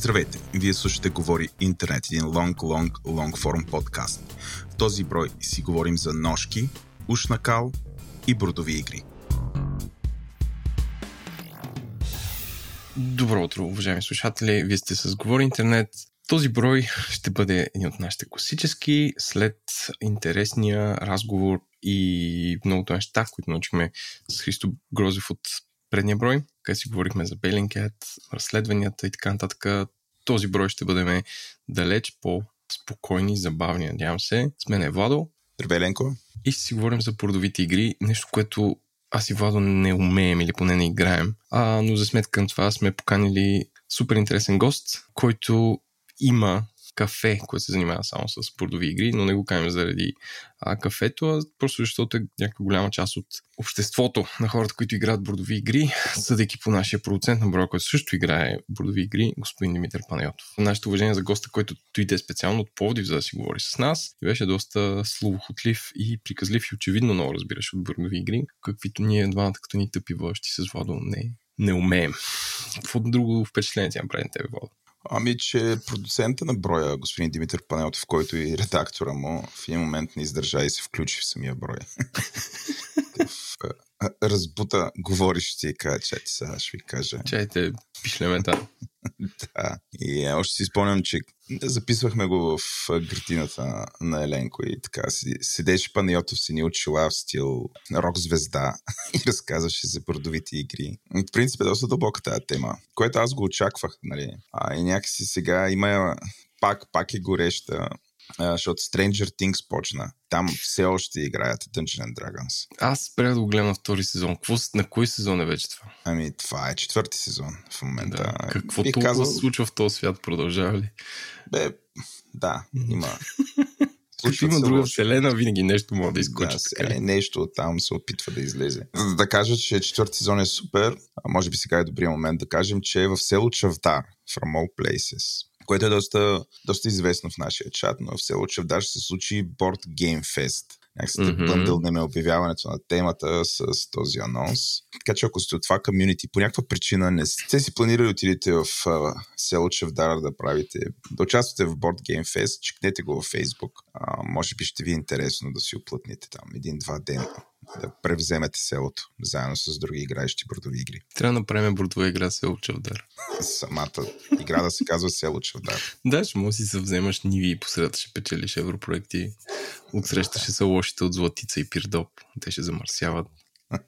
Здравейте! 0.00 0.38
Вие 0.54 0.74
слушате 0.74 1.10
Говори 1.10 1.48
Интернет, 1.60 2.06
един 2.06 2.22
long, 2.22 2.54
long, 2.54 2.90
long 2.90 3.36
form 3.36 3.70
подкаст. 3.70 4.32
В 4.70 4.76
този 4.76 5.04
брой 5.04 5.28
си 5.40 5.62
говорим 5.62 5.98
за 5.98 6.12
ножки, 6.12 6.68
ушнакал 7.08 7.72
и 8.26 8.34
бродови 8.34 8.72
игри. 8.72 9.02
Добро 12.96 13.44
утро, 13.44 13.64
уважаеми 13.64 14.02
слушатели! 14.02 14.64
Вие 14.64 14.78
сте 14.78 14.94
с 14.94 15.16
Говори 15.16 15.44
Интернет. 15.44 15.88
Този 16.28 16.48
брой 16.48 16.86
ще 17.10 17.30
бъде 17.30 17.70
един 17.74 17.88
от 17.88 18.00
нашите 18.00 18.26
класически, 18.30 19.12
след 19.18 19.58
интересния 20.02 20.96
разговор 20.96 21.58
и 21.82 22.58
многото 22.64 22.92
неща, 22.92 23.24
които 23.32 23.50
научихме 23.50 23.90
с 24.28 24.40
Христо 24.40 24.72
Грозев 24.94 25.30
от 25.30 25.40
предния 25.90 26.16
брой, 26.16 26.42
където 26.62 26.80
си 26.80 26.88
говорихме 26.88 27.26
за 27.26 27.36
Белинкет, 27.36 27.94
разследванията 28.34 29.06
и 29.06 29.10
така 29.10 29.32
нататък. 29.32 29.88
Този 30.24 30.46
брой 30.46 30.68
ще 30.68 30.84
бъдем 30.84 31.22
далеч 31.68 32.12
по-спокойни, 32.22 33.36
забавни, 33.36 33.86
надявам 33.86 34.20
се. 34.20 34.50
С 34.58 34.68
мен 34.68 34.82
е 34.82 34.90
Владо. 34.90 35.28
Здравей, 35.60 35.80
Ленко. 35.80 36.16
И 36.44 36.52
ще 36.52 36.62
си 36.62 36.74
говорим 36.74 37.00
за 37.00 37.16
породовите 37.16 37.62
игри, 37.62 37.94
нещо, 38.00 38.28
което 38.32 38.76
аз 39.10 39.30
и 39.30 39.34
Владо 39.34 39.60
не 39.60 39.94
умеем 39.94 40.40
или 40.40 40.52
поне 40.52 40.76
не 40.76 40.86
играем. 40.86 41.34
А, 41.50 41.82
но 41.82 41.96
за 41.96 42.06
сметка 42.06 42.42
на 42.42 42.46
това 42.46 42.70
сме 42.70 42.92
поканили 42.92 43.64
супер 43.88 44.16
интересен 44.16 44.58
гост, 44.58 45.04
който 45.14 45.80
има 46.20 46.62
кафе, 47.00 47.38
което 47.46 47.64
се 47.64 47.72
занимава 47.72 48.04
само 48.04 48.28
с 48.28 48.56
бордови 48.58 48.86
игри, 48.86 49.12
но 49.12 49.24
не 49.24 49.34
го 49.34 49.44
кажем 49.44 49.70
заради 49.70 50.12
а, 50.60 50.76
кафето, 50.76 51.30
а 51.30 51.42
просто 51.58 51.82
защото 51.82 52.16
е 52.16 52.20
някаква 52.40 52.64
голяма 52.64 52.90
част 52.90 53.16
от 53.16 53.26
обществото 53.58 54.26
на 54.40 54.48
хората, 54.48 54.74
които 54.74 54.94
играят 54.94 55.22
бордови 55.22 55.56
игри, 55.56 55.90
съдейки 56.14 56.58
по 56.58 56.70
нашия 56.70 57.02
продуцент 57.02 57.40
на 57.40 57.48
броя, 57.48 57.68
който 57.68 57.84
също 57.84 58.16
играе 58.16 58.56
бордови 58.68 59.02
игри, 59.02 59.32
господин 59.38 59.72
Димитър 59.72 60.00
Панайотов. 60.08 60.46
Нашето 60.58 60.88
уважение 60.88 61.14
за 61.14 61.22
госта, 61.22 61.50
който 61.50 61.74
дойде 61.94 62.18
специално 62.18 62.60
от 62.60 62.68
Пловдив, 62.74 63.06
за 63.06 63.14
да 63.14 63.22
си 63.22 63.36
говори 63.36 63.60
с 63.60 63.78
нас, 63.78 64.10
и 64.22 64.26
беше 64.26 64.46
доста 64.46 65.02
словохотлив 65.04 65.90
и 65.96 66.20
приказлив 66.24 66.64
и 66.72 66.74
очевидно 66.74 67.14
много 67.14 67.34
разбираш 67.34 67.72
от 67.72 67.84
бордови 67.84 68.18
игри, 68.18 68.42
каквито 68.62 69.02
ние 69.02 69.28
двамата 69.28 69.60
като 69.62 69.76
ни 69.76 69.90
тъпи 69.90 70.14
вълщи 70.14 70.50
с 70.50 70.72
Владо 70.72 70.98
не, 71.02 71.32
не 71.58 71.72
умеем. 71.72 72.12
Какво 72.74 73.00
друго 73.00 73.44
впечатление 73.44 73.90
ти 73.90 73.98
направи 73.98 74.24
на 74.24 74.30
тебе, 74.30 74.48
Владо? 74.50 74.70
Ами, 75.08 75.38
че 75.38 75.76
продуцента 75.86 76.44
на 76.44 76.54
броя, 76.54 76.96
господин 76.96 77.30
Димитър 77.30 77.62
Панелтов, 77.68 78.06
който 78.06 78.36
и 78.36 78.58
редактора 78.58 79.12
му, 79.12 79.48
в 79.50 79.68
един 79.68 79.80
момент 79.80 80.16
не 80.16 80.22
издържа 80.22 80.64
и 80.64 80.70
се 80.70 80.82
включи 80.82 81.20
в 81.20 81.24
самия 81.24 81.54
брой. 81.54 81.78
разбута 84.22 84.90
говориш 84.98 85.56
и 85.62 85.74
каза, 85.74 85.98
че 85.98 86.16
ти 86.16 86.32
сега 86.32 86.58
ще 86.58 86.76
ви 86.76 86.82
кажа. 86.82 87.22
Чайте, 87.26 87.72
пишлемета. 88.02 88.66
да. 89.56 89.78
И 90.00 90.24
е, 90.24 90.32
още 90.32 90.54
си 90.54 90.64
спомням, 90.64 91.02
че 91.02 91.18
записвахме 91.62 92.26
го 92.26 92.58
в 92.58 92.88
градината 92.88 93.86
на 94.00 94.24
Еленко 94.24 94.66
и 94.66 94.80
така 94.80 95.02
седеше 95.40 95.92
Панайотов 95.92 96.38
си 96.38 96.52
ни 96.52 96.64
очила 96.64 97.10
в 97.10 97.14
стил 97.14 97.70
рок-звезда 97.94 98.74
и 99.14 99.20
разказваше 99.26 99.86
за 99.86 100.00
бордовите 100.00 100.56
игри. 100.56 100.98
В 101.14 101.32
принцип 101.32 101.60
е 101.60 101.64
доста 101.64 101.86
дълбока 101.86 102.22
тази 102.22 102.40
тема, 102.48 102.76
което 102.94 103.18
аз 103.18 103.34
го 103.34 103.44
очаквах, 103.44 103.92
нали. 104.02 104.30
А, 104.52 104.74
и 104.74 104.82
някакси 104.82 105.24
сега 105.24 105.70
има 105.70 106.16
пак, 106.60 106.82
пак 106.92 107.14
е 107.14 107.20
гореща 107.20 107.88
защото 108.38 108.82
Stranger 108.82 109.24
Things 109.24 109.68
почна. 109.68 110.12
Там 110.28 110.48
все 110.62 110.84
още 110.84 111.20
играят 111.20 111.64
Dungeons 111.64 112.04
and 112.04 112.14
Dragons. 112.14 112.66
Аз 112.80 113.00
спрях 113.00 113.34
да 113.34 113.40
го 113.40 113.46
гледам 113.46 113.66
на 113.66 113.74
втори 113.74 114.04
сезон. 114.04 114.36
Какво, 114.36 114.56
на 114.74 114.88
кой 114.88 115.06
сезон 115.06 115.40
е 115.40 115.46
вече 115.46 115.70
това? 115.70 115.92
Ами, 116.04 116.36
това 116.36 116.70
е 116.70 116.74
четвърти 116.74 117.18
сезон 117.18 117.56
в 117.70 117.82
момента. 117.82 118.16
Да. 118.16 118.48
Какво 118.48 118.82
това 118.82 119.02
казал... 119.02 119.24
се 119.24 119.38
случва 119.38 119.66
в 119.66 119.72
този 119.72 119.96
свят? 119.96 120.22
Продължава 120.22 120.78
ли? 120.78 120.90
Бе, 121.50 121.70
да, 122.34 122.64
има. 122.88 123.08
Случва 124.20 124.46
има 124.46 124.60
друга 124.60 124.82
вселена, 124.82 125.34
винаги 125.34 125.62
нещо 125.62 125.94
може 125.94 126.14
да 126.14 126.20
изкочи. 126.20 126.56
Да, 126.56 126.62
така. 126.76 126.94
Е, 126.94 127.00
нещо 127.00 127.48
там 127.56 127.80
се 127.80 127.94
опитва 127.94 128.32
да 128.32 128.40
излезе. 128.40 128.82
За 128.94 129.16
да 129.16 129.28
кажа, 129.28 129.56
че 129.56 129.80
четвърти 129.80 130.18
сезон 130.18 130.40
е 130.40 130.46
супер, 130.46 130.96
а 131.24 131.28
може 131.28 131.50
би 131.50 131.56
сега 131.56 131.78
е 131.78 131.84
добрия 131.84 132.10
момент 132.10 132.40
да 132.40 132.48
кажем, 132.48 132.80
че 132.82 133.02
е 133.02 133.08
в 133.08 133.16
село 133.16 133.50
Чавдар, 133.50 134.04
from 134.30 134.54
all 134.54 134.68
places 134.78 135.49
което 135.70 135.86
е 135.86 135.88
доста, 135.88 136.44
доста 136.66 136.88
известно 136.88 137.30
в 137.30 137.38
нашия 137.38 137.70
чат, 137.70 137.96
но 138.00 138.16
в 138.16 138.22
село 138.22 138.46
Чавдар 138.46 138.80
ще 138.80 138.92
се 138.92 139.06
случи 139.06 139.48
Board 139.48 139.86
Game 139.86 140.20
Fest. 140.20 140.64
Някакси 140.96 141.18
mm-hmm. 141.18 141.46
бъндълнеме 141.46 142.00
обявяването 142.00 142.68
на 142.68 142.78
темата 142.88 143.44
с 143.44 143.90
този 143.90 144.18
анонс. 144.18 144.60
Така 144.92 145.14
че 145.14 145.26
ако 145.26 145.40
сте 145.40 145.56
от 145.56 145.62
това 145.62 145.80
комюнити, 145.82 146.28
по 146.28 146.40
някаква 146.40 146.68
причина 146.68 147.10
не 147.10 147.26
сте 147.26 147.60
си 147.60 147.74
планирали 147.74 148.04
да 148.04 148.10
отидете 148.10 148.52
в 148.52 148.64
uh, 148.64 149.14
село 149.36 149.68
Чевдар 149.68 150.20
да 150.20 150.36
правите, 150.36 150.78
да 151.10 151.22
участвате 151.22 151.64
в 151.64 151.76
Board 151.76 152.00
Game 152.00 152.24
Fest, 152.24 152.60
чекнете 152.60 153.02
го 153.02 153.14
във 153.14 153.24
Facebook. 153.24 153.72
Uh, 154.00 154.32
може 154.32 154.54
би 154.54 154.64
ще 154.64 154.84
ви 154.84 154.90
е 154.90 154.94
интересно 154.94 155.52
да 155.52 155.60
си 155.60 155.76
оплътнете 155.76 156.28
там 156.30 156.48
един-два 156.54 156.98
дена 156.98 157.28
да 157.80 157.90
превземете 158.02 158.58
селото, 158.58 159.02
заедно 159.22 159.56
с 159.56 159.78
други 159.78 160.00
играещи 160.00 160.44
бордови 160.48 160.80
игри. 160.80 161.00
Трябва 161.14 161.32
да 161.32 161.40
направим 161.40 161.74
бордова 161.74 162.08
игра 162.08 162.30
село 162.30 162.56
Чавдар. 162.56 163.04
Самата 163.40 164.06
игра 164.40 164.62
да 164.62 164.70
се 164.70 164.84
казва 164.84 165.10
село 165.10 165.40
Чавдар. 165.40 165.82
да, 166.06 166.24
ще 166.24 166.38
може 166.38 166.56
си 166.56 166.64
се 166.64 166.80
вземаш 166.80 167.22
ниви 167.22 167.50
и 167.50 167.60
посредата 167.60 167.98
ще 167.98 168.12
печелиш 168.12 168.56
европроекти. 168.56 169.32
Отсреща 169.92 170.38
ще 170.38 170.52
са 170.52 170.64
лошите 170.64 171.04
от 171.04 171.14
Златица 171.14 171.60
и 171.60 171.70
Пирдоп. 171.70 172.08
Те 172.40 172.50
ще 172.50 172.62
замърсяват. 172.62 173.26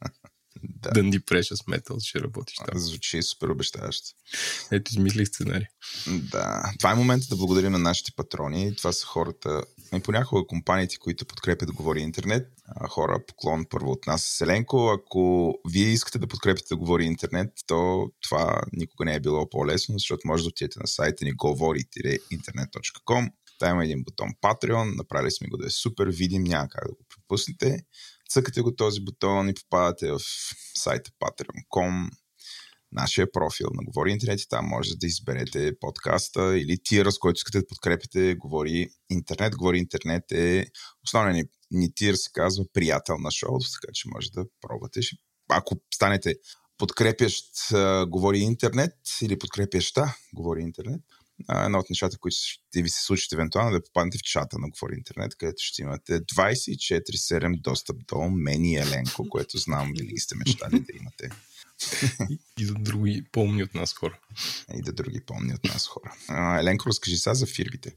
да. 0.63 0.91
Дънди 0.91 1.21
Precious 1.21 1.69
Metal 1.69 2.01
ще 2.01 2.21
работиш 2.21 2.57
там. 2.57 2.79
Звучи 2.79 3.23
супер 3.23 3.49
обещаващо. 3.49 4.09
Ето, 4.71 4.91
измислих 4.91 5.29
сценарий. 5.29 5.67
Да. 6.07 6.73
Това 6.79 6.93
е 6.93 6.95
момента 6.95 7.27
да 7.31 7.37
благодарим 7.37 7.73
на 7.73 7.79
нашите 7.79 8.13
патрони. 8.17 8.77
Това 8.77 8.93
са 8.93 9.07
хората, 9.07 9.63
и 9.97 10.03
понякога 10.03 10.47
компаниите, 10.47 10.97
които 10.97 11.27
подкрепят 11.27 11.73
говори 11.73 12.01
интернет. 12.01 12.49
Хора, 12.89 13.25
поклон 13.27 13.65
първо 13.71 13.91
от 13.91 14.07
нас 14.07 14.23
Селенко. 14.23 14.89
Ако 14.89 15.55
вие 15.71 15.89
искате 15.89 16.19
да 16.19 16.27
подкрепите 16.27 16.67
да 16.69 16.77
говори 16.77 17.05
интернет, 17.05 17.51
то 17.67 18.11
това 18.23 18.63
никога 18.73 19.05
не 19.05 19.15
е 19.15 19.21
било 19.21 19.51
по-лесно, 19.51 19.99
защото 19.99 20.29
може 20.29 20.43
да 20.43 20.49
отидете 20.49 20.81
на 20.81 20.87
сайта 20.87 21.25
ни 21.25 21.33
говори-интернет.com. 21.33 23.31
Там 23.59 23.71
има 23.71 23.85
един 23.85 24.05
бутон 24.05 24.29
Patreon, 24.43 24.97
направили 24.97 25.31
сме 25.31 25.49
го 25.49 25.57
да 25.57 25.67
е 25.67 25.71
супер 25.71 26.07
видим, 26.07 26.45
няма 26.45 26.69
как 26.69 26.85
да 26.89 26.95
го 26.95 27.05
пропуснете. 27.09 27.85
Цъкате 28.31 28.61
го 28.61 28.75
този 28.75 29.05
бутон 29.05 29.49
и 29.49 29.55
попадате 29.55 30.13
в 30.13 30.21
сайта 30.79 31.11
patreon.com, 31.11 32.11
нашия 32.93 33.33
профил 33.33 33.67
на 33.73 33.85
Говори 33.85 34.11
Интернет 34.11 34.41
и 34.41 34.49
там 34.49 34.67
може 34.67 34.97
да 34.97 35.07
изберете 35.07 35.73
подкаста 35.81 36.59
или 36.59 36.79
тира, 36.85 37.13
с 37.13 37.19
който 37.19 37.39
искате 37.39 37.61
да 37.61 37.67
подкрепите 37.67 38.35
Говори 38.35 38.89
Интернет. 39.11 39.57
Говори 39.57 39.79
Интернет 39.79 40.33
е 40.33 40.67
основният 41.05 41.35
ни, 41.37 41.79
ни 41.79 41.95
тир 41.95 42.15
се 42.15 42.31
казва 42.33 42.65
приятел 42.73 43.19
на 43.19 43.31
шоуто, 43.31 43.67
така 43.81 43.93
че 43.95 44.09
може 44.09 44.31
да 44.31 44.45
пробвате. 44.61 45.01
Ако 45.51 45.75
станете 45.95 46.35
подкрепящ 46.79 47.45
Говори 48.09 48.39
Интернет 48.39 48.95
или 49.23 49.39
подкрепяща 49.39 50.15
Говори 50.35 50.63
Интернет, 50.63 51.01
едно 51.65 51.79
от 51.79 51.91
нещата, 51.91 52.19
които 52.19 52.37
ще 52.41 52.83
ви 52.83 52.89
се 52.89 53.05
случат 53.05 53.33
евентуално, 53.33 53.71
е 53.71 53.79
да 53.79 53.85
попаднете 53.85 54.19
в 54.19 54.23
чата 54.23 54.59
на 54.59 54.69
Говори 54.71 54.95
Интернет, 54.95 55.37
където 55.37 55.63
ще 55.63 55.83
имате 55.83 56.21
24-7 56.21 57.61
достъп 57.61 57.97
до 58.07 58.31
мен 58.31 58.65
и 58.65 58.77
Еленко, 58.77 59.29
което 59.29 59.59
знам, 59.59 59.93
винаги 59.97 60.19
сте 60.19 60.35
мечтали 60.37 60.81
да 60.81 60.97
имате. 61.01 61.31
И, 62.59 62.67
до 62.67 62.75
други 62.75 63.25
помни 63.33 63.63
от 63.63 63.75
нас 63.75 63.95
хора. 63.95 64.19
И 64.75 64.83
до 64.83 64.93
други 64.93 65.21
помни 65.21 65.55
от 65.55 65.65
нас 65.65 65.87
хора. 65.87 66.15
А, 66.29 66.59
Еленко, 66.59 66.89
разкажи 66.89 67.17
сега 67.17 67.35
за 67.35 67.47
фирмите. 67.47 67.97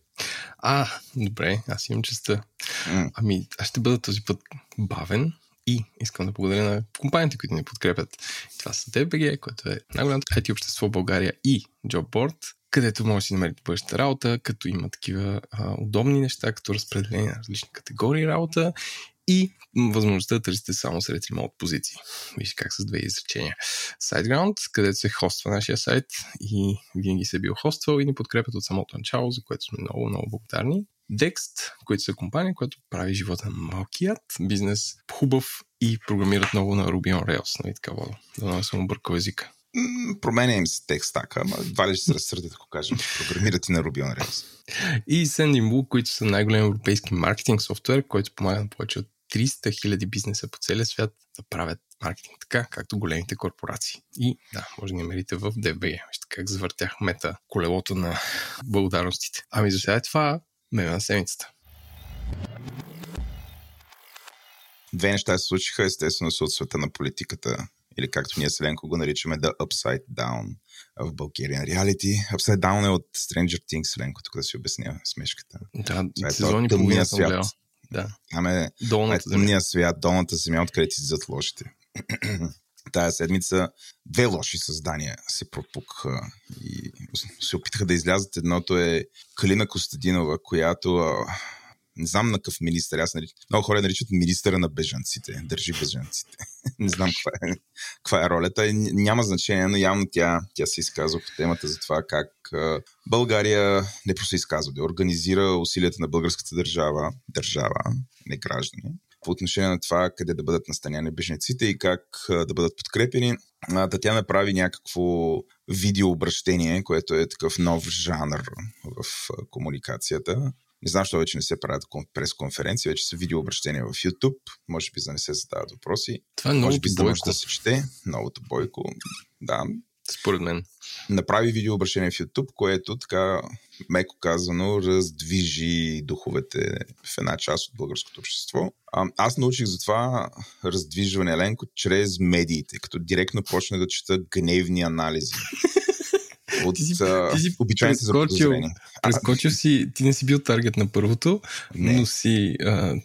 А, 0.58 0.88
добре, 1.16 1.64
аз 1.68 1.90
имам 1.90 2.04
честа. 2.04 2.44
Mm. 2.86 3.12
Ами, 3.14 3.48
аз 3.58 3.68
ще 3.68 3.80
бъда 3.80 4.02
този 4.02 4.22
път 4.22 4.40
бавен, 4.78 5.34
и 5.68 5.86
искам 6.02 6.26
да 6.26 6.32
благодаря 6.32 6.64
на 6.64 6.84
компаниите, 7.00 7.38
които 7.38 7.56
ни 7.56 7.64
подкрепят. 7.64 8.18
Това 8.60 8.74
са 8.74 8.92
DBG, 8.92 9.40
което 9.40 9.70
е 9.70 9.80
най-голямото 9.96 10.34
IT 10.34 10.52
общество 10.52 10.88
в 10.88 10.92
България 10.92 11.34
и 11.44 11.66
JobBoard, 11.88 12.36
където 12.72 13.06
може 13.06 13.18
да 13.18 13.22
си 13.22 13.34
намерите 13.34 13.62
бъдещата 13.66 13.98
работа, 13.98 14.40
като 14.44 14.68
има 14.68 14.90
такива 14.90 15.42
а, 15.52 15.76
удобни 15.78 16.20
неща, 16.20 16.54
като 16.54 16.74
разпределение 16.74 17.30
на 17.30 17.36
различни 17.36 17.70
категории 17.74 18.28
работа 18.28 18.74
и 19.28 19.52
възможността 19.76 20.36
да 20.36 20.42
търсите 20.42 20.74
само 20.74 21.02
сред 21.02 21.24
ремонт 21.32 21.52
позиции. 21.58 21.98
Виж 22.38 22.54
как 22.54 22.74
с 22.74 22.86
две 22.86 22.98
изречения. 22.98 23.56
SiteGround, 24.04 24.54
където 24.72 24.98
се 24.98 25.10
хоства 25.10 25.52
нашия 25.52 25.78
сайт 25.78 26.06
и 26.42 26.78
винаги 26.96 27.26
се 27.26 27.38
е 27.38 27.40
бил 27.40 27.54
хоствал 27.62 28.00
и 28.00 28.06
ни 28.06 28.16
подкрепят 28.16 28.56
от 28.56 28.64
самото 28.64 28.98
начало, 28.98 29.32
за 29.32 29.42
което 29.44 29.66
сме 29.66 29.78
много, 29.82 30.10
много 30.10 30.30
благодарни. 30.30 30.86
Dext, 31.12 31.72
които 31.86 32.04
са 32.04 32.14
компания, 32.14 32.56
която 32.56 32.78
прави 32.90 33.14
живота 33.14 33.50
на 33.50 33.56
малкият 33.56 34.22
бизнес 34.42 34.94
хубав 35.12 35.62
и 35.82 35.98
програмират 36.08 36.54
много 36.54 36.76
на 36.76 36.88
Ruby 36.88 37.22
on 37.22 37.26
Rails. 37.26 37.64
Нали 37.64 37.74
така, 37.74 37.92
Да 38.40 38.56
не 38.56 38.64
съм 38.64 38.84
объркал 38.84 39.16
езика. 39.16 39.52
променя 40.22 40.54
им 40.54 40.68
се 40.68 40.86
текст 40.88 41.14
така, 41.14 41.42
ама 41.42 41.56
едва 41.60 41.88
ли 41.88 41.96
ще 41.96 42.06
се 42.06 42.14
разсърдят, 42.14 42.54
ако 42.54 42.70
кажем, 42.70 42.98
програмират 43.18 43.70
и 43.70 43.72
на 43.72 43.84
Ruby 43.84 44.04
on 44.04 44.20
Rails. 44.20 44.46
И 45.08 45.26
Sendinblue, 45.26 45.88
които 45.88 46.10
са 46.10 46.26
най-голям 46.26 46.66
европейски 46.66 47.14
маркетинг 47.14 47.62
софтуер, 47.62 48.08
който 48.08 48.36
помага 48.36 48.60
на 48.60 48.70
повече 48.70 49.00
от 49.00 49.08
300 49.34 49.98
000 49.98 50.10
бизнеса 50.10 50.48
по 50.52 50.58
целия 50.62 50.86
свят 50.86 51.14
да 51.38 51.44
правят 51.50 51.80
маркетинг, 52.04 52.38
така 52.40 52.68
както 52.72 53.00
големите 53.00 53.36
корпорации. 53.36 54.02
И 54.20 54.38
да, 54.54 54.68
може 54.82 54.94
да 54.94 54.98
ни 54.98 55.04
намерите 55.04 55.36
в 55.36 55.52
DBG. 55.52 55.82
Вижте 55.82 56.26
как 56.30 56.50
завъртях 56.50 56.96
мета 57.02 57.38
колелото 57.48 57.96
на 57.96 58.20
благодарностите. 58.66 59.44
Ами 59.52 59.72
за 59.72 59.80
сега 59.80 59.96
е 59.96 60.02
това 60.02 60.42
меме 60.72 60.90
на 60.90 61.02
седмицата. 61.02 61.52
Две 64.94 65.12
неща 65.12 65.38
се 65.38 65.46
случиха, 65.46 65.84
естествено 65.84 66.32
са 66.32 66.44
от 66.44 66.54
света 66.54 66.78
на 66.78 66.92
политиката, 66.92 67.68
или 67.98 68.12
както 68.12 68.40
ние 68.40 68.50
Селенко 68.50 68.88
го 68.88 68.98
наричаме 68.98 69.38
The 69.38 69.58
Upside 69.58 70.04
Down 70.14 70.56
в 71.00 71.12
Bulgarian 71.12 71.66
Reality. 71.66 72.36
Upside 72.38 72.60
Down 72.60 72.86
е 72.86 72.90
от 72.90 73.08
Stranger 73.18 73.64
Things, 73.74 73.84
Селенко, 73.84 74.22
тук 74.24 74.36
да 74.36 74.44
си 74.44 74.58
обясня 74.58 75.00
смешката. 75.04 75.60
Да, 75.76 76.04
Това 76.16 76.28
е 76.28 76.32
сезони 76.32 76.68
половина 76.68 77.06
гледал. 77.16 77.44
Да. 77.96 78.08
Там 78.32 78.48
е, 78.48 78.70
е 79.14 79.20
тъмния 79.20 79.62
свят, 79.62 80.00
долната 80.00 80.36
земя, 80.36 80.62
откъдето 80.62 80.96
излизат 80.98 81.30
лошите. 81.30 81.66
Тая 82.92 83.12
седмица 83.12 83.70
две 84.06 84.26
лоши 84.26 84.58
създания 84.58 85.16
се 85.28 85.52
пропукаха 85.52 86.22
и 86.62 86.92
се 87.40 87.56
опитаха 87.56 87.86
да 87.86 87.94
излязат. 87.94 88.38
Едното 88.38 88.78
е 88.78 89.06
Калина 89.36 89.68
Костадинова, 89.68 90.38
която 90.44 91.16
не 91.98 92.08
знам 92.08 92.32
на 92.32 92.38
какъв 92.38 92.62
министър. 92.62 93.00
Аз 93.00 93.14
наричам. 93.14 93.36
Много 93.50 93.64
хора 93.64 93.82
наричат 93.82 94.08
министъра 94.12 94.60
на 94.60 94.70
бежанците. 94.70 95.42
Държи 95.46 95.74
бежанците. 95.74 96.38
не 96.80 96.90
знам 96.90 97.10
каква 97.10 97.48
е, 97.48 97.56
каква 98.04 98.26
е 98.26 98.30
ролята. 98.30 98.70
Няма 98.74 99.24
значение, 99.24 99.68
но 99.68 99.78
явно 99.78 100.06
тя, 100.12 100.42
тя 100.54 100.66
се 100.66 100.82
изказва 100.82 101.20
по 101.20 101.36
темата 101.38 101.68
за 101.68 101.80
това 101.80 102.04
как 102.10 102.28
България 103.08 103.84
не 104.06 104.16
просто 104.16 104.36
изказва, 104.36 104.74
да 104.74 104.84
организира 104.84 105.58
усилията 105.58 105.98
на 106.00 106.08
българската 106.08 106.56
държава, 106.56 107.14
държава, 107.30 107.94
не 108.26 108.38
граждани, 108.38 108.96
по 109.26 109.32
отношение 109.32 109.70
на 109.70 109.80
това 109.80 110.10
къде 110.18 110.34
да 110.34 110.44
бъдат 110.44 110.68
настаняни 110.68 111.12
беженците 111.12 111.66
и 111.66 111.78
как 111.78 112.02
да 112.30 112.54
бъдат 112.54 112.78
подкрепени. 112.78 113.38
Да 113.70 114.00
тя 114.02 114.14
направи 114.14 114.54
някакво 114.54 115.38
видеообращение, 115.68 116.84
което 116.84 117.14
е 117.14 117.30
такъв 117.30 117.58
нов 117.60 117.90
жанр 117.90 118.42
в 118.84 119.30
комуникацията 119.50 120.54
не 120.82 120.90
знам, 120.90 121.02
защо 121.02 121.18
вече 121.18 121.38
не 121.38 121.42
се 121.42 121.60
правят 121.60 121.84
пресконференции, 122.14 122.90
вече 122.90 123.06
са 123.06 123.18
видеообращения 123.18 123.86
в 123.86 123.90
YouTube. 123.90 124.38
Може 124.68 124.92
би 124.94 125.00
за 125.00 125.10
да 125.10 125.14
не 125.14 125.20
се 125.20 125.34
задават 125.34 125.72
въпроси. 125.72 126.20
Това 126.36 126.52
е 126.52 126.54
Може 126.54 126.80
би 126.80 126.90
за 126.90 126.96
да 126.96 127.14
да 127.26 127.34
се 127.34 127.48
чете. 127.48 127.84
Новото 128.06 128.42
бойко. 128.50 128.84
Да. 129.42 129.64
Според 130.12 130.42
мен. 130.42 130.64
Направи 131.10 131.52
видеообращение 131.52 132.12
в 132.12 132.14
YouTube, 132.14 132.54
което 132.56 132.98
така, 132.98 133.42
меко 133.90 134.16
казано, 134.20 134.82
раздвижи 134.82 136.02
духовете 136.04 136.78
в 137.04 137.18
една 137.18 137.38
част 137.38 137.70
от 137.70 137.76
българското 137.76 138.20
общество. 138.20 138.72
А, 138.94 139.06
аз 139.18 139.38
научих 139.38 139.66
за 139.66 139.80
това 139.80 140.30
раздвижване, 140.66 141.32
Еленко, 141.32 141.66
чрез 141.76 142.20
медиите, 142.20 142.78
като 142.80 143.00
директно 143.00 143.44
почна 143.44 143.78
да 143.78 143.88
чета 143.88 144.20
гневни 144.32 144.82
анализи 144.82 145.34
от 146.66 146.76
ти 146.76 146.84
си, 146.84 146.94
ти 147.34 147.40
си 147.40 147.56
обичайните 147.60 148.06
заподозрения. 148.06 148.70
Прескочил 149.02 149.52
си, 149.52 149.92
ти 149.96 150.04
не 150.04 150.14
си 150.14 150.26
бил 150.26 150.40
таргет 150.40 150.78
на 150.78 150.88
първото, 150.88 151.42
не. 151.76 151.94
но 151.94 152.06
си, 152.06 152.56
а, 152.66 152.96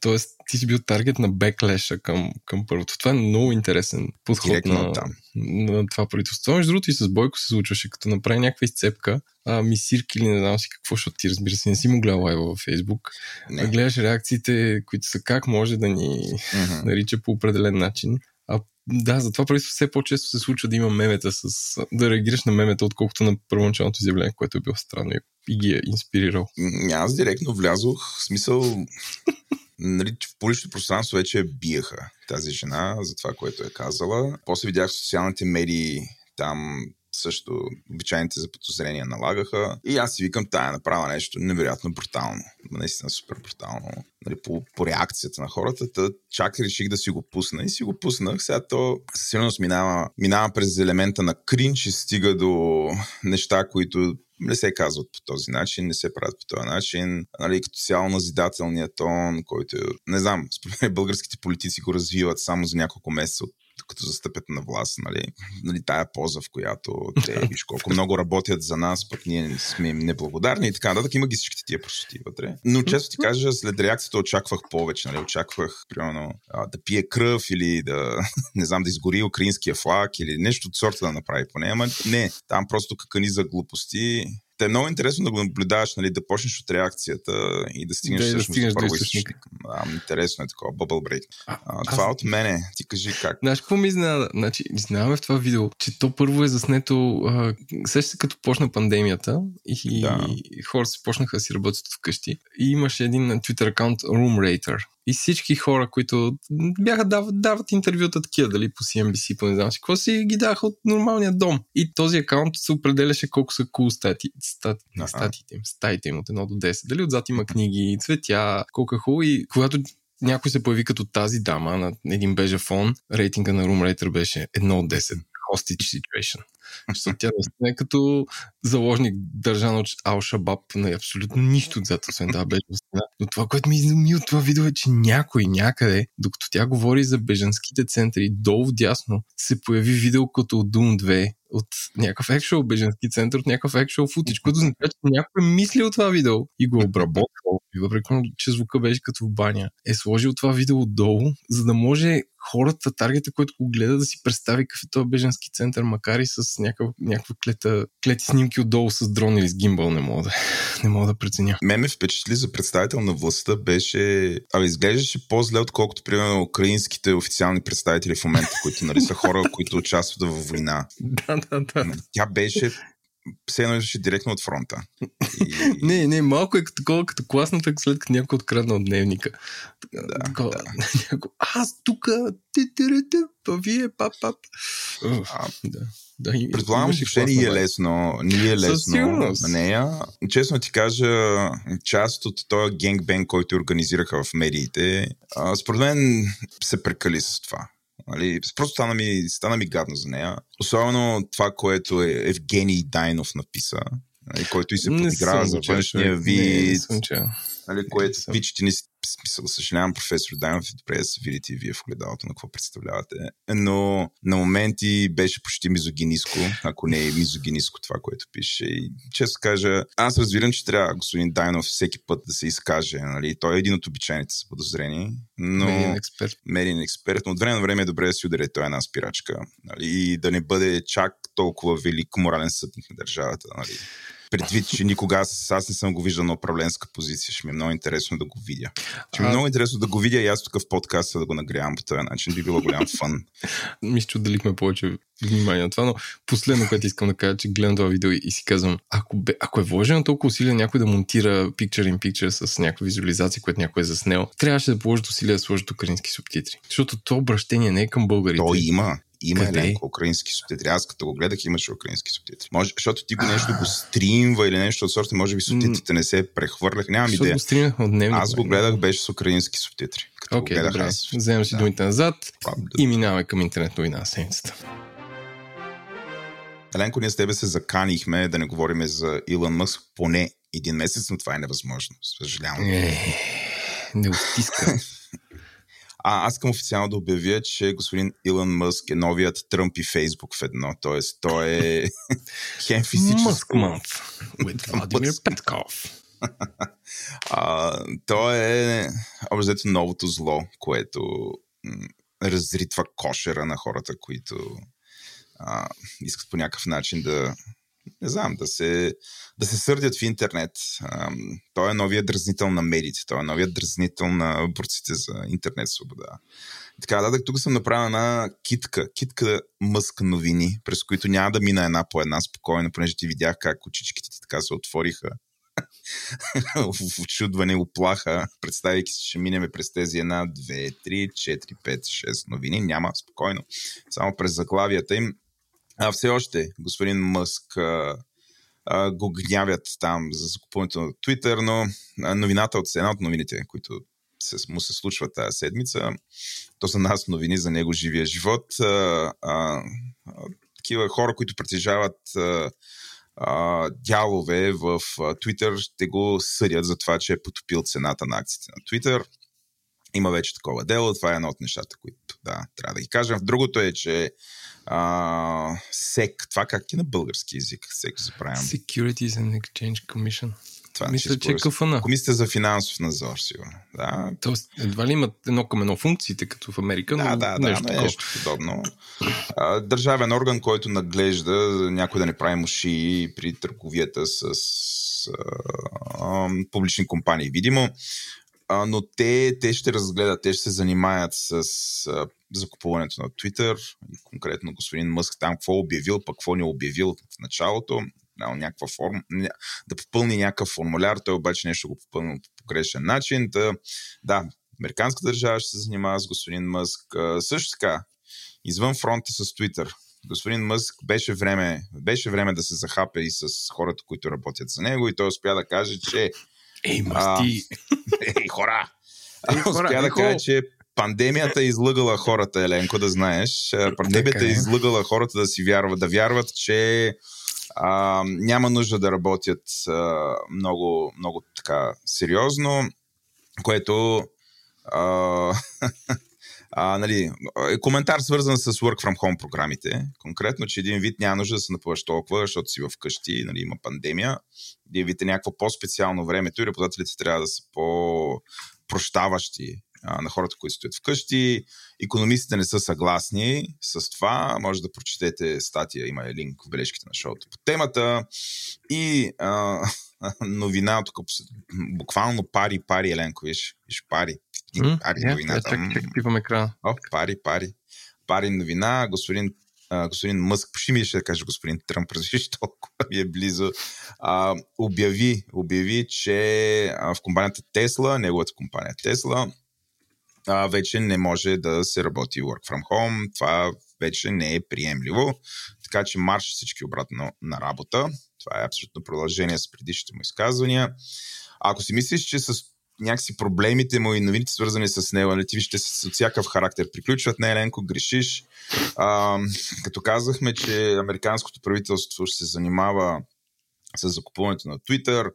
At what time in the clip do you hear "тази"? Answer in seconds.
32.28-32.50, 121.04-121.40, 345.12-345.38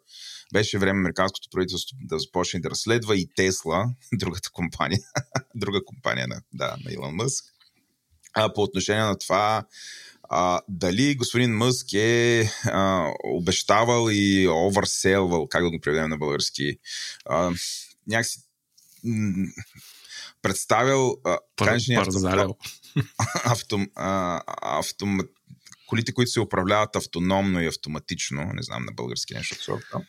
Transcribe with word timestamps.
беше 0.54 0.78
време 0.78 1.00
американското 1.00 1.50
правителство 1.52 1.98
да 2.02 2.20
започне 2.20 2.60
да 2.60 2.70
разследва 2.70 3.16
и 3.16 3.30
Тесла, 3.36 3.86
другата 4.14 4.50
компания, 4.54 5.00
друга 5.56 5.86
компания 5.86 6.28
на, 6.28 6.42
да, 6.54 6.78
на 6.86 6.94
Илон 6.94 7.16
Мъск. 7.16 7.46
А, 8.34 8.54
по 8.54 8.62
отношение 8.62 9.04
на 9.04 9.18
това, 9.18 9.66
а, 10.30 10.62
дали 10.70 11.16
господин 11.16 11.58
Мъск 11.58 11.94
е 11.94 12.50
а, 12.66 13.12
обещавал 13.24 14.08
и 14.12 14.48
оверселвал, 14.48 15.48
как 15.48 15.64
да 15.64 15.72
го 15.72 15.80
преведем 15.82 16.10
на 16.10 16.18
български, 16.18 16.78
а, 17.26 17.52
някакси 18.08 18.40
м- 19.04 19.48
представил 20.42 21.18
Пар, 21.56 21.78
автом, 23.46 23.88
а, 23.96 24.42
автом, 24.62 25.20
колите, 25.96 26.14
които 26.14 26.32
се 26.32 26.40
управляват 26.40 26.96
автономно 26.96 27.62
и 27.62 27.68
автоматично, 27.68 28.52
не 28.54 28.64
знам 28.64 28.86
на 28.86 28.92
български 28.92 29.34
нещо 29.34 29.56
от 29.56 29.62
сорта. 29.62 30.08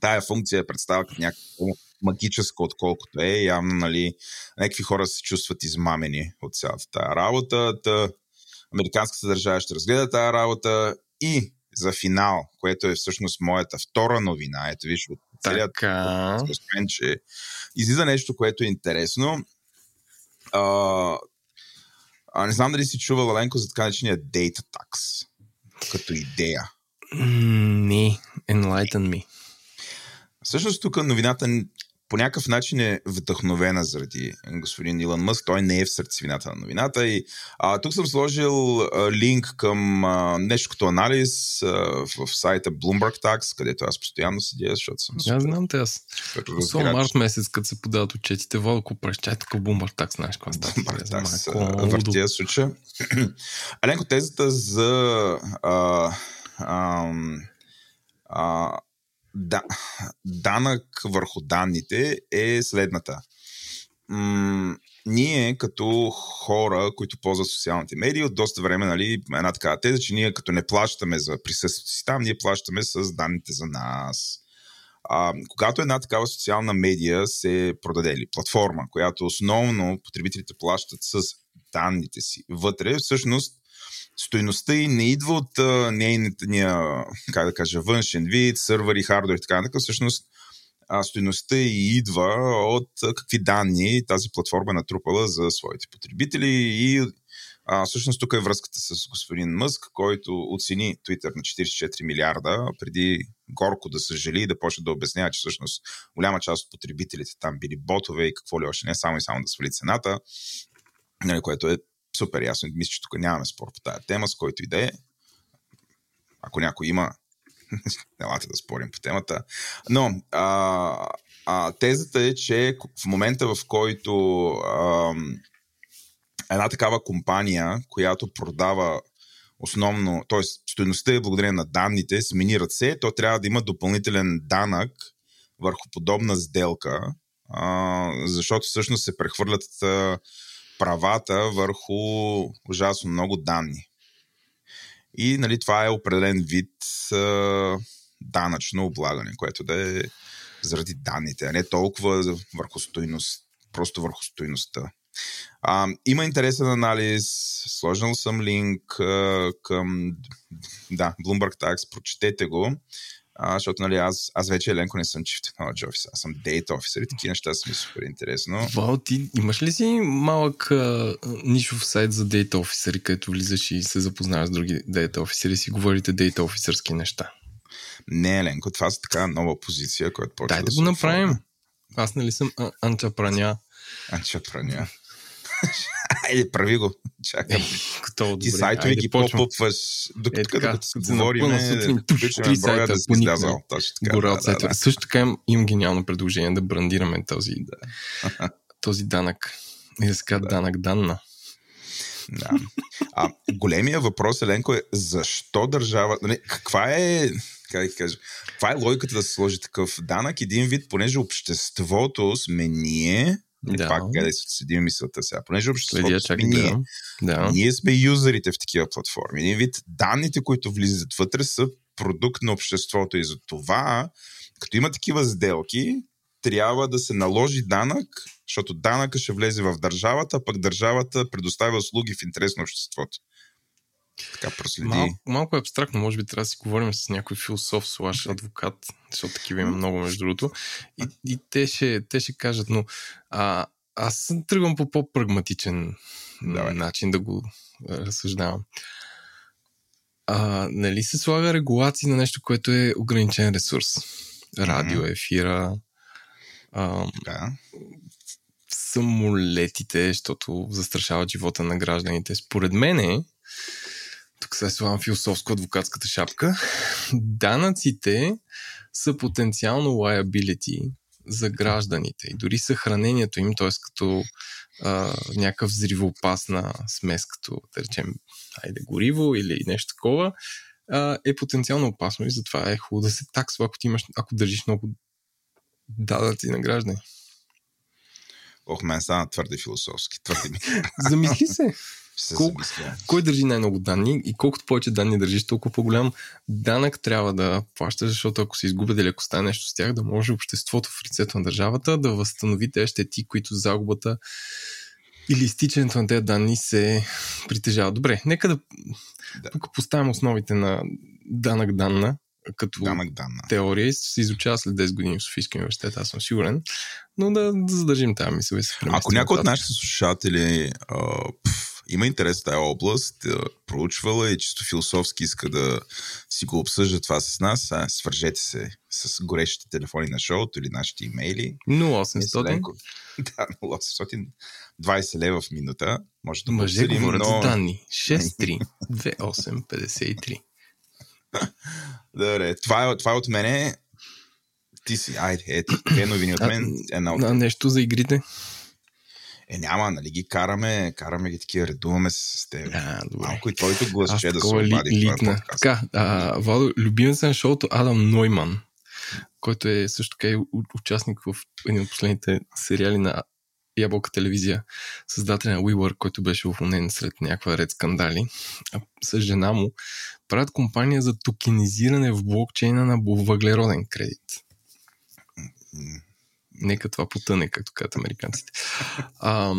Тая 0.00 0.20
функция 0.20 0.58
е 0.58 0.66
представя 0.66 1.06
като 1.06 1.20
някакво 1.20 1.64
магическо, 2.02 2.62
отколкото 2.62 3.20
е. 3.20 3.28
Явно, 3.28 3.74
нали, 3.74 4.12
някакви 4.58 4.82
хора 4.82 5.06
се 5.06 5.22
чувстват 5.22 5.62
измамени 5.62 6.32
от 6.42 6.54
цялата 6.54 6.84
тази 6.92 7.16
работа. 7.16 7.82
Та, 7.82 8.08
американската 8.74 9.26
държава 9.26 9.60
ще 9.60 9.74
разгледа 9.74 10.10
тази 10.10 10.32
работа 10.32 10.96
и 11.20 11.52
за 11.76 11.92
финал, 11.92 12.48
което 12.60 12.86
е 12.86 12.94
всъщност 12.94 13.40
моята 13.40 13.78
втора 13.78 14.20
новина. 14.20 14.70
Ето 14.70 14.86
виж, 14.86 15.08
от 15.10 15.18
целият 15.42 15.70
така. 15.74 16.38
че 16.88 17.16
излиза 17.76 18.04
нещо, 18.04 18.36
което 18.36 18.64
е 18.64 18.66
интересно. 18.66 19.44
А, 20.52 21.18
а, 22.36 22.46
не 22.46 22.52
знам 22.52 22.72
дали 22.72 22.84
си 22.84 22.98
чувал, 22.98 23.34
Ленко, 23.34 23.58
за 23.58 23.68
така 23.68 23.82
наречения 23.82 24.18
Data 24.18 24.60
Tax 24.60 25.22
като 25.92 26.12
идея. 26.12 26.70
Не, 27.12 28.18
enlighten 28.50 29.08
me. 29.08 29.24
Всъщност 30.44 30.82
тук 30.82 30.96
новината 30.96 31.46
по 32.08 32.16
някакъв 32.16 32.48
начин 32.48 32.80
е 32.80 33.00
вдъхновена 33.06 33.84
заради 33.84 34.32
господин 34.52 35.00
Илон 35.00 35.20
Мъск. 35.20 35.44
Той 35.46 35.62
не 35.62 35.80
е 35.80 35.84
в 35.84 35.90
сърцевината 35.90 36.48
на 36.48 36.54
новината. 36.56 37.06
И, 37.06 37.24
а, 37.58 37.78
тук 37.78 37.94
съм 37.94 38.06
сложил 38.06 38.80
а, 38.80 39.12
линк 39.12 39.54
към 39.56 40.04
а, 40.04 40.38
нещо 40.38 40.70
като 40.70 40.86
анализ 40.86 41.62
а, 41.62 41.66
в, 41.66 42.26
в 42.26 42.36
сайта 42.36 42.70
Bloomberg 42.70 43.22
Tax, 43.22 43.56
където 43.56 43.84
аз 43.84 44.00
постоянно 44.00 44.40
седя, 44.40 44.70
защото 44.70 44.98
съм 44.98 45.16
Аз 45.36 45.42
знам 45.42 45.68
те 45.68 45.76
аз. 45.76 46.00
Особено 46.58 46.92
март 46.92 47.14
месец, 47.14 47.48
като 47.48 47.68
се 47.68 47.82
подават 47.82 48.14
отчетите, 48.14 48.58
Владко 48.58 48.94
прещай 48.94 49.36
тук 49.36 49.48
Bloomberg 49.48 49.94
Tax, 49.94 50.16
знаеш 50.16 50.36
какво 50.36 50.52
става. 50.52 50.72
Bloomberg 50.74 51.08
Tax 51.08 51.86
въртия 51.90 52.28
случая. 52.28 52.70
Аленко, 53.82 54.04
тезата 54.04 54.50
за 54.50 55.38
а, 55.62 56.12
а, 56.58 57.12
а, 58.28 58.72
да, 59.36 59.62
данък 60.24 60.84
върху 61.04 61.40
данните 61.40 62.18
е 62.32 62.62
следната. 62.62 63.20
М- 64.08 64.76
ние 65.06 65.58
като 65.58 66.10
хора, 66.10 66.90
които 66.96 67.20
ползват 67.22 67.48
социалните 67.48 67.96
медии, 67.96 68.24
от 68.24 68.34
доста 68.34 68.62
време, 68.62 68.86
нали, 68.86 69.22
една 69.34 69.52
такава 69.52 69.80
теза, 69.80 69.98
че 69.98 70.14
ние 70.14 70.34
като 70.34 70.52
не 70.52 70.66
плащаме 70.66 71.18
за 71.18 71.42
присъствието 71.44 71.90
си 71.90 72.04
там, 72.04 72.22
ние 72.22 72.38
плащаме 72.38 72.82
с 72.82 73.12
данните 73.12 73.52
за 73.52 73.66
нас. 73.66 74.38
А, 75.10 75.32
когато 75.48 75.82
една 75.82 76.00
такава 76.00 76.26
социална 76.26 76.74
медия 76.74 77.26
се 77.26 77.74
продаде 77.82 78.12
или 78.12 78.26
платформа, 78.32 78.82
която 78.90 79.26
основно 79.26 79.98
потребителите 80.04 80.54
плащат 80.58 80.98
с 81.02 81.20
данните 81.72 82.20
си 82.20 82.44
вътре, 82.50 82.96
всъщност 82.96 83.52
Стойността 84.16 84.74
и 84.74 84.88
не 84.88 85.10
идва 85.10 85.34
от 85.34 85.58
нейния, 85.92 87.04
как 87.32 87.46
да 87.46 87.54
кажа, 87.54 87.80
външен 87.80 88.24
вид, 88.24 88.58
сървъри, 88.58 89.02
хардвер 89.02 89.34
и 89.34 89.40
така 89.40 89.56
нататък. 89.56 89.80
Всъщност, 89.80 90.24
а, 90.88 91.02
стойността 91.02 91.56
и 91.56 91.96
идва 91.96 92.34
от 92.66 92.90
какви 93.16 93.38
данни 93.38 94.06
тази 94.06 94.28
платформа 94.34 94.72
натрупала 94.72 95.28
за 95.28 95.50
своите 95.50 95.86
потребители 95.92 96.48
и 96.48 97.06
а, 97.68 97.84
всъщност 97.86 98.20
тук 98.20 98.32
е 98.32 98.40
връзката 98.40 98.78
с 98.78 99.08
господин 99.10 99.48
Мъск, 99.48 99.80
който 99.92 100.32
оцени 100.50 100.96
Twitter 101.08 101.32
на 101.36 101.42
44 101.42 102.04
милиарда, 102.04 102.68
преди 102.78 103.18
горко 103.50 103.88
да 103.88 103.98
съжали 103.98 104.42
и 104.42 104.46
да 104.46 104.58
почне 104.58 104.84
да 104.84 104.90
обяснява, 104.90 105.30
че 105.30 105.38
всъщност 105.38 105.82
голяма 106.16 106.40
част 106.40 106.64
от 106.64 106.70
потребителите 106.70 107.30
там 107.40 107.58
били 107.58 107.76
ботове 107.76 108.26
и 108.26 108.34
какво 108.34 108.60
ли 108.60 108.66
още 108.66 108.86
не, 108.86 108.94
само 108.94 109.16
и 109.16 109.20
само 109.20 109.40
да 109.40 109.48
свали 109.48 109.70
цената, 109.70 110.20
нали, 111.24 111.40
което 111.40 111.68
е 111.68 111.76
супер 112.16 112.42
ясно. 112.42 112.68
Мисля, 112.74 112.90
че 112.90 113.00
тук 113.02 113.18
нямаме 113.18 113.44
спор 113.46 113.66
по 113.74 113.80
тази 113.80 114.06
тема, 114.06 114.28
с 114.28 114.34
който 114.34 114.62
и 114.62 114.66
да 114.66 114.84
е. 114.84 114.90
Ако 116.42 116.60
някой 116.60 116.86
има, 116.86 117.10
елате 118.20 118.46
да 118.46 118.56
спорим 118.56 118.90
по 118.90 119.00
темата. 119.00 119.42
Но 119.90 120.22
а, 120.30 121.08
а, 121.46 121.72
тезата 121.72 122.20
е, 122.20 122.34
че 122.34 122.76
в 123.02 123.06
момента, 123.06 123.54
в 123.54 123.56
който 123.68 124.48
а, 124.48 125.14
една 126.50 126.68
такава 126.68 127.04
компания, 127.04 127.78
която 127.88 128.34
продава 128.34 129.00
основно, 129.58 130.24
т.е. 130.28 130.42
стоеността 130.70 131.14
е 131.14 131.20
благодарение 131.20 131.52
на 131.52 131.64
данните, 131.64 132.22
смени 132.22 132.58
се, 132.68 132.98
то 133.00 133.10
трябва 133.10 133.40
да 133.40 133.46
има 133.46 133.62
допълнителен 133.62 134.40
данък 134.42 134.92
върху 135.58 135.90
подобна 135.92 136.36
сделка, 136.36 137.00
а, 137.48 138.12
защото 138.26 138.66
всъщност 138.66 139.04
се 139.04 139.16
прехвърлят 139.16 139.82
а, 139.82 140.18
правата 140.78 141.50
върху 141.54 141.94
ужасно 142.68 143.10
много 143.10 143.36
данни. 143.36 143.88
И 145.18 145.38
нали, 145.38 145.58
това 145.58 145.86
е 145.86 145.90
определен 145.90 146.44
вид 146.48 146.72
а, 147.12 147.76
данъчно 148.20 148.86
облагане, 148.86 149.32
което 149.36 149.64
да 149.64 149.98
е 149.98 150.02
заради 150.62 150.94
данните, 150.94 151.46
а 151.46 151.52
не 151.52 151.68
толкова 151.68 152.38
върху 152.56 152.80
стойност, 152.80 153.42
просто 153.72 154.02
върху 154.02 154.22
стойността. 154.22 154.92
А, 155.62 155.88
има 156.06 156.24
интересен 156.24 156.66
анализ, 156.66 157.24
сложил 157.66 158.14
съм 158.14 158.42
линк 158.42 159.00
а, 159.00 159.52
към 159.62 160.16
да, 160.90 161.14
Bloomberg 161.26 161.60
Tax, 161.60 161.90
прочетете 161.90 162.46
го 162.46 162.76
а, 163.38 163.52
защото 163.52 163.82
нали, 163.82 163.96
аз, 163.96 164.30
аз 164.34 164.48
вече 164.48 164.70
Еленко 164.70 164.98
не 164.98 165.04
съм 165.04 165.22
Chief 165.22 165.50
Technology 165.50 165.88
Officer, 165.88 166.08
аз 166.12 166.20
съм 166.20 166.34
Data 166.34 166.66
Officer 166.66 167.02
и 167.02 167.08
такива 167.08 167.30
неща 167.30 167.54
са 167.54 167.68
ми 167.68 167.74
супер 167.74 168.02
интересно. 168.02 168.68
Вау, 168.74 168.96
ти 168.96 169.30
имаш 169.38 169.62
ли 169.62 169.72
си 169.72 170.00
малък 170.02 170.70
а, 170.70 171.16
нишов 171.44 171.86
сайт 171.86 172.12
за 172.12 172.26
Data 172.26 172.54
Officer, 172.54 173.02
където 173.02 173.30
влизаш 173.30 173.70
и 173.70 173.82
се 173.82 174.00
запознаваш 174.00 174.48
с 174.48 174.52
други 174.52 174.74
Data 174.74 175.16
Officer 175.16 175.48
и 175.48 175.56
си 175.56 175.70
говорите 175.70 176.14
Data 176.14 176.38
Officerски 176.38 176.92
неща? 176.92 177.30
Не, 178.08 178.38
Еленко, 178.38 178.70
това 178.70 178.86
е 178.86 178.90
така 179.02 179.26
нова 179.26 179.60
позиция, 179.60 180.12
която 180.12 180.34
почва 180.34 180.56
Дай 180.56 180.62
да, 180.62 180.64
да 180.64 180.74
го 180.74 180.82
направим. 180.82 181.38
Аз 181.96 182.14
нали 182.14 182.32
съм 182.32 182.52
анчапраня. 182.82 183.58
Анчапраня. 184.12 184.86
Айде, 186.28 186.50
прави 186.50 186.76
го. 186.76 186.94
Чакам. 187.24 187.62
Готово, 188.04 188.38
Ти 188.38 188.50
сайтове 188.50 188.94
ги 188.94 189.10
попупваш. 189.10 189.74
Докато, 190.16 190.56
е, 190.56 190.60
докато 190.60 190.86
се 190.86 190.98
говорим, 190.98 191.58
три 192.06 192.56
сайта 192.56 192.86
да 192.86 192.98
си 192.98 193.06
излязал. 193.10 193.62
Гора 194.12 194.32
от 194.32 194.42
сайта. 194.42 194.74
Също 194.74 195.00
така 195.00 195.20
им, 195.20 195.36
имам 195.48 195.66
гениално 195.66 196.06
предложение 196.06 196.54
да 196.54 196.62
брандираме 196.62 197.24
този, 197.26 197.54
да. 197.58 198.50
този 198.80 199.04
данък. 199.04 199.52
И 200.02 200.06
да 200.06 200.14
се 200.14 200.22
казва 200.26 200.40
да. 200.40 200.48
данък 200.48 200.78
данна. 200.78 201.18
Да. 202.32 202.50
А 203.12 203.30
големия 203.52 204.00
въпрос, 204.00 204.42
Еленко, 204.42 204.74
е 204.74 204.82
защо 204.92 205.66
държава... 205.66 206.18
Нали, 206.22 206.38
каква 206.48 206.92
е 206.92 207.30
как 207.72 207.88
да 207.88 207.94
кажа, 207.94 208.16
каква 208.48 208.72
е 208.72 208.74
логиката 208.74 209.14
да 209.14 209.22
се 209.22 209.32
сложи 209.32 209.60
такъв 209.60 209.98
данък? 210.02 210.40
Един 210.40 210.66
вид, 210.66 210.88
понеже 210.88 211.18
обществото 211.18 212.36
сме 212.36 212.68
ние, 212.68 213.38
да. 213.62 213.88
Пак 213.88 214.02
къде 214.14 214.32
се 214.32 214.44
седим 214.46 214.84
мисълта 214.84 215.22
сега. 215.22 215.42
Понеже 215.46 215.70
обществото 215.70 216.20
сме 216.20 216.36
ние. 216.36 216.76
Да. 217.22 217.50
Ние 217.50 217.72
сме 217.72 217.92
юзерите 217.92 218.52
в 218.52 218.58
такива 218.58 218.86
платформи. 218.90 219.40
Един 219.40 219.58
вид 219.58 219.74
данните, 219.86 220.40
които 220.44 220.72
влизат 220.72 221.14
вътре, 221.18 221.44
са 221.44 221.66
продукт 221.96 222.42
на 222.42 222.52
обществото 222.52 223.16
и 223.16 223.24
за 223.24 223.36
това, 223.46 224.10
като 224.60 224.76
има 224.76 224.90
такива 224.90 225.24
сделки, 225.24 226.02
трябва 226.42 226.88
да 226.88 226.98
се 226.98 227.14
наложи 227.14 227.62
данък, 227.62 228.08
защото 228.48 228.74
данъка 228.74 229.18
ще 229.18 229.32
влезе 229.32 229.62
в 229.62 229.76
държавата, 229.78 230.36
а 230.36 230.44
пък 230.44 230.58
държавата 230.58 231.30
предоставя 231.30 231.76
услуги 231.76 232.14
в 232.14 232.22
интерес 232.22 232.56
на 232.56 232.62
обществото. 232.62 233.18
Така 234.32 234.56
проследи. 234.56 234.88
Мал, 234.88 235.08
малко 235.26 235.56
е 235.56 235.58
абстрактно, 235.58 236.00
може 236.00 236.16
би 236.16 236.26
трябва 236.26 236.42
да 236.42 236.46
си 236.46 236.56
говорим 236.62 236.94
с 236.94 237.08
някой 237.08 237.36
философ, 237.36 237.88
слаш 237.88 238.26
адвокат, 238.26 238.86
защото 239.10 239.34
такива 239.34 239.60
има 239.60 239.70
много 239.70 239.98
между 239.98 240.18
другото. 240.18 240.50
И, 240.98 241.06
и 241.26 241.38
те, 241.50 241.66
ще, 241.66 242.06
те 242.08 242.20
ще 242.20 242.36
кажат, 242.36 242.68
но 242.68 242.84
а, 243.30 243.66
аз 243.96 244.30
тръгвам 244.46 244.76
по 244.76 244.90
по-прагматичен 244.90 245.94
Давай. 246.42 246.74
начин 246.74 247.10
да 247.10 247.18
го 247.18 247.42
разсъждавам. 247.90 248.64
А, 250.26 250.68
нали 250.70 251.02
се 251.02 251.18
слага 251.18 251.54
регулации 251.54 252.08
на 252.10 252.16
нещо, 252.16 252.40
което 252.42 252.72
е 252.72 252.94
ограничен 252.96 253.54
ресурс? 253.54 253.96
Радио, 254.58 255.04
ефира, 255.04 255.74
А, 256.72 257.06
Така. 257.12 257.52
самолетите, 258.72 260.08
защото 260.08 260.66
застрашават 260.70 261.30
живота 261.30 261.62
на 261.62 261.78
гражданите. 261.78 262.34
Според 262.34 262.72
мен, 262.72 263.24
тук 264.40 264.56
се 264.56 264.70
слагам 264.70 265.00
философско 265.00 265.52
адвокатската 265.52 266.08
шапка, 266.08 266.60
данъците 267.12 268.38
са 268.92 269.16
потенциално 269.16 269.90
liability 269.90 270.92
за 271.26 271.50
гражданите 271.50 272.26
и 272.30 272.36
дори 272.36 272.58
съхранението 272.58 273.40
им, 273.40 273.54
т.е. 273.54 273.68
като 273.82 274.24
а, 274.82 275.14
някакъв 275.36 275.70
взривоопасна 275.70 276.72
смес, 276.88 277.26
като 277.26 277.60
да 277.76 277.82
речем, 277.82 278.14
айде 278.64 278.80
гориво 278.84 279.34
или 279.34 279.58
нещо 279.66 279.94
такова, 279.94 280.32
а, 280.92 281.18
е 281.26 281.34
потенциално 281.34 281.86
опасно 281.86 282.26
и 282.26 282.30
затова 282.30 282.70
е 282.70 282.76
хубаво 282.76 283.02
да 283.02 283.10
се 283.10 283.24
таксва, 283.32 283.64
ако 283.64 283.78
ти 283.78 283.86
имаш, 283.86 284.04
ако 284.16 284.34
държиш 284.34 284.66
много 284.66 284.90
данъци 285.88 286.50
на 286.50 286.60
граждани. 286.60 286.98
Ох, 288.66 288.82
мен 288.82 289.00
стана 289.00 289.30
твърде 289.30 289.56
философски. 289.58 290.22
Твърде 290.22 290.48
ми. 290.48 290.58
Замисли 290.98 291.46
се. 291.46 291.74
Ще 292.16 292.28
се 292.28 292.34
Кол- 292.34 292.52
замисля. 292.52 292.96
Кой 293.06 293.22
държи 293.22 293.44
най-много 293.44 293.78
данни 293.78 294.22
и 294.24 294.34
колкото 294.34 294.64
повече 294.66 294.90
данни 294.90 295.18
държиш, 295.18 295.46
толкова 295.46 295.72
по-голям 295.72 296.12
данък 296.48 297.00
трябва 297.02 297.34
да 297.34 297.62
плащаш, 297.74 298.08
защото 298.08 298.42
ако 298.42 298.56
се 298.56 298.66
изгубят 298.66 298.98
или 298.98 299.08
ако 299.08 299.22
стане 299.22 299.42
нещо 299.42 299.68
с 299.68 299.74
тях, 299.74 299.92
да 299.92 300.02
може 300.02 300.32
обществото 300.32 300.88
в 300.90 301.04
лицето 301.04 301.38
на 301.38 301.44
държавата 301.44 301.98
да 301.98 302.12
възстанови 302.12 302.70
тези 302.70 302.86
щети, 302.86 303.26
които 303.26 303.54
загубата 303.54 304.18
или 305.28 305.44
изтичането 305.44 305.98
на 305.98 306.06
тези 306.06 306.24
данни 306.24 306.56
се 306.56 307.06
притежава. 307.48 307.92
Добре, 307.92 308.22
нека 308.26 308.48
да, 308.48 308.58
Да. 309.42 309.50
тук 309.50 309.74
поставим 309.74 310.10
основите 310.10 310.54
на 310.54 310.82
данък 311.30 311.72
данна, 311.76 312.16
като 312.56 312.80
Данък 312.84 313.10
данна. 313.12 313.42
теория 313.48 313.92
се 313.92 314.20
изучава 314.20 314.58
след 314.58 314.74
10 314.74 314.94
години 314.94 315.18
в 315.18 315.22
Софийския 315.22 315.58
университет, 315.58 315.96
аз 315.96 316.08
съм 316.08 316.20
сигурен. 316.20 316.62
Но 317.18 317.32
да, 317.32 317.52
да 317.54 317.76
задържим 317.76 318.14
тази 318.14 318.30
мисъл 318.30 318.56
и 318.56 318.62
се 318.62 318.74
Ако 318.86 319.12
някой 319.12 319.38
от 319.38 319.44
нашите 319.44 319.72
слушатели 319.72 320.72
а, 320.88 320.96
пф, 321.44 321.65
има 321.88 322.06
интерес 322.06 322.40
в 322.40 322.44
тази 322.44 322.56
област, 322.56 323.24
а, 323.24 323.40
проучвала 323.66 324.30
и 324.30 324.38
чисто 324.38 324.64
философски 324.64 325.24
иска 325.24 325.48
да 325.48 325.80
си 326.30 326.44
го 326.44 326.58
обсъжда 326.58 327.00
това 327.00 327.20
с 327.20 327.40
нас, 327.40 327.72
а, 327.72 327.88
свържете 327.88 328.40
се 328.40 328.70
с 328.90 329.24
горещите 329.24 329.68
телефони 329.70 330.10
на 330.10 330.18
шоуто 330.18 330.58
или 330.58 330.68
нашите 330.70 331.04
имейли. 331.04 331.56
0800 331.68 332.44
Ленко. 332.44 332.74
Да, 333.18 333.46
820 333.62 335.18
лева 335.18 335.40
в 335.40 335.50
минута. 335.50 335.98
Може 336.24 336.44
да 336.44 336.52
Мъже 336.52 336.86
говорят 336.86 337.18
но... 337.18 337.24
за 337.24 337.40
данни. 337.48 337.86
6-3-2-8-53. 337.92 340.40
Добре, 342.14 342.54
това 342.54 342.90
е, 342.90 342.96
това 342.96 343.12
е 343.12 343.14
от 343.14 343.28
мене. 343.28 343.76
Ти 344.84 344.96
си, 344.96 345.14
айде, 345.18 345.44
ето, 345.46 345.82
две 345.92 346.06
новини 346.06 346.34
от 346.34 346.40
мен, 346.40 346.76
една 346.92 347.14
от 347.14 347.22
А 347.22 347.34
нещо 347.34 347.68
за 347.68 347.80
игрите? 347.80 348.22
Е, 349.48 349.58
няма, 349.58 349.90
нали 349.90 350.10
ги 350.10 350.28
караме, 350.28 350.92
караме 350.96 351.30
ги 351.30 351.38
такива, 351.38 351.66
редуваме 351.66 352.10
се 352.10 352.38
с 352.38 352.48
теб. 352.48 352.70
А, 352.74 353.00
добре. 353.10 353.26
Малко 353.26 353.48
и 353.48 353.54
твоето 353.54 353.92
глас 353.92 354.10
Аз 354.10 354.18
ще 354.18 354.32
да 354.32 354.40
се 354.40 354.54
ли, 354.54 354.66
обади 354.66 354.90
този 354.90 355.06
литна. 355.06 355.42
Така, 355.50 355.80
а, 355.92 356.38
Владо, 356.38 356.72
любимец 356.78 357.22
на 357.22 357.34
шоуто 357.34 357.68
Адам 357.70 358.10
Нойман, 358.10 358.60
който 359.40 359.68
е 359.68 359.88
също 359.88 360.16
така 360.16 360.28
и 360.28 360.36
участник 360.74 361.18
в 361.26 361.34
един 361.68 361.82
от 361.82 361.90
последните 361.90 362.40
сериали 362.54 362.98
на 362.98 363.22
Ябълка 363.78 364.10
телевизия, 364.10 364.64
създателя 365.08 365.52
на 365.52 365.60
WeWork, 365.60 365.94
който 365.98 366.22
беше 366.22 366.48
уволнен 366.48 366.90
след 366.90 367.12
някаква 367.20 367.58
ред 367.58 367.70
скандали, 367.70 368.26
а 368.72 368.80
с 369.04 369.20
жена 369.20 369.52
му 369.52 369.72
правят 370.28 370.50
компания 370.50 371.02
за 371.02 371.18
токенизиране 371.18 372.12
в 372.12 372.24
блокчейна 372.24 372.86
на 372.86 372.98
въглероден 373.04 373.86
кредит. 373.90 374.20
Нека 376.60 376.88
това 376.88 377.08
потъне, 377.08 377.48
както 377.48 377.72
казват 377.74 377.96
американците. 377.96 378.52
А, 379.20 379.54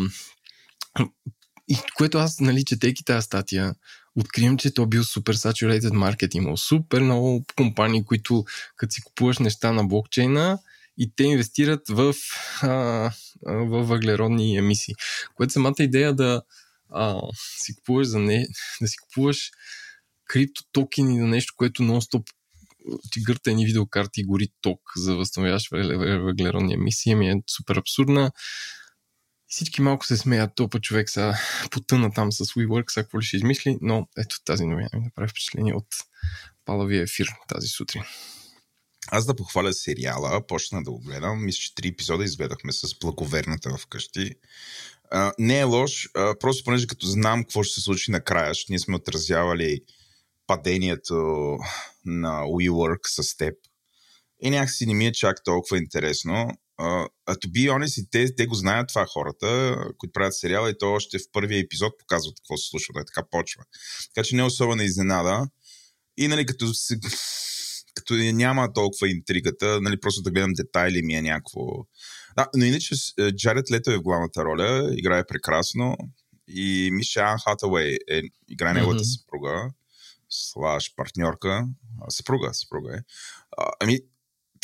и 1.68 1.76
което 1.96 2.18
аз, 2.18 2.40
нали, 2.40 2.64
четейки 2.64 3.04
тази 3.04 3.24
статия, 3.24 3.74
откривам, 4.16 4.58
че 4.58 4.74
то 4.74 4.86
бил 4.86 5.04
супер 5.04 5.36
saturated 5.36 5.80
market. 5.80 6.36
Имал 6.36 6.56
супер 6.56 7.00
много 7.00 7.44
компании, 7.56 8.04
които 8.04 8.44
като 8.76 8.94
си 8.94 9.02
купуваш 9.02 9.38
неща 9.38 9.72
на 9.72 9.84
блокчейна 9.84 10.58
и 10.98 11.12
те 11.16 11.24
инвестират 11.24 11.80
в, 11.88 12.14
а, 12.62 12.68
в 13.46 13.82
въглеродни 13.82 14.56
емисии. 14.56 14.94
Което 15.34 15.52
самата 15.52 15.74
идея 15.78 16.14
да 16.14 16.42
а, 16.90 17.20
си 17.58 17.74
купуваш 17.76 18.06
за 18.06 18.18
не, 18.18 18.46
да 18.80 18.88
си 18.88 18.96
купуваш 18.96 19.50
криптотокени 20.24 21.18
на 21.18 21.26
нещо, 21.26 21.54
което 21.56 21.82
нон-стоп 21.82 22.30
ти 23.10 23.20
гърта 23.20 23.50
едни 23.50 23.66
видеокарти 23.66 24.20
и 24.20 24.24
гори 24.24 24.48
ток 24.60 24.80
за 24.96 25.12
въгле- 25.16 26.24
въглеродни 26.24 26.74
емисии, 26.74 27.14
ми 27.14 27.30
е 27.30 27.42
супер 27.56 27.76
абсурдна. 27.76 28.32
Всички 29.48 29.82
малко 29.82 30.06
се 30.06 30.16
смеят, 30.16 30.54
топа 30.54 30.80
човек 30.80 31.10
са 31.10 31.34
потъна 31.70 32.12
там 32.12 32.32
с 32.32 32.44
WeWork, 32.44 32.90
сега 32.90 33.04
какво 33.04 33.20
ли 33.20 33.24
ще 33.24 33.36
измисли, 33.36 33.78
но 33.80 34.08
ето 34.18 34.36
тази 34.44 34.64
новина 34.64 34.88
ми 34.94 35.00
направи 35.04 35.28
впечатление 35.28 35.74
от 35.74 35.86
палавия 36.64 37.02
ефир 37.02 37.28
тази 37.48 37.68
сутрин. 37.68 38.02
Аз 39.10 39.26
да 39.26 39.36
похваля 39.36 39.72
сериала, 39.72 40.46
почна 40.46 40.82
да 40.82 40.90
го 40.90 41.00
гледам. 41.00 41.44
Мисля, 41.44 41.60
че 41.60 41.74
три 41.74 41.88
епизода 41.88 42.24
изгледахме 42.24 42.72
с 42.72 42.98
благоверната 42.98 43.76
вкъщи. 43.76 44.34
А, 45.10 45.32
не 45.38 45.58
е 45.58 45.64
лош, 45.64 46.08
а, 46.14 46.34
просто 46.40 46.64
понеже 46.64 46.86
като 46.86 47.06
знам 47.06 47.44
какво 47.44 47.62
ще 47.62 47.74
се 47.74 47.80
случи 47.80 48.10
накрая, 48.10 48.50
защото 48.50 48.72
ние 48.72 48.78
сме 48.78 48.96
отразявали 48.96 49.80
падението 50.48 51.14
на 52.04 52.42
WeWork 52.42 53.22
с 53.22 53.36
теб. 53.36 53.54
И 54.42 54.50
някакси 54.50 54.86
не 54.86 54.94
ми 54.94 55.06
е 55.06 55.12
чак 55.12 55.44
толкова 55.44 55.78
интересно. 55.78 56.48
А 56.80 57.06
uh, 57.28 57.34
to 57.34 57.46
be 57.50 57.70
honest, 57.70 58.00
и 58.02 58.10
те, 58.10 58.34
те 58.34 58.46
го 58.46 58.54
знаят 58.54 58.88
това 58.88 59.06
хората, 59.06 59.76
които 59.98 60.12
правят 60.12 60.34
сериала 60.34 60.70
и 60.70 60.78
то 60.78 60.92
още 60.92 61.18
в 61.18 61.22
първия 61.32 61.60
епизод 61.60 61.98
показват 61.98 62.34
какво 62.40 62.56
се 62.56 62.68
случва, 62.68 62.92
да 62.94 63.00
е 63.00 63.04
така 63.04 63.28
почва. 63.30 63.62
Така 64.14 64.24
че 64.24 64.36
не 64.36 64.42
е 64.42 64.44
особена 64.44 64.84
изненада. 64.84 65.46
И 66.16 66.28
нали, 66.28 66.46
като, 66.46 66.74
се, 66.74 66.98
като 67.94 68.14
няма 68.14 68.72
толкова 68.72 69.08
интригата, 69.08 69.80
нали, 69.80 70.00
просто 70.00 70.22
да 70.22 70.30
гледам 70.30 70.52
детайли 70.52 71.02
ми 71.02 71.14
е 71.14 71.22
някакво... 71.22 71.60
Да, 72.36 72.48
но 72.56 72.64
иначе 72.64 72.96
с- 72.96 73.14
Джаред 73.36 73.70
Лето 73.70 73.90
е 73.90 73.96
в 73.96 74.02
главната 74.02 74.44
роля, 74.44 74.90
играе 74.96 75.26
прекрасно 75.26 75.96
и 76.48 76.90
Миша 76.92 77.20
Ан 77.20 77.38
Хатауей 77.44 77.96
е, 78.10 78.22
играе 78.48 78.74
неговата 78.74 79.00
Мгм. 79.00 79.04
съпруга, 79.04 79.70
слаш 80.30 80.94
партньорка, 80.96 81.66
а, 82.00 82.10
съпруга, 82.10 82.54
съпруга 82.54 82.96
е. 82.96 83.00
А, 83.58 83.70
ами, 83.80 84.00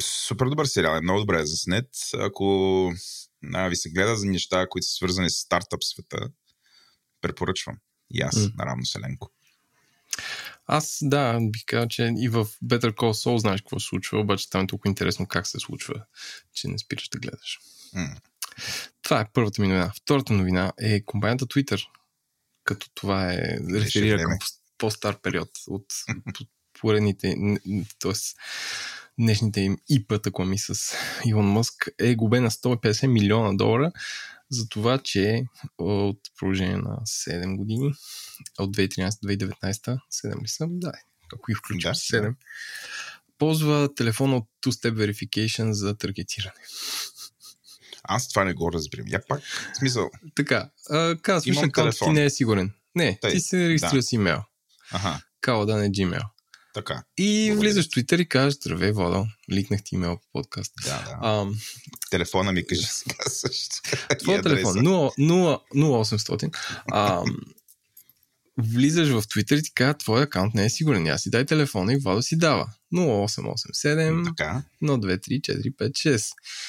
супер 0.00 0.46
добър 0.46 0.66
сериал, 0.66 0.96
е 0.96 1.00
много 1.00 1.20
добре 1.20 1.40
е 1.40 1.46
заснет. 1.46 1.88
Ако 2.14 2.44
а, 3.55 3.68
ви 3.68 3.77
се 3.77 3.90
гледа 3.90 4.16
за 4.16 4.27
неща, 4.27 4.66
които 4.68 4.87
са 4.87 4.92
свързани 4.92 5.31
с 5.31 5.35
стартъп 5.35 5.85
света, 5.85 6.29
препоръчвам. 7.20 7.77
И 8.11 8.20
аз, 8.20 8.37
М. 8.37 8.50
наравно 8.55 8.85
с 8.85 8.94
Еленко. 8.94 9.31
Аз, 10.66 10.98
да, 11.03 11.38
бих 11.40 11.64
казал, 11.66 11.88
че 11.88 12.12
и 12.18 12.29
в 12.29 12.44
Better 12.64 12.94
Call 12.94 13.12
Saul 13.12 13.37
знаеш 13.37 13.61
какво 13.61 13.81
се 13.81 13.87
случва, 13.87 14.18
обаче 14.18 14.50
там 14.50 14.64
е 14.64 14.66
толкова 14.66 14.88
интересно 14.88 15.27
как 15.27 15.46
се 15.46 15.59
случва, 15.59 16.05
че 16.53 16.68
не 16.68 16.79
спираш 16.79 17.09
да 17.09 17.18
гледаш. 17.18 17.61
М. 17.92 18.16
Това 19.03 19.20
е 19.20 19.31
първата 19.33 19.62
ми 19.62 19.68
новина. 19.68 19.92
Втората 19.96 20.33
новина 20.33 20.72
е 20.81 21.05
компанията 21.05 21.46
Twitter, 21.46 21.87
като 22.64 22.90
това 22.94 23.33
е 23.33 23.59
реферира 23.74 24.22
към 24.22 24.38
по-стар 24.78 25.20
период 25.20 25.50
от 25.68 25.87
по- 26.34 26.44
поредните, 26.80 27.34
т.е. 27.98 28.12
днешните 29.18 29.60
им 29.60 29.78
ИП-та, 29.88 30.44
ми 30.44 30.58
с 30.58 30.94
Илон 31.26 31.46
Мъск, 31.46 31.88
е 31.98 32.14
губена 32.14 32.50
150 32.50 33.06
милиона 33.06 33.52
долара 33.52 33.92
за 34.50 34.68
това, 34.68 34.98
че 34.98 35.44
от 35.78 36.18
продължение 36.38 36.76
на 36.76 36.96
7 37.04 37.56
години, 37.56 37.94
от 38.58 38.76
2013-2019, 38.76 39.98
7 40.12 40.42
ли 40.42 40.48
съм? 40.48 40.68
Да, 40.78 40.92
ако 41.34 41.52
и 41.52 41.54
включим 41.54 41.90
Да, 41.90 41.94
7, 41.94 42.34
ползва 43.38 43.94
телефон 43.94 44.34
от 44.34 44.44
Two-Step 44.66 44.92
Verification 44.92 45.70
за 45.70 45.94
таргетиране. 45.98 46.54
Аз 48.02 48.28
това 48.28 48.44
не 48.44 48.54
го 48.54 48.72
разбирам. 48.72 49.06
Я 49.08 49.22
пак, 49.28 49.42
в 49.42 49.76
смисъл, 49.76 50.10
Така, 50.34 50.70
казваш, 51.22 51.56
акаунт 51.56 51.94
ти 52.04 52.10
не 52.10 52.24
е 52.24 52.30
сигурен. 52.30 52.72
Не, 52.94 53.18
Тъй, 53.20 53.32
ти 53.32 53.40
се 53.40 53.68
регистрира 53.68 53.96
да. 53.96 54.02
с 54.02 54.12
имейл. 54.12 54.42
Аха, 54.94 55.22
Кала 55.40 55.66
да 55.66 55.76
не 55.76 55.90
Gmail. 55.90 56.22
така. 56.74 57.02
И 57.16 57.46
Благодаря. 57.46 57.61
влизаш 57.61 57.87
в 57.87 57.90
Twitter 57.90 58.20
и 58.20 58.28
кажеш, 58.28 58.54
здравей, 58.54 58.92
Владо, 58.92 59.26
ликнах 59.52 59.80
ти 59.85 59.94
имейл 59.94 60.16
по 60.16 60.22
подкаст. 60.33 60.72
Да, 60.85 60.90
да. 60.98 61.18
А, 61.20 61.46
Телефона 62.11 62.52
ми 62.52 62.66
кажи 62.66 62.83
сега 62.87 63.24
също. 63.26 63.76
твой 64.18 64.38
И 64.38 64.42
телефон, 64.42 64.70
адреса. 64.70 64.88
0, 64.88 65.11
0, 65.18 65.59
0800. 65.74 66.57
А, 66.90 67.22
влизаш 68.59 69.09
в 69.09 69.22
Twitter 69.22 69.59
и 69.59 69.62
ти 69.62 69.74
казва, 69.74 69.94
твой 69.94 70.22
акаунт 70.22 70.54
не 70.54 70.64
е 70.64 70.70
сигурен. 70.70 71.07
Аз 71.09 71.22
си 71.22 71.30
дай 71.30 71.46
телефона 71.46 71.92
и 71.92 71.96
Владо 71.96 72.22
си 72.22 72.38
дава. 72.38 72.68
0887 72.92 74.24
Така, 74.26 74.62
1, 74.83 74.96
2, 74.96 75.18
3, 75.18 75.40
4, 75.40 75.76
5, 75.76 75.90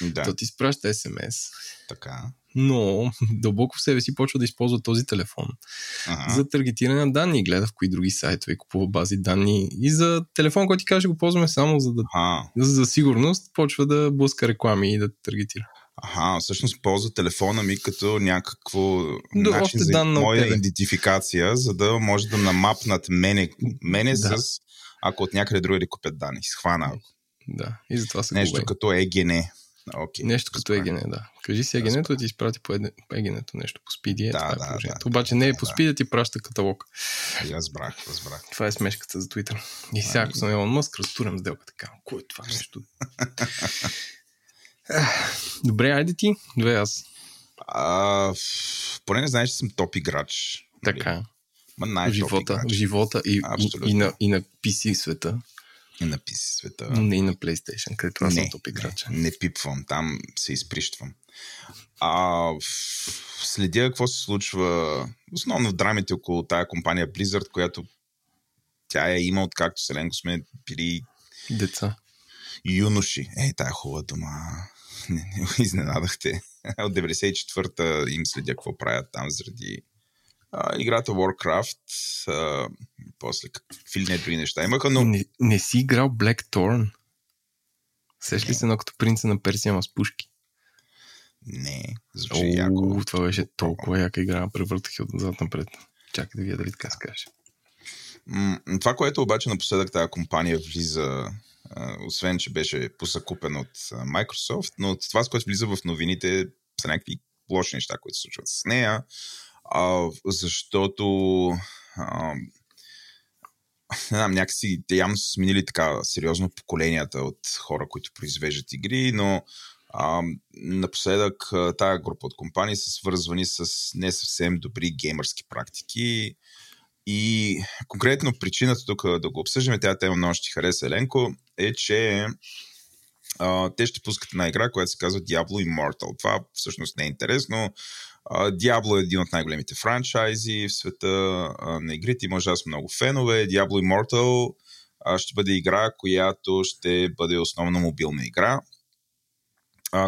6. 0.00 0.12
да, 0.12 0.22
То 0.22 0.34
ти 0.34 0.46
спраща 0.46 0.88
SMS. 0.88 1.50
така. 1.88 2.22
Но 2.56 3.10
дълбоко 3.32 3.76
в 3.78 3.82
себе 3.82 4.00
си 4.00 4.14
почва 4.14 4.38
да 4.38 4.44
използва 4.44 4.82
този 4.82 5.06
телефон 5.06 5.46
ага. 6.06 6.34
за 6.34 6.48
таргетиране 6.48 7.04
на 7.04 7.12
данни. 7.12 7.44
Гледа 7.44 7.66
в 7.66 7.72
кои 7.74 7.88
други 7.88 8.10
сайтове, 8.10 8.56
купува 8.56 8.86
бази 8.86 9.16
данни 9.16 9.68
и 9.80 9.90
за 9.90 10.24
телефон, 10.34 10.66
който 10.66 10.78
ти 10.78 10.84
каже, 10.84 11.08
го 11.08 11.16
ползваме 11.16 11.48
само 11.48 11.80
за, 11.80 11.92
да, 11.92 12.02
ага. 12.14 12.48
за 12.56 12.86
сигурност, 12.86 13.50
почва 13.54 13.86
да 13.86 14.10
блъска 14.10 14.48
реклами 14.48 14.94
и 14.94 14.98
да 14.98 15.08
таргетира. 15.22 15.64
Ага, 16.02 16.40
всъщност 16.40 16.82
ползва 16.82 17.14
телефона 17.14 17.62
ми 17.62 17.78
като 17.78 18.18
някакво 18.20 19.02
До, 19.34 19.50
начин 19.50 19.80
за 19.80 20.04
моя 20.04 20.46
идентификация, 20.46 21.56
за 21.56 21.74
да 21.74 21.98
може 21.98 22.28
да 22.28 22.38
намапнат 22.38 23.06
мене, 23.08 23.50
мене 23.82 24.10
да. 24.10 24.38
с 24.38 24.60
ако 25.02 25.22
от 25.22 25.34
някъде 25.34 25.60
другаде 25.60 25.86
купят 25.86 26.18
данни. 26.18 26.40
Схвана. 26.42 26.92
Да, 27.48 27.78
и 27.90 27.98
затова 27.98 28.22
се 28.22 28.34
Нещо 28.34 28.52
губай. 28.52 28.64
като 28.64 28.92
ЕГН. 28.92 29.30
Okay, 29.94 30.22
нещо 30.22 30.50
като 30.54 30.72
ЕГН, 30.72 30.96
да. 31.06 31.28
Кажи 31.42 31.64
си 31.64 31.76
егенето 31.76 32.12
да 32.12 32.16
ти 32.16 32.24
изпрати 32.24 32.60
по 32.60 32.74
егенето 33.12 33.56
нещо 33.56 33.80
по 33.84 33.92
спиди. 33.92 34.26
Е, 34.26 34.30
да, 34.30 34.38
това 34.38 34.66
е 34.66 34.66
да, 34.82 34.88
да, 34.88 34.94
Обаче 35.06 35.34
не 35.34 35.48
е 35.48 35.52
по 35.52 35.66
спиди, 35.66 35.88
да. 35.88 35.94
ти 35.94 36.10
праща 36.10 36.40
каталог. 36.40 36.84
Разбрах, 37.50 37.96
разбрах. 38.08 38.42
Това 38.52 38.66
е 38.66 38.72
смешката 38.72 39.20
за 39.20 39.28
Twitter. 39.28 39.58
И 39.94 40.02
сега, 40.02 40.22
ако 40.22 40.36
съм 40.36 40.50
Елон 40.50 40.68
Мъск, 40.68 40.98
разтурям 40.98 41.38
сделка 41.38 41.66
така. 41.66 41.92
Кой 42.04 42.20
е 42.20 42.26
това 42.28 42.44
нещо? 42.46 42.82
Добре, 45.64 45.90
айде 45.90 46.14
ти. 46.14 46.34
Две 46.58 46.74
аз. 46.74 47.04
А, 47.68 48.34
поне 49.06 49.20
не 49.20 49.28
знаеш, 49.28 49.50
че 49.50 49.56
съм 49.56 49.70
топ 49.70 49.96
играч. 49.96 50.64
Нали? 50.86 50.98
Така. 50.98 51.22
Ма 51.78 51.86
най- 51.86 52.12
живота, 52.12 52.62
живота 52.72 53.22
и, 53.24 53.42
и, 53.58 53.90
и, 53.90 53.94
на, 53.94 54.12
и 54.20 54.28
на 54.28 54.42
PC 54.42 54.94
света. 54.94 55.38
И 56.00 56.04
на 56.04 56.18
PC 56.18 56.58
света. 56.58 56.88
Но 56.90 57.02
не 57.02 57.16
и 57.16 57.22
на 57.22 57.34
PlayStation, 57.34 57.96
където 57.96 58.24
аз 58.24 58.34
съм 58.34 58.50
топ 58.50 58.66
играч. 58.66 59.06
Не, 59.10 59.18
не 59.18 59.38
пипвам, 59.38 59.84
там 59.88 60.18
се 60.38 60.52
изприщвам. 60.52 61.14
А, 62.00 62.50
следя 63.42 63.88
какво 63.88 64.06
се 64.06 64.22
случва, 64.24 65.08
основно 65.32 65.70
в 65.70 65.72
драмите 65.72 66.14
около 66.14 66.42
тая 66.42 66.68
компания 66.68 67.12
Blizzard, 67.12 67.50
която 67.50 67.84
тя 68.88 69.10
е 69.10 69.20
има 69.20 69.42
откакто 69.42 69.82
Селенко 69.82 70.14
сме 70.14 70.42
били 70.66 71.02
деца. 71.50 71.96
Юноши. 72.64 73.28
Ей, 73.38 73.52
тая 73.52 73.70
хубава 73.70 74.02
дума. 74.02 74.28
Не, 75.10 75.32
не 75.38 75.64
изненадахте. 75.64 76.42
От 76.78 76.94
94-та 76.94 78.04
им 78.10 78.26
следя 78.26 78.52
какво 78.52 78.78
правят 78.78 79.08
там 79.12 79.30
заради 79.30 79.82
а, 80.56 80.76
играта 80.78 81.12
Warcraft, 81.12 81.78
а, 82.28 82.68
после 83.18 83.48
какви 83.48 84.04
не 84.04 84.18
други 84.18 84.36
неща 84.36 84.64
имаха, 84.64 84.90
но... 84.90 85.04
Не, 85.04 85.24
не 85.40 85.58
си 85.58 85.78
играл 85.78 86.08
Blackthorn? 86.08 86.90
Сеш 88.20 88.48
ли 88.48 88.54
се 88.54 88.64
едно 88.64 88.76
като 88.76 88.92
принца 88.98 89.28
на 89.28 89.42
Персия, 89.42 89.72
ама 89.72 89.82
с 89.82 89.94
пушки? 89.94 90.30
Не, 91.46 91.94
звучи 92.14 92.42
О, 92.42 92.56
яко. 92.56 93.02
Това 93.06 93.24
беше 93.24 93.46
толкова 93.56 93.98
яка 93.98 94.20
игра, 94.20 94.48
превъртах 94.52 94.98
я 94.98 95.06
отзад 95.14 95.40
напред. 95.40 95.68
Чакай 96.12 96.38
да 96.38 96.42
видя 96.42 96.56
дали 96.56 96.70
така 96.70 96.90
се 96.90 96.98
каже. 97.00 97.24
Това, 98.80 98.96
което 98.96 99.22
обаче 99.22 99.48
напоследък 99.48 99.92
тази 99.92 100.10
компания 100.10 100.58
влиза, 100.58 101.30
освен, 102.06 102.38
че 102.38 102.52
беше 102.52 102.96
посъкупен 102.98 103.56
от 103.56 103.76
Microsoft, 103.92 104.72
но 104.78 104.96
това, 104.96 105.24
с 105.24 105.28
което 105.28 105.46
влиза 105.46 105.66
в 105.66 105.78
новините, 105.84 106.46
са 106.80 106.88
някакви 106.88 107.20
лоши 107.50 107.76
неща, 107.76 107.98
които 108.00 108.16
се 108.16 108.22
случват 108.22 108.48
с 108.48 108.64
нея 108.64 109.04
а, 109.70 110.10
защото 110.26 111.04
а, 111.96 112.34
не 114.10 114.18
знам, 114.18 114.32
някакси 114.32 114.82
те 114.88 114.96
явно 114.96 115.16
са 115.16 115.30
сменили 115.30 115.64
така 115.64 115.98
сериозно 116.02 116.50
поколенията 116.50 117.18
от 117.18 117.38
хора, 117.58 117.86
които 117.88 118.10
произвеждат 118.14 118.72
игри, 118.72 119.12
но 119.12 119.42
а, 119.88 120.22
напоследък 120.54 121.34
тази 121.78 122.02
група 122.02 122.26
от 122.26 122.36
компании 122.36 122.76
са 122.76 122.90
свързвани 122.90 123.46
с 123.46 123.66
не 123.94 124.12
съвсем 124.12 124.56
добри 124.58 124.90
геймърски 124.90 125.44
практики 125.48 126.36
и 127.06 127.58
конкретно 127.88 128.32
причината 128.40 128.80
тук 128.86 129.18
да 129.18 129.30
го 129.30 129.40
обсъждаме, 129.40 129.80
тази 129.80 129.98
тема 129.98 130.16
много 130.16 130.34
ще 130.34 130.50
хареса 130.50 130.86
Еленко, 130.86 131.34
е, 131.58 131.72
че 131.72 132.26
а, 133.38 133.70
те 133.76 133.86
ще 133.86 134.00
пускат 134.00 134.32
една 134.32 134.48
игра, 134.48 134.70
която 134.70 134.90
се 134.90 134.98
казва 134.98 135.20
Diablo 135.20 135.66
Immortal. 135.66 136.18
Това 136.18 136.40
всъщност 136.52 136.96
не 136.96 137.04
е 137.04 137.06
интересно. 137.06 137.72
Diablo 138.30 138.98
е 138.98 139.02
един 139.02 139.20
от 139.20 139.32
най-големите 139.32 139.74
франчайзи 139.74 140.68
в 140.68 140.74
света 140.74 141.06
на 141.80 141.94
игрите. 141.94 142.26
Има 142.26 142.36
ужасно 142.36 142.70
много 142.70 142.88
фенове. 142.98 143.48
Diablo 143.48 143.68
Immortal 143.68 144.54
ще 145.18 145.34
бъде 145.34 145.52
игра, 145.52 145.90
която 145.98 146.62
ще 146.64 147.08
бъде 147.16 147.38
основно 147.38 147.80
мобилна 147.80 148.26
игра, 148.26 148.60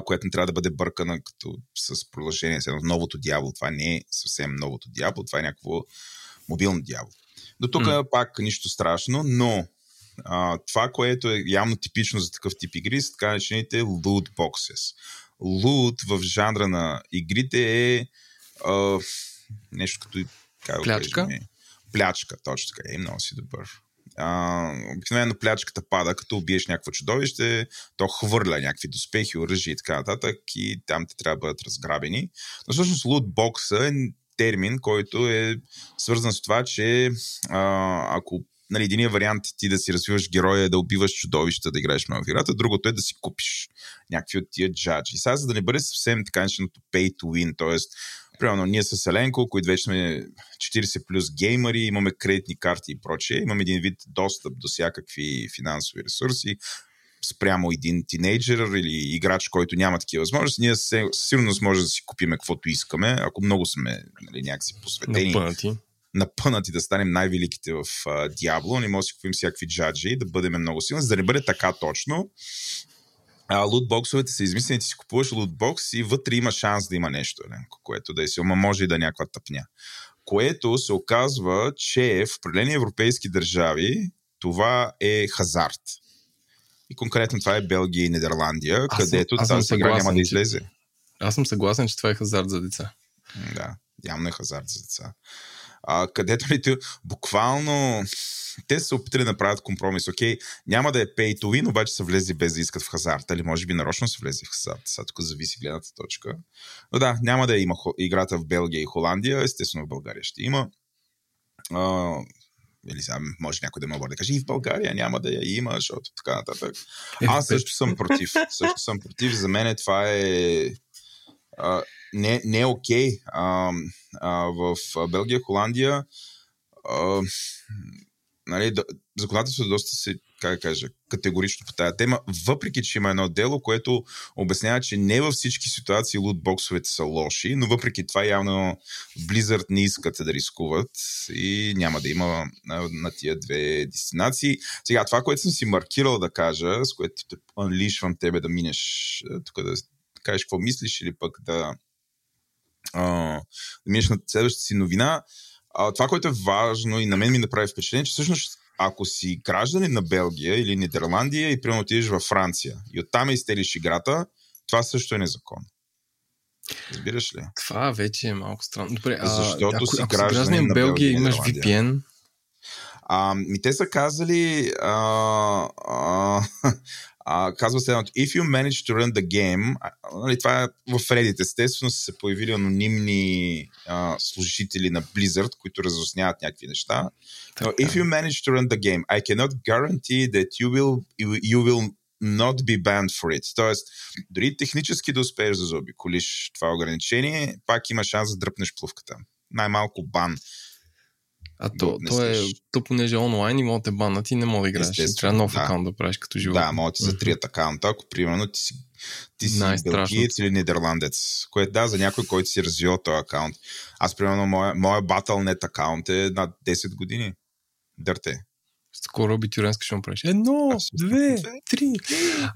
която 0.05 0.27
не 0.27 0.31
трябва 0.31 0.47
да 0.47 0.53
бъде 0.53 0.71
бъркана 0.71 1.21
като 1.25 1.57
с 1.75 2.11
продължение. 2.11 2.61
С 2.61 2.67
новото 2.83 3.19
Diablo. 3.19 3.55
Това 3.55 3.71
не 3.71 3.97
е 3.97 4.03
съвсем 4.11 4.57
новото 4.57 4.89
Diablo, 4.89 5.27
това 5.27 5.39
е 5.39 5.43
някакво 5.43 5.81
мобилно 6.49 6.81
Diablo. 6.81 7.15
До 7.61 7.69
тук 7.69 7.83
mm. 7.83 8.11
пак 8.11 8.39
нищо 8.39 8.69
страшно, 8.69 9.23
но 9.27 9.67
а, 10.25 10.59
това, 10.67 10.93
което 10.93 11.31
е 11.31 11.43
явно 11.47 11.77
типично 11.77 12.21
за 12.21 12.31
такъв 12.31 12.53
тип 12.59 12.75
игри, 12.75 13.01
са 13.01 13.13
така 13.13 13.27
наречените 13.27 13.83
loot 13.83 14.35
boxes 14.35 14.95
лут 15.41 16.03
в 16.03 16.23
жанра 16.23 16.69
на 16.69 17.03
игрите 17.13 17.95
е 17.95 18.07
а, 18.65 18.99
нещо 19.73 20.01
като... 20.01 20.19
Как 20.67 20.83
плячка? 20.83 21.27
Кажем, 21.27 21.41
плячка, 21.93 22.37
точно 22.45 22.77
така. 22.77 22.95
Е, 22.95 22.99
много 22.99 23.21
си 23.21 23.35
добър. 23.35 23.69
А, 24.17 24.73
обикновено 24.97 25.39
плячката 25.39 25.83
пада, 25.91 26.15
като 26.15 26.37
убиеш 26.37 26.67
някакво 26.67 26.91
чудовище, 26.91 27.67
то 27.97 28.09
хвърля 28.09 28.61
някакви 28.61 28.89
доспехи, 28.89 29.39
оръжия 29.39 29.73
и 29.73 29.77
така 29.77 29.97
нататък 29.97 30.37
и 30.55 30.83
там 30.87 31.07
те 31.07 31.17
трябва 31.17 31.37
да 31.37 31.41
бъдат 31.41 31.63
разграбени. 31.63 32.31
Но 32.69 32.75
всъщност 32.75 33.05
лутбокса 33.05 33.87
е 33.87 33.93
термин, 34.37 34.79
който 34.79 35.29
е 35.29 35.57
свързан 35.99 36.33
с 36.33 36.43
това, 36.43 36.65
че 36.65 37.11
а, 37.49 38.17
ако 38.17 38.45
нали, 38.71 38.85
единият 38.85 39.13
вариант 39.13 39.47
е 39.47 39.51
ти 39.57 39.69
да 39.69 39.79
си 39.79 39.93
развиваш 39.93 40.31
героя 40.31 40.65
е 40.65 40.69
да 40.69 40.79
убиваш 40.79 41.13
чудовища, 41.13 41.71
да 41.71 41.79
играеш 41.79 42.09
много 42.09 42.25
в 42.25 42.29
играта, 42.29 42.55
другото 42.55 42.89
е 42.89 42.93
да 42.93 43.03
си 43.03 43.15
купиш 43.21 43.69
някакви 44.11 44.39
от 44.39 44.45
тия 44.51 44.73
джаджи. 44.73 45.15
И 45.15 45.19
сега, 45.19 45.37
за 45.37 45.47
да 45.47 45.55
не 45.55 45.63
бъде 45.63 45.81
съвсем 45.81 46.25
така 46.25 46.43
начиното 46.43 46.81
pay 46.93 47.13
to 47.13 47.23
win, 47.23 47.59
т.е. 47.59 47.79
Примерно, 48.39 48.67
ние 48.67 48.83
с 48.83 49.07
Еленко, 49.07 49.49
които 49.49 49.67
вече 49.67 49.83
сме 49.83 50.27
40 50.75 51.07
плюс 51.07 51.35
геймери, 51.35 51.81
имаме 51.81 52.11
кредитни 52.11 52.59
карти 52.59 52.93
и 52.93 53.01
прочее, 53.01 53.43
имаме 53.43 53.63
един 53.63 53.81
вид 53.81 53.99
достъп 54.07 54.53
до 54.57 54.69
всякакви 54.69 55.49
финансови 55.57 56.05
ресурси, 56.05 56.57
спрямо 57.25 57.73
един 57.73 58.05
тинейджер 58.09 58.59
или 58.59 59.15
играч, 59.15 59.49
който 59.49 59.77
няма 59.77 59.99
такива 59.99 60.23
възможности, 60.23 60.61
ние 60.61 60.77
със 60.77 61.05
сигурност 61.13 61.63
може 61.63 61.81
да 61.81 61.87
си 61.87 62.03
купиме 62.07 62.37
каквото 62.37 62.69
искаме, 62.69 63.17
ако 63.21 63.45
много 63.45 63.67
сме 63.67 64.03
нали, 64.23 64.43
някакси 64.43 64.75
посветени. 64.83 65.33
Напънати 65.33 65.77
напънати 66.15 66.73
да 66.73 66.81
станем 66.81 67.13
най-великите 67.13 67.73
в 67.73 67.85
Диабло, 68.39 68.81
не 68.81 68.89
може 68.89 69.05
да 69.05 69.07
си 69.07 69.15
купим 69.15 69.33
всякакви 69.33 69.69
джаджи, 69.69 70.19
да 70.19 70.27
бъдем 70.27 70.61
много 70.61 70.81
силни, 70.81 71.03
за 71.03 71.09
да 71.09 71.17
не 71.17 71.23
бъде 71.23 71.45
така 71.45 71.73
точно. 71.73 72.31
А, 73.49 73.59
лутбоксовете 73.59 74.33
са 74.33 74.43
измислени, 74.43 74.81
ти 74.81 74.87
си 74.87 74.97
купуваш 74.97 75.33
лутбокс 75.33 75.93
и 75.93 76.03
вътре 76.03 76.35
има 76.35 76.53
шанс 76.53 76.89
да 76.89 76.97
има 76.97 77.11
нещо, 77.11 77.43
Еленко, 77.47 77.81
което 77.83 78.15
да 78.15 78.23
е 78.23 78.29
силно, 78.29 78.57
може 78.57 78.85
и 78.85 78.87
да 78.87 78.95
е 78.95 78.99
някаква 78.99 79.27
тъпня. 79.27 79.63
Което 80.25 80.79
се 80.79 80.93
оказва, 80.93 81.73
че 81.77 82.25
в 82.27 82.37
определени 82.37 82.75
европейски 82.75 83.29
държави 83.29 84.11
това 84.39 84.93
е 85.01 85.27
хазарт. 85.29 85.81
И 86.91 86.97
конкретно 86.97 87.41
това 87.41 87.57
е 87.57 87.63
Белгия 87.63 88.05
и 88.05 88.09
Нидерландия, 88.09 88.87
аз 88.91 88.99
където 88.99 89.37
тази 89.37 89.75
игра 89.75 89.97
няма 89.97 90.13
да 90.13 90.21
излезе. 90.21 90.61
Аз 91.21 91.35
съм 91.35 91.47
съгласен, 91.47 91.89
че 91.89 91.97
това 91.97 92.11
е 92.11 92.15
хазарт 92.15 92.51
за 92.51 92.61
деца. 92.61 92.93
Да, 93.55 93.77
явно 94.05 94.29
е 94.29 94.33
хазарт 94.33 94.69
за 94.69 94.81
деца 94.81 95.15
а, 95.83 96.09
където 96.15 96.47
ли 96.51 96.63
те, 96.63 96.77
буквално 97.05 98.05
те 98.67 98.81
са 98.81 98.87
се 98.87 98.95
опитали 98.95 99.25
да 99.25 99.31
направят 99.31 99.61
компромис. 99.61 100.09
Окей, 100.09 100.39
няма 100.67 100.93
да 100.93 101.03
е 101.03 101.07
pay 101.07 101.39
to 101.39 101.45
win, 101.45 101.69
обаче 101.69 101.93
са 101.93 102.05
влезли 102.05 102.35
без 102.35 102.55
да 102.55 102.61
искат 102.61 102.83
в 102.83 102.89
хазарта, 102.89 103.35
или 103.35 103.43
може 103.43 103.67
би 103.67 103.75
нарочно 103.75 104.09
са 104.09 104.19
влезли 104.21 104.47
в 104.47 104.51
хазарта. 104.51 104.83
Сега 104.85 105.05
тук 105.05 105.21
зависи 105.21 105.59
гледната 105.61 105.89
точка. 105.95 106.37
Но 106.93 106.99
да, 106.99 107.19
няма 107.23 107.47
да 107.47 107.57
има 107.57 107.75
играта 107.99 108.39
в 108.39 108.47
Белгия 108.47 108.83
и 108.83 108.85
Холандия, 108.85 109.43
естествено 109.43 109.85
в 109.85 109.89
България 109.89 110.23
ще 110.23 110.43
има. 110.43 110.69
А, 111.73 112.15
или 112.91 113.03
сега 113.03 113.19
може 113.41 113.61
някой 113.63 113.81
да 113.81 113.87
ме 113.87 113.99
да 114.09 114.17
каже 114.17 114.35
и 114.35 114.41
в 114.41 114.45
България 114.45 114.95
няма 114.95 115.21
да 115.21 115.31
я 115.31 115.57
има, 115.57 115.73
защото 115.75 116.11
така 116.17 116.37
нататък. 116.37 116.77
Е, 117.23 117.27
Аз 117.29 117.47
също 117.47 117.73
съм 117.73 117.97
против. 117.97 118.33
Също 118.51 118.79
съм 118.79 118.99
против. 119.01 119.35
За 119.35 119.49
мен 119.49 119.77
това 119.77 120.09
е 120.09 120.71
а, 121.59 121.83
не, 122.15 122.43
не 122.45 122.61
е 122.61 122.67
окей. 122.67 123.19
Okay. 123.35 123.91
в 124.55 125.09
Белгия, 125.09 125.41
Холандия 125.43 126.05
а, 126.89 127.23
нали, 128.49 128.73
законодателството 129.19 129.69
доста 129.69 129.97
се, 129.97 130.15
как 130.41 130.55
да 130.55 130.61
кажа, 130.61 130.89
категорично 131.09 131.67
по 131.67 131.73
тази 131.73 131.97
тема, 131.99 132.21
въпреки, 132.47 132.83
че 132.83 132.99
има 132.99 133.11
едно 133.11 133.29
дело, 133.29 133.61
което 133.61 134.05
обяснява, 134.37 134.81
че 134.81 134.97
не 134.97 135.21
във 135.21 135.35
всички 135.35 135.69
ситуации 135.69 136.19
лутбоксовете 136.19 136.91
са 136.91 137.05
лоши, 137.05 137.57
но 137.57 137.67
въпреки 137.67 138.07
това 138.07 138.25
явно 138.25 138.79
Blizzard 139.19 139.65
не 139.71 139.83
искат 139.85 140.17
да 140.21 140.35
рискуват 140.35 140.91
и 141.35 141.75
няма 141.77 142.01
да 142.01 142.09
има 142.09 142.47
на, 142.67 142.89
на 142.93 143.11
тия 143.11 143.39
две 143.39 143.87
дестинации. 143.87 144.57
Сега, 144.85 145.05
това, 145.05 145.23
което 145.23 145.43
съм 145.43 145.51
си 145.51 145.65
маркирал 145.65 146.19
да 146.19 146.31
кажа, 146.31 146.85
с 146.85 146.95
което 146.95 147.37
анлишвам 147.57 148.17
тебе 148.17 148.41
да 148.41 148.49
минеш 148.49 149.23
тук 149.45 149.65
да 149.65 149.75
кажеш 150.23 150.45
какво 150.45 150.59
мислиш 150.59 151.01
или 151.01 151.13
пък 151.15 151.39
да 151.43 151.75
а, 152.93 153.41
минеш 153.87 154.09
на 154.09 154.19
следващата 154.27 154.63
си 154.63 154.75
новина. 154.75 155.23
А, 155.75 155.93
това, 155.93 156.09
което 156.09 156.29
е 156.29 156.33
важно 156.47 157.01
и 157.01 157.07
на 157.07 157.17
мен 157.17 157.33
ми 157.33 157.39
направи 157.39 157.69
впечатление, 157.69 158.05
че 158.05 158.13
всъщност 158.13 158.59
ако 158.79 159.05
си 159.05 159.41
гражданин 159.45 159.93
на 159.93 160.03
Белгия 160.03 160.61
или 160.61 160.77
Нидерландия 160.77 161.51
и 161.51 161.61
примерно 161.61 161.81
отидеш 161.81 162.09
във 162.09 162.23
Франция 162.23 162.77
и 162.95 163.01
оттам 163.01 163.31
изтелиш 163.31 163.75
играта, 163.75 164.27
това 164.67 164.83
също 164.83 165.15
е 165.15 165.19
незаконно. 165.19 165.67
Разбираш 166.93 167.35
ли? 167.35 167.41
Това 167.57 167.91
вече 167.91 168.29
е 168.29 168.35
малко 168.35 168.65
странно. 168.65 168.95
Добре, 168.95 169.19
а, 169.21 169.27
Защото 169.27 169.77
ако, 169.77 169.87
си 169.87 170.03
ако 170.03 170.09
гражданин 170.09 170.35
гражданин 170.35 170.67
на 170.67 170.75
Белгия 170.75 171.13
Белгия 171.13 171.13
имаш. 171.13 171.35
VPN, 171.37 172.01
А, 173.03 173.35
ми 173.35 173.63
те 173.63 173.73
са 173.73 173.91
казали, 173.91 174.73
а, 174.83 175.69
а, 175.89 176.43
а, 177.31 177.55
казва 177.55 177.81
следното, 177.81 178.13
if 178.13 178.27
you 178.27 178.43
manage 178.43 178.93
to 178.93 178.95
run 178.95 179.13
the 179.13 179.27
game, 179.27 179.75
нали, 180.15 180.39
това 180.39 180.63
е 180.63 180.67
в 180.67 180.99
Reddit, 180.99 181.41
естествено 181.41 181.91
са 181.91 182.01
се 182.01 182.19
появили 182.19 182.53
анонимни 182.53 183.69
а, 183.87 184.17
служители 184.19 184.91
на 184.91 185.03
Blizzard, 185.03 185.59
които 185.59 185.85
разясняват 185.85 186.43
някакви 186.43 186.67
неща. 186.67 187.03
Но 187.03 187.11
Така. 187.67 187.83
if 187.83 187.89
you 187.89 188.03
manage 188.03 188.45
to 188.45 188.51
run 188.59 188.69
the 188.69 188.79
game, 188.81 189.03
I 189.19 189.21
cannot 189.21 189.53
guarantee 189.71 190.31
that 190.31 190.49
you 190.61 190.69
will, 190.71 191.05
you 191.53 191.59
will 191.67 191.91
not 192.23 192.57
be 192.65 192.83
banned 192.83 193.13
for 193.21 193.39
it. 193.39 193.55
Тоест, 193.57 193.89
дори 194.31 194.57
технически 194.57 195.13
да 195.13 195.21
успееш 195.21 195.57
да 195.57 195.65
заобиколиш 195.65 196.51
това 196.55 196.75
ограничение, 196.75 197.57
пак 197.67 197.91
има 197.91 198.05
шанс 198.05 198.31
да 198.31 198.37
дръпнеш 198.37 198.75
плувката. 198.75 199.17
Най-малко 199.51 200.03
бан. 200.03 200.37
А 201.59 201.71
то, 201.79 201.99
то, 202.09 202.25
е, 202.25 202.37
то 202.71 202.85
понеже 202.85 203.15
е 203.15 203.19
онлайн 203.19 203.59
и 203.59 203.63
могат 203.63 203.83
да 203.83 203.91
те 203.91 203.97
банат 203.97 204.31
и 204.31 204.35
не 204.35 204.47
мога 204.47 204.63
да 204.63 204.69
играеш. 204.69 205.15
Трябва 205.15 205.39
нов 205.39 205.53
да. 205.53 205.61
акаунт 205.61 205.85
да 205.85 205.93
правиш 205.93 206.19
като 206.19 206.39
живот. 206.39 206.55
Да, 206.55 206.73
могат 206.73 206.95
да 206.95 206.97
ти 206.97 207.05
за 207.05 207.19
трият 207.19 207.45
акаунта, 207.45 207.89
ако 207.89 208.05
примерно 208.11 208.47
ти 208.47 208.61
си, 208.61 208.75
ти 209.39 209.49
си 209.49 209.63
белгиец 209.85 210.39
или 210.39 210.51
нидерландец. 210.51 211.47
Което 211.51 211.73
да, 211.73 211.89
за 211.89 211.99
някой, 211.99 212.27
който 212.27 212.49
си 212.49 212.65
развил 212.65 212.99
този 213.05 213.17
акаунт. 213.17 213.57
Аз, 213.99 214.17
примерно, 214.17 214.47
моя, 214.47 214.75
моя 214.75 215.03
Battle.net 215.03 215.65
акаунт 215.65 216.09
е 216.09 216.31
над 216.35 216.51
10 216.67 216.95
години. 216.95 217.33
Дърте. 217.99 218.45
Скоро 218.93 219.35
абитюренска 219.35 219.85
ще 219.85 219.95
му 219.95 220.03
правиш. 220.03 220.25
Едно, 220.25 220.71
Абсолютно. 220.75 221.09
две, 221.09 221.35
Две. 221.35 221.61
три. 221.71 221.93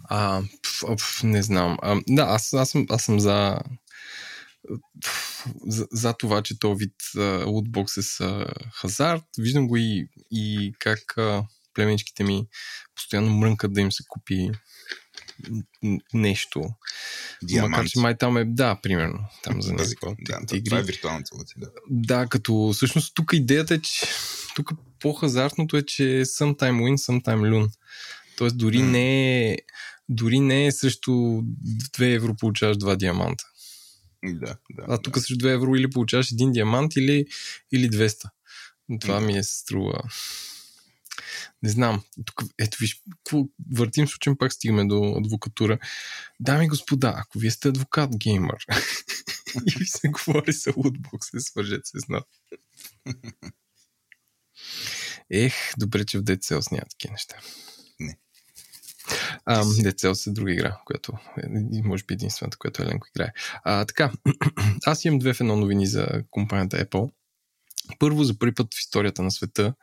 А, 0.04 0.42
пф, 0.62 0.84
пф, 0.96 1.22
не 1.22 1.42
знам. 1.42 1.76
А, 1.82 2.00
да, 2.08 2.22
аз, 2.22 2.52
аз, 2.52 2.70
съм, 2.70 2.86
аз 2.90 3.02
съм 3.02 3.20
за, 3.20 3.58
за, 5.66 5.86
за 5.92 6.12
това, 6.12 6.42
че 6.42 6.58
този 6.58 6.78
вид 6.78 6.94
а, 7.16 7.44
лутбокс 7.44 7.96
е 7.96 8.02
с 8.02 8.46
хазарт. 8.74 9.24
Виждам 9.38 9.68
го 9.68 9.76
и, 9.76 10.08
и 10.30 10.72
как 10.78 11.18
а, 11.18 11.44
племеничките 11.74 12.24
ми 12.24 12.46
постоянно 12.94 13.30
мрънкат 13.30 13.72
да 13.72 13.80
им 13.80 13.92
се 13.92 14.02
купи 14.08 14.50
нещо. 16.14 16.64
Диамант. 17.42 17.70
Макар, 17.70 17.86
че 17.86 18.00
май 18.00 18.18
там 18.18 18.36
е, 18.36 18.44
да, 18.44 18.80
примерно, 18.82 19.18
там 19.42 19.62
за 19.62 19.72
някаква 19.72 20.14
да, 20.20 20.38
да, 20.40 20.64
това 20.64 20.78
е 20.78 20.82
виртуалната 20.82 21.30
валута, 21.32 21.52
да. 21.56 21.70
Да, 21.90 22.26
като 22.26 22.70
всъщност 22.74 23.14
тук 23.14 23.30
идеята 23.32 23.74
е, 23.74 23.78
че 23.78 24.06
тук 24.54 24.70
по-хазартното 25.00 25.76
е, 25.76 25.82
че 25.82 26.02
sometime 26.24 26.80
win, 26.80 26.96
sometime 26.96 27.50
lose. 27.50 27.72
Тоест 28.36 28.58
дори 28.58 28.78
М. 28.78 28.90
не 28.90 29.48
е 29.50 29.56
дори 30.08 30.40
не 30.40 30.66
е 30.66 30.72
срещу 30.72 31.10
2 31.10 32.14
евро 32.14 32.34
получаваш 32.34 32.76
2 32.76 32.96
диаманта. 32.96 33.44
Да, 34.24 34.56
да. 34.70 34.84
А 34.88 35.02
тук 35.02 35.14
да. 35.14 35.20
срещу 35.20 35.34
2 35.34 35.54
евро 35.54 35.76
или 35.76 35.90
получаваш 35.90 36.26
1 36.26 36.52
диамант 36.52 36.96
или, 36.96 37.26
или 37.72 37.90
200. 37.90 38.28
Това 39.00 39.20
Да. 39.20 39.26
ми 39.26 39.38
е 39.38 39.42
струва. 39.42 40.02
Не 41.62 41.68
знам. 41.68 42.02
Тук, 42.24 42.42
ето 42.58 42.78
виж, 42.80 43.02
въртим 43.72 44.08
случайно 44.08 44.38
пак 44.38 44.52
стигаме 44.52 44.84
до 44.84 45.14
адвокатура. 45.18 45.78
Дами 46.40 46.64
и 46.64 46.68
господа, 46.68 47.14
ако 47.16 47.38
вие 47.38 47.50
сте 47.50 47.68
адвокат 47.68 48.16
геймър 48.16 48.66
и 49.66 49.78
ви 49.78 49.86
се 49.86 50.08
говори 50.08 50.52
за 50.52 50.72
лутбокс, 50.76 51.28
се 51.30 51.40
свържете 51.40 51.82
се 51.84 52.00
с 52.00 52.08
нас. 52.08 52.22
Ех, 55.30 55.54
добре, 55.78 56.04
че 56.04 56.18
в 56.18 56.22
Cells 56.22 56.72
няма 56.72 56.86
такива 56.90 57.12
неща. 57.12 57.36
А, 59.44 59.64
Dead 59.64 59.94
Cells 59.94 60.30
е 60.30 60.34
друга 60.34 60.52
игра, 60.52 60.76
която 60.84 61.12
е, 61.38 61.82
може 61.84 62.04
би 62.04 62.14
единствената, 62.14 62.58
която 62.58 62.82
Еленко 62.82 63.06
играе. 63.16 63.32
А, 63.64 63.84
така, 63.84 64.12
аз 64.86 65.04
имам 65.04 65.18
две 65.18 65.34
в 65.34 65.40
едно 65.40 65.56
новини 65.56 65.86
за 65.86 66.08
компанията 66.30 66.86
Apple. 66.86 67.10
Първо, 67.98 68.24
за 68.24 68.38
първи 68.38 68.54
път 68.54 68.74
в 68.74 68.80
историята 68.80 69.22
на 69.22 69.30
света, 69.30 69.74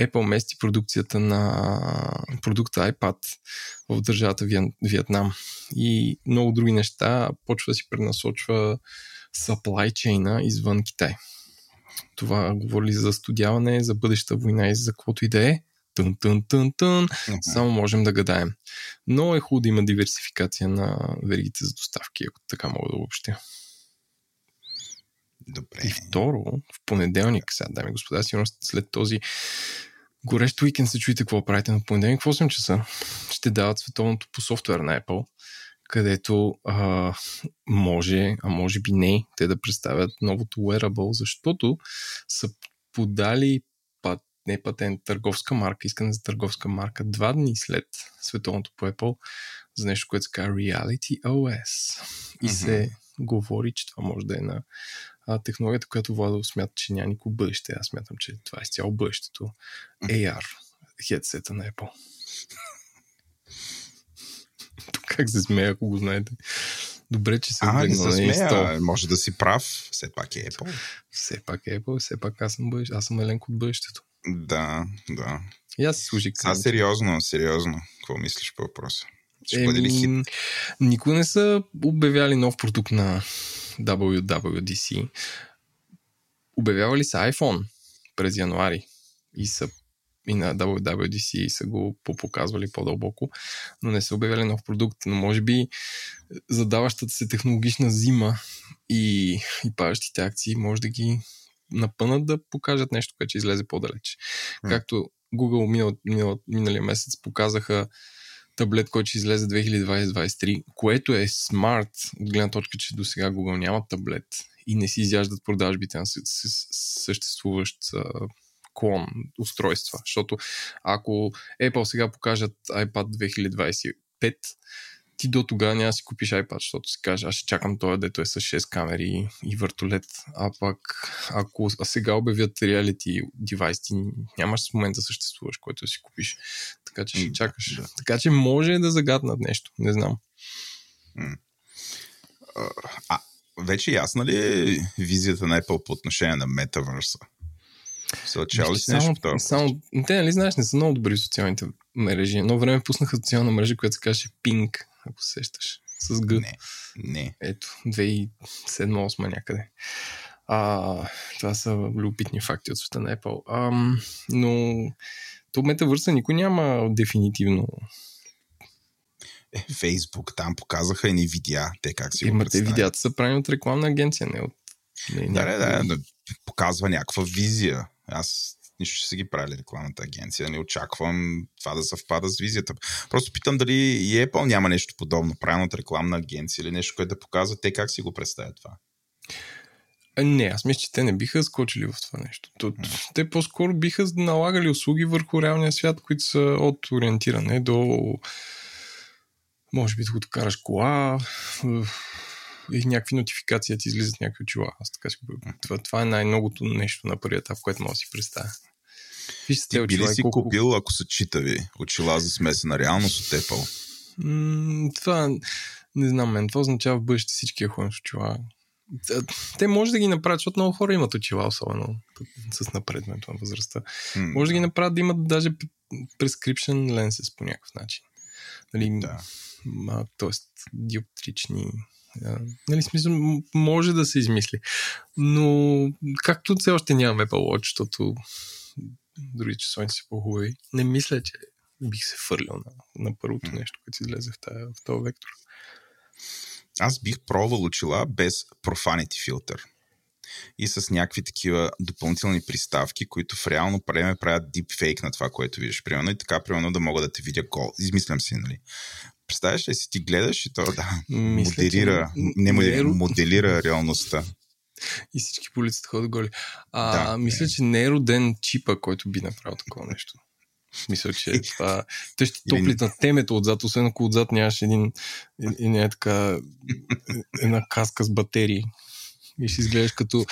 Apple 0.00 0.26
мести 0.26 0.56
продукцията 0.58 1.20
на 1.20 1.62
продукта 2.42 2.92
iPad 2.92 3.16
в 3.88 4.00
държавата 4.00 4.46
Виетнам. 4.82 5.32
И 5.76 6.18
много 6.26 6.52
други 6.52 6.72
неща 6.72 7.30
почва 7.46 7.70
да 7.70 7.74
си 7.74 7.82
пренасочва 7.90 8.78
supply 9.36 9.90
chain 9.90 10.40
извън 10.40 10.82
Китай. 10.82 11.16
Това 12.16 12.54
говори 12.54 12.92
за 12.92 13.12
студяване, 13.12 13.84
за 13.84 13.94
бъдеща 13.94 14.36
война 14.36 14.68
и 14.68 14.74
за 14.74 14.92
каквото 14.92 15.24
и 15.24 15.28
да 15.28 15.48
е. 15.48 15.60
Тън, 15.94 16.16
тън, 16.20 16.42
тън, 16.48 16.72
тън. 16.76 17.08
Мгм. 17.28 17.38
Само 17.42 17.70
можем 17.70 18.04
да 18.04 18.12
гадаем. 18.12 18.52
Но 19.06 19.34
е 19.34 19.40
хубаво 19.40 19.60
да 19.60 19.68
има 19.68 19.84
диверсификация 19.84 20.68
на 20.68 21.16
веригите 21.22 21.64
за 21.64 21.74
доставки, 21.74 22.24
ако 22.28 22.40
така 22.48 22.68
мога 22.68 22.88
да 22.90 22.96
обобщя. 22.96 23.38
Добре. 25.48 25.80
И 25.84 25.90
второ, 25.90 26.44
в 26.72 26.80
понеделник, 26.86 27.44
сега, 27.50 27.68
дами 27.72 27.88
и 27.90 27.92
господа, 27.92 28.22
сигурно 28.22 28.46
след 28.60 28.90
този 28.90 29.20
горещ 30.24 30.62
уикенд 30.62 30.88
се 30.88 30.98
чуете 30.98 31.22
какво 31.22 31.44
правите 31.44 31.72
на 31.72 31.80
понеделник 31.86 32.22
в 32.22 32.24
8 32.24 32.48
часа. 32.48 32.84
Ще 33.30 33.50
дават 33.50 33.78
световното 33.78 34.26
по 34.32 34.40
софтуер 34.40 34.80
на 34.80 35.00
Apple, 35.00 35.26
където 35.88 36.54
а, 36.64 37.14
може, 37.68 38.36
а 38.42 38.48
може 38.48 38.80
би 38.80 38.92
не, 38.92 39.24
те 39.36 39.46
да 39.46 39.60
представят 39.60 40.10
новото 40.22 40.60
wearable, 40.60 41.12
защото 41.12 41.78
са 42.28 42.48
подали 42.92 43.60
не 44.46 44.62
патент, 44.62 45.00
търговска 45.04 45.54
марка, 45.54 45.86
искане 45.86 46.12
за 46.12 46.22
търговска 46.22 46.68
марка 46.68 47.04
два 47.04 47.32
дни 47.32 47.56
след 47.56 47.84
световното 48.20 48.70
по 48.76 48.86
Apple 48.86 49.16
за 49.76 49.86
нещо, 49.86 50.06
което 50.08 50.22
се 50.22 50.30
казва 50.32 50.52
Reality 50.52 51.20
OS. 51.20 52.02
И 52.42 52.46
Мгм. 52.46 52.54
се 52.54 52.90
говори, 53.20 53.72
че 53.74 53.86
това 53.86 54.02
може 54.08 54.26
да 54.26 54.38
е 54.38 54.40
на 54.40 54.62
а, 55.26 55.42
технологията, 55.42 55.86
която 55.88 56.14
Владо 56.14 56.44
смята, 56.44 56.72
че 56.76 56.92
няма 56.92 57.08
никакво 57.08 57.30
бъдеще. 57.30 57.72
Аз 57.80 57.86
смятам, 57.86 58.16
че 58.20 58.36
това 58.44 58.58
е 58.60 58.62
изцяло 58.62 58.92
бъдещето. 58.92 59.50
AR, 60.04 60.44
хедсета 61.08 61.54
на 61.54 61.64
Apple. 61.64 61.90
Тук 64.92 65.04
как 65.06 65.30
се 65.30 65.40
смея, 65.40 65.70
ако 65.70 65.88
го 65.88 65.96
знаете. 65.96 66.32
Добре, 67.10 67.40
че 67.40 67.54
се 67.54 67.58
А, 67.62 67.84
не 67.84 67.94
се 67.94 68.12
смея. 68.12 68.78
Може 68.80 69.08
да 69.08 69.16
си 69.16 69.38
прав. 69.38 69.62
Все 69.92 70.12
пак 70.12 70.36
е 70.36 70.50
Apple. 70.50 70.72
Все 71.10 71.42
пак 71.44 71.66
е 71.66 71.80
Apple, 71.80 72.00
все 72.00 72.20
пак 72.20 72.42
аз 72.42 72.52
съм, 72.54 72.70
бъдеще, 72.70 72.94
аз 72.94 73.04
съм 73.04 73.20
Еленко 73.20 73.52
от 73.52 73.58
бъдещето. 73.58 74.02
Да, 74.26 74.86
да. 75.10 75.40
И 75.78 75.84
аз 75.84 75.96
си 75.96 76.04
служих 76.04 76.32
А, 76.44 76.54
сериозно, 76.54 77.20
сериозно. 77.20 77.80
Какво 77.98 78.18
мислиш 78.18 78.54
по 78.56 78.62
въпроса? 78.62 79.06
Ще 79.46 79.56
Еми, 79.56 79.66
бъде 79.66 79.82
ли 79.82 79.90
хит? 79.90 80.10
Никога 80.80 81.14
не 81.14 81.24
са 81.24 81.62
обявяли 81.84 82.36
нов 82.36 82.56
продукт 82.56 82.92
на 82.92 83.22
WWDC. 83.80 85.08
Обявявали 86.56 87.04
са 87.04 87.18
iPhone 87.18 87.64
през 88.16 88.36
януари 88.36 88.86
и 89.36 89.46
са 89.46 89.68
и 90.28 90.34
на 90.34 90.56
WWDC 90.56 91.48
са 91.48 91.66
го 91.66 91.96
попоказвали 92.04 92.70
по-дълбоко, 92.72 93.30
но 93.82 93.90
не 93.90 94.02
са 94.02 94.14
обявяли 94.14 94.44
нов 94.44 94.60
продукт. 94.64 94.98
Но 95.06 95.14
може 95.14 95.40
би 95.40 95.68
задаващата 96.50 97.12
се 97.12 97.28
технологична 97.28 97.90
зима 97.90 98.38
и, 98.88 99.32
и 99.64 99.70
падащите 99.76 100.22
акции 100.22 100.56
може 100.56 100.80
да 100.80 100.88
ги 100.88 101.20
напънат 101.72 102.26
да 102.26 102.38
покажат 102.50 102.92
нещо, 102.92 103.14
което 103.18 103.28
ще 103.28 103.38
излезе 103.38 103.64
по-далеч. 103.64 104.16
М. 104.62 104.70
Както 104.70 105.10
Google 105.34 105.70
минал, 105.70 105.92
минал, 106.04 106.38
миналия 106.48 106.82
месец 106.82 107.20
показаха 107.22 107.86
таблет, 108.56 108.90
който 108.90 109.08
ще 109.08 109.18
излезе 109.18 109.46
2023, 109.46 110.64
което 110.74 111.14
е 111.14 111.28
смарт 111.28 111.88
от 112.20 112.30
гледна 112.32 112.50
точка, 112.50 112.78
че 112.78 112.96
до 112.96 113.04
сега 113.04 113.30
Google 113.30 113.58
няма 113.58 113.88
таблет 113.88 114.26
и 114.66 114.74
не 114.74 114.88
си 114.88 115.00
изяждат 115.00 115.44
продажбите 115.44 115.98
на 115.98 116.06
съ- 116.06 116.22
съ- 116.24 116.66
съществуващ 117.04 117.76
клон 118.74 119.06
устройства. 119.38 119.98
Защото 120.06 120.36
ако 120.84 121.32
Apple 121.62 121.84
сега 121.84 122.10
покажат 122.10 122.56
iPad 122.70 123.32
2025, 124.20 124.34
ти 125.22 125.28
до 125.28 125.42
тогава 125.42 125.74
няма 125.74 125.92
си 125.92 126.04
купиш 126.04 126.30
iPad, 126.30 126.54
защото 126.54 126.88
си 126.88 126.98
кажеш, 127.02 127.24
аз 127.24 127.34
ще 127.34 127.46
чакам 127.46 127.78
това, 127.78 127.96
дето 127.96 128.20
е 128.20 128.26
с 128.26 128.40
6 128.40 128.68
камери 128.68 129.28
и 129.44 129.56
въртолет. 129.56 130.04
А 130.34 130.50
пък, 130.60 130.78
ако 131.30 131.70
а 131.80 131.84
сега 131.84 132.14
обявят 132.14 132.58
reality 132.58 133.22
девайс, 133.34 133.82
ти 133.82 133.94
нямаш 134.38 134.70
в 134.70 134.74
момента 134.74 134.98
да 134.98 135.02
съществуваш, 135.02 135.56
който 135.56 135.86
си 135.86 136.02
купиш. 136.02 136.36
Така 136.84 137.04
че 137.04 137.18
ще 137.18 137.32
чакаш. 137.32 137.76
да. 137.76 137.88
Така 137.96 138.18
че 138.18 138.30
може 138.30 138.78
да 138.78 138.90
загаднат 138.90 139.40
нещо. 139.40 139.70
Не 139.78 139.92
знам. 139.92 140.16
А, 143.08 143.20
вече 143.58 143.92
ясна 143.92 144.24
ли 144.24 144.36
е 144.36 144.78
визията 144.98 145.46
на 145.46 145.62
Apple 145.62 145.84
по 145.84 145.92
отношение 145.92 146.36
на 146.36 146.46
метавърса? 146.46 147.18
Са 148.26 148.46
чел 148.46 148.72
ли 148.72 148.78
си 148.78 148.92
нещо 148.92 149.14
само, 149.22 149.38
само, 149.38 149.80
те, 150.06 150.16
нали 150.16 150.32
знаеш, 150.32 150.56
не 150.56 150.64
са 150.64 150.76
много 150.76 150.94
добри 150.94 151.16
социалните 151.16 151.66
мрежи. 151.96 152.38
Едно 152.38 152.58
време 152.58 152.82
пуснаха 152.84 153.16
социална 153.16 153.50
мрежа, 153.50 153.76
която 153.76 153.94
се 153.94 154.00
казваше 154.00 154.28
Pink, 154.44 154.76
ако 155.06 155.22
се 155.22 155.32
сещаш. 155.32 155.80
С 155.98 156.20
Г. 156.20 156.34
Не. 156.34 156.58
Не. 156.96 157.36
Ето, 157.40 157.66
2007-2008 157.86 159.18
някъде. 159.18 159.68
А, 160.46 161.08
това 161.40 161.54
са 161.54 161.70
любопитни 161.74 162.40
факти 162.40 162.72
от 162.72 162.78
света 162.78 163.00
на 163.00 163.16
Apple. 163.16 163.42
А, 163.48 163.70
но 164.28 164.84
то 165.52 165.62
метавърса 165.62 166.12
никой 166.12 166.34
няма 166.34 166.88
дефинитивно. 166.90 167.68
Фейсбук, 169.78 170.32
там 170.36 170.56
показаха 170.56 171.08
и 171.08 171.12
ни 171.12 171.26
видеа. 171.26 171.70
Те 171.82 171.94
как 171.94 172.14
си 172.14 172.26
Имате 172.26 172.62
видеята 172.62 172.98
са 172.98 173.14
правени 173.14 173.38
от 173.38 173.48
рекламна 173.48 173.86
агенция, 173.86 174.26
не 174.26 174.40
от... 174.40 174.52
Не, 175.14 175.26
да, 175.26 175.44
да, 175.44 175.58
да, 175.58 175.84
да, 175.84 176.02
показва 176.46 176.88
някаква 176.88 177.22
визия. 177.22 177.88
Аз 178.06 178.58
нищо 178.82 178.98
ще 178.98 179.08
са 179.08 179.16
ги 179.16 179.30
правили 179.30 179.58
рекламната 179.58 180.02
агенция. 180.02 180.50
Не 180.50 180.58
очаквам 180.58 181.46
това 181.62 181.74
да 181.74 181.82
съвпада 181.82 182.28
с 182.28 182.40
визията. 182.40 182.74
Просто 183.10 183.32
питам 183.32 183.58
дали 183.58 183.74
и 183.74 184.26
Apple 184.26 184.44
няма 184.44 184.68
нещо 184.68 184.94
подобно, 184.98 185.34
правилно 185.40 185.64
от 185.64 185.74
рекламна 185.74 186.16
агенция 186.16 186.62
или 186.62 186.70
нещо, 186.70 186.94
което 186.96 187.14
да 187.14 187.18
показва 187.18 187.56
те 187.60 187.72
как 187.72 187.90
си 187.90 188.02
го 188.02 188.12
представят 188.12 188.56
това. 188.62 188.76
Не, 190.18 190.44
аз 190.44 190.64
мисля, 190.64 190.80
че 190.80 190.92
те 190.92 191.04
не 191.04 191.12
биха 191.12 191.42
скочили 191.42 191.86
в 191.86 191.94
това 192.02 192.24
нещо. 192.24 192.50
То, 192.58 192.72
те 193.14 193.30
по-скоро 193.30 193.74
биха 193.74 194.06
налагали 194.16 194.68
услуги 194.68 195.04
върху 195.04 195.42
реалния 195.42 195.72
свят, 195.72 196.00
които 196.00 196.24
са 196.24 196.40
от 196.40 196.78
ориентиране 196.92 197.60
до 197.60 197.98
може 199.72 199.96
би 199.96 200.04
да 200.14 200.28
караш 200.30 200.56
кола 200.56 201.18
и 202.72 202.84
някакви 202.84 203.16
нотификации 203.16 203.78
ти 203.78 203.88
излизат 203.88 204.20
някакви 204.20 204.42
очила. 204.42 204.72
Аз 204.80 204.92
така 204.92 205.10
си 205.10 205.16
това, 205.62 205.78
това 205.78 206.02
е 206.02 206.04
най-многото 206.04 206.64
нещо 206.64 207.06
на 207.06 207.20
първият 207.20 207.44
етап, 207.44 207.58
което 207.62 207.82
мога 207.82 207.92
да 207.92 207.96
си 207.96 208.08
представя. 208.12 208.48
Вижте, 209.48 209.80
Ти 209.80 209.86
би 209.86 209.98
ли 209.98 210.08
си 210.08 210.22
колко... 210.22 210.42
купил, 210.42 210.74
ако 210.74 210.92
са 210.92 211.04
читави, 211.04 211.68
очила 211.78 212.20
за 212.20 212.30
смесена 212.30 212.78
реалност 212.78 213.20
от 213.20 213.40
Apple? 213.40 213.68
М- 214.18 214.90
това 214.94 215.28
не 215.94 216.08
знам 216.08 216.32
мен. 216.32 216.48
Това 216.48 216.60
означава 216.60 216.98
в 216.98 217.04
бъдеще 217.04 217.32
всички 217.32 217.64
ходим 217.64 217.92
с 217.92 217.98
очила. 217.98 218.38
Те 219.58 219.66
може 219.66 219.92
да 219.92 219.98
ги 219.98 220.06
направят, 220.06 220.38
защото 220.38 220.60
много 220.60 220.72
хора 220.72 220.94
имат 220.94 221.14
очила, 221.14 221.46
особено 221.46 221.96
с 222.52 222.72
напредването 222.72 223.32
на 223.32 223.38
възрастта. 223.40 223.80
Mm, 223.80 224.32
може 224.32 224.48
да 224.48 224.52
ги 224.52 224.60
направят 224.60 224.94
да 224.94 225.00
имат 225.00 225.28
даже 225.28 225.50
prescription 226.20 226.92
lenses 226.92 227.36
по 227.36 227.44
някакъв 227.44 227.74
начин. 227.74 228.04
Нали, 228.74 229.00
да. 229.00 229.18
т.е. 230.18 230.30
диоптрични 230.72 231.64
нали, 232.68 232.82
смисъл, 232.82 233.42
може 233.54 233.92
да 233.92 234.04
се 234.04 234.18
измисли. 234.18 234.58
Но 235.16 235.88
както 236.24 236.56
все 236.58 236.70
още 236.70 236.94
нямаме 236.94 237.26
Apple 237.26 237.30
Watch, 237.30 237.58
защото 237.58 238.14
други 239.18 239.56
часовници 239.56 239.96
са 239.96 240.08
по-хубави, 240.08 240.54
не 240.72 240.84
мисля, 240.84 241.22
че 241.22 241.32
бих 241.82 242.04
се 242.04 242.16
фърлил 242.28 242.54
на, 242.54 242.72
на 243.04 243.16
първото 243.20 243.50
mm. 243.50 243.58
нещо, 243.58 243.80
което 243.84 244.02
излезе 244.02 244.30
в, 244.30 244.38
тая, 244.40 244.66
в 244.66 244.84
този 244.84 245.04
вектор. 245.04 245.28
Аз 246.80 247.00
бих 247.02 247.16
пробвал 247.26 247.62
очила 247.62 248.06
без 248.06 248.44
Profanity 248.62 249.24
филтър 249.24 249.64
и 250.58 250.68
с 250.68 250.90
някакви 250.90 251.24
такива 251.24 251.70
допълнителни 251.80 252.40
приставки, 252.46 253.06
които 253.06 253.36
в 253.36 253.46
реално 253.46 253.80
време 253.86 254.16
правят 254.16 254.52
дипфейк 254.52 255.02
на 255.02 255.10
това, 255.10 255.30
което 255.30 255.60
виждаш. 255.60 255.82
Примерно 255.82 256.10
и 256.10 256.18
така, 256.18 256.42
примерно 256.42 256.72
да 256.72 256.80
мога 256.80 257.02
да 257.02 257.12
те 257.12 257.22
видя 257.22 257.42
гол. 257.50 257.72
Измислям 257.78 258.20
си, 258.20 258.34
нали? 258.34 258.58
Представяш 259.26 259.68
ли 259.68 259.74
си, 259.74 259.90
ти 259.90 260.00
гледаш 260.00 260.46
и 260.46 260.52
то 260.52 260.72
да, 260.72 261.02
Мисля, 261.08 261.50
модерира, 261.50 262.12
че... 262.14 262.20
не 262.36 262.52
моделира, 262.52 262.84
моделира 262.84 263.62
реалността. 263.62 264.24
И 265.14 265.20
всички 265.20 265.48
по 265.54 265.60
улицата 265.60 265.88
ходят 265.88 266.10
голи. 266.10 266.28
А, 266.72 267.10
да, 267.10 267.18
мисля, 267.18 267.48
че 267.48 267.62
не 267.62 267.82
е 267.82 267.90
роден 267.90 268.36
чипа, 268.40 268.76
който 268.80 269.10
би 269.10 269.20
направил 269.20 269.56
такова 269.56 269.86
нещо. 269.86 270.12
Мисля, 270.88 271.12
че 271.12 271.40
това... 271.56 271.84
Те 272.16 272.26
ще 272.26 272.40
топли 272.48 272.76
на 272.80 272.92
темето 273.00 273.36
отзад, 273.36 273.64
освен 273.64 273.86
ако 273.86 274.04
отзад 274.04 274.32
нямаш 274.32 274.62
един, 274.62 274.92
не 275.60 275.82
е 275.82 275.88
така, 275.88 276.38
една 277.42 277.66
каска 277.68 278.04
с 278.04 278.10
батерии. 278.10 278.64
И 279.40 279.48
ще 279.48 279.60
изглеждаш 279.60 279.92
като, 279.92 280.26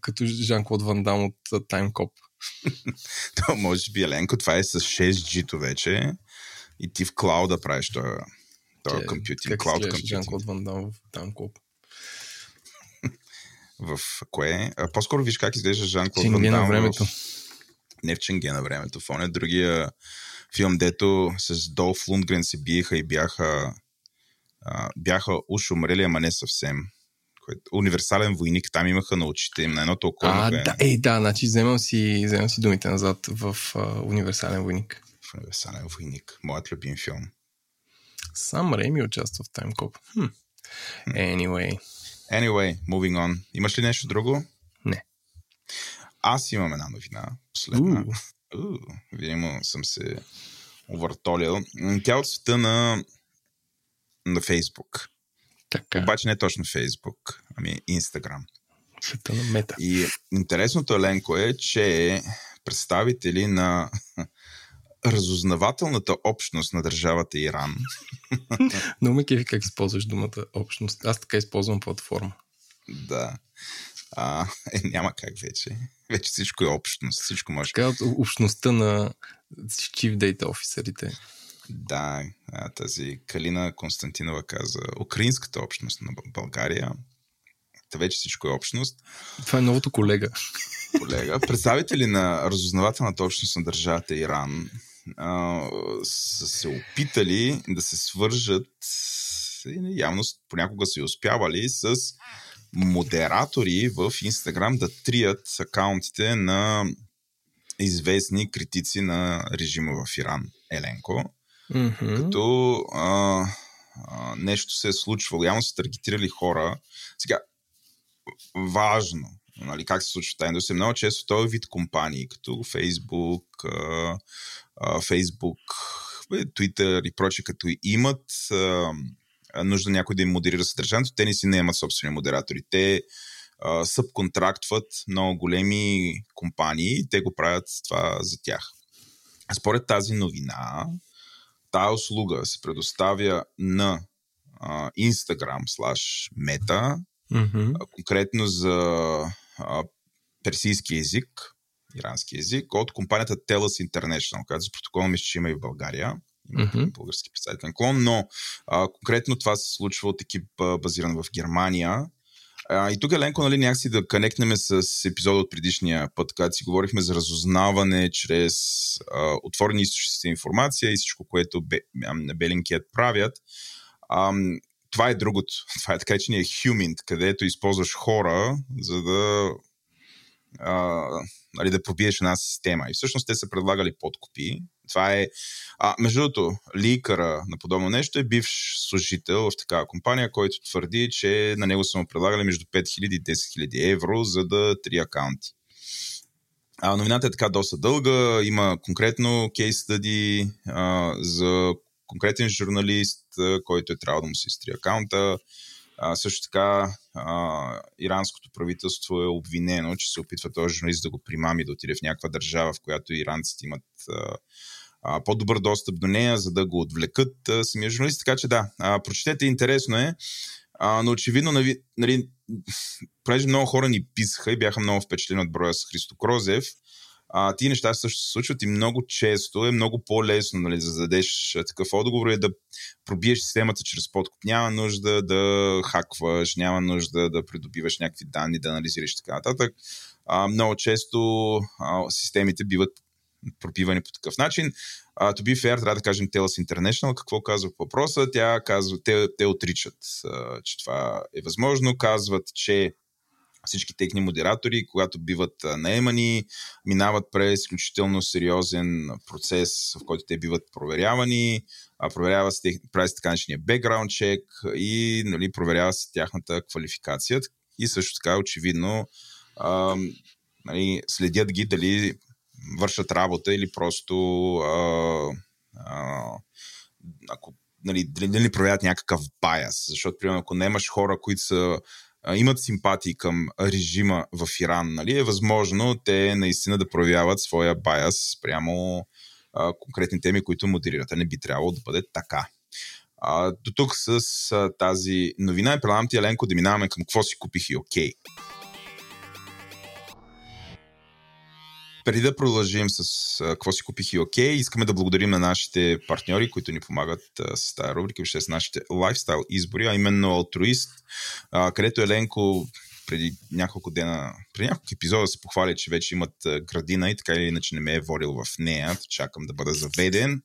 като 0.00 0.26
Жан-Клод 0.26 0.82
Ван 0.82 1.02
Дам 1.02 1.24
от 1.52 1.68
Таймкоп. 1.68 2.12
То 3.34 3.56
може 3.56 3.92
би, 3.92 4.02
Еленко, 4.02 4.36
това 4.36 4.56
е 4.56 4.64
с 4.64 4.80
6G-то 4.80 5.58
вече 5.58 6.12
и 6.80 6.92
ти 6.92 7.04
в 7.04 7.14
клауда 7.14 7.60
правиш 7.60 7.90
този, 7.90 8.08
този 8.82 9.06
компютинг. 9.06 9.58
Клауд 9.58 9.82
компютинг. 9.82 10.06
Жан-Клод 10.06 10.44
Ван 10.44 10.64
Дам 10.64 10.92
в 10.92 10.94
Таймкоп. 11.12 11.52
В 13.80 13.98
кое? 14.30 14.72
А, 14.76 14.88
по-скоро 14.88 15.22
виж 15.22 15.38
как 15.38 15.56
изглежда 15.56 15.86
Жан-Клод 15.86 16.26
Ван 16.26 16.42
Дам 16.42 16.68
времето. 16.68 17.04
В... 17.04 17.10
Не 18.04 18.14
в 18.14 18.18
Ченге 18.18 18.52
на 18.52 18.62
времето. 18.62 19.00
В 19.00 19.10
оня 19.10 19.28
другия 19.28 19.90
филм, 20.56 20.78
дето 20.78 21.32
с 21.38 21.68
Долф 21.68 22.08
Лундгрен 22.08 22.44
се 22.44 22.58
биеха 22.58 22.96
и 22.96 23.02
бяха 23.02 23.74
а, 24.62 24.90
бяха 24.96 25.32
уж 25.48 25.70
умрели, 25.70 26.02
ама 26.02 26.20
не 26.20 26.32
съвсем 26.32 26.76
универсален 27.72 28.34
войник, 28.34 28.68
там 28.72 28.86
имаха 28.86 29.16
на 29.16 29.26
очите 29.26 29.62
им 29.62 29.72
на 29.72 29.80
едното 29.80 30.06
око. 30.08 30.26
А, 30.26 30.50
да, 30.50 30.76
ей, 30.80 30.98
да, 30.98 31.20
значи 31.20 31.46
вземам 31.46 31.78
си, 31.78 32.22
вземам 32.26 32.48
си 32.48 32.60
думите 32.60 32.88
назад 32.88 33.26
в 33.26 33.56
а, 33.74 34.02
Универсален 34.02 34.62
войник. 34.62 35.02
В 35.20 35.34
Универсален 35.34 35.86
войник, 35.86 36.38
моят 36.42 36.72
любим 36.72 36.96
филм. 36.96 37.30
Сам 38.34 38.74
Рейми 38.74 39.02
участва 39.02 39.44
в 39.44 39.50
Таймкоп. 39.50 39.96
Хм. 40.14 40.26
Anyway. 41.08 41.78
Anyway, 42.30 42.78
moving 42.88 43.16
on. 43.16 43.38
Имаш 43.54 43.78
ли 43.78 43.82
нещо 43.82 44.08
друго? 44.08 44.44
Не. 44.84 45.04
Аз 46.20 46.52
имам 46.52 46.72
една 46.72 46.88
новина. 46.88 47.28
Последна. 47.54 48.04
Uh. 48.54 48.94
видимо 49.12 49.58
съм 49.62 49.84
се 49.84 50.16
увъртолил. 50.88 51.60
Тя 52.04 52.16
от 52.16 52.28
света 52.28 52.58
на, 52.58 53.04
на 54.26 54.40
Фейсбук. 54.40 55.08
Така. 55.70 55.98
Обаче 55.98 56.28
не 56.28 56.38
точно 56.38 56.64
Фейсбук, 56.64 57.42
ами 57.56 57.80
Инстаграм. 57.86 58.46
Света 59.00 59.32
на 59.34 59.44
мета. 59.44 59.74
И 59.78 60.06
интересното, 60.32 60.94
Еленко, 60.94 61.36
е, 61.36 61.56
че 61.56 62.22
представители 62.64 63.46
на 63.46 63.90
разузнавателната 65.06 66.16
общност 66.24 66.72
на 66.72 66.82
държавата 66.82 67.38
Иран. 67.38 67.76
Но 69.02 69.14
ме 69.14 69.24
кефи 69.24 69.44
как 69.44 69.64
използваш 69.64 70.04
думата 70.04 70.44
общност. 70.52 71.04
Аз 71.04 71.20
така 71.20 71.36
използвам 71.36 71.80
платформа. 71.80 72.32
Да. 72.88 73.36
А, 74.16 74.46
е, 74.72 74.80
няма 74.84 75.12
как 75.12 75.38
вече. 75.42 75.76
Вече 76.10 76.30
всичко 76.30 76.64
е 76.64 76.66
общност. 76.66 77.22
Всичко 77.22 77.52
може. 77.52 77.72
Така 77.72 77.92
общността 78.16 78.72
на 78.72 79.12
Chief 79.68 80.16
Data 80.16 80.48
офисерите. 80.48 81.12
Да, 81.70 82.24
тази 82.74 83.20
Калина 83.26 83.72
Константинова 83.76 84.42
каза, 84.42 84.78
украинската 85.00 85.60
общност 85.60 86.02
на 86.02 86.10
България. 86.26 86.92
Та 87.90 87.98
вече 87.98 88.16
всичко 88.16 88.48
е 88.48 88.50
общност. 88.50 88.98
Това 89.46 89.58
е 89.58 89.62
новото 89.62 89.90
колега. 89.90 90.28
Колега. 90.98 91.40
Представители 91.40 92.06
на 92.06 92.50
разузнавателната 92.50 93.24
общност 93.24 93.56
на 93.56 93.62
държавата 93.62 94.16
Иран 94.16 94.70
а, 95.16 95.60
са 96.04 96.48
се 96.48 96.68
опитали 96.68 97.62
да 97.68 97.82
се 97.82 97.96
свържат 97.96 98.66
явно 99.90 100.22
понякога 100.48 100.86
са 100.86 101.00
и 101.00 101.02
успявали 101.02 101.68
с 101.68 101.94
модератори 102.72 103.88
в 103.88 104.12
Инстаграм 104.22 104.76
да 104.76 104.88
трият 105.04 105.48
акаунтите 105.60 106.36
на 106.36 106.84
известни 107.78 108.50
критици 108.50 109.00
на 109.00 109.44
режима 109.58 109.92
в 109.92 110.18
Иран. 110.18 110.50
Еленко. 110.70 111.24
Mm-hmm. 111.72 112.16
Като 112.16 112.74
а, 112.92 113.44
а, 114.08 114.34
нещо 114.36 114.74
се 114.74 114.88
е 114.88 114.92
случвало. 114.92 115.44
Явно 115.44 115.62
са 115.62 115.74
таргетирали 115.74 116.28
хора. 116.28 116.78
Сега, 117.18 117.38
важно, 118.56 119.28
нали, 119.56 119.84
как 119.84 120.02
се 120.02 120.10
случва 120.10 120.36
тази 120.38 120.48
индустрия. 120.48 120.74
Много 120.74 120.94
често 120.94 121.26
този 121.26 121.48
вид 121.48 121.66
компании, 121.66 122.28
като 122.28 122.50
Facebook, 122.50 123.44
Facebook, 124.84 125.58
Twitter 126.30 127.02
и 127.04 127.12
прочее, 127.16 127.42
като 127.42 127.66
имат 127.82 128.24
а, 128.52 128.92
нужда 129.64 129.90
някой 129.90 130.16
да 130.16 130.22
им 130.22 130.30
модерира 130.30 130.64
съдържанието, 130.64 131.14
те 131.16 131.24
не 131.24 131.34
си 131.34 131.46
не 131.46 131.56
имат 131.56 131.76
собствени 131.76 132.14
модератори. 132.14 132.60
Те 132.70 133.02
а, 133.58 133.84
събконтрактват 133.84 134.86
много 135.08 135.38
големи 135.38 136.14
компании 136.34 137.00
и 137.00 137.08
те 137.08 137.20
го 137.20 137.34
правят 137.34 137.64
това 137.88 138.18
за 138.22 138.36
тях. 138.42 138.60
Според 139.52 139.86
тази 139.86 140.14
новина, 140.14 140.86
Тая 141.70 141.92
услуга 141.92 142.46
се 142.46 142.60
предоставя 142.60 143.44
на 143.58 144.00
Instagram 144.98 145.62
slash 145.78 146.32
Meta, 146.38 146.98
mm-hmm. 147.32 147.78
конкретно 147.90 148.46
за 148.46 148.68
uh, 149.60 149.88
персийски 150.44 150.96
език, 150.96 151.28
ирански 151.96 152.38
език, 152.38 152.74
от 152.74 152.92
компанията 152.92 153.36
TELUS 153.36 153.88
International, 153.90 154.46
която 154.46 154.62
за 154.62 154.70
протокол 154.72 155.08
мисля, 155.08 155.24
че 155.24 155.38
има 155.38 155.50
и 155.50 155.54
в 155.54 155.60
България. 155.60 156.16
Има 156.52 156.66
mm-hmm. 156.66 156.92
български 156.92 157.30
представителен 157.30 157.72
клон, 157.74 158.04
но 158.04 158.28
uh, 158.72 158.92
конкретно 158.92 159.38
това 159.38 159.56
се 159.56 159.74
случва 159.74 160.08
от 160.08 160.22
екип 160.22 160.44
базиран 160.80 161.22
в 161.22 161.24
Германия 161.34 162.06
а, 162.72 162.90
и 162.90 163.00
тук, 163.00 163.12
Еленко, 163.12 163.42
нали, 163.42 163.58
някакси 163.58 163.90
да 163.90 164.08
конектнем 164.08 164.56
с 164.56 165.04
епизода 165.04 165.38
от 165.38 165.50
предишния 165.50 166.08
път, 166.14 166.32
когато 166.32 166.52
си 166.52 166.64
говорихме 166.64 167.00
за 167.00 167.14
разузнаване 167.14 168.10
чрез 168.10 168.54
а, 169.12 169.36
отворени 169.42 169.82
източници 169.82 170.28
информация 170.28 170.92
и 170.92 170.96
всичко, 170.96 171.24
което 171.28 171.62
Бе, 171.62 171.78
Белинкият 172.36 172.82
правят. 172.92 173.32
А, 174.08 174.32
това 174.90 175.08
е 175.08 175.14
другото. 175.14 175.52
Това 175.82 175.94
е 175.94 175.98
така, 175.98 176.18
че 176.18 176.32
ни 176.32 176.38
е 176.38 176.44
Humint, 176.44 176.94
където 177.06 177.44
използваш 177.44 177.94
хора, 177.94 178.56
за 178.80 179.02
да 179.02 179.50
а, 180.58 181.06
нали, 181.54 181.70
да 181.70 181.82
пробиеш 181.82 182.20
една 182.20 182.36
система. 182.36 182.84
И 182.90 182.94
всъщност 182.94 183.26
те 183.26 183.34
са 183.34 183.50
предлагали 183.50 183.92
подкупи. 184.00 184.62
Това 184.88 185.14
е... 185.14 185.26
А, 185.78 185.94
между 185.98 186.20
другото, 186.20 186.56
ликъра 186.76 187.42
на 187.48 187.58
подобно 187.60 187.90
нещо 187.90 188.18
е 188.18 188.24
бивш 188.24 188.74
служител 188.88 189.50
в 189.50 189.56
такава 189.58 189.86
компания, 189.86 190.32
който 190.32 190.56
твърди, 190.70 191.08
че 191.10 191.54
на 191.58 191.66
него 191.66 191.84
са 191.84 191.98
му 191.98 192.06
предлагали 192.06 192.42
между 192.42 192.64
5000 192.64 192.82
и 193.14 193.22
10 193.22 193.32
000 193.32 193.92
евро, 193.92 194.24
за 194.24 194.44
да 194.44 194.76
три 194.82 194.98
акаунти. 194.98 195.48
А, 196.82 196.96
новината 196.96 197.26
е 197.26 197.30
така 197.30 197.48
доста 197.48 197.78
дълга, 197.78 198.42
има 198.42 198.76
конкретно 198.82 199.50
кейс 199.56 199.78
стъди 199.78 200.50
за 201.20 201.72
конкретен 202.06 202.48
журналист, 202.48 203.26
който 203.64 203.92
е 203.92 203.98
трябвало 203.98 204.22
да 204.22 204.28
му 204.28 204.34
се 204.34 204.46
изтри 204.46 204.72
акаунта. 204.74 205.38
А, 206.02 206.16
също 206.16 206.42
така, 206.42 206.94
а, 207.14 207.80
иранското 207.98 208.50
правителство 208.54 209.22
е 209.22 209.26
обвинено, 209.26 209.96
че 209.96 210.12
се 210.12 210.20
опитва 210.20 210.52
този 210.52 210.74
журналист 210.74 211.02
да 211.02 211.10
го 211.10 211.22
примами 211.24 211.64
да 211.64 211.72
отиде 211.72 211.94
в 211.94 212.02
някаква 212.02 212.28
държава, 212.28 212.72
в 212.72 212.80
която 212.80 213.12
иранците 213.12 213.66
имат 213.66 213.82
а, 214.08 214.36
а, 215.02 215.24
по-добър 215.24 215.58
достъп 215.58 216.00
до 216.00 216.06
нея, 216.06 216.38
за 216.38 216.52
да 216.52 216.66
го 216.66 216.80
отвлекат 216.80 217.48
а, 217.48 217.64
самия 217.64 217.90
журналист. 217.90 218.22
Така 218.24 218.36
че 218.36 218.48
да, 218.48 218.70
а, 218.78 219.02
прочетете, 219.02 219.46
интересно 219.46 219.96
е. 219.96 220.14
А, 220.78 221.02
но 221.02 221.10
очевидно, 221.10 221.52
нали, 221.52 221.76
нали, 221.96 222.28
понеже 223.24 223.46
много 223.46 223.66
хора 223.66 223.88
ни 223.88 224.06
писаха 224.14 224.52
и 224.52 224.58
бяха 224.58 224.80
много 224.80 225.00
впечатлени 225.00 225.42
от 225.42 225.52
броя 225.52 225.74
с 225.74 225.84
Христо 225.90 226.16
Крозев, 226.16 226.64
а, 227.32 227.56
ти 227.56 227.68
неща 227.68 227.94
също 227.94 228.20
се 228.20 228.32
случват 228.32 228.62
и 228.62 228.66
много 228.66 229.06
често 229.06 229.66
е 229.66 229.70
много 229.70 230.04
по-лесно 230.04 230.60
нали, 230.60 230.74
да 230.74 230.80
зададеш 230.80 231.56
такъв 231.66 231.88
отговор 231.92 232.26
и 232.26 232.38
да 232.38 232.50
пробиеш 233.04 233.38
системата 233.38 233.82
чрез 233.84 234.12
подкуп. 234.12 234.44
Няма 234.44 234.70
нужда 234.70 235.22
да 235.22 235.82
хакваш, 235.84 236.56
няма 236.56 236.80
нужда 236.80 237.30
да 237.30 237.46
придобиваш 237.46 237.98
някакви 237.98 238.24
данни, 238.24 238.58
да 238.58 238.68
анализираш 238.68 239.16
така 239.16 239.34
нататък. 239.34 239.74
А, 240.26 240.48
много 240.48 240.76
често 240.76 241.18
а, 241.80 242.10
системите 242.10 242.64
биват 242.64 242.90
пропивани 243.60 244.02
по 244.02 244.10
такъв 244.10 244.38
начин. 244.38 244.72
А, 245.16 245.32
to 245.32 245.42
be 245.42 245.54
fair, 245.54 245.80
трябва 245.80 245.94
да 245.94 246.00
кажем 246.00 246.28
Telus 246.28 246.64
International. 246.64 247.14
Какво 247.14 247.42
казва 247.42 247.70
по 247.76 247.84
въпроса? 247.84 248.30
Тя 248.32 248.60
казва, 248.66 248.98
те, 249.04 249.28
те 249.38 249.46
отричат, 249.46 249.96
а, 250.24 250.60
че 250.64 250.78
това 250.78 251.22
е 251.36 251.42
възможно. 251.44 251.98
Казват, 251.98 252.54
че 252.54 252.94
всички 253.66 253.96
техни 253.96 254.20
модератори, 254.20 254.86
когато 254.86 255.18
биват 255.18 255.54
наемани, 255.78 256.44
минават 256.86 257.24
през 257.32 257.60
изключително 257.60 258.22
сериозен 258.22 259.10
процес, 259.26 259.94
в 259.94 260.04
който 260.06 260.24
те 260.28 260.38
биват 260.38 260.62
проверявани, 260.72 261.64
проверява 262.14 262.52
се, 262.52 262.80
прави 262.92 263.08
се 263.08 263.14
така 263.14 263.28
наречения 263.28 263.58
бекграунд 263.58 264.10
чек 264.10 264.40
и 264.74 265.22
нали, 265.26 265.52
проверява 265.52 265.92
се 265.92 266.12
тяхната 266.12 266.62
квалификация. 266.70 267.40
И 267.78 267.88
също 267.88 268.14
така, 268.22 268.38
очевидно, 268.38 269.06
а, 269.56 269.96
нали, 270.64 271.02
следят 271.08 271.52
ги 271.52 271.64
дали 271.64 272.14
вършат 272.78 273.12
работа 273.12 273.54
или 273.54 273.72
просто 273.72 274.54
а, 274.56 275.32
а, 275.76 276.24
ако 277.30 277.54
нали, 277.84 278.04
дали 278.08 278.52
проявят 278.52 278.82
някакъв 278.82 279.20
баяс. 279.40 279.84
Защото, 279.88 280.18
примерно, 280.20 280.40
ако 280.40 280.54
немаш 280.54 280.88
хора, 280.88 281.20
които 281.20 281.42
са 281.42 281.80
имат 282.34 282.62
симпатии 282.62 283.14
към 283.14 283.48
режима 283.60 284.26
в 284.32 284.48
Иран, 284.60 284.94
нали, 284.94 285.18
е 285.18 285.22
възможно 285.22 285.94
те 286.04 286.34
наистина 286.34 286.78
да 286.78 286.88
проявяват 286.88 287.40
своя 287.40 287.74
баяс 287.74 288.40
прямо 288.42 289.06
а, 289.52 289.72
конкретни 289.80 290.20
теми, 290.20 290.44
които 290.44 290.66
модерират. 290.66 291.12
А 291.12 291.16
не 291.16 291.26
би 291.26 291.40
трябвало 291.40 291.72
да 291.72 291.80
бъде 291.84 292.02
така. 292.12 292.46
А, 293.22 293.50
до 293.50 293.72
тук 293.76 293.96
с 293.96 294.20
а, 294.52 294.70
тази 294.78 295.32
новина 295.38 295.74
и 295.74 295.80
предлагам 295.80 296.08
ти, 296.08 296.16
Еленко, 296.16 296.46
да 296.46 296.54
минаваме 296.54 296.88
към 296.88 297.02
какво 297.02 297.22
си 297.22 297.36
купих 297.38 297.70
и 297.70 297.76
окей. 297.76 298.10
Okay. 298.10 298.59
Преди 302.04 302.20
да 302.20 302.36
продължим 302.36 302.90
с 302.90 303.36
какво 303.44 303.72
си 303.72 303.82
купих 303.82 304.12
и 304.12 304.18
окей, 304.18 304.52
искаме 304.52 304.84
да 304.84 304.94
благодарим 304.94 305.30
на 305.30 305.38
нашите 305.38 305.98
партньори, 306.08 306.50
които 306.50 306.72
ни 306.72 306.80
помагат 306.80 307.22
с 307.54 307.74
тази 307.74 307.94
рубрика, 307.94 308.20
въобще 308.20 308.40
с 308.40 308.48
нашите 308.48 308.80
лайфстайл 308.90 309.42
избори, 309.50 309.86
а 309.86 309.94
именно 309.94 310.28
Altruist, 310.28 310.88
където 311.74 312.02
Еленко 312.02 312.68
преди 313.06 313.32
няколко 313.52 313.90
дена, 313.90 314.34
преди 314.52 314.68
няколко 314.68 314.88
епизода 314.92 315.26
се 315.26 315.40
похвали, 315.40 315.76
че 315.76 315.90
вече 315.90 316.14
имат 316.14 316.34
градина 316.62 317.10
и 317.10 317.16
така 317.16 317.32
или 317.32 317.44
иначе 317.44 317.74
не 317.74 317.80
ме 317.80 317.94
е 317.94 318.00
водил 318.00 318.32
в 318.32 318.44
нея. 318.58 318.98
Чакам 319.08 319.46
да 319.46 319.52
бъда 319.52 319.74
заведен. 319.74 320.42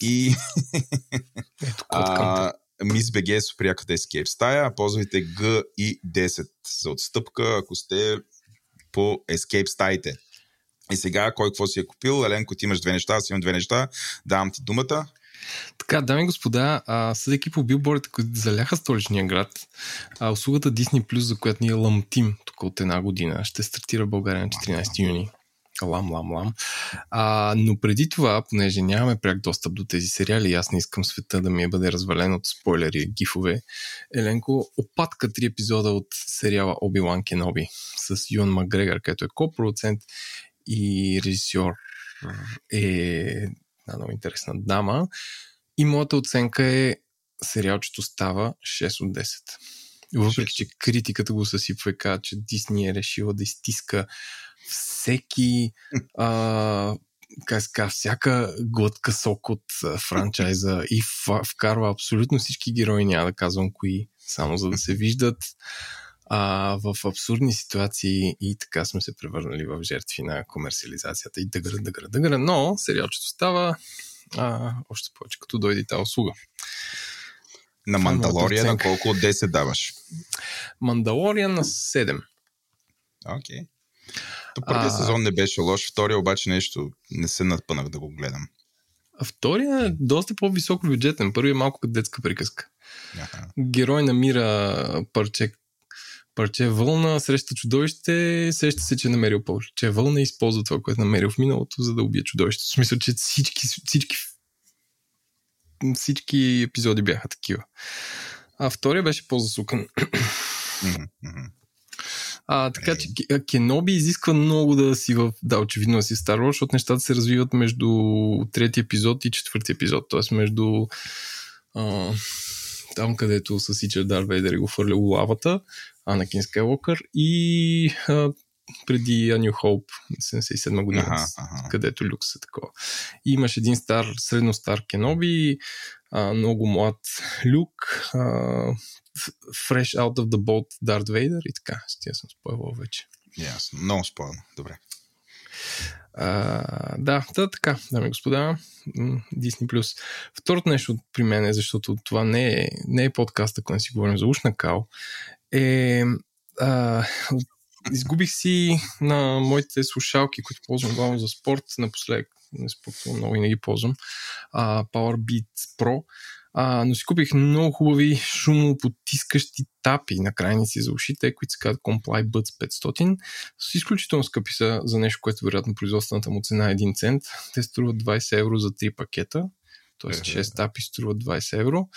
И 0.00 0.34
Мис 2.84 3.10
БГ 3.10 3.28
е 3.28 3.40
супер 3.40 3.64
яката 3.64 3.92
Escape 3.92 4.24
стая. 4.24 4.74
Ползвайте 4.74 5.24
G 5.24 5.64
и 5.78 6.00
10 6.06 6.48
за 6.82 6.90
отстъпка, 6.90 7.58
ако 7.58 7.74
сте 7.74 8.16
по 8.92 9.24
Escape 9.30 9.66
стаите. 9.66 10.16
И 10.92 10.96
сега, 10.96 11.32
кой 11.34 11.48
какво 11.48 11.66
си 11.66 11.80
е 11.80 11.86
купил? 11.86 12.24
Еленко, 12.26 12.54
ти 12.54 12.64
имаш 12.64 12.80
две 12.80 12.92
неща, 12.92 13.14
аз 13.14 13.30
имам 13.30 13.40
две 13.40 13.52
неща. 13.52 13.88
Давам 14.26 14.50
ти 14.50 14.62
думата. 14.62 15.06
Така, 15.78 16.00
дами 16.00 16.22
и 16.22 16.26
господа, 16.26 16.82
съдейки 17.14 17.50
по 17.50 17.64
билборите, 17.64 18.08
които 18.08 18.30
заляха 18.34 18.76
столичния 18.76 19.26
град, 19.26 19.48
а, 20.20 20.30
услугата 20.30 20.72
Disney 20.72 21.06
Plus, 21.06 21.18
за 21.18 21.36
която 21.36 21.58
ние 21.60 21.72
лъмтим 21.72 22.36
тук 22.44 22.62
от 22.62 22.80
една 22.80 23.02
година, 23.02 23.44
ще 23.44 23.62
стартира 23.62 24.06
в 24.06 24.10
България 24.10 24.42
на 24.42 24.48
14 24.48 24.98
юни. 24.98 25.30
Лам, 25.82 26.12
лам, 26.12 26.32
лам. 26.32 26.54
А, 27.10 27.54
но 27.56 27.80
преди 27.80 28.08
това, 28.08 28.42
понеже 28.50 28.82
нямаме 28.82 29.16
пряк 29.16 29.40
достъп 29.40 29.74
до 29.74 29.84
тези 29.84 30.06
сериали, 30.06 30.54
аз 30.54 30.72
не 30.72 30.78
искам 30.78 31.04
света 31.04 31.40
да 31.40 31.50
ми 31.50 31.62
е 31.62 31.68
бъде 31.68 31.92
развален 31.92 32.34
от 32.34 32.46
спойлери 32.46 32.98
и 32.98 33.12
гифове, 33.12 33.60
Еленко 34.14 34.68
опатка 34.76 35.32
три 35.32 35.44
епизода 35.44 35.90
от 35.90 36.06
сериала 36.26 36.76
Оби-Лан 36.80 37.24
Кеноби 37.24 37.66
с 37.96 38.30
Юан 38.30 38.48
Макгрегор, 38.48 39.00
който 39.04 39.24
е 39.24 39.28
ко-продуцент 39.34 40.00
и 40.66 41.20
режисьор 41.24 41.72
е 42.72 42.80
една 43.88 43.96
много 43.96 44.12
интересна 44.12 44.54
дама. 44.56 45.08
И 45.78 45.84
моята 45.84 46.16
оценка 46.16 46.64
е 46.64 46.96
сериалчето 47.44 48.02
става 48.02 48.54
6 48.80 49.06
от 49.06 49.14
10. 49.14 49.40
Въпреки, 50.14 50.54
че 50.54 50.68
критиката 50.78 51.32
го 51.32 51.44
съсипва 51.44 51.90
и 51.90 51.98
казва, 51.98 52.22
че 52.22 52.36
Дисни 52.36 52.88
е 52.88 52.94
решила 52.94 53.34
да 53.34 53.42
изтиска 53.42 54.06
всеки 54.70 55.72
а, 56.18 56.96
ска, 57.60 57.88
всяка 57.88 58.54
глътка 58.60 59.12
сок 59.12 59.48
от 59.48 59.64
франчайза 60.08 60.82
и 60.90 61.02
вкарва 61.52 61.90
абсолютно 61.90 62.38
всички 62.38 62.72
герои, 62.72 63.04
няма 63.04 63.26
да 63.26 63.32
казвам 63.32 63.72
кои, 63.72 64.08
само 64.18 64.56
за 64.56 64.70
да 64.70 64.78
се 64.78 64.94
виждат 64.94 65.36
а, 66.26 66.78
в 66.84 66.94
абсурдни 67.04 67.52
ситуации 67.52 68.36
и 68.40 68.56
така 68.58 68.84
сме 68.84 69.00
се 69.00 69.16
превърнали 69.16 69.66
в 69.66 69.82
жертви 69.82 70.22
на 70.22 70.44
комерциализацията 70.48 71.40
и 71.40 71.46
дъгъра, 71.46 71.76
дъгъра, 71.80 72.08
дъгъра, 72.08 72.38
но 72.38 72.74
сериалчето 72.78 73.26
става 73.26 73.76
а, 74.36 74.74
още 74.88 75.10
повече 75.14 75.38
като 75.40 75.58
дойде 75.58 75.86
тази 75.86 76.02
услуга. 76.02 76.32
На 77.86 77.98
Мандалория 77.98 78.64
на 78.64 78.78
колко 78.78 79.08
от 79.08 79.16
10 79.16 79.50
даваш? 79.50 79.92
Мандалория 80.80 81.48
на 81.48 81.64
7. 81.64 82.22
Окей. 83.26 83.58
Okay. 83.58 83.66
То 84.54 84.62
първият 84.66 84.92
а... 84.92 84.96
сезон 84.96 85.22
не 85.22 85.32
беше 85.32 85.60
лош, 85.60 85.90
втория 85.92 86.18
обаче 86.18 86.50
нещо 86.50 86.90
не 87.10 87.28
се 87.28 87.44
надпънах 87.44 87.88
да 87.88 87.98
го 87.98 88.08
гледам. 88.08 88.48
А 89.18 89.24
втория 89.24 89.86
е 89.86 89.90
доста 90.00 90.34
по-високо 90.34 90.86
бюджетен. 90.86 91.32
Първият 91.32 91.54
е 91.54 91.58
малко 91.58 91.80
като 91.80 91.92
детска 91.92 92.22
приказка. 92.22 92.68
Ага. 93.14 93.46
Герой 93.58 94.02
намира 94.02 95.04
парче 95.12 95.52
парче 96.36 96.68
вълна, 96.68 97.20
среща 97.20 97.54
чудовище, 97.54 98.48
сеща 98.52 98.82
се, 98.82 98.96
че 98.96 99.08
е 99.08 99.10
намерил 99.10 99.44
парче 99.44 99.90
вълна 99.90 100.20
и 100.20 100.22
използва 100.22 100.64
това, 100.64 100.80
което 100.82 101.00
е 101.00 101.04
намерил 101.04 101.30
в 101.30 101.38
миналото, 101.38 101.82
за 101.82 101.94
да 101.94 102.02
убие 102.02 102.22
чудовището. 102.22 102.68
В 102.68 102.74
смисъл, 102.74 102.98
че 102.98 103.12
всички, 103.12 103.66
всички, 103.86 104.16
всички 105.94 106.62
епизоди 106.68 107.02
бяха 107.02 107.28
такива. 107.28 107.64
А 108.58 108.70
втория 108.70 109.02
беше 109.02 109.28
по-засукан. 109.28 109.86
А, 112.46 112.70
така 112.72 112.96
че 112.96 113.08
Кеноби 113.50 113.92
изисква 113.92 114.32
много 114.32 114.74
да 114.74 114.96
си 114.96 115.14
в... 115.14 115.32
Да, 115.42 115.58
очевидно 115.58 115.96
да 115.96 116.02
си 116.02 116.16
Star 116.16 116.38
Wars, 116.38 116.46
защото 116.46 116.74
нещата 116.74 117.00
се 117.00 117.14
развиват 117.14 117.52
между 117.52 117.88
трети 118.52 118.80
епизод 118.80 119.24
и 119.24 119.30
четвърти 119.30 119.72
епизод. 119.72 120.04
Т.е. 120.10 120.34
между 120.34 120.86
а, 121.74 122.12
там, 122.96 123.16
където 123.16 123.60
съсича 123.60 124.04
Дар 124.04 124.22
Вейдер 124.22 124.52
и 124.52 124.56
го 124.56 124.66
хвърля 124.66 124.96
лавата, 124.96 125.60
Анакин 126.06 126.42
Скайлокър 126.42 126.98
и 127.14 127.90
а, 128.08 128.32
преди 128.86 129.32
A 129.32 129.38
New 129.38 129.52
Hope, 129.52 129.84
77 130.22 130.84
година, 130.84 131.04
ага, 131.06 131.26
ага. 131.36 131.68
където 131.68 132.04
люкс 132.04 132.34
е 132.36 132.40
такова. 132.40 132.68
И 133.26 133.32
имаш 133.32 133.56
един 133.56 133.76
стар, 133.76 134.06
средно 134.18 134.54
стар 134.54 134.86
Кеноби, 134.86 135.58
а, 136.12 136.32
много 136.34 136.66
млад 136.66 136.98
Люк, 137.46 137.72
а, 138.14 138.18
Fresh 139.68 139.98
Out 139.98 140.16
of 140.16 140.28
the 140.28 140.36
Boat 140.36 140.66
Дарт 140.82 141.08
Вейдер 141.08 141.40
и 141.44 141.52
така. 141.52 141.84
С 141.88 141.98
тия 141.98 142.14
съм 142.14 142.30
спойлвал 142.30 142.72
вече. 142.78 143.06
Ясно, 143.38 143.78
много 143.78 144.04
спойлно. 144.04 144.42
Добре. 144.56 144.78
А, 146.18 146.96
да, 146.98 147.26
да, 147.34 147.50
така, 147.50 147.78
дами 147.92 148.06
и 148.06 148.08
господа, 148.08 148.58
Disney+. 149.36 149.98
Второто 150.38 150.68
нещо 150.68 150.96
при 151.12 151.22
мен 151.22 151.44
е, 151.44 151.52
защото 151.52 151.96
това 152.04 152.24
не 152.24 152.48
е, 152.48 152.68
не 152.88 153.04
е 153.04 153.12
подкаста, 153.12 153.62
когато 153.62 153.82
си 153.82 153.92
говорим 153.92 154.18
за 154.18 154.26
ушна 154.26 154.56
кал, 154.56 154.88
е 155.52 156.02
а, 156.60 157.04
изгубих 157.92 158.30
си 158.30 158.80
на 159.00 159.40
моите 159.40 159.84
слушалки, 159.84 160.42
които 160.42 160.60
ползвам 160.66 160.94
главно 160.94 161.18
за 161.18 161.28
спорт, 161.28 161.64
напоследък 161.78 162.28
не 162.52 162.68
спортувам 162.68 163.18
много 163.18 163.34
и 163.36 163.40
не 163.40 163.48
ги 163.48 163.60
ползвам, 163.60 163.94
а, 164.52 164.84
Power 164.84 165.16
Beats 165.16 165.78
Pro, 165.78 166.04
а, 166.54 166.84
но 166.84 166.94
си 166.94 167.04
купих 167.04 167.34
много 167.34 167.72
хубави 167.72 168.16
шумопотискащи 168.16 169.64
тапи 169.82 170.20
на 170.20 170.34
крайници 170.34 170.82
за 170.82 170.92
ушите, 170.92 171.34
които 171.34 171.52
се 171.52 171.58
казват 171.60 171.82
Comply 171.82 172.26
Buds 172.26 172.66
500. 172.66 173.16
С 173.58 173.74
изключително 173.74 174.24
скъпи 174.24 174.52
са 174.52 174.80
за 174.84 174.98
нещо, 174.98 175.18
което 175.22 175.44
вероятно 175.44 175.74
производствената 175.74 176.30
му 176.30 176.40
цена 176.42 176.70
е 176.70 176.74
1 176.74 176.96
цент. 176.96 177.22
Те 177.54 177.62
струват 177.62 177.96
20 177.96 178.38
евро 178.38 178.58
за 178.58 178.68
3 178.68 178.94
пакета, 178.94 179.44
т.е. 180.02 180.10
6 180.10 180.56
тапи 180.56 180.82
струват 180.82 181.24
20 181.24 181.60
евро. 181.60 181.88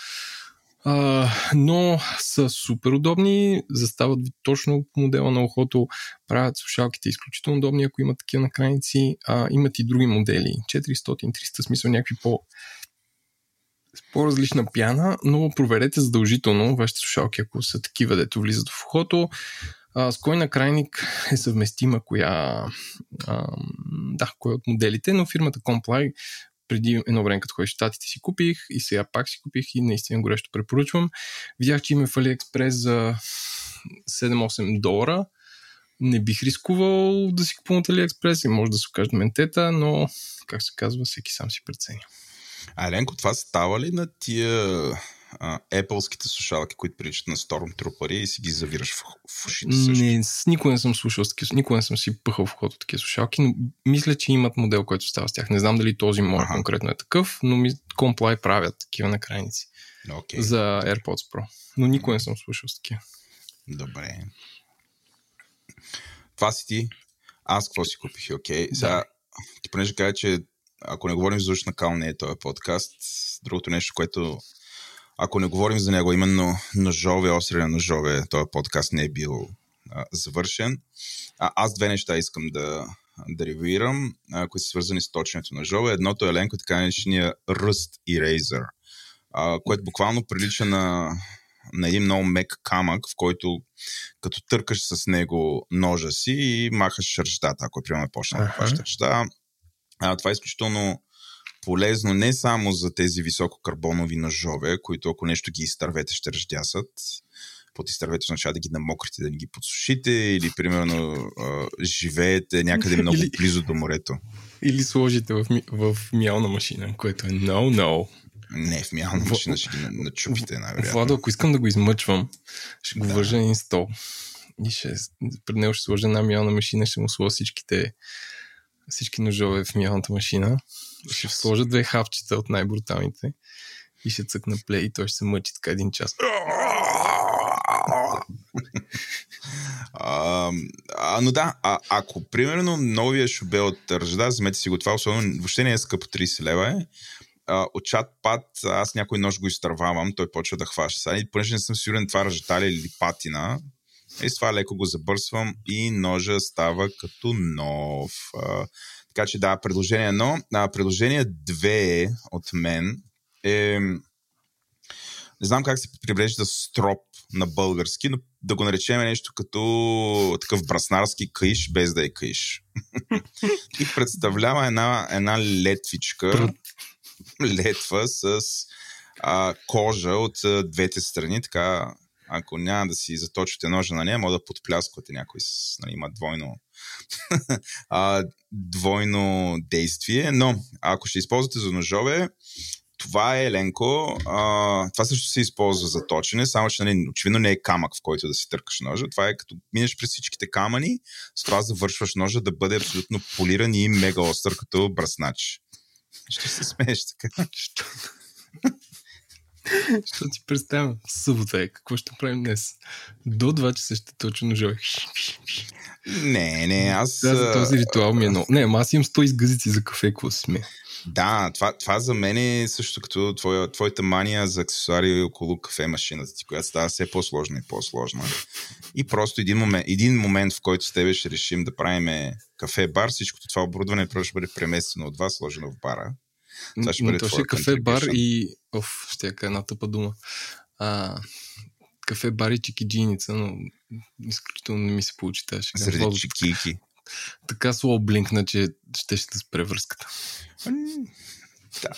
А, 0.84 1.28
но 1.54 2.00
са 2.18 2.48
супер 2.48 2.90
удобни, 2.90 3.62
застават 3.70 4.18
ви 4.22 4.30
точно 4.42 4.86
по 4.92 5.00
модела 5.00 5.30
на 5.30 5.44
ухото, 5.44 5.86
правят 6.28 6.56
слушалките 6.56 7.08
изключително 7.08 7.58
удобни, 7.58 7.84
ако 7.84 8.00
имат 8.00 8.18
такива 8.18 8.42
накрайници. 8.42 9.16
А, 9.26 9.48
имат 9.50 9.78
и 9.78 9.84
други 9.84 10.06
модели, 10.06 10.54
400-300, 10.74 11.66
смисъл 11.66 11.90
някакви 11.90 12.16
по 12.22 12.40
по-различна 14.12 14.66
пяна, 14.72 15.18
но 15.24 15.50
проверете 15.56 16.00
задължително 16.00 16.76
вашите 16.76 17.00
слушалки, 17.00 17.40
ако 17.40 17.62
са 17.62 17.82
такива, 17.82 18.16
дето 18.16 18.40
влизат 18.40 18.68
в 18.68 18.84
ухото. 18.86 19.28
А, 19.94 20.12
с 20.12 20.18
кой 20.18 20.36
накрайник 20.36 21.06
е 21.32 21.36
съвместима 21.36 22.04
коя, 22.04 22.66
а, 23.26 23.46
да, 24.12 24.32
кой 24.38 24.54
от 24.54 24.66
моделите, 24.66 25.12
но 25.12 25.26
фирмата 25.26 25.60
Comply 25.60 26.12
преди 26.70 27.02
едно 27.06 27.24
време, 27.24 27.40
като 27.40 27.54
ходих 27.54 27.68
в 27.68 27.72
Штатите, 27.72 28.06
си 28.06 28.20
купих 28.20 28.58
и 28.70 28.80
сега 28.80 29.04
пак 29.12 29.28
си 29.28 29.40
купих 29.42 29.74
и 29.74 29.80
наистина 29.80 30.22
горещо 30.22 30.50
препоръчвам. 30.52 31.10
Видях, 31.60 31.82
че 31.82 31.92
има 31.92 32.06
в 32.06 32.14
AliExpress 32.14 32.68
за 32.68 33.14
7-8 34.10 34.80
долара. 34.80 35.26
Не 36.00 36.24
бих 36.24 36.42
рискувал 36.42 37.32
да 37.32 37.44
си 37.44 37.56
купувам 37.56 37.80
от 37.80 37.88
AliExpress 37.88 38.44
и 38.44 38.48
може 38.48 38.70
да 38.70 38.78
се 38.78 38.86
окажат 38.90 39.12
ментета, 39.12 39.72
но, 39.72 40.08
как 40.46 40.62
се 40.62 40.72
казва, 40.76 41.04
всеки 41.04 41.32
сам 41.32 41.50
си 41.50 41.60
преценя. 41.64 42.00
А, 42.76 42.90
Ленко, 42.90 43.16
това 43.16 43.34
става 43.34 43.80
ли 43.80 43.90
на 43.90 44.06
тия 44.20 44.82
Apple-ските 45.72 46.28
слушалки, 46.28 46.76
които 46.76 46.96
приличат 46.96 47.26
на 47.26 47.36
Stormtrooper 47.36 48.12
и 48.12 48.26
си 48.26 48.42
ги 48.42 48.50
завираш 48.50 48.94
в, 48.94 49.02
в 49.30 49.46
ушите 49.46 49.76
също? 49.76 50.04
Не, 50.04 50.22
никога 50.46 50.72
не 50.72 50.78
съм 50.78 50.94
слушал 50.94 51.24
с 51.24 51.28
такива, 51.28 51.48
никога 51.54 51.76
не 51.76 51.82
съм 51.82 51.98
си 51.98 52.22
пъхал 52.22 52.46
в 52.46 52.54
хото 52.54 52.78
такива 52.78 53.00
слушалки, 53.00 53.42
но 53.42 53.54
мисля, 53.86 54.14
че 54.14 54.32
имат 54.32 54.56
модел, 54.56 54.84
който 54.84 55.06
става 55.06 55.28
с 55.28 55.32
тях. 55.32 55.50
Не 55.50 55.60
знам 55.60 55.78
дали 55.78 55.96
този 55.96 56.22
мой 56.22 56.44
ага. 56.44 56.54
конкретно 56.54 56.90
е 56.90 56.96
такъв, 56.96 57.38
но 57.42 57.56
ми 57.56 57.70
Comply 57.70 58.40
правят 58.40 58.78
такива 58.78 59.08
на 59.08 59.20
крайници. 59.20 59.68
Okay. 60.08 60.40
За 60.40 60.80
AirPods 60.84 61.30
Pro. 61.32 61.46
Но 61.76 61.86
никога 61.86 62.12
не 62.12 62.20
съм 62.20 62.36
слушал 62.36 62.68
с 62.68 62.74
такива. 62.74 63.00
Добре. 63.68 64.24
Това 66.36 66.52
си 66.52 66.66
ти. 66.66 66.88
Аз 67.44 67.68
какво 67.68 67.84
си 67.84 67.96
купих, 67.96 68.30
окей. 68.34 68.66
Okay. 68.66 68.74
Сега, 68.74 69.04
ти 69.62 69.70
понеже 69.70 69.94
кажа, 69.94 70.14
че 70.14 70.38
ако 70.80 71.08
не 71.08 71.14
говорим 71.14 71.40
за 71.40 71.52
ушна 71.52 71.72
кал, 71.72 71.96
не 71.96 72.08
е 72.08 72.16
този 72.16 72.38
подкаст. 72.40 72.92
Другото 73.44 73.70
нещо, 73.70 73.92
което 73.94 74.38
ако 75.22 75.40
не 75.40 75.46
говорим 75.46 75.78
за 75.78 75.90
него, 75.90 76.12
именно 76.12 76.56
ножове, 76.74 77.30
остри 77.30 77.58
на 77.58 77.68
ножове, 77.68 78.22
този 78.30 78.44
подкаст 78.52 78.92
не 78.92 79.04
е 79.04 79.08
бил 79.08 79.48
а, 79.90 80.04
завършен. 80.12 80.78
А, 81.38 81.50
аз 81.56 81.74
две 81.74 81.88
неща 81.88 82.16
искам 82.16 82.46
да, 82.50 82.86
да 83.28 83.46
ревюирам, 83.46 84.14
а, 84.32 84.48
които 84.48 84.64
са 84.64 84.68
свързани 84.68 85.00
с 85.00 85.10
точенето 85.10 85.54
на 85.54 85.60
ножове. 85.60 85.92
Едното 85.92 86.26
е 86.26 86.32
ленко 86.32 86.56
така 86.56 86.80
наречения 86.80 87.34
Rust 87.48 87.90
Eraser, 88.10 88.64
а, 89.34 89.58
което 89.64 89.84
буквално 89.84 90.26
прилича 90.26 90.64
на, 90.64 91.12
на 91.72 91.88
един 91.88 92.02
много 92.02 92.24
мек 92.24 92.56
камък, 92.62 93.08
в 93.08 93.12
който 93.16 93.58
като 94.20 94.40
търкаш 94.48 94.86
с 94.86 95.06
него 95.06 95.66
ножа 95.70 96.12
си 96.12 96.32
и 96.32 96.70
махаш 96.72 97.18
ръждата, 97.18 97.64
ако 97.64 97.80
е 97.80 97.82
примерно 97.82 98.08
почна 98.12 98.38
да 98.38 98.48
хващаш 98.48 98.80
ръжда. 98.80 99.24
А, 99.98 100.16
това 100.16 100.30
е 100.30 100.32
изключително 100.32 101.02
полезно 101.60 102.14
не 102.14 102.32
само 102.32 102.72
за 102.72 102.94
тези 102.94 103.22
висококарбонови 103.22 104.16
ножове, 104.16 104.76
които 104.82 105.10
ако 105.10 105.26
нещо 105.26 105.50
ги 105.50 105.62
изтървете, 105.62 106.14
ще 106.14 106.32
ръждясат. 106.32 106.88
Под 107.74 107.88
изтървете 107.88 108.24
означава 108.24 108.52
да 108.52 108.60
ги 108.60 108.68
намокрите, 108.72 109.22
да 109.22 109.30
не 109.30 109.36
ги 109.36 109.46
подсушите 109.46 110.10
или 110.10 110.50
примерно 110.56 111.30
а, 111.38 111.66
живеете 111.82 112.64
някъде 112.64 112.96
много 112.96 113.16
или, 113.16 113.30
близо 113.38 113.62
до 113.62 113.74
морето. 113.74 114.14
Или 114.62 114.82
сложите 114.82 115.34
в, 115.34 115.46
в 115.72 115.96
мялна 116.12 116.48
машина, 116.48 116.94
което 116.96 117.26
е 117.26 117.30
no-no. 117.30 118.08
Не, 118.50 118.82
в 118.82 118.92
мялна 118.92 119.24
машина 119.24 119.56
ще 119.56 119.68
ги 119.68 119.86
начупите, 119.90 120.58
най-вероятно. 120.58 120.92
Владо, 120.92 121.14
ако 121.14 121.30
искам 121.30 121.52
да 121.52 121.58
го 121.58 121.66
измъчвам, 121.66 122.28
ще 122.82 122.98
го 122.98 123.06
да. 123.06 123.14
вържа 123.14 123.36
един 123.36 123.54
стол. 123.54 123.88
И 124.66 124.70
ще, 124.70 124.94
пред 125.46 125.56
него 125.56 125.74
ще 125.74 125.84
сложа 125.84 126.06
една 126.06 126.22
мялна 126.22 126.50
машина, 126.50 126.86
ще 126.86 127.00
му 127.00 127.08
сложа 127.08 127.30
всичките 127.30 127.92
всички 128.88 129.22
ножове 129.22 129.64
в 129.64 129.74
мялната 129.74 130.12
машина. 130.12 130.58
Ще 131.10 131.28
сложа 131.28 131.64
две 131.64 131.84
хапчета 131.84 132.36
от 132.36 132.48
най-бруталните 132.48 133.32
и 134.04 134.10
ще 134.10 134.24
цъкна 134.24 134.56
плей 134.66 134.80
и 134.80 134.92
той 134.92 135.08
ще 135.08 135.16
се 135.16 135.24
мъчи 135.24 135.54
така 135.54 135.70
един 135.70 135.90
час. 135.90 136.14
а, 139.92 141.20
но 141.22 141.32
да, 141.32 141.54
а, 141.62 141.78
ако 141.88 142.24
примерно 142.30 142.76
новия 142.76 143.28
шубел 143.28 143.66
от 143.66 143.90
ръжда, 143.90 144.28
вземете 144.28 144.58
си 144.58 144.68
го 144.68 144.78
това, 144.78 144.94
особено 144.94 145.36
въобще 145.38 145.64
не 145.64 145.72
е 145.72 145.78
скъпо 145.78 146.06
30 146.06 146.42
лева 146.42 146.68
е, 146.68 146.86
а, 147.46 147.66
от 147.74 147.84
чат 147.84 148.06
пат 148.22 148.46
аз 148.64 148.94
някой 148.94 149.18
нож 149.18 149.40
го 149.40 149.46
изтървавам, 149.46 150.12
той 150.16 150.30
почва 150.30 150.56
да 150.56 150.66
хваща. 150.66 151.00
Сега, 151.00 151.22
понеже 151.32 151.54
не 151.54 151.58
съм 151.58 151.76
сигурен 151.76 152.06
това 152.06 152.24
ръждали 152.24 152.66
или 152.66 152.88
патина, 152.98 153.60
и 154.22 154.30
с 154.30 154.34
това 154.34 154.54
леко 154.54 154.76
го 154.76 154.84
забърсвам 154.84 155.54
и 155.66 155.90
ножа 155.90 156.40
става 156.40 156.88
като 157.00 157.34
нов. 157.34 158.12
А, 158.42 158.66
така 159.14 159.26
че 159.26 159.38
да, 159.38 159.60
предложение 159.60 160.08
едно. 160.08 160.38
А, 160.54 160.70
предложение 160.70 161.24
две 161.24 162.08
от 162.30 162.52
мен 162.52 163.02
е... 163.44 163.78
Не 165.40 165.46
знам 165.46 165.62
как 165.62 165.78
се 165.78 165.88
прибрежда 166.02 166.44
строп 166.44 166.98
на 167.32 167.46
български, 167.46 168.08
но 168.08 168.18
да 168.42 168.54
го 168.54 168.64
наречем 168.64 169.00
нещо 169.00 169.32
като 169.36 170.38
такъв 170.40 170.66
браснарски 170.66 171.32
каиш, 171.32 171.72
без 171.72 171.94
да 171.94 172.04
е 172.04 172.10
каиш. 172.10 172.62
и 173.80 173.86
представлява 173.94 174.66
една, 174.66 175.08
една 175.10 175.38
летвичка, 175.40 176.48
летва 177.42 178.08
с 178.08 178.40
а, 179.20 179.54
кожа 179.66 180.10
от 180.10 180.44
а, 180.44 180.68
двете 180.68 181.00
страни, 181.00 181.42
така 181.42 181.94
ако 182.30 182.58
няма 182.58 182.86
да 182.86 182.94
си 182.94 183.16
заточите 183.16 183.68
ножа 183.68 183.94
на 183.94 184.04
нея, 184.04 184.18
може 184.18 184.38
да 184.38 184.44
подплясквате 184.44 185.12
някой 185.12 185.40
с, 185.40 185.76
нали, 185.82 185.92
има 185.92 186.10
двойно, 186.10 186.56
а, 187.90 188.24
двойно 188.52 189.56
действие, 189.70 190.32
но 190.32 190.54
ако 190.80 191.08
ще 191.08 191.18
използвате 191.18 191.58
за 191.58 191.72
ножове, 191.72 192.28
това 193.00 193.36
е 193.36 193.44
Еленко. 193.44 194.18
А, 194.26 194.90
това 194.92 195.04
също 195.04 195.28
се 195.28 195.40
използва 195.40 195.88
за 195.88 196.06
точене, 196.06 196.46
само 196.46 196.70
че 196.70 196.84
нали, 196.84 197.06
очевидно 197.10 197.38
не 197.38 197.50
е 197.50 197.62
камък, 197.62 197.96
в 197.96 198.02
който 198.02 198.28
да 198.28 198.34
си 198.34 198.48
търкаш 198.48 198.76
ножа. 198.80 199.04
Това 199.10 199.28
е 199.28 199.36
като 199.36 199.54
минеш 199.72 199.96
през 199.96 200.10
всичките 200.10 200.50
камъни, 200.50 200.98
с 201.34 201.42
това 201.42 201.62
завършваш 201.62 202.14
ножа 202.16 202.40
да 202.40 202.52
бъде 202.52 202.76
абсолютно 202.76 203.20
полиран 203.36 203.74
и 203.74 203.88
мега 203.88 204.20
остър 204.20 204.56
като 204.56 204.88
браснач. 204.94 205.60
Ще 206.30 206.48
се 206.48 206.64
смееш 206.64 207.00
така. 207.06 207.46
Що 210.14 210.24
ти 210.24 210.42
представям? 210.46 210.96
Събота 211.08 211.62
е. 211.62 211.68
Какво 211.68 211.96
ще 211.96 212.12
правим 212.18 212.42
днес? 212.42 212.70
До 213.26 213.52
2 213.52 213.74
часа 213.74 213.96
ще 213.96 214.12
точно 214.18 214.48
ножове. 214.48 214.76
Не, 216.06 216.66
не, 216.66 216.90
аз... 216.90 217.20
Да, 217.20 217.36
за 217.36 217.52
този 217.52 217.78
ритуал 217.78 218.14
ми 218.14 218.24
е 218.24 218.30
много. 218.30 218.46
Не, 218.48 218.60
аз 218.60 218.92
имам 218.92 219.04
100 219.04 219.22
изгъзици 219.22 219.70
за 219.70 219.84
кафе, 219.84 220.06
какво 220.06 220.30
сме. 220.30 220.62
Да, 221.06 221.50
това, 221.54 221.78
това 221.78 222.00
за 222.00 222.14
мен 222.14 222.36
е 222.36 222.68
също 222.68 223.00
като 223.00 223.34
твоя, 223.34 223.72
твоята 223.72 224.02
мания 224.02 224.46
за 224.46 224.60
аксесуари 224.60 225.22
около 225.22 225.60
кафе 225.60 225.86
машината 225.86 226.32
ти, 226.36 226.44
която 226.44 226.66
става 226.66 226.88
все 226.88 227.10
по-сложна 227.10 227.58
и 227.58 227.68
по-сложна. 227.68 228.24
И 228.94 229.06
просто 229.06 229.40
един 229.40 229.58
момент, 229.58 229.84
един 229.88 230.18
момент, 230.18 230.52
в 230.52 230.60
който 230.62 230.84
с 230.84 230.92
тебе 230.92 231.14
ще 231.14 231.30
решим 231.30 231.64
да 231.64 231.76
правим 231.76 232.32
кафе 232.56 232.88
бар, 232.88 233.10
всичкото 233.10 233.46
това 233.48 233.62
оборудване 233.62 234.08
просто 234.08 234.24
ще 234.24 234.34
бъде 234.34 234.52
преместено 234.54 235.06
от 235.06 235.16
вас, 235.16 235.34
сложено 235.34 235.70
в 235.70 235.80
бара. 235.82 236.12
Това 236.80 236.92
ще 236.92 237.04
бъде 237.04 237.18
То 237.18 237.28
ще 237.28 237.40
е 237.40 237.44
кафе, 237.44 237.80
бар 237.80 238.02
и... 238.02 238.54
Оф, 238.72 239.06
ще 239.10 239.26
е 239.26 239.32
една 239.42 239.62
тъпа 239.62 239.88
дума. 239.88 240.14
А, 240.78 241.20
кафе, 242.06 242.30
бар 242.30 242.50
и 242.50 242.58
чикиджиница, 242.58 243.34
но 243.34 243.56
изключително 244.24 244.86
не 244.86 244.92
ми 244.92 245.02
се 245.02 245.12
получи 245.16 245.46
тази 245.46 245.62
шега. 245.62 245.84
Заради 245.84 246.16
чикики. 246.16 246.78
Така 247.46 247.72
слово 247.72 248.00
блинкна, 248.00 248.44
че 248.44 248.68
ще 248.96 249.16
ще 249.16 249.38
спре 249.38 249.64
връзката. 249.64 250.06
да. 251.82 251.88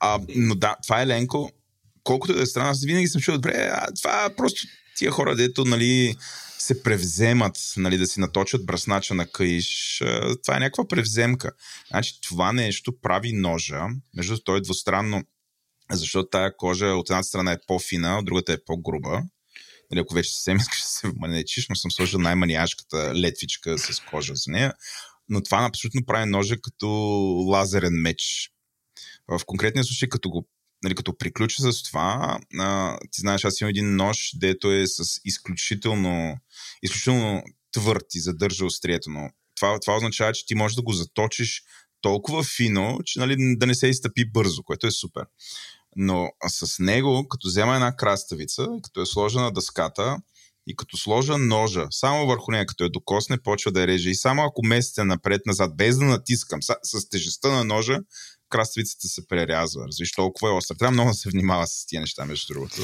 А, 0.00 0.20
но 0.36 0.54
да, 0.54 0.76
това 0.82 1.02
е 1.02 1.06
Ленко. 1.06 1.52
Колкото 2.04 2.34
да 2.34 2.42
е 2.42 2.46
страна, 2.46 2.70
аз 2.70 2.84
винаги 2.84 3.08
съм 3.08 3.20
чул, 3.20 3.34
добре, 3.34 3.70
а 3.72 3.86
това 3.94 4.30
просто 4.36 4.62
тия 4.96 5.10
хора, 5.10 5.36
дето, 5.36 5.64
нали, 5.64 6.16
се 6.58 6.82
превземат, 6.82 7.56
нали, 7.76 7.98
да 7.98 8.06
си 8.06 8.20
наточат 8.20 8.66
бръснача 8.66 9.14
на 9.14 9.26
каиш. 9.26 10.02
Това 10.44 10.56
е 10.56 10.60
някаква 10.60 10.88
превземка. 10.88 11.52
Значи 11.88 12.20
това 12.20 12.52
нещо 12.52 13.00
прави 13.00 13.32
ножа, 13.32 13.86
между 14.16 14.38
той 14.38 14.58
е 14.58 14.60
двустранно, 14.60 15.22
защото 15.90 16.28
тая 16.30 16.56
кожа 16.56 16.86
от 16.86 17.10
една 17.10 17.22
страна 17.22 17.52
е 17.52 17.58
по-фина, 17.66 18.18
от 18.18 18.24
другата 18.24 18.52
е 18.52 18.64
по-груба. 18.66 19.22
Нали, 19.90 20.00
ако 20.00 20.14
вече 20.14 20.34
съвсем 20.34 20.56
искаш 20.56 20.80
да 20.80 20.88
се 20.88 21.12
манечиш, 21.16 21.66
но 21.68 21.76
съм 21.76 21.90
сложил 21.90 22.20
най-маниашката 22.20 23.14
летвичка 23.14 23.78
с 23.78 24.00
кожа 24.00 24.32
за 24.34 24.50
нея. 24.50 24.72
Но 25.28 25.42
това 25.42 25.66
абсолютно 25.68 26.06
прави 26.06 26.30
ножа 26.30 26.56
като 26.60 26.86
лазерен 27.48 27.92
меч. 27.92 28.50
В 29.28 29.40
конкретния 29.46 29.84
случай, 29.84 30.08
като 30.08 30.30
го 30.30 30.48
нали, 30.82 30.94
като 30.94 31.18
приключа 31.18 31.72
с 31.72 31.82
това, 31.82 32.38
а, 32.58 32.98
ти 33.10 33.20
знаеш, 33.20 33.44
аз 33.44 33.60
имам 33.60 33.70
един 33.70 33.96
нож, 33.96 34.30
дето 34.34 34.72
е 34.72 34.86
с 34.86 35.20
изключително, 35.24 36.36
изключително 36.82 37.42
твърд 37.72 38.14
и 38.14 38.20
задържа 38.20 38.64
острието, 38.64 39.10
но 39.10 39.30
това, 39.56 39.80
това 39.80 39.96
означава, 39.96 40.32
че 40.32 40.46
ти 40.46 40.54
можеш 40.54 40.76
да 40.76 40.82
го 40.82 40.92
заточиш 40.92 41.62
толкова 42.00 42.44
фино, 42.44 42.98
че 43.04 43.18
нали, 43.18 43.36
да 43.56 43.66
не 43.66 43.74
се 43.74 43.86
изтъпи 43.86 44.30
бързо, 44.30 44.62
което 44.62 44.86
е 44.86 44.90
супер. 44.90 45.24
Но 45.96 46.30
с 46.48 46.78
него, 46.78 47.28
като 47.28 47.48
взема 47.48 47.74
една 47.74 47.96
краставица, 47.96 48.66
като 48.82 49.02
е 49.02 49.06
сложена 49.06 49.42
на 49.42 49.52
дъската 49.52 50.16
и 50.66 50.76
като 50.76 50.96
сложа 50.96 51.38
ножа 51.38 51.86
само 51.90 52.26
върху 52.26 52.50
нея, 52.50 52.66
като 52.66 52.84
я 52.84 52.90
докосне, 52.90 53.38
почва 53.38 53.72
да 53.72 53.80
я 53.80 53.86
реже. 53.86 54.10
И 54.10 54.14
само 54.14 54.42
ако 54.42 54.66
месеца 54.66 55.04
напред-назад, 55.04 55.76
без 55.76 55.98
да 55.98 56.04
натискам, 56.04 56.62
с, 56.62 56.74
с 56.82 57.08
тежестта 57.08 57.48
на 57.48 57.64
ножа, 57.64 57.98
краставицата 58.48 59.08
се 59.08 59.26
прерязва. 59.26 59.86
Разбираш, 59.86 60.12
толкова 60.12 60.48
е 60.48 60.52
остър. 60.52 60.76
Трябва 60.76 60.92
много 60.92 61.10
да 61.10 61.14
се 61.14 61.30
внимава 61.30 61.66
с 61.66 61.86
тия 61.86 62.00
неща, 62.00 62.24
между 62.24 62.54
другото. 62.54 62.82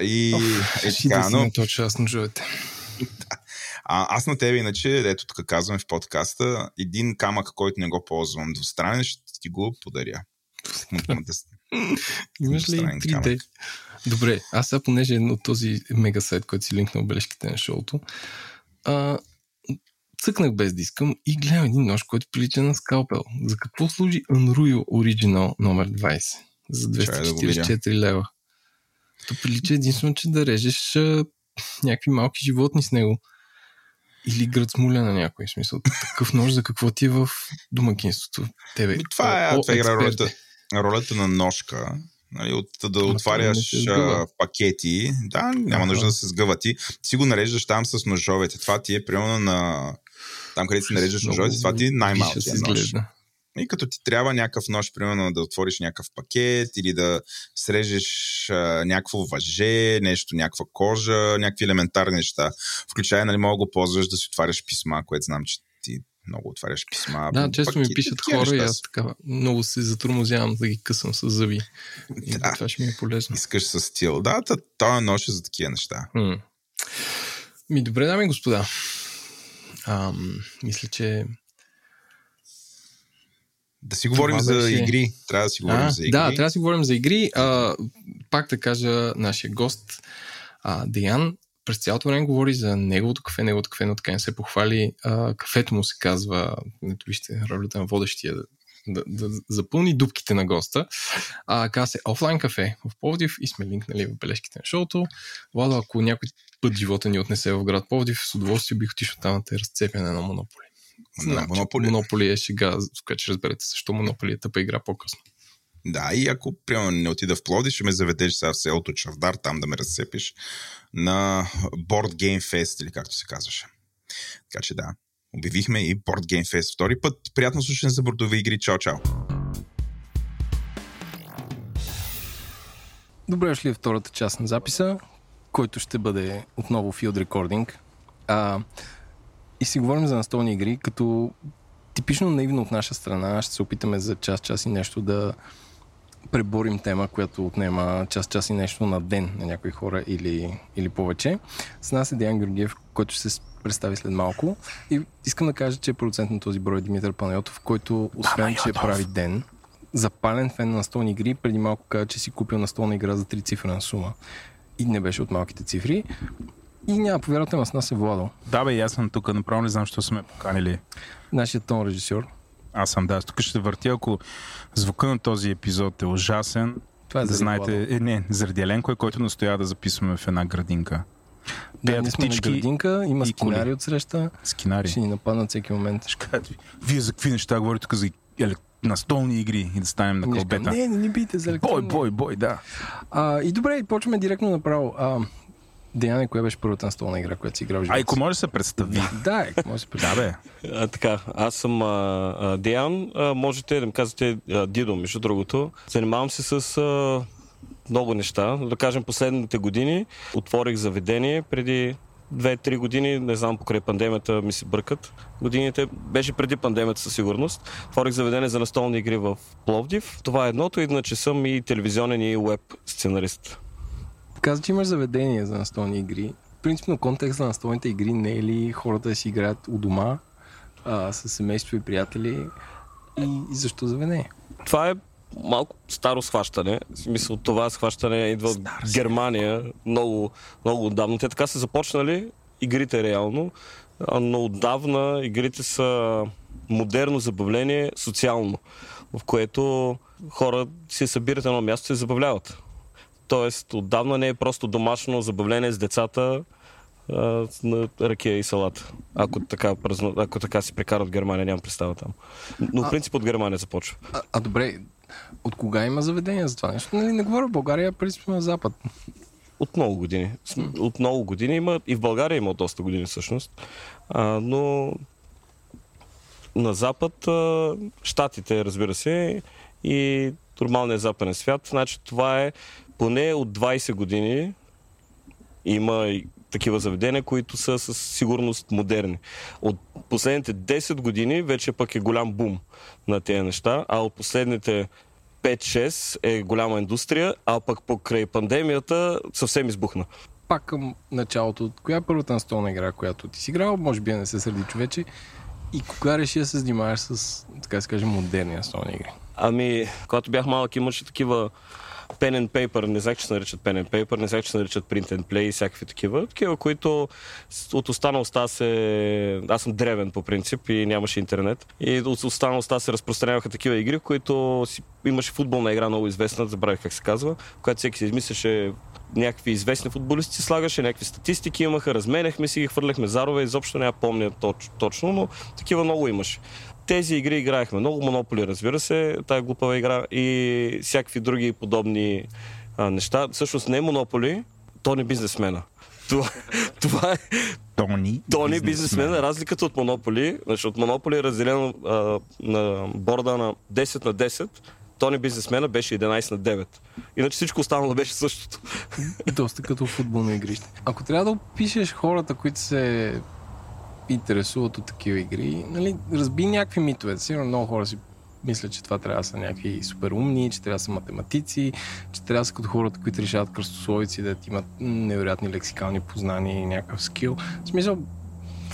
И 0.00 0.34
Оф, 0.34 0.84
е 0.84 0.94
така, 1.02 1.18
да 1.18 1.30
но... 1.30 1.50
Точно 1.50 1.84
аз 1.84 1.98
ножовете. 1.98 2.42
А, 3.84 4.16
аз 4.16 4.26
на 4.26 4.38
тебе, 4.38 4.58
иначе, 4.58 4.98
ето 4.98 5.26
тук 5.26 5.46
казваме 5.46 5.78
в 5.78 5.86
подкаста, 5.86 6.70
един 6.78 7.16
камък, 7.16 7.46
който 7.54 7.80
не 7.80 7.88
го 7.88 8.04
ползвам 8.04 8.52
двустранен, 8.52 9.04
ще 9.04 9.40
ти 9.40 9.48
го 9.48 9.76
подаря. 9.80 10.22
Имаш 12.40 12.68
ли 12.68 12.78
3D? 12.78 13.40
Добре, 14.06 14.40
аз 14.52 14.68
сега, 14.68 14.80
понеже 14.80 15.18
от 15.18 15.42
този 15.42 15.80
мега 15.90 16.20
сайт, 16.20 16.46
който 16.46 16.64
си 16.64 16.74
линкнал 16.74 17.04
бележките 17.04 17.50
на 17.50 17.58
шоуто, 17.58 18.00
а, 18.84 19.18
цъкнах 20.22 20.54
без 20.54 20.74
да 20.74 20.82
искам 20.82 21.14
и 21.26 21.36
гледам 21.36 21.64
един 21.64 21.82
нож, 21.82 22.02
който 22.02 22.26
прилича 22.32 22.62
на 22.62 22.74
скалпел. 22.74 23.22
За 23.44 23.56
какво 23.56 23.88
служи 23.88 24.22
Unreal 24.22 24.84
Original 24.84 25.54
номер 25.58 25.90
20? 25.90 26.20
За 26.70 26.88
244 26.88 27.82
да 27.84 27.94
лева. 27.94 28.28
То 29.28 29.34
прилича 29.42 29.74
единствено, 29.74 30.14
че 30.14 30.30
да 30.30 30.46
режеш 30.46 30.96
а, 30.96 31.24
някакви 31.84 32.10
малки 32.10 32.44
животни 32.44 32.82
с 32.82 32.92
него. 32.92 33.20
Или 34.26 34.46
град 34.46 34.70
смуля 34.70 35.02
на 35.02 35.12
някой 35.12 35.48
смисъл. 35.48 35.80
Такъв 36.00 36.32
нож 36.32 36.52
за 36.52 36.62
какво 36.62 36.90
ти 36.90 37.04
е 37.04 37.08
в 37.08 37.28
домакинството? 37.72 38.48
Тебе. 38.76 38.98
Това 39.10 39.48
е, 39.48 39.60
това 39.60 39.74
е 39.74 39.96
ролята, 39.96 40.30
ролята 40.74 41.14
на 41.14 41.28
ножка. 41.28 41.98
Нали, 42.32 42.52
от, 42.52 42.68
да 42.84 43.04
отваряш 43.04 43.86
а, 43.88 44.26
пакети. 44.38 45.12
Да, 45.22 45.52
няма 45.56 45.86
нужда 45.86 46.06
да 46.06 46.12
се 46.12 46.28
сгъва. 46.28 46.58
Ти 46.58 46.76
си 47.02 47.16
го 47.16 47.26
нареждаш 47.26 47.66
там 47.66 47.86
с 47.86 48.06
ножовете. 48.06 48.60
Това 48.60 48.82
ти 48.82 48.94
е 48.94 49.04
примерно 49.04 49.38
на 49.38 49.92
там, 50.58 50.66
където 50.66 50.86
си 50.86 50.92
нареждаш 50.94 51.22
ножовете, 51.22 51.56
това 51.56 51.74
ти 51.74 51.86
е 51.86 51.90
най-малкият 51.90 52.60
нож. 52.68 52.92
И 53.58 53.68
като 53.68 53.86
ти 53.86 53.98
трябва 54.04 54.34
някакъв 54.34 54.64
нож, 54.68 54.92
примерно 54.92 55.32
да 55.32 55.40
отвориш 55.40 55.80
някакъв 55.80 56.06
пакет 56.14 56.76
или 56.76 56.92
да 56.92 57.20
срежеш 57.54 58.46
а, 58.50 58.84
някакво 58.84 59.18
въже, 59.24 60.00
нещо, 60.02 60.36
някаква 60.36 60.64
кожа, 60.72 61.36
някакви 61.38 61.64
елементарни 61.64 62.16
неща. 62.16 62.50
Включая, 62.90 63.24
нали, 63.24 63.36
мога 63.36 63.52
да 63.52 63.56
го 63.56 63.70
ползваш 63.70 64.08
да 64.08 64.16
си 64.16 64.28
отваряш 64.32 64.64
писма, 64.64 65.02
което 65.06 65.24
знам, 65.24 65.44
че 65.44 65.58
ти 65.82 65.98
много 66.28 66.48
отваряш 66.48 66.84
писма. 66.90 67.30
Да, 67.34 67.50
често 67.50 67.78
ми 67.78 67.86
пишат 67.94 68.20
хора 68.20 68.56
и 68.56 68.58
аз 68.58 68.82
така 68.82 69.14
много 69.26 69.62
се 69.62 69.82
затормозявам 69.82 70.56
да 70.56 70.68
ги 70.68 70.80
късам 70.82 71.14
с 71.14 71.30
зъби. 71.30 71.60
да. 72.10 72.52
Това 72.54 72.68
ще 72.68 72.82
ми 72.82 72.88
е 72.88 72.96
полезно. 72.98 73.34
Искаш 73.34 73.66
с 73.66 73.80
стил. 73.80 74.22
Да, 74.78 75.00
нож 75.00 75.28
е 75.28 75.32
за 75.32 75.42
такива 75.42 75.70
неща. 75.70 76.08
Ми 77.70 77.82
добре, 77.82 78.06
дами 78.06 78.24
и 78.24 78.28
господа. 78.28 78.68
Ам, 79.88 80.40
мисля, 80.62 80.88
че 80.88 81.24
да 83.82 83.96
си 83.96 84.08
говорим 84.08 84.40
за 84.40 84.54
беше... 84.54 84.82
игри. 84.82 85.12
Трябва 85.28 85.46
да 85.46 85.50
си 85.50 85.62
говорим 85.62 85.86
а, 85.86 85.90
за 85.90 86.02
игри. 86.02 86.10
Да, 86.10 86.26
трябва 86.34 86.46
да 86.46 86.50
си 86.50 86.58
говорим 86.58 86.84
за 86.84 86.94
игри. 86.94 87.30
А, 87.36 87.76
пак 88.30 88.48
да 88.48 88.60
кажа, 88.60 89.12
нашия 89.16 89.50
гост 89.50 90.02
а, 90.62 90.84
Деян 90.86 91.36
през 91.64 91.78
цялото 91.78 92.08
време 92.08 92.26
говори 92.26 92.54
за 92.54 92.76
неговото 92.76 93.22
кафе, 93.22 93.42
неговото 93.42 93.70
кафе, 93.70 93.86
но 93.86 93.94
така 93.94 94.12
не 94.12 94.18
се 94.18 94.36
похвали. 94.36 94.92
А, 95.04 95.34
кафето 95.34 95.74
му 95.74 95.84
се 95.84 95.94
казва, 95.98 96.56
ето 96.90 97.06
вижте, 97.06 97.42
ролята 97.50 97.78
на 97.78 97.86
водещия 97.86 98.34
да, 98.34 98.44
да, 98.86 99.28
да 99.28 99.28
запълни 99.48 99.96
дубките 99.96 100.34
на 100.34 100.46
госта. 100.46 100.86
А, 101.46 101.68
казва 101.68 101.86
се 101.86 101.98
офлайн 102.08 102.38
кафе 102.38 102.76
в 102.84 102.90
Пловдив 103.00 103.36
и 103.40 103.48
сме 103.48 103.66
линкнали 103.66 104.06
в 104.06 104.18
бележките 104.18 104.58
на 104.58 104.64
шоуто. 104.64 105.06
Владо, 105.54 105.76
ако 105.76 106.02
някой 106.02 106.28
път 106.60 106.76
живота 106.76 107.08
ни 107.08 107.18
отнесе 107.18 107.52
в 107.52 107.64
град 107.64 107.84
Пловдив, 107.88 108.20
с 108.24 108.34
удоволствие 108.34 108.78
бих 108.78 108.90
отишъл 108.90 109.16
там 109.22 109.38
да 109.38 109.44
те 109.44 109.58
разцепя 109.58 110.00
на 110.00 110.22
монополи. 110.22 110.66
На 111.26 111.46
монополи. 111.46 111.86
Монополи 111.86 112.30
е 112.30 112.36
шега, 112.36 112.70
в 112.70 113.04
която 113.04 113.22
ще 113.22 113.32
разберете 113.32 113.64
защо 113.70 113.92
монополи 113.92 114.32
е 114.32 114.38
тъпа 114.38 114.60
игра 114.60 114.80
по-късно. 114.80 115.18
Да, 115.86 116.10
и 116.14 116.28
ако 116.28 116.56
примерно 116.66 116.90
не 116.90 117.08
отида 117.08 117.36
в 117.36 117.42
Плоди, 117.44 117.70
ще 117.70 117.84
ме 117.84 117.92
заведеш 117.92 118.32
сега 118.32 118.52
в 118.52 118.56
селото 118.56 118.92
Чавдар, 118.92 119.34
там 119.34 119.60
да 119.60 119.66
ме 119.66 119.76
разцепиш 119.76 120.34
на 120.94 121.46
Board 121.88 122.12
Game 122.14 122.40
Fest, 122.40 122.82
или 122.82 122.90
както 122.90 123.14
се 123.14 123.26
казваше. 123.26 123.66
Така 124.50 124.62
че 124.62 124.74
да, 124.74 124.94
обявихме 125.36 125.80
и 125.80 125.96
Board 125.96 126.20
Game 126.20 126.44
Fest 126.44 126.74
втори 126.74 127.00
път. 127.00 127.18
Приятно 127.34 127.62
слушане 127.62 127.90
за 127.90 128.02
бордови 128.02 128.38
игри. 128.38 128.58
Чао, 128.58 128.78
чао! 128.78 128.96
Добре 133.28 133.48
дошли 133.48 133.74
втората 133.74 134.10
част 134.10 134.40
на 134.40 134.46
записа, 134.46 134.98
който 135.52 135.80
ще 135.80 135.98
бъде 135.98 136.44
отново 136.56 136.92
field 136.92 137.24
recording. 137.24 137.72
А, 138.26 138.60
и 139.60 139.64
си 139.64 139.78
говорим 139.78 140.06
за 140.06 140.16
настолни 140.16 140.52
игри, 140.52 140.76
като 140.76 141.30
типично 141.94 142.30
наивно 142.30 142.62
от 142.62 142.70
наша 142.70 142.94
страна 142.94 143.42
ще 143.42 143.54
се 143.54 143.62
опитаме 143.62 143.98
за 143.98 144.14
час, 144.14 144.40
час 144.40 144.66
и 144.66 144.68
нещо 144.68 145.00
да 145.00 145.34
преборим 146.30 146.78
тема, 146.78 147.08
която 147.08 147.46
отнема 147.46 148.06
час, 148.10 148.26
час 148.26 148.50
и 148.50 148.52
нещо 148.52 148.86
на 148.86 149.00
ден 149.00 149.30
на 149.38 149.46
някои 149.46 149.70
хора 149.70 150.04
или, 150.06 150.60
или 150.76 150.88
повече. 150.88 151.38
С 151.82 151.92
нас 151.92 152.12
е 152.12 152.16
Диан 152.16 152.38
Георгиев, 152.38 152.74
който 152.94 153.14
ще 153.14 153.30
се 153.30 153.40
представи 153.62 153.96
след 153.96 154.12
малко. 154.12 154.56
И 154.90 155.00
искам 155.26 155.46
да 155.46 155.52
кажа, 155.52 155.76
че 155.76 155.90
е 155.90 155.94
продуцент 155.94 156.30
на 156.30 156.40
този 156.40 156.58
брой 156.58 156.80
Димитър 156.80 157.12
Панайотов, 157.12 157.60
който 157.60 158.10
освен, 158.16 158.56
че 158.64 158.72
прави 158.72 159.04
ден, 159.04 159.42
запален 159.92 160.50
фен 160.50 160.70
на 160.70 160.76
настолни 160.76 161.10
игри, 161.10 161.34
преди 161.34 161.58
малко 161.58 161.84
каза, 161.88 162.06
че 162.06 162.18
си 162.18 162.30
купил 162.30 162.58
настолна 162.58 162.94
игра 162.94 163.16
за 163.16 163.24
три 163.24 163.42
цифрена 163.42 163.80
сума. 163.80 164.12
И 164.78 164.84
не 164.84 165.00
беше 165.00 165.22
от 165.22 165.30
малките 165.30 165.64
цифри. 165.64 166.04
И 166.86 166.98
няма 166.98 167.18
повярвате, 167.18 167.64
с 167.64 167.72
нас 167.72 167.90
е 167.92 167.94
Владо. 167.94 168.30
Да, 168.46 168.64
бе, 168.64 168.80
аз 168.80 168.92
съм 168.92 169.10
тук. 169.10 169.34
Направо 169.34 169.62
не 169.62 169.68
знам, 169.68 169.82
защо 169.82 170.02
сме 170.02 170.22
поканили. 170.22 170.78
Нашият 171.32 171.64
тон 171.64 171.86
режисьор. 171.86 172.26
Аз 172.72 172.90
съм, 172.90 173.06
да. 173.06 173.22
Тук 173.22 173.40
ще 173.40 173.58
въртя, 173.58 173.88
ако 173.88 174.18
звука 174.74 175.06
на 175.06 175.18
този 175.18 175.50
епизод 175.50 176.02
е 176.02 176.06
ужасен. 176.06 176.76
Това 177.08 177.20
е 177.20 177.24
да 177.24 177.34
знаете, 177.34 177.86
е, 177.90 178.00
не, 178.00 178.24
заради 178.30 178.60
Еленко 178.60 178.92
е, 178.92 178.96
който 178.96 179.22
настоява 179.22 179.58
да 179.58 179.64
записваме 179.64 180.16
в 180.16 180.28
една 180.28 180.44
градинка. 180.44 181.02
Да, 181.84 182.02
ние 182.02 182.10
сме 182.10 182.28
на 182.28 182.36
градинка, 182.36 183.04
има 183.06 183.26
скинари 183.26 183.72
от 183.72 183.82
среща. 183.82 184.30
Скинари. 184.44 184.88
Ще 184.88 185.00
ни 185.00 185.08
нападнат 185.08 185.48
всеки 185.48 185.72
момент. 185.72 186.02
Вие 186.82 187.00
за 187.00 187.12
какви 187.12 187.30
неща 187.30 187.60
говорите 187.60 187.82
тук 187.82 187.94
за 187.94 188.10
настолни 188.82 189.40
игри 189.40 189.70
и 189.76 189.80
да 189.80 189.86
станем 189.86 190.20
на 190.20 190.30
кълбета. 190.30 190.70
Не, 190.70 190.88
не 190.88 190.96
ни 190.96 191.08
бийте 191.08 191.38
за 191.38 191.50
електронни. 191.50 191.88
Бой, 191.88 191.98
бой, 191.98 192.10
бой, 192.10 192.36
да. 192.36 192.58
А, 193.10 193.42
и 193.42 193.52
добре, 193.52 193.82
почваме 193.88 194.18
директно 194.18 194.50
направо. 194.50 194.94
А, 194.98 195.18
Деяне, 195.94 196.26
коя 196.26 196.42
беше 196.42 196.56
първата 196.56 196.86
настолна 196.86 197.20
игра, 197.20 197.36
която 197.36 197.58
си 197.58 197.64
играл 197.64 197.80
в 197.80 197.84
живота? 197.84 197.98
А, 197.98 198.00
ако 198.00 198.18
може 198.18 198.34
да 198.34 198.38
се 198.38 198.46
представи. 198.46 199.00
да, 199.24 199.46
ако 199.56 199.68
може 199.68 199.74
да 199.74 199.78
се 199.78 199.86
представи. 199.86 200.20
Да, 200.20 200.36
бе. 200.62 200.68
А, 200.74 200.86
така, 200.86 201.20
аз 201.34 201.54
съм 201.54 201.82
а, 201.82 201.86
а, 202.40 202.56
Деян. 202.56 203.10
А, 203.14 203.34
можете 203.34 203.80
да 203.80 203.86
ми 203.86 203.92
казвате 203.92 204.38
а, 204.50 204.66
Дидо, 204.66 204.96
между 204.96 205.20
другото. 205.20 205.70
Занимавам 205.88 206.30
се 206.30 206.42
с 206.42 206.78
а, 206.78 207.20
много 207.90 208.14
неща. 208.14 208.56
Да 208.56 208.76
кажем, 208.76 209.02
последните 209.02 209.58
години 209.58 210.06
отворих 210.34 210.76
заведение 210.76 211.42
преди 211.42 211.96
2-3 212.34 212.76
години, 212.76 213.18
не 213.18 213.36
знам, 213.36 213.58
покрай 213.58 213.80
пандемията 213.80 214.42
ми 214.42 214.52
се 214.52 214.64
бъркат 214.64 215.12
годините. 215.42 215.86
Беше 215.92 216.32
преди 216.32 216.56
пандемията 216.56 217.00
със 217.00 217.14
сигурност. 217.14 217.70
Творих 217.92 218.12
заведение 218.12 218.48
за 218.48 218.58
настолни 218.58 218.98
игри 218.98 219.16
в 219.16 219.38
Пловдив. 219.66 220.20
Това 220.22 220.46
е 220.46 220.48
едното, 220.48 220.80
иначе 220.80 221.16
съм 221.16 221.46
и 221.46 221.62
телевизионен 221.62 222.22
и 222.22 222.36
веб 222.36 222.60
сценарист. 222.86 223.58
Каза, 224.40 224.62
че 224.62 224.72
имаш 224.72 224.86
заведение 224.86 225.46
за 225.46 225.58
настолни 225.58 225.98
игри. 225.98 226.34
Принципно 226.62 226.98
контекст 226.98 227.40
на 227.40 227.46
настолните 227.46 227.88
игри 227.88 228.12
не 228.12 228.32
е 228.32 228.42
ли 228.42 228.72
хората 228.72 229.08
да 229.08 229.16
си 229.16 229.28
играят 229.28 229.68
у 229.68 229.78
дома, 229.78 230.18
а, 230.84 231.12
с 231.12 231.28
семейство 231.28 231.76
и 231.76 231.80
приятели 231.80 232.46
и, 233.18 233.42
и 233.52 233.54
защо 233.54 233.86
заведение? 233.86 234.30
Това 234.66 234.90
е 234.90 234.94
малко 235.44 235.76
старо 235.88 236.22
схващане. 236.22 236.80
В 236.94 236.98
смисъл 236.98 237.36
това 237.36 237.70
схващане 237.70 238.16
идва 238.16 238.48
от 238.48 238.58
Германия 238.94 239.62
много, 239.86 240.30
много 240.64 240.86
отдавна. 240.86 241.18
Те 241.18 241.28
така 241.28 241.46
са 241.46 241.58
започнали 241.58 242.30
игрите 242.60 243.02
реално, 243.02 243.50
но 244.20 244.44
отдавна 244.44 245.20
игрите 245.24 245.62
са 245.62 246.24
модерно 246.68 247.20
забавление 247.20 247.92
социално, 247.96 248.58
в 249.12 249.24
което 249.24 249.96
хора 250.30 250.66
си 250.88 251.06
събират 251.06 251.44
едно 251.44 251.60
място 251.60 251.84
и 251.84 251.96
се 251.96 252.00
забавляват. 252.00 252.62
Тоест, 253.28 253.74
отдавна 253.74 254.18
не 254.18 254.28
е 254.28 254.34
просто 254.34 254.66
домашно 254.66 255.22
забавление 255.22 255.72
с 255.72 255.78
децата 255.78 256.44
а, 257.12 257.46
на 257.62 257.88
ракия 258.00 258.38
и 258.38 258.42
салата. 258.42 258.92
Ако 259.14 259.40
така, 259.40 259.74
ако 260.16 260.40
така 260.40 260.62
си 260.62 260.72
прекарат 260.72 261.10
Германия, 261.10 261.46
нямам 261.46 261.60
представа 261.60 261.94
там. 261.94 262.12
Но 262.72 262.82
в 262.82 262.90
принцип 262.90 263.14
от 263.14 263.24
Германия 263.24 263.58
започва. 263.58 263.96
А, 264.12 264.22
а 264.32 264.40
добре, 264.40 264.78
от 265.44 265.54
кога 265.54 265.86
има 265.86 266.02
заведение 266.02 266.48
за 266.48 266.56
това 266.56 266.72
нещо? 266.72 266.96
Нали, 266.96 267.12
не 267.12 267.22
говоря 267.22 267.46
в 267.46 267.50
България, 267.50 267.92
принцип 267.92 268.28
на 268.28 268.42
Запад. 268.42 268.72
От 269.60 269.76
много 269.76 269.96
години. 269.96 270.30
От 270.78 270.98
много 270.98 271.24
години 271.24 271.56
има. 271.56 271.80
И 271.86 271.94
в 271.94 272.00
България 272.00 272.36
има 272.36 272.54
доста 272.54 272.82
години 272.82 273.04
всъщност. 273.04 273.62
А, 274.08 274.22
но 274.22 274.92
на 276.56 276.74
Запад, 276.74 277.28
а, 277.28 277.74
Штатите, 278.02 278.64
разбира 278.64 278.94
се, 278.94 279.42
и 279.84 280.32
нормалния 280.60 280.98
западен 280.98 281.34
свят. 281.34 281.66
Значи 281.70 282.00
това 282.04 282.42
е 282.42 282.52
поне 282.98 283.34
от 283.34 283.48
20 283.48 283.92
години 283.92 284.54
има 285.64 286.20
такива 286.50 286.80
заведения, 286.80 287.22
които 287.22 287.56
са 287.56 287.78
със 287.78 287.98
сигурност 287.98 288.70
модерни. 288.70 289.18
От 289.62 289.76
последните 290.10 290.54
10 290.54 291.00
години 291.00 291.42
вече 291.42 291.72
пък 291.72 291.94
е 291.94 292.00
голям 292.00 292.32
бум 292.32 292.58
на 293.08 293.20
тези 293.20 293.42
неща, 293.42 293.84
а 293.88 293.98
от 293.98 294.14
последните 294.14 294.88
5-6 295.42 296.18
е 296.22 296.42
голяма 296.42 296.78
индустрия, 296.78 297.34
а 297.46 297.60
пък 297.60 297.82
покрай 297.82 298.26
пандемията 298.26 299.20
съвсем 299.32 299.68
избухна. 299.68 300.04
Пак 300.48 300.64
към 300.64 300.94
началото, 301.12 301.72
коя 301.82 301.96
е 301.96 302.00
първата 302.00 302.32
настолна 302.32 302.70
игра, 302.70 302.92
която 302.92 303.28
ти 303.28 303.40
си 303.40 303.50
играл? 303.50 303.76
Може 303.76 304.00
би 304.00 304.12
не 304.12 304.26
се 304.26 304.40
сърди 304.40 304.62
човече. 304.62 305.04
И 305.72 305.80
кога 305.80 306.18
реши 306.18 306.38
да 306.38 306.46
се 306.46 306.58
занимаваш 306.58 307.00
с, 307.00 307.46
така 307.62 307.76
да 307.76 307.82
се 307.82 307.88
каже, 307.88 308.06
модерни 308.06 308.54
настолни 308.54 308.92
игри? 308.94 309.10
Ами, 309.36 309.86
когато 310.08 310.30
бях 310.30 310.46
малък, 310.46 310.76
имаше 310.76 311.04
такива 311.04 311.50
pen 312.20 312.46
and 312.46 312.48
paper, 312.48 312.86
не 312.86 313.00
знах, 313.00 313.18
че 313.18 313.26
се 313.26 313.32
наричат 313.34 313.60
pen 313.60 313.84
and 313.84 313.90
paper, 313.90 314.16
не 314.16 314.28
знах, 314.28 314.44
че 314.44 314.50
се 314.50 314.58
наричат 314.58 314.84
print 314.84 315.12
and 315.12 315.24
play 315.24 315.38
и 315.38 315.52
всякакви 315.52 315.86
такива. 315.86 316.26
Такива, 316.26 316.56
които 316.56 317.08
от 317.72 317.88
останалостта 317.88 318.48
се... 318.48 319.40
Аз 319.48 319.62
съм 319.62 319.72
древен 319.72 320.10
по 320.10 320.22
принцип 320.22 320.68
и 320.68 320.86
нямаше 320.86 321.20
интернет. 321.20 321.66
И 321.80 322.00
от 322.00 322.24
останалостта 322.24 322.80
се 322.80 322.92
разпространяваха 322.92 323.48
такива 323.48 323.76
игри, 323.76 323.98
които 323.98 324.64
си... 324.66 324.82
имаше 325.04 325.32
футболна 325.32 325.72
игра 325.72 325.88
много 325.88 326.06
известна, 326.06 326.46
забравих 326.46 326.82
как 326.82 326.92
се 326.92 327.02
казва, 327.02 327.36
която 327.62 327.78
всеки 327.78 327.98
си 327.98 328.04
измисляше 328.04 328.72
някакви 329.16 329.50
известни 329.50 329.90
футболисти 329.90 330.42
слагаше, 330.42 330.82
някакви 330.82 331.04
статистики 331.04 331.64
имаха, 331.64 331.94
разменяхме 331.94 332.48
си 332.48 332.60
ги, 332.60 332.66
хвърляхме 332.66 333.06
зарове, 333.06 333.42
изобщо 333.42 333.78
няма 333.78 333.92
помня 333.92 334.30
точ, 334.30 334.70
точно, 334.78 335.12
но 335.12 335.28
такива 335.56 335.84
много 335.84 336.08
имаше 336.08 336.40
тези 336.88 337.16
игри 337.16 337.38
играехме. 337.38 337.80
Много 337.80 338.02
монополи, 338.02 338.46
разбира 338.46 338.80
се, 338.80 339.16
тая 339.26 339.42
глупава 339.42 339.78
игра 339.78 340.04
и 340.10 340.78
всякакви 340.82 341.20
други 341.20 341.52
подобни 341.52 342.24
а, 342.76 342.90
неща. 342.90 343.28
Всъщност 343.32 343.68
не 343.68 343.76
е 343.76 343.80
монополи, 343.80 344.44
Тони 344.82 345.04
бизнесмена. 345.04 345.62
Това, 346.08 346.30
това 346.80 347.12
е 347.12 347.16
Тони, 347.76 348.22
Тони 348.30 348.60
бизнесмена. 348.60 349.22
Разликата 349.22 349.66
от 349.66 349.76
монополи, 349.76 350.38
значи 350.46 350.66
от 350.66 350.76
монополи 350.76 351.16
е 351.16 351.22
разделено 351.22 351.74
а, 351.86 352.18
на 352.40 352.88
борда 352.94 353.38
на 353.38 353.54
10 353.72 354.04
на 354.04 354.14
10, 354.14 354.48
Тони 354.98 355.18
бизнесмена 355.18 355.68
беше 355.68 355.98
11 355.98 356.30
на 356.30 356.38
9. 356.38 356.66
Иначе 357.16 357.36
всичко 357.36 357.60
останало 357.60 357.94
беше 357.94 358.14
същото. 358.14 358.60
Доста 359.32 359.62
като 359.62 359.86
футболно 359.86 360.30
игрище. 360.30 360.66
Ако 360.84 361.04
трябва 361.04 361.24
да 361.24 361.30
опишеш 361.30 361.92
хората, 361.92 362.34
които 362.34 362.60
се 362.60 363.14
интересуват 364.08 364.78
от 364.78 364.86
такива 364.86 365.18
игри, 365.18 365.64
нали, 365.70 365.96
разби 366.12 366.46
някакви 366.46 366.80
митове. 366.80 367.16
Сигурно 367.16 367.48
много 367.48 367.66
хора 367.66 367.86
си 367.86 367.98
мислят, 368.44 368.72
че 368.72 368.82
това 368.82 368.98
трябва 368.98 369.20
да 369.20 369.24
са 369.24 369.36
някакви 369.36 369.82
супер 369.82 370.10
умни, 370.10 370.50
че 370.50 370.62
трябва 370.62 370.74
да 370.74 370.84
са 370.84 370.90
математици, 370.90 371.72
че 372.12 372.22
трябва 372.22 372.40
да 372.40 372.44
са 372.44 372.54
като 372.54 372.68
хората, 372.68 373.00
които 373.02 373.22
решават 373.22 373.52
кръстословици, 373.52 374.22
да 374.22 374.36
имат 374.48 374.64
невероятни 374.80 375.48
лексикални 375.48 376.00
познания 376.00 376.58
и 376.60 376.66
някакъв 376.66 377.02
скил. 377.02 377.36
В 377.64 377.68
смисъл, 377.68 377.98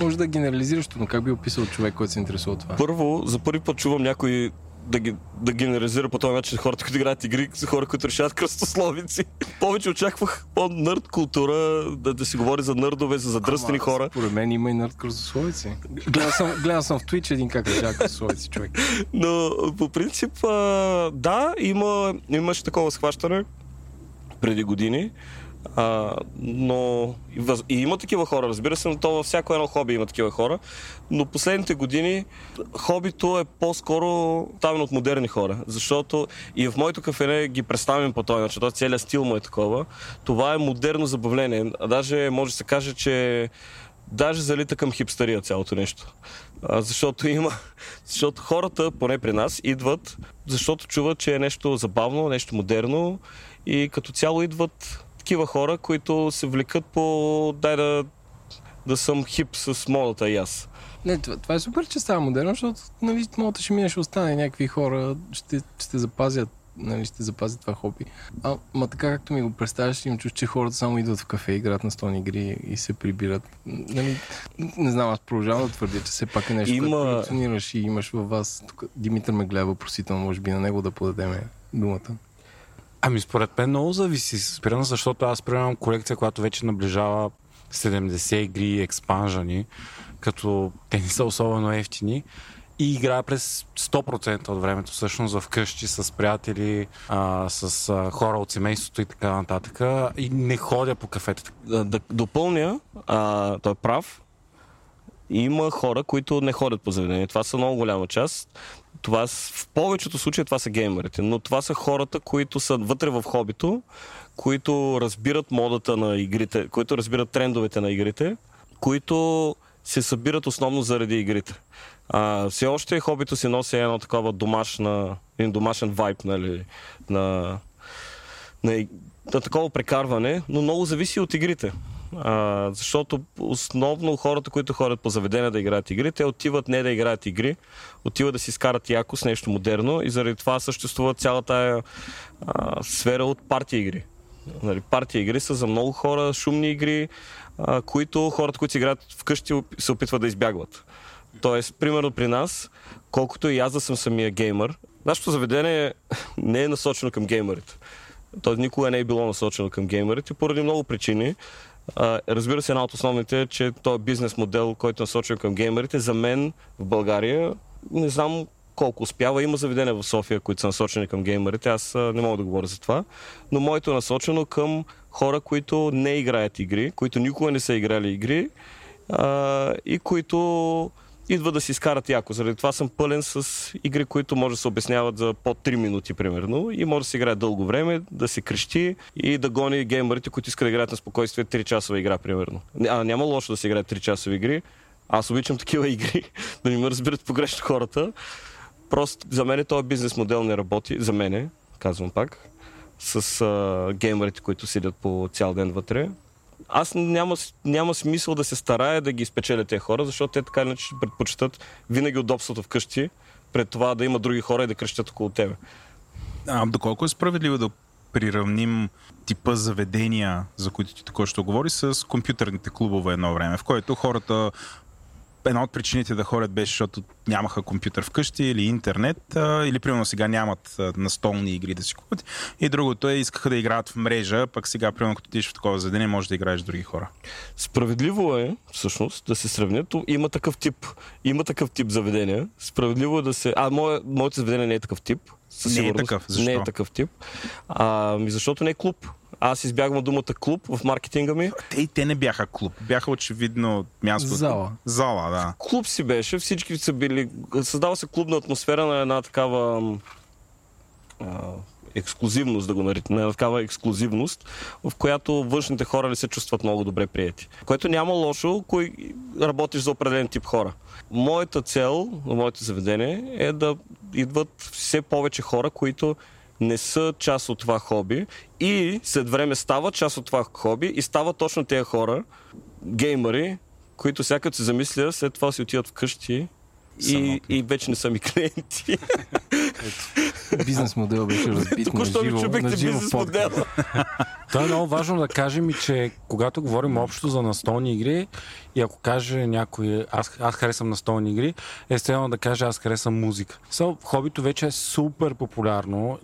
може 0.01 0.19
да 0.19 0.27
генерализираш, 0.27 0.89
но 0.89 1.07
как 1.07 1.25
би 1.25 1.31
описал 1.31 1.67
човек, 1.67 1.95
който 1.95 2.13
се 2.13 2.19
интересува 2.19 2.53
от 2.53 2.61
това? 2.61 2.77
Първо, 2.77 3.23
за 3.27 3.39
първи 3.39 3.61
път 3.61 3.77
чувам 3.77 4.03
някой 4.03 4.51
да, 4.87 4.99
ги, 4.99 5.15
да 5.41 5.53
генерализира 5.53 6.09
по 6.09 6.19
този 6.19 6.35
начин 6.35 6.59
хората, 6.59 6.85
които 6.85 6.97
играят 6.97 7.25
игри, 7.25 7.49
са 7.55 7.67
хора, 7.67 7.87
които 7.87 8.09
решават 8.09 8.35
кръстословици. 8.35 9.25
Повече 9.61 9.91
очаквах 9.91 10.47
по-нърд 10.55 11.09
култура, 11.09 11.55
да, 11.97 12.15
да 12.15 12.27
си 12.27 12.37
говори 12.37 12.63
за 12.63 12.75
нърдове, 12.75 13.19
за 13.19 13.31
задръстени 13.31 13.79
Ама, 13.81 13.85
хора. 13.85 14.09
Според 14.11 14.33
мен 14.33 14.53
има 14.53 14.71
и 14.71 14.75
нърд 14.75 14.95
кръстословици. 14.95 15.77
Гледал 16.09 16.31
съм, 16.31 16.51
гледал 16.63 16.83
съм 16.83 16.99
в 16.99 17.03
Twitch 17.03 17.31
един 17.31 17.49
как 17.49 17.69
решава 17.69 17.95
кръстословици 17.95 18.49
човек. 18.49 18.71
Но 19.13 19.51
по 19.79 19.89
принцип, 19.89 20.33
да, 21.13 21.55
има, 21.59 22.15
имаше 22.29 22.65
такова 22.65 22.91
схващане 22.91 23.45
преди 24.41 24.65
години. 24.65 25.11
А, 25.77 26.17
но 26.39 27.15
и, 27.69 27.81
има 27.81 27.99
такива 27.99 28.27
хора, 28.27 28.49
разбира 28.49 28.77
се, 28.77 28.89
но 28.89 28.97
то 28.97 29.11
във 29.11 29.27
всяко 29.27 29.55
едно 29.55 29.67
хоби 29.67 29.95
има 29.95 30.07
такива 30.07 30.31
хора. 30.31 30.59
Но 31.11 31.27
последните 31.27 31.75
години 31.75 32.25
хобито 32.79 33.39
е 33.39 33.45
по-скоро 33.45 34.47
ставено 34.59 34.85
от 34.85 34.93
модерни 34.93 35.29
хора, 35.29 35.59
защото 35.67 36.27
и 36.57 36.69
в 36.69 36.77
моето 36.77 37.03
кафене 37.03 37.49
ги 37.49 37.63
представим 37.63 38.13
по 38.13 38.23
този 38.23 38.41
начин, 38.41 38.63
целият 38.73 39.01
стил 39.01 39.25
му 39.25 39.37
е 39.37 39.41
такова. 39.41 39.85
Това 40.25 40.55
е 40.55 40.59
модерно 40.59 41.07
забавление. 41.07 41.73
А 41.81 41.87
даже 41.87 42.31
може 42.31 42.53
да 42.53 42.57
се 42.57 42.65
каже, 42.65 42.95
че 42.95 43.49
даже 44.13 44.43
залита 44.43 44.77
към 44.77 44.93
хипстария 44.93 45.41
цялото 45.41 45.75
нещо. 45.75 46.15
А, 46.63 46.83
защото 46.83 47.29
има, 47.29 47.51
защото 48.05 48.43
хората, 48.43 48.91
поне 48.91 49.19
при 49.19 49.33
нас, 49.33 49.61
идват, 49.65 50.17
защото 50.47 50.87
чуват, 50.87 51.19
че 51.19 51.35
е 51.35 51.39
нещо 51.39 51.77
забавно, 51.77 52.29
нещо 52.29 52.55
модерно 52.55 53.19
и 53.67 53.89
като 53.93 54.13
цяло 54.13 54.43
идват 54.43 55.04
такива 55.25 55.47
хора, 55.47 55.79
които 55.79 56.31
се 56.31 56.47
влекат 56.47 56.85
по 56.85 57.55
дай 57.59 57.77
да, 57.77 58.05
да 58.87 58.97
съм 58.97 59.25
хип 59.25 59.57
с 59.57 59.89
модата 59.89 60.31
и 60.31 60.37
аз. 60.37 60.69
Не, 61.05 61.19
това, 61.19 61.37
това 61.37 61.55
е 61.55 61.59
супер, 61.59 61.87
че 61.87 62.01
става 62.01 62.21
модерно, 62.21 62.51
защото 62.51 62.81
нали, 63.03 63.27
модата 63.39 63.63
ще 63.63 63.73
мине, 63.73 63.89
ще 63.89 64.01
остане 64.01 64.37
някакви 64.37 64.67
хора, 64.67 65.17
ще, 65.33 65.61
ще 65.79 65.99
запазят 65.99 66.49
нали, 66.77 67.05
ще 67.05 67.23
запазят 67.23 67.61
това 67.61 67.75
хоби. 67.75 68.05
А, 68.43 68.57
ма 68.75 68.89
така 68.89 69.11
както 69.11 69.33
ми 69.33 69.43
го 69.43 69.51
представяш, 69.51 70.07
им 70.07 70.19
чуш, 70.19 70.33
че 70.33 70.47
хората 70.47 70.77
само 70.77 70.99
идват 70.99 71.21
в 71.21 71.27
кафе, 71.27 71.53
играят 71.53 71.85
на 71.85 71.91
стони 71.91 72.19
игри 72.19 72.57
и 72.67 72.77
се 72.77 72.93
прибират. 72.93 73.43
Нали, 73.67 74.17
не 74.77 74.91
знам, 74.91 75.11
аз 75.11 75.21
продължавам 75.21 75.67
да 75.67 75.73
твърдя, 75.73 75.99
че 75.99 76.05
все 76.05 76.27
пак 76.27 76.51
е 76.51 76.55
нещо, 76.55 76.75
Има... 76.75 76.91
което 76.91 77.15
функционираш 77.15 77.75
и 77.75 77.79
имаш 77.79 78.11
във 78.11 78.29
вас. 78.29 78.65
Тук 78.69 78.85
Димитър 78.97 79.33
ме 79.33 79.45
гледа 79.45 79.67
въпросително, 79.67 80.25
може 80.25 80.41
би 80.41 80.51
на 80.51 80.61
него 80.61 80.83
да 80.83 80.91
подадеме 80.91 81.43
думата. 81.73 82.17
Ами 83.07 83.21
според 83.21 83.59
мен 83.59 83.71
много 83.71 83.93
зависи. 83.93 84.39
Спирам, 84.39 84.83
защото 84.83 85.25
аз 85.25 85.43
приемам 85.43 85.77
колекция, 85.77 86.17
която 86.17 86.43
вече 86.43 86.67
наближава 86.67 87.31
70 87.73 88.37
игри 88.37 88.81
експанжани, 88.81 89.67
като 90.21 90.73
те 90.91 90.99
не 90.99 91.09
са 91.09 91.25
особено 91.25 91.73
ефтини 91.73 92.25
и 92.79 92.95
играя 92.95 93.23
през 93.23 93.67
100% 93.79 94.49
от 94.49 94.63
времето 94.63 94.93
всъщност 94.93 95.41
в 95.41 95.49
къщи 95.49 95.87
с 95.87 96.13
приятели, 96.13 96.87
а, 97.09 97.49
с 97.49 97.89
а, 97.89 98.11
хора 98.11 98.39
от 98.39 98.51
семейството 98.51 99.01
и 99.01 99.05
така 99.05 99.31
нататък 99.31 99.81
и 100.17 100.31
не 100.31 100.57
ходя 100.57 100.95
по 100.95 101.07
кафетата. 101.07 101.53
Да, 101.65 101.85
да 101.85 102.01
допълня, 102.11 102.81
а, 103.07 103.59
той 103.59 103.73
е 103.73 103.75
прав, 103.75 104.23
има 105.31 105.71
хора, 105.71 106.03
които 106.03 106.41
не 106.41 106.53
ходят 106.53 106.83
по 106.83 106.91
заведение. 106.91 107.27
Това 107.27 107.45
са 107.45 107.57
много 107.57 107.77
голяма 107.77 108.07
част 108.07 108.59
това, 109.03 109.27
в 109.27 109.69
повечето 109.75 110.19
случаи 110.19 110.45
това 110.45 110.59
са 110.59 110.71
геймерите, 110.71 111.23
но 111.23 111.39
това 111.39 111.63
са 111.63 111.75
хората, 111.75 112.21
които 112.21 112.61
са 112.61 112.77
вътре 112.77 113.11
в 113.11 113.23
хобито, 113.23 113.83
които 114.37 114.99
разбират 115.01 115.51
модата 115.51 115.97
на 115.97 116.17
игрите, 116.17 116.69
които 116.69 116.99
разбират 116.99 117.31
трендовете 117.31 117.81
на 117.81 117.91
игрите, 117.91 118.37
които 118.81 119.57
се 119.85 120.03
събират 120.03 120.47
основно 120.47 120.83
заради 120.83 121.19
игрите. 121.21 121.55
А, 122.09 122.51
все 122.51 122.67
още 122.67 123.01
хобито 123.01 123.37
си 123.37 123.49
носи 123.49 123.77
едно 123.77 123.99
такова 123.99 124.33
домашна, 124.33 125.17
един 125.39 125.53
домашен 125.53 125.91
вайб, 125.91 126.25
нали, 126.25 126.65
на, 127.11 127.59
на, 128.65 128.87
на 129.35 129.41
такова 129.41 129.71
прекарване, 129.71 130.43
но 130.49 130.63
много 130.63 130.85
зависи 130.85 131.21
от 131.21 131.35
игрите. 131.35 131.73
А, 132.23 132.71
защото 132.73 133.21
основно 133.39 134.17
хората, 134.17 134.51
които 134.51 134.73
ходят 134.73 135.01
по 135.01 135.11
заведения 135.11 135.51
да 135.51 135.61
играят 135.61 135.91
игри, 135.91 136.13
те 136.13 136.25
отиват 136.25 136.69
не 136.69 136.83
да 136.83 136.91
играят 136.91 137.27
игри, 137.27 137.57
отиват 138.05 138.33
да 138.33 138.39
си 138.39 138.53
скарат 138.53 138.91
яко 138.91 139.17
с 139.17 139.25
нещо 139.25 139.51
модерно 139.51 140.03
и 140.03 140.11
заради 140.11 140.37
това 140.37 140.61
съществува 140.61 141.15
цялата 141.15 141.83
а, 142.47 142.83
сфера 142.83 143.25
от 143.25 143.49
партия 143.49 143.81
игри. 143.81 144.05
Нали, 144.63 144.81
партия 144.81 145.23
игри 145.23 145.41
са 145.41 145.55
за 145.55 145.67
много 145.67 145.93
хора, 145.93 146.33
шумни 146.33 146.71
игри, 146.71 147.09
а, 147.59 147.83
които 147.83 148.31
хората, 148.31 148.59
които 148.59 148.73
си 148.73 148.79
играят 148.79 149.07
вкъщи, 149.19 149.63
се 149.79 149.93
опитват 149.93 150.21
да 150.21 150.27
избягват. 150.27 150.85
Тоест, 151.41 151.75
примерно 151.79 152.11
при 152.11 152.29
нас, 152.29 152.71
колкото 153.11 153.49
и 153.49 153.59
аз 153.59 153.73
да 153.73 153.81
съм 153.81 153.97
самия 153.97 154.31
геймър, 154.31 154.79
нашето 155.07 155.31
заведение 155.31 155.95
не 156.39 156.63
е 156.63 156.69
насочено 156.69 157.11
към 157.11 157.27
геймерите. 157.27 157.79
То 158.43 158.57
никога 158.57 158.91
не 158.91 158.99
е 158.99 159.05
било 159.05 159.27
насочено 159.27 159.71
към 159.71 159.87
геймерите 159.87 160.35
поради 160.35 160.63
много 160.63 160.85
причини. 160.85 161.35
Разбира 162.29 162.63
се, 162.63 162.73
една 162.73 162.85
от 162.85 162.95
основните 162.95 163.41
е, 163.41 163.47
че 163.47 163.73
този 163.83 164.03
бизнес 164.03 164.37
модел, 164.37 164.75
който 164.75 165.03
е 165.03 165.05
насочен 165.05 165.37
към 165.37 165.55
геймерите, 165.55 165.99
за 165.99 166.15
мен 166.15 166.53
в 166.79 166.85
България, 166.85 167.55
не 167.91 168.09
знам 168.09 168.47
колко 168.75 169.03
успява. 169.03 169.43
Има 169.43 169.57
заведения 169.57 169.95
в 169.95 170.03
София, 170.03 170.41
които 170.41 170.61
са 170.61 170.67
насочени 170.67 171.07
към 171.07 171.23
геймерите. 171.23 171.69
Аз 171.69 171.95
не 171.95 172.21
мога 172.21 172.37
да 172.37 172.45
говоря 172.45 172.67
за 172.67 172.81
това. 172.81 173.05
Но 173.53 173.61
моето 173.61 173.91
е 173.91 173.95
насочено 173.95 174.47
към 174.47 174.85
хора, 175.11 175.41
които 175.41 175.91
не 175.93 176.11
играят 176.11 176.59
игри, 176.59 176.91
които 176.91 177.19
никога 177.19 177.51
не 177.51 177.61
са 177.61 177.75
играли 177.75 178.09
игри 178.09 178.49
а, 179.09 179.75
и 179.87 179.99
които 179.99 180.91
идва 181.29 181.53
да 181.53 181.61
си 181.61 181.73
изкарат 181.73 182.09
яко. 182.09 182.33
Заради 182.33 182.57
това 182.57 182.73
съм 182.73 182.89
пълен 182.89 183.23
с 183.23 183.73
игри, 183.85 184.05
които 184.05 184.37
може 184.37 184.53
да 184.53 184.57
се 184.57 184.69
обясняват 184.69 185.19
за 185.19 185.35
по 185.45 185.55
3 185.55 185.77
минути, 185.77 186.15
примерно. 186.15 186.71
И 186.71 186.85
може 186.85 187.05
да 187.05 187.11
се 187.11 187.17
играе 187.17 187.35
дълго 187.35 187.67
време, 187.67 188.01
да 188.11 188.29
се 188.29 188.41
крещи 188.41 188.97
и 189.17 189.39
да 189.39 189.51
гони 189.51 189.85
геймерите, 189.85 190.31
които 190.31 190.49
искат 190.49 190.67
да 190.67 190.71
играят 190.71 190.91
на 190.91 190.97
спокойствие 190.97 191.45
3 191.45 191.65
часова 191.65 191.99
игра, 191.99 192.19
примерно. 192.19 192.61
А, 192.89 193.05
няма 193.05 193.25
лошо 193.25 193.53
да 193.53 193.57
се 193.57 193.67
играят 193.67 193.93
3 193.93 194.01
часови 194.01 194.37
игри. 194.37 194.63
Аз 195.09 195.31
обичам 195.31 195.59
такива 195.59 195.89
игри, 195.89 196.23
да 196.65 196.71
не 196.71 196.79
ме 196.79 196.91
разбират 196.91 197.25
погрешно 197.25 197.67
хората. 197.67 198.13
Просто 198.91 199.27
за 199.31 199.45
мен 199.45 199.65
този 199.65 199.83
бизнес 199.83 200.17
модел 200.17 200.45
не 200.45 200.57
работи. 200.57 200.97
За 201.01 201.13
мене, 201.13 201.49
казвам 201.79 202.11
пак, 202.11 202.49
с 202.99 203.41
а, 203.41 203.93
геймерите, 203.95 204.41
които 204.41 204.67
седят 204.67 204.95
по 204.95 205.29
цял 205.33 205.55
ден 205.55 205.73
вътре 205.73 206.09
аз 206.77 206.95
няма, 206.95 207.37
няма 207.65 207.95
смисъл 207.95 208.35
да 208.35 208.45
се 208.45 208.57
старая 208.57 209.01
да 209.01 209.13
ги 209.13 209.25
спечеля 209.25 209.65
тези 209.65 209.79
хора, 209.79 210.05
защото 210.05 210.33
те 210.33 210.43
така 210.43 210.63
иначе 210.63 210.85
ще 210.85 210.95
предпочитат 211.01 211.65
винаги 211.91 212.19
удобството 212.19 212.63
вкъщи, 212.63 213.11
пред 213.53 213.69
това 213.69 213.95
да 213.95 214.05
има 214.05 214.19
други 214.19 214.41
хора 214.41 214.65
и 214.65 214.67
да 214.67 214.75
крещят 214.75 215.11
около 215.11 215.31
тебе. 215.31 215.55
А, 216.49 216.67
доколко 216.67 217.05
е 217.05 217.09
справедливо 217.09 217.59
да 217.59 217.71
приравним 218.13 218.89
типа 219.27 219.55
заведения, 219.55 220.45
за 220.57 220.71
които 220.71 220.95
ти 220.95 221.05
току-що 221.05 221.45
говори, 221.45 221.71
с 221.71 222.07
компютърните 222.09 222.71
клубове 222.71 223.13
едно 223.13 223.35
време, 223.35 223.57
в 223.57 223.65
което 223.65 223.95
хората 223.95 224.51
една 225.47 225.63
от 225.63 225.73
причините 225.73 226.15
да 226.15 226.25
ходят 226.25 226.51
беше, 226.51 226.71
защото 226.71 227.03
нямаха 227.29 227.63
компютър 227.63 228.05
вкъщи 228.05 228.45
или 228.45 228.65
интернет, 228.65 229.37
а, 229.37 229.67
или 229.67 229.79
примерно 229.79 230.05
сега 230.05 230.29
нямат 230.29 230.77
а, 230.79 230.93
настолни 230.97 231.55
игри 231.55 231.75
да 231.75 231.83
си 231.83 231.95
купят. 231.95 232.25
И 232.61 232.69
другото 232.69 233.09
е, 233.09 233.15
искаха 233.15 233.51
да 233.51 233.57
играят 233.57 233.89
в 233.89 233.97
мрежа, 233.97 234.47
пък 234.47 234.69
сега, 234.69 234.93
примерно, 234.93 235.15
като 235.15 235.29
отидеш 235.29 235.49
в 235.49 235.55
такова 235.55 235.79
заведение, 235.79 236.07
може 236.07 236.29
да 236.29 236.35
играеш 236.35 236.61
с 236.61 236.65
други 236.65 236.83
хора. 236.83 237.09
Справедливо 237.57 238.37
е, 238.37 238.57
всъщност, 238.73 239.27
да 239.27 239.35
се 239.35 239.49
сравнят. 239.49 239.95
Има 240.07 240.29
такъв 240.29 240.57
тип, 240.57 240.87
има 241.25 241.45
такъв 241.45 241.71
тип 241.71 241.91
заведения. 241.91 242.49
Справедливо 242.59 243.19
е 243.19 243.23
да 243.23 243.35
се... 243.35 243.53
А, 243.57 243.71
мое, 243.71 244.01
моето 244.05 244.37
заведение 244.37 244.67
не 244.67 244.75
е 244.75 244.81
такъв 244.81 245.03
тип. 245.03 245.21
Със 245.51 245.77
не 245.77 245.89
е 245.89 245.95
такъв. 245.95 246.25
Защо? 246.29 246.51
Не 246.51 246.55
е 246.55 246.65
такъв 246.65 246.91
тип. 246.91 247.11
А, 247.69 248.19
защото 248.21 248.65
не 248.65 248.71
е 248.71 248.75
клуб. 248.75 249.07
Аз 249.41 249.65
избягвам 249.65 250.05
думата 250.05 250.35
клуб 250.41 250.67
в 250.69 250.85
маркетинга 250.85 251.35
ми. 251.35 251.51
Те 251.71 251.81
и 251.81 251.87
те 251.87 252.05
не 252.05 252.15
бяха 252.15 252.47
клуб. 252.47 252.73
Бяха 252.81 253.11
очевидно 253.11 253.87
място. 254.03 254.35
Зала. 254.35 254.73
Зала, 254.85 255.31
да. 255.31 255.55
Клуб 255.59 255.87
си 255.87 256.03
беше. 256.03 256.39
Всички 256.39 256.79
са 256.79 256.93
били... 256.93 257.29
Създава 257.63 257.97
се 257.97 258.07
клубна 258.07 258.37
атмосфера 258.37 258.87
на 258.87 259.01
една 259.01 259.23
такава 259.23 259.93
а, 261.21 261.27
ексклюзивност, 261.95 262.67
да 262.67 262.75
го 262.75 262.83
наричам, 262.83 263.17
на 263.17 263.31
такава 263.31 263.63
ексклюзивност, 263.63 264.49
в 264.85 264.93
която 264.99 265.45
външните 265.45 265.85
хора 265.85 266.09
не 266.09 266.17
се 266.17 266.29
чувстват 266.29 266.65
много 266.65 266.85
добре 266.85 267.07
прияти. 267.07 267.49
Което 267.67 267.89
няма 267.89 268.13
лошо, 268.13 268.65
кой 268.69 268.93
работиш 269.41 269.83
за 269.83 269.91
определен 269.91 270.29
тип 270.29 270.45
хора. 270.45 270.73
Моята 271.11 271.63
цел 271.63 272.23
на 272.27 272.35
моето 272.35 272.65
заведение 272.65 273.25
е 273.39 273.53
да 273.53 273.77
идват 274.15 274.49
все 274.73 275.03
повече 275.03 275.43
хора, 275.43 275.71
които 275.71 276.17
не 276.61 276.79
са 276.79 277.15
част 277.19 277.49
от 277.49 277.59
това 277.59 277.79
хоби 277.79 278.27
и 278.61 279.01
след 279.03 279.31
време 279.31 279.55
стават 279.55 279.95
част 279.95 280.17
от 280.17 280.27
това 280.27 280.45
хоби 280.53 280.87
и 280.87 281.03
стават 281.03 281.37
точно 281.37 281.65
тези 281.65 281.85
хора, 281.85 282.25
геймери, 282.85 283.59
които 283.97 284.23
всяка 284.23 284.53
се 284.53 284.63
замисля, 284.63 285.13
след 285.13 285.35
това 285.35 285.53
си 285.53 285.63
отиват 285.63 285.89
вкъщи 285.89 286.49
и, 287.01 287.41
и 287.49 287.63
вече 287.63 287.91
не 287.91 287.97
са 287.97 288.11
ми 288.11 288.19
клиенти. 288.19 288.99
Бизнес 290.67 290.97
модел 290.97 291.27
беше 291.27 291.49
разбит 291.49 291.85
Току-що 291.93 292.25
ми 292.25 292.41
чупихте 292.41 292.71
бизнес 292.71 293.13
модел. 293.13 293.51
Това 294.49 294.65
е 294.65 294.67
много 294.67 294.87
важно 294.87 295.21
да 295.21 295.29
кажем 295.29 295.71
и, 295.71 295.75
че 295.75 296.11
когато 296.29 296.63
говорим 296.63 296.97
общо 296.97 297.29
за 297.29 297.43
настолни 297.43 297.95
игри 297.95 298.27
и 298.75 298.81
ако 298.81 298.99
каже 298.99 299.47
някой, 299.47 300.07
аз, 300.13 300.37
аз 300.41 300.55
харесвам 300.55 300.89
настолни 300.89 301.31
игри, 301.31 301.55
естествено 301.91 302.29
да 302.29 302.39
каже 302.39 302.65
аз 302.65 302.79
харесвам 302.79 303.21
музика. 303.21 303.59
Хобито 304.03 304.43
вече 304.43 304.67
е 304.67 304.71
супер 304.71 305.35
популярно 305.35 306.19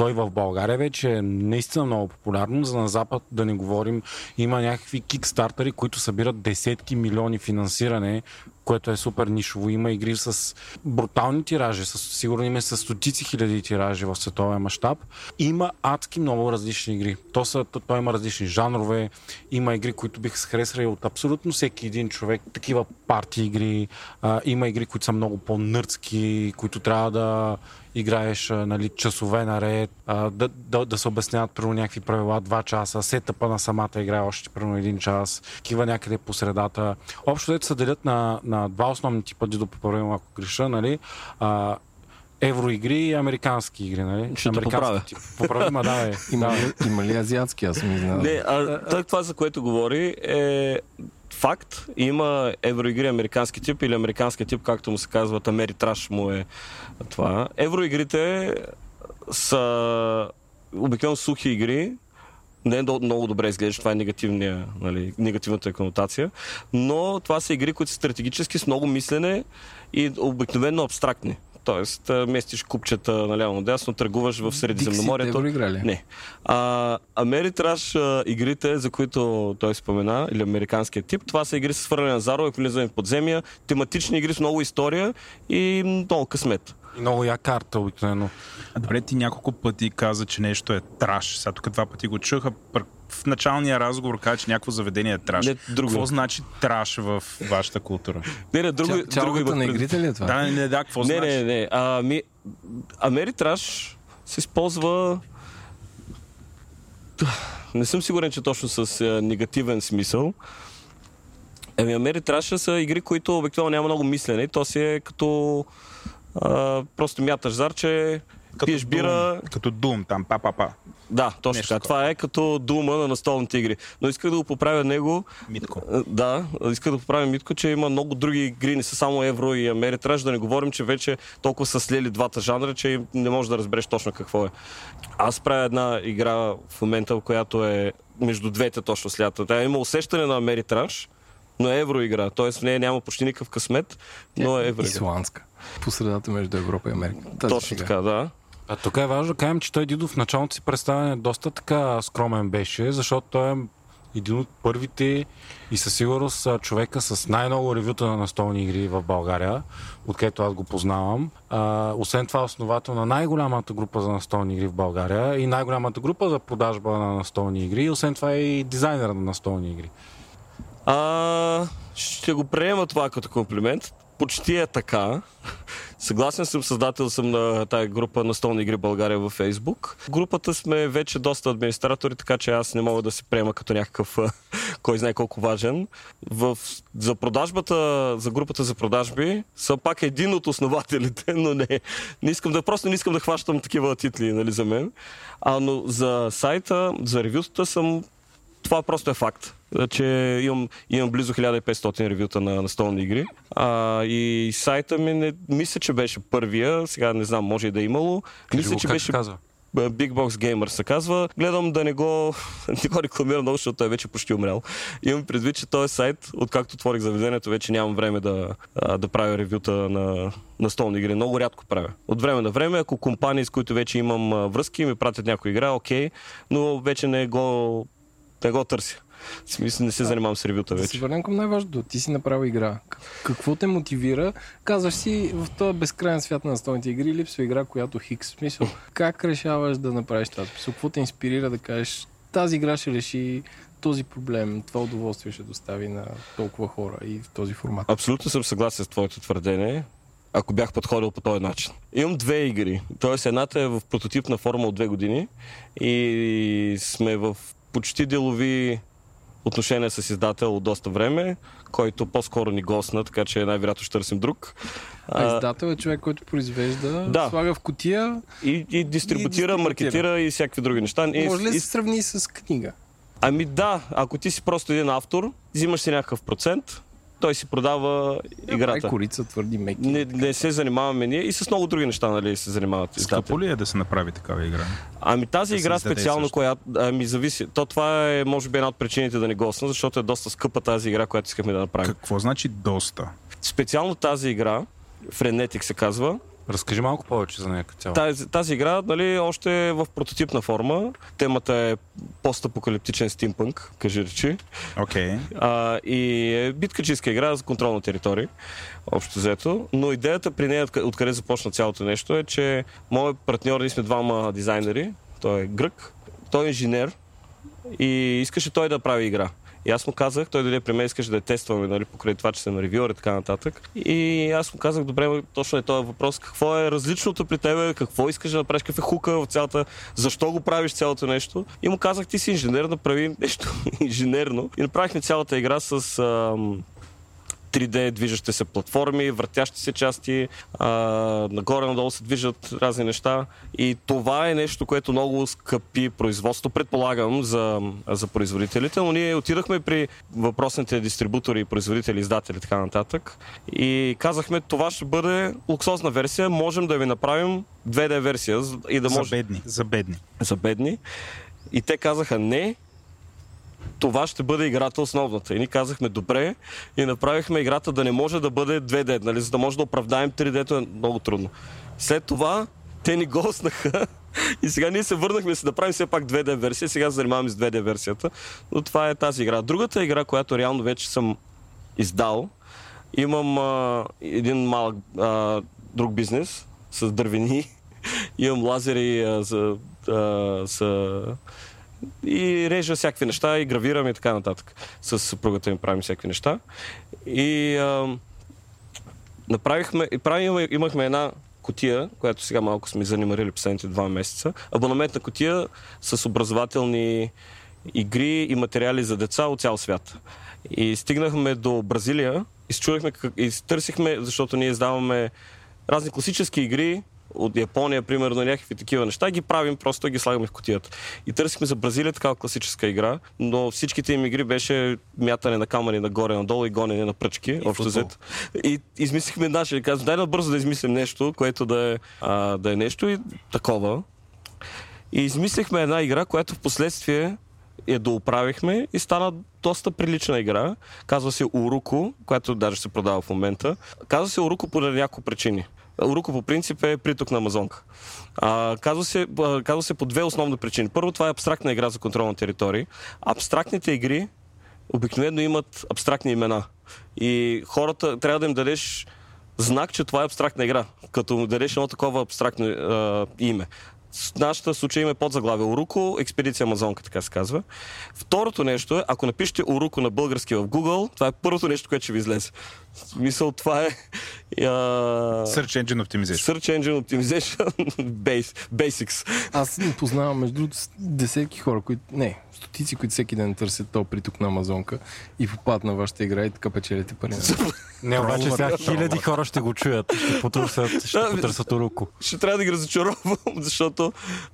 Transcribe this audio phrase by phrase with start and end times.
[0.00, 2.64] той в България вече е наистина много популярно.
[2.64, 4.02] За на Запад да не говорим,
[4.38, 8.22] има някакви кикстартери, които събират десетки милиони финансиране,
[8.64, 9.68] което е супер нишово.
[9.68, 14.98] Има игри с брутални тиражи, с, сигурно има с стотици хиляди тиражи в световен мащаб.
[15.38, 17.16] Има адски много различни игри.
[17.32, 19.10] То, са, то, то има различни жанрове,
[19.50, 22.42] има игри, които бих се харесали от абсолютно всеки един човек.
[22.52, 23.88] Такива парти игри,
[24.22, 27.56] а, има игри, които са много по-нърдски, които трябва да
[27.94, 33.02] играеш нали, часове наред, а, да, да, да се обясняват примерно някакви правила два часа,
[33.02, 36.96] сетъпа на самата игра е още примерно един час, кива някъде по средата.
[37.26, 40.98] Общо дето се делят на, на два основни типа, да поправим ако греша, нали,
[41.40, 41.76] а,
[42.40, 44.30] евроигри и американски игри, нали?
[44.36, 45.02] Ще поправя.
[45.06, 45.18] Тип.
[45.38, 46.12] Поправи, ма да, е.
[46.32, 47.66] Има, има ли азиатски?
[47.66, 48.16] Аз съм знал.
[48.16, 50.78] Не, а, това, за което говори, е
[51.30, 51.86] факт.
[51.96, 56.44] Има евроигри американски тип или американски тип, както му се казват, Америтраш му е
[57.08, 57.48] това.
[57.56, 58.54] Евроигрите
[59.30, 60.28] са
[60.76, 61.92] обикновено сухи игри,
[62.64, 66.30] не е много добре изглежда, това е негативния, нали, негативната конотация,
[66.72, 69.44] но това са игри, които са стратегически с много мислене
[69.92, 71.36] и обикновено абстрактни.
[71.64, 75.42] Тоест, местиш купчета наляво надясно, търгуваш в Средиземноморието.
[75.42, 75.80] Дикси, играли?
[75.84, 76.04] Не.
[76.44, 77.96] А, Америтраш
[78.26, 82.50] игрите, за които той спомена, или американският тип, това са игри с свърляне на зарове,
[82.50, 85.14] влизане в подземия, тематични игри с много история
[85.48, 86.74] и много късмет.
[86.98, 88.30] И много я карта обикновено.
[88.74, 91.38] А добре, ти няколко пъти каза, че нещо е траш.
[91.38, 92.50] Сега тук два пъти го чуха.
[93.10, 95.46] В началния разговор каза, че някакво заведение е траш.
[95.46, 95.88] Не, друго.
[95.88, 98.22] Какво значи траш в вашата култура?
[98.54, 100.26] Не, не, друго, Ча, друго на игрите ли е това?
[100.26, 101.20] Да, не, да, какво не, значи?
[101.20, 101.68] Не, не, не.
[101.70, 102.22] А, ми,
[103.00, 103.96] Амери траш
[104.26, 105.20] се използва
[107.74, 110.34] не съм сигурен, че точно с а, негативен смисъл.
[111.76, 114.48] Еми, Амери Траша са игри, които обикновено няма много мислене.
[114.48, 115.64] То си е като
[116.34, 118.20] а, просто мяташ зарче,
[118.60, 119.40] като пиеш бира.
[119.52, 120.68] Като дум, там, па-па-па.
[121.10, 121.80] Да, точно така.
[121.80, 123.76] Това е като дума на настолните игри.
[124.02, 125.24] Но исках да го поправя него.
[125.48, 125.82] Митко.
[126.06, 129.68] Да, исках да поправя Митко, че има много други игри, не са само Евро и
[129.68, 133.58] Америтраж, да не говорим, че вече толкова са слели двата жанра, че не можеш да
[133.58, 134.48] разбереш точно какво е.
[135.18, 139.46] Аз правя една игра в момента, в която е между двете точно слята.
[139.46, 141.08] Тя има усещане на Америтраж,
[141.60, 142.30] но е евроигра.
[142.30, 143.98] Тоест в нея няма почти никакъв късмет,
[144.36, 144.90] но е евроигра.
[144.90, 145.44] Исландска.
[145.80, 147.20] По средата между Европа и Америка.
[147.40, 147.78] Тази Точно сега.
[147.78, 148.30] така, да.
[148.72, 152.02] А тук е важно да кажем, че той Дидо в началото си представяне доста така
[152.02, 153.56] скромен беше, защото той е
[154.14, 155.24] един от първите
[155.70, 159.62] и със сигурност човека с най-много ревюта на настолни игри в България,
[160.06, 161.30] откъдето аз го познавам.
[161.50, 166.28] А, освен това, основател на най-голямата група за настолни игри в България и най-голямата група
[166.28, 167.84] за продажба на настолни игри.
[167.84, 169.90] И освен това е и дизайнер на настолни игри.
[170.86, 173.94] А, ще го приема това като комплимент.
[174.20, 175.22] Почти е така.
[175.98, 179.96] Съгласен съм, създател съм на тази група на столни игри България във Фейсбук.
[180.10, 184.18] Групата сме вече доста администратори, така че аз не мога да се приема като някакъв
[184.82, 185.88] кой знае колко важен.
[186.30, 186.58] В,
[186.98, 191.80] за продажбата, за групата за продажби, съм пак един от основателите, но не,
[192.22, 194.92] не искам да, просто не искам да хващам такива титли, нали, за мен.
[195.40, 198.04] А, но за сайта, за ревютата съм
[198.62, 199.54] това просто е факт.
[199.90, 203.24] Че имам, имам близо 1500 ревюта на, на столни игри.
[203.56, 206.86] А, и сайта ми не, мисля, че беше първия.
[206.86, 208.22] Сега не знам, може и да е имало.
[208.22, 209.36] Кажи мисля, го, че как беше казва?
[209.74, 211.28] Big Box Gamer се казва.
[211.38, 212.34] Гледам да не го,
[212.68, 214.62] не го рекламирам много, защото той е вече почти умрял.
[215.02, 218.54] Имам предвид, че този сайт, откакто отворих заведението, вече нямам време да,
[218.98, 221.14] да правя ревюта на, на столни игри.
[221.14, 221.88] Много рядко правя.
[222.08, 225.70] От време на време, ако компании, с които вече имам връзки, ми пратят някоя игра,
[225.70, 226.10] окей,
[226.50, 227.86] но вече не го,
[228.44, 229.00] не го търся.
[229.46, 230.98] В смисъл не се занимавам с ревюта Да се вече.
[230.98, 231.82] върнем към най-важното.
[231.82, 232.78] Ти си направил игра.
[233.24, 234.32] Какво те мотивира?
[234.64, 238.28] Казваш си, в този безкрайен свят на настолните игри липсва игра, която хикс.
[238.34, 240.44] В Смисъл, как решаваш да направиш това?
[240.46, 243.42] Смисъл, какво те инспирира да кажеш, тази игра ще реши
[243.80, 246.04] този проблем, това удоволствие ще достави на
[246.36, 247.90] толкова хора и в този формат.
[247.90, 249.84] Абсолютно съм съгласен с твоето твърдение.
[250.32, 251.72] Ако бях подходил по този начин.
[251.92, 252.82] Имам две игри.
[252.98, 255.28] Тоест едната е в прототипна форма от две години
[255.80, 257.36] и сме в
[257.72, 258.80] почти делови
[259.44, 261.36] отношения с издател от доста време,
[261.72, 264.54] който по-скоро ни госна, така че най-вероятно ще търсим друг.
[265.08, 267.28] А издател е човек, който произвежда, Да.
[267.30, 268.22] слага в котия.
[268.44, 269.58] и, и дистрибутира, дистрибутира.
[269.58, 271.10] маркетира и всякакви други неща.
[271.14, 272.72] И, Може ли да и, се сравни с книга?
[273.20, 276.82] ами да, ако ти си просто един автор, взимаш си някакъв процент,
[277.20, 278.80] той си продава играта.
[278.84, 279.80] Ай, корица, твърди меки.
[279.80, 282.90] Не, не се занимаваме ние и с много други неща, нали, се занимават.
[283.00, 284.64] Скъпо ли е да се направи такава игра?
[285.00, 286.32] Ами тази Да игра специално, също.
[286.32, 287.46] която ами, зависи.
[287.46, 290.60] То това е, може би, една от причините да не госна, защото е доста скъпа
[290.60, 291.86] тази игра, която искахме да направим.
[291.86, 293.08] Какво значи доста?
[293.42, 294.62] Специално тази игра,
[295.12, 296.18] Frenetic се казва,
[296.50, 297.94] Разкажи малко повече за нея цяло.
[297.94, 300.92] тази, тази игра нали, още е в прототипна форма.
[301.18, 301.76] Темата е
[302.22, 304.36] постапокалиптичен стимпънк, кажи речи.
[304.78, 305.18] Окей.
[305.40, 308.26] А, и е биткачистка игра за контрол на територии,
[308.92, 309.68] общо взето.
[309.72, 313.82] Но идеята при нея, откъ- откъде започна цялото нещо, е, че моят партньор, ние сме
[313.82, 315.92] двама дизайнери, той е грък,
[316.30, 316.92] той е инженер
[317.78, 317.86] и
[318.22, 319.30] искаше той да прави игра.
[319.64, 322.32] И аз му казах, той дойде при мен, искаше да я тестваме, нали, покрай това,
[322.32, 323.70] че съм ревюър и така нататък.
[323.74, 328.08] И аз му казах, добре, точно е този въпрос, какво е различното при тебе, какво
[328.08, 331.44] искаш да направиш, какъв е хука в цялата, защо го правиш цялото нещо.
[331.62, 334.50] И му казах, ти си инженер, направи нещо инженерно.
[334.58, 336.62] И направихме цялата игра с ам,
[337.52, 340.68] 3D движещи се платформи, въртящи се части, а,
[341.30, 343.26] нагоре-надолу се движат разни неща.
[343.58, 349.60] И това е нещо, което много скъпи производство, предполагам, за, за производителите, но ние отидахме
[349.60, 353.18] при въпросните дистрибутори, производители, издатели и така нататък
[353.52, 358.80] и казахме, това ще бъде луксозна версия, можем да ви направим 2D версия за- и
[358.80, 359.42] да За може бедни.
[359.44, 359.96] За бедни.
[360.20, 360.78] за бедни.
[361.52, 362.54] И те казаха не,
[363.80, 365.34] това ще бъде играта основната.
[365.34, 366.34] И ние казахме добре
[366.76, 370.10] и направихме играта да не може да бъде 2D, нали, за да може да оправдаем
[370.10, 371.28] 3D-то е много трудно.
[371.78, 372.46] След това
[372.84, 373.86] те ни госнаха
[374.42, 377.28] и сега ние се върнахме да си направим все пак 2D версия, сега се занимаваме
[377.28, 378.10] с 2D версията,
[378.52, 379.42] но това е тази игра.
[379.42, 381.16] Другата игра, която реално вече съм
[381.78, 382.28] издал,
[382.96, 385.42] имам а, един малък а,
[385.74, 387.50] друг бизнес с дървени,
[388.18, 389.56] имам лазери а, за,
[389.88, 391.02] а, за
[392.06, 394.54] и режа всякакви неща и гравирам и така нататък.
[394.82, 396.38] С съпругата ми правим всякакви неща.
[397.06, 397.98] И а,
[399.28, 401.12] направихме, и правим, имахме една
[401.42, 404.32] котия, която сега малко сме занимарили последните два месеца.
[404.52, 405.46] Абонаментна котия
[405.80, 407.10] с образователни
[407.74, 409.96] игри и материали за деца от цял свят.
[410.50, 412.24] И стигнахме до Бразилия
[413.16, 415.10] и търсихме, защото ние издаваме
[415.68, 416.82] разни класически игри
[417.14, 420.70] от Япония, примерно, някакви такива неща, ги правим, просто ги слагаме в котията.
[421.06, 425.80] И търсихме за Бразилия такава класическа игра, но всичките им игри беше мятане на камъни
[425.80, 427.68] нагоре, надолу и гонене на пръчки, общо футбол.
[427.68, 427.96] взето.
[428.44, 432.52] И измислихме наша, и казвам, дай набързо да измислим нещо, което да е, а, да
[432.52, 432.98] е нещо и
[433.32, 433.82] такова.
[434.92, 437.16] И измислихме една игра, която в последствие
[437.68, 439.12] я дооправихме и стана
[439.42, 440.56] доста прилична игра.
[440.86, 443.56] Казва се Уруко, която даже се продава в момента.
[443.88, 445.46] Казва се Уруко по няколко причини.
[445.82, 447.62] Уруко по принцип е приток на Амазонка.
[448.16, 450.68] А, казва, се, а, казва се по две основни причини.
[450.68, 452.66] Първо, това е абстрактна игра за контрол на територии.
[453.02, 454.08] Абстрактните игри
[454.72, 456.44] обикновено имат абстрактни имена.
[456.96, 458.86] И хората трябва да им дадеш
[459.38, 463.46] знак, че това е абстрактна игра, като му дадеш едно такова абстрактно а, име.
[464.18, 467.42] Нашата случай има под заглавие Уруко, експедиция Амазонка, така се казва.
[467.94, 471.82] Второто нещо е, ако напишете Уруко на български в Google, това е първото нещо, което
[471.82, 472.30] ще ви излезе.
[472.74, 473.68] В смисъл, това е...
[474.38, 474.50] А...
[475.26, 476.32] Search Engine Optimization.
[476.34, 477.46] Search Engine Optimization
[477.92, 479.08] Base, Basics.
[479.32, 481.82] Аз не познавам между другото десетки хора, които...
[481.92, 484.78] Не, стотици, които всеки ден търсят то приток на Амазонка
[485.18, 487.14] и попадат на вашата игра и така печелите пари.
[487.82, 489.92] Не, обаче сега хиляди хора ще го чуят.
[489.94, 491.88] Ще потърсят, ще потърсят уруко.
[492.00, 493.92] Ще трябва да ги разочаровам, защото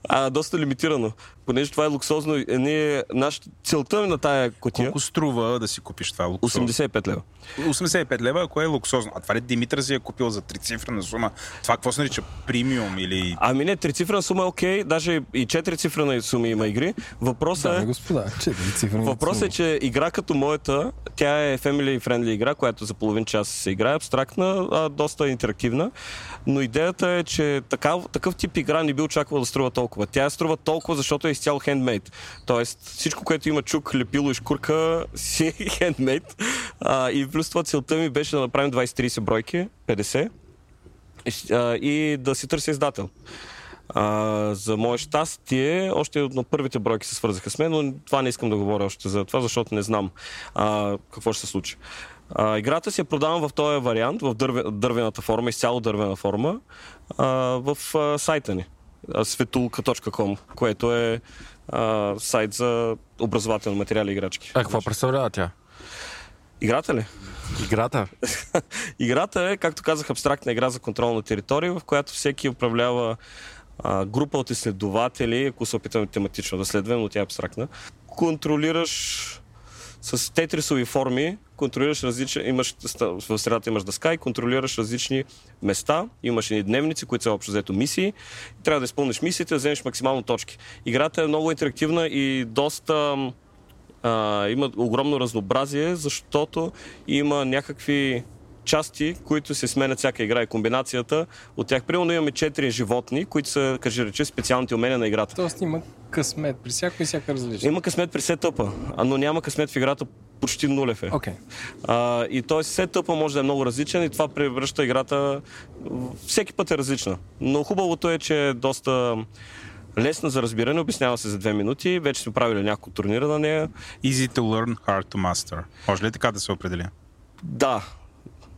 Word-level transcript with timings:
а, 0.08 0.30
доста 0.30 0.58
лимитирано. 0.58 1.12
Понеже 1.46 1.70
това 1.70 1.84
е 1.84 1.88
луксозно, 1.88 2.34
е, 2.34 2.44
ние, 2.48 3.04
наш, 3.14 3.40
целта 3.64 4.06
на 4.06 4.18
тая 4.18 4.50
котия... 4.50 4.86
Колко 4.86 5.00
струва 5.00 5.58
да 5.58 5.68
си 5.68 5.80
купиш 5.80 6.12
това 6.12 6.24
луксозно? 6.24 6.68
85 6.68 7.08
лева. 7.08 7.22
85 7.58 8.20
лева, 8.20 8.42
ако 8.42 8.62
е 8.62 8.66
луксозно. 8.66 9.12
А 9.14 9.20
това 9.20 9.34
ли 9.34 9.40
Димитър 9.40 9.80
си 9.80 9.94
е 9.94 9.98
купил 9.98 10.30
за 10.30 10.40
трицифрена 10.40 11.02
сума? 11.02 11.30
Това 11.62 11.76
какво 11.76 11.92
се 11.92 12.00
нарича? 12.00 12.22
Премиум 12.46 12.98
или... 12.98 13.36
Ами 13.40 13.64
не, 13.64 13.76
трицифрена 13.76 14.22
сума 14.22 14.42
е 14.42 14.46
окей, 14.46 14.84
даже 14.84 15.20
и 15.34 15.46
четирицифрена 15.46 16.22
суми 16.22 16.48
има 16.48 16.66
игри. 16.66 16.94
Въпросът 17.20 17.72
Да, 17.72 17.82
е... 17.82 17.86
господа, 17.96 18.24
четири 18.40 18.72
цифри. 18.76 18.98
Въпросът 18.98 19.42
е, 19.42 19.48
че 19.48 19.78
игра 19.82 20.10
като 20.10 20.34
моята, 20.34 20.92
тя 21.16 21.52
е 21.52 21.58
family 21.58 22.00
friendly 22.00 22.30
игра, 22.30 22.54
която 22.54 22.84
за 22.84 22.94
половин 22.94 23.24
час 23.24 23.48
се 23.48 23.70
играе, 23.70 23.94
абстрактна, 23.94 24.68
а, 24.72 24.88
доста 24.88 25.28
интерактивна. 25.28 25.90
Но 26.46 26.60
идеята 26.60 27.08
е, 27.08 27.24
че 27.24 27.62
такав, 27.68 28.04
такъв 28.12 28.36
тип 28.36 28.56
игра 28.56 28.82
не 28.82 28.92
би 28.92 29.02
очаквал 29.02 29.40
да 29.40 29.46
струва 29.46 29.70
толкова. 29.70 30.06
Тя 30.06 30.30
струва 30.30 30.56
толкова, 30.56 30.96
защото 30.96 31.28
е 31.28 31.30
изцяло 31.30 31.58
хендмейд. 31.58 32.12
Тоест 32.46 32.78
всичко, 32.82 33.24
което 33.24 33.48
има 33.48 33.62
чук, 33.62 33.94
лепило 33.94 34.30
и 34.30 34.34
шкурка, 34.34 35.04
си 35.14 35.46
е 35.46 35.68
хендмейд. 35.68 36.42
А, 36.80 37.10
и 37.10 37.26
плюс 37.26 37.48
това 37.48 37.62
целта 37.62 37.96
ми 37.96 38.10
беше 38.10 38.36
да 38.36 38.40
направим 38.40 38.70
20-30 38.70 39.20
бройки, 39.20 39.68
50 39.86 40.30
и, 41.82 42.16
да 42.16 42.34
си 42.34 42.46
търся 42.46 42.70
издател. 42.70 43.08
А, 43.88 44.54
за 44.54 44.76
мое 44.76 44.98
щастие, 44.98 45.90
още 45.94 46.20
на 46.20 46.44
първите 46.44 46.78
бройки 46.78 47.06
се 47.06 47.14
свързаха 47.14 47.50
с 47.50 47.58
мен, 47.58 47.72
но 47.72 47.94
това 48.06 48.22
не 48.22 48.28
искам 48.28 48.50
да 48.50 48.56
говоря 48.56 48.84
още 48.84 49.08
за 49.08 49.24
това, 49.24 49.40
защото 49.40 49.74
не 49.74 49.82
знам 49.82 50.10
а, 50.54 50.98
какво 51.10 51.32
ще 51.32 51.46
се 51.46 51.52
случи. 51.52 51.76
А, 52.34 52.58
играта 52.58 52.90
си 52.90 53.00
я 53.00 53.04
продавам 53.04 53.48
в 53.48 53.52
този 53.52 53.80
вариант, 53.80 54.22
в 54.22 54.34
дърве, 54.34 54.62
дървената 54.70 55.22
форма, 55.22 55.50
изцяло 55.50 55.80
дървена 55.80 56.16
форма, 56.16 56.60
а, 57.18 57.26
в 57.62 57.78
а, 57.94 58.18
сайта 58.18 58.54
ни 58.54 58.66
светулка.com, 59.24 60.38
което 60.54 60.96
е 60.96 61.20
а, 61.68 62.14
сайт 62.18 62.52
за 62.52 62.96
образователни 63.20 63.78
материали 63.78 64.10
и 64.10 64.12
играчки. 64.12 64.52
А 64.54 64.62
какво 64.62 64.80
представлява 64.80 65.30
тя? 65.30 65.50
Играта 66.60 66.94
ли? 66.94 67.06
Играта? 67.64 68.06
Играта 68.98 69.42
е, 69.42 69.56
както 69.56 69.82
казах, 69.82 70.10
абстрактна 70.10 70.52
игра 70.52 70.70
за 70.70 70.80
контрол 70.80 71.14
на 71.14 71.22
територии, 71.22 71.70
в 71.70 71.80
която 71.86 72.12
всеки 72.12 72.48
управлява 72.48 73.16
а, 73.78 74.04
група 74.04 74.38
от 74.38 74.50
изследователи, 74.50 75.46
ако 75.46 75.66
се 75.66 75.76
опитаме 75.76 76.06
тематично 76.06 76.58
да 76.58 76.64
следваме, 76.64 77.02
но 77.02 77.08
тя 77.08 77.20
е 77.20 77.22
абстрактна. 77.22 77.68
Контролираш 78.06 79.42
с 80.02 80.32
тетрисови 80.32 80.84
форми, 80.84 81.38
контролираш 81.56 82.02
различни, 82.02 82.42
имаш, 82.42 82.74
в 83.00 83.38
средата 83.38 83.70
имаш 83.70 83.84
дъска 83.84 84.14
и 84.14 84.18
контролираш 84.18 84.78
различни 84.78 85.24
места, 85.62 86.08
имаш 86.22 86.50
и 86.50 86.62
дневници, 86.62 87.06
които 87.06 87.22
са 87.22 87.32
общо 87.32 87.50
взето 87.50 87.72
мисии. 87.72 88.12
Трябва 88.62 88.80
да 88.80 88.84
изпълниш 88.84 89.22
мисиите, 89.22 89.54
да 89.54 89.58
вземеш 89.58 89.84
максимално 89.84 90.22
точки. 90.22 90.58
Играта 90.86 91.22
е 91.22 91.26
много 91.26 91.50
интерактивна 91.50 92.06
и 92.06 92.44
доста 92.44 93.16
а, 94.02 94.48
има 94.48 94.70
огромно 94.76 95.20
разнообразие, 95.20 95.96
защото 95.96 96.72
има 97.08 97.44
някакви 97.44 98.24
части, 98.66 99.14
които 99.24 99.54
се 99.54 99.66
сменят 99.66 99.98
всяка 99.98 100.22
игра 100.22 100.42
и 100.42 100.46
комбинацията 100.46 101.26
от 101.56 101.66
тях. 101.66 101.82
Примерно 101.84 102.12
имаме 102.12 102.30
четири 102.30 102.70
животни, 102.70 103.24
които 103.24 103.48
са, 103.48 103.78
кажи 103.80 104.04
рече, 104.04 104.24
специалните 104.24 104.74
умения 104.74 104.98
на 104.98 105.06
играта. 105.06 105.34
Тоест 105.34 105.60
има 105.60 105.82
късмет 106.10 106.56
при 106.56 106.70
всяко 106.70 107.02
и 107.02 107.06
всяка 107.06 107.34
различна. 107.34 107.68
Има 107.68 107.82
късмет 107.82 108.10
при 108.10 108.20
сетъпа, 108.20 108.72
но 109.04 109.18
няма 109.18 109.42
късмет 109.42 109.70
в 109.70 109.76
играта 109.76 110.04
почти 110.40 110.68
нулев 110.68 111.02
е. 111.02 111.10
Окей. 111.12 111.32
А, 111.88 112.26
и 112.30 112.42
т.е. 112.42 112.62
сетъпа 112.62 113.14
може 113.14 113.34
да 113.34 113.40
е 113.40 113.42
много 113.42 113.66
различен 113.66 114.02
и 114.02 114.10
това 114.10 114.28
превръща 114.28 114.84
играта 114.84 115.40
всеки 116.26 116.52
път 116.52 116.70
е 116.70 116.78
различна. 116.78 117.18
Но 117.40 117.62
хубавото 117.62 118.10
е, 118.10 118.18
че 118.18 118.48
е 118.48 118.54
доста 118.54 119.16
лесна 119.98 120.30
за 120.30 120.42
разбиране, 120.42 120.80
обяснява 120.80 121.18
се 121.18 121.28
за 121.28 121.38
две 121.38 121.52
минути, 121.52 121.98
вече 121.98 122.22
сме 122.22 122.32
правили 122.32 122.62
няколко 122.62 122.90
турнира 122.90 123.28
на 123.28 123.38
нея. 123.38 123.68
Easy 124.04 124.28
to 124.28 124.40
learn, 124.40 124.76
hard 124.86 125.04
to 125.04 125.32
master. 125.32 125.62
Може 125.88 126.04
ли 126.04 126.12
така 126.12 126.32
да 126.32 126.40
се 126.40 126.52
определи? 126.52 126.84
Да, 127.42 127.84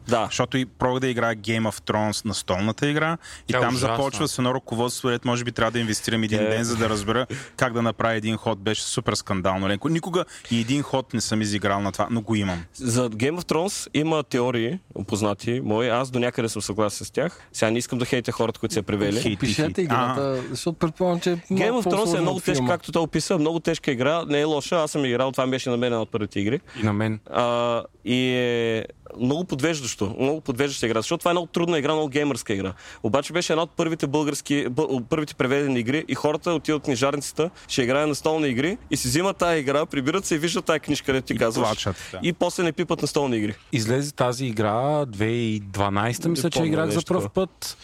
да. 0.09 0.25
Защото 0.25 0.57
и 0.57 0.65
пробвах 0.67 1.01
да 1.01 1.09
играя 1.09 1.37
Game 1.37 1.63
of 1.63 1.81
Thrones 1.83 2.25
на 2.25 2.35
столната 2.35 2.89
игра 2.89 3.17
и 3.49 3.53
Тя 3.53 3.59
е 3.59 3.61
там 3.61 3.75
ужасна. 3.75 3.97
започва 3.97 4.29
с 4.29 4.39
едно 4.39 4.55
ръководство, 4.55 5.09
дето 5.09 5.29
може 5.29 5.45
би 5.45 5.53
трябва 5.53 5.71
да 5.71 5.79
инвестирам 5.79 6.23
един 6.23 6.39
Тя 6.39 6.45
е- 6.45 6.49
ден, 6.49 6.65
за 6.65 6.77
да 6.77 6.89
разбера 6.89 7.27
как 7.57 7.73
да 7.73 7.83
направя 7.83 8.15
един 8.15 8.37
ход. 8.37 8.59
Беше 8.59 8.83
супер 8.83 9.15
скандално. 9.15 9.69
ленко. 9.69 9.89
Никога 9.89 10.25
и 10.51 10.61
един 10.61 10.83
ход 10.83 11.15
не 11.15 11.21
съм 11.21 11.43
изиграл 11.43 11.81
на 11.81 11.93
това, 11.93 12.09
но 12.11 12.21
го 12.21 12.35
имам. 12.35 12.65
За 12.75 13.11
Game 13.11 13.33
of 13.33 13.45
Thrones 13.45 13.89
има 13.95 14.23
теории, 14.23 14.79
опознати 14.95 15.61
мои. 15.61 15.89
Аз 15.89 16.11
до 16.11 16.19
някъде 16.19 16.49
съм 16.49 16.63
съгласен 16.63 17.07
с 17.07 17.11
тях. 17.11 17.41
Сега 17.53 17.71
не 17.71 17.79
искам 17.79 17.99
да 17.99 18.05
хейте 18.05 18.33
хората, 18.33 18.61
които 18.61 18.79
я 18.79 18.83
превели. 18.83 19.21
Хейт. 19.21 19.41
Пишете 19.41 19.83
играта, 19.83 20.43
защото 20.51 20.79
предполагам, 20.79 21.21
че 21.21 21.31
е 21.31 21.37
Game 21.37 21.73
of 21.73 21.85
Thrones 21.85 22.19
е 22.19 22.21
много 22.21 22.41
тежка, 22.41 22.67
както 22.67 22.93
той 22.93 23.03
описа. 23.03 23.39
Много 23.39 23.61
тежка 23.61 23.91
игра. 23.91 24.25
Не 24.25 24.41
е 24.41 24.45
лоша. 24.45 24.77
Аз 24.77 24.91
съм 24.91 25.05
играл. 25.05 25.33
Това 25.33 25.47
беше 25.47 25.71
на 25.71 25.77
мен 25.77 25.87
една 25.87 26.03
от 26.03 26.11
първите 26.11 26.41
игри. 26.41 26.61
И 26.81 26.83
на 26.83 26.93
мен. 26.93 27.21
А, 27.31 27.83
и 28.09 28.29
е 28.29 28.85
много 29.21 29.45
подвеждащо. 29.45 30.17
Много 30.21 30.41
подвеждаща 30.41 30.87
игра. 30.87 30.99
Защото 30.99 31.19
това 31.19 31.31
е 31.31 31.35
много 31.35 31.47
трудна 31.47 31.79
игра, 31.79 31.93
много 31.93 32.09
геймърска 32.09 32.53
игра. 32.53 32.73
Обаче 33.03 33.33
беше 33.33 33.53
една 33.53 33.63
от 33.63 33.71
първите 33.71 34.07
български, 34.07 34.67
бъ- 34.69 34.87
първите 35.03 35.35
преведени 35.35 35.81
игри 35.81 36.05
и 36.09 36.15
хората 36.15 36.53
отиват 36.53 36.83
в 36.83 36.85
книжарницата, 36.85 37.51
ще 37.69 37.83
играят 37.83 38.09
на 38.09 38.15
столни 38.15 38.49
игри 38.49 38.79
и 38.91 38.97
си 38.97 39.09
взимат 39.09 39.37
тази 39.37 39.59
игра, 39.59 39.87
прибират 39.87 40.25
се 40.25 40.35
и 40.35 40.39
виждат 40.39 40.65
тази 40.65 40.81
книжка, 40.81 41.07
където 41.07 41.27
ти 41.27 41.33
И 41.33 41.37
казваш. 41.37 41.67
плачат, 41.67 41.97
да. 42.13 42.21
И 42.23 42.33
после 42.33 42.63
не 42.63 42.73
пипат 42.73 43.03
на 43.03 43.09
столни 43.09 43.37
игри. 43.37 43.55
Излезе 43.73 44.13
тази 44.13 44.47
игра 44.47 45.07
2012, 45.07 46.29
мисля, 46.29 46.51
че 46.51 46.63
играх 46.63 46.91
за 46.91 47.01
първ 47.03 47.29
път. 47.29 47.77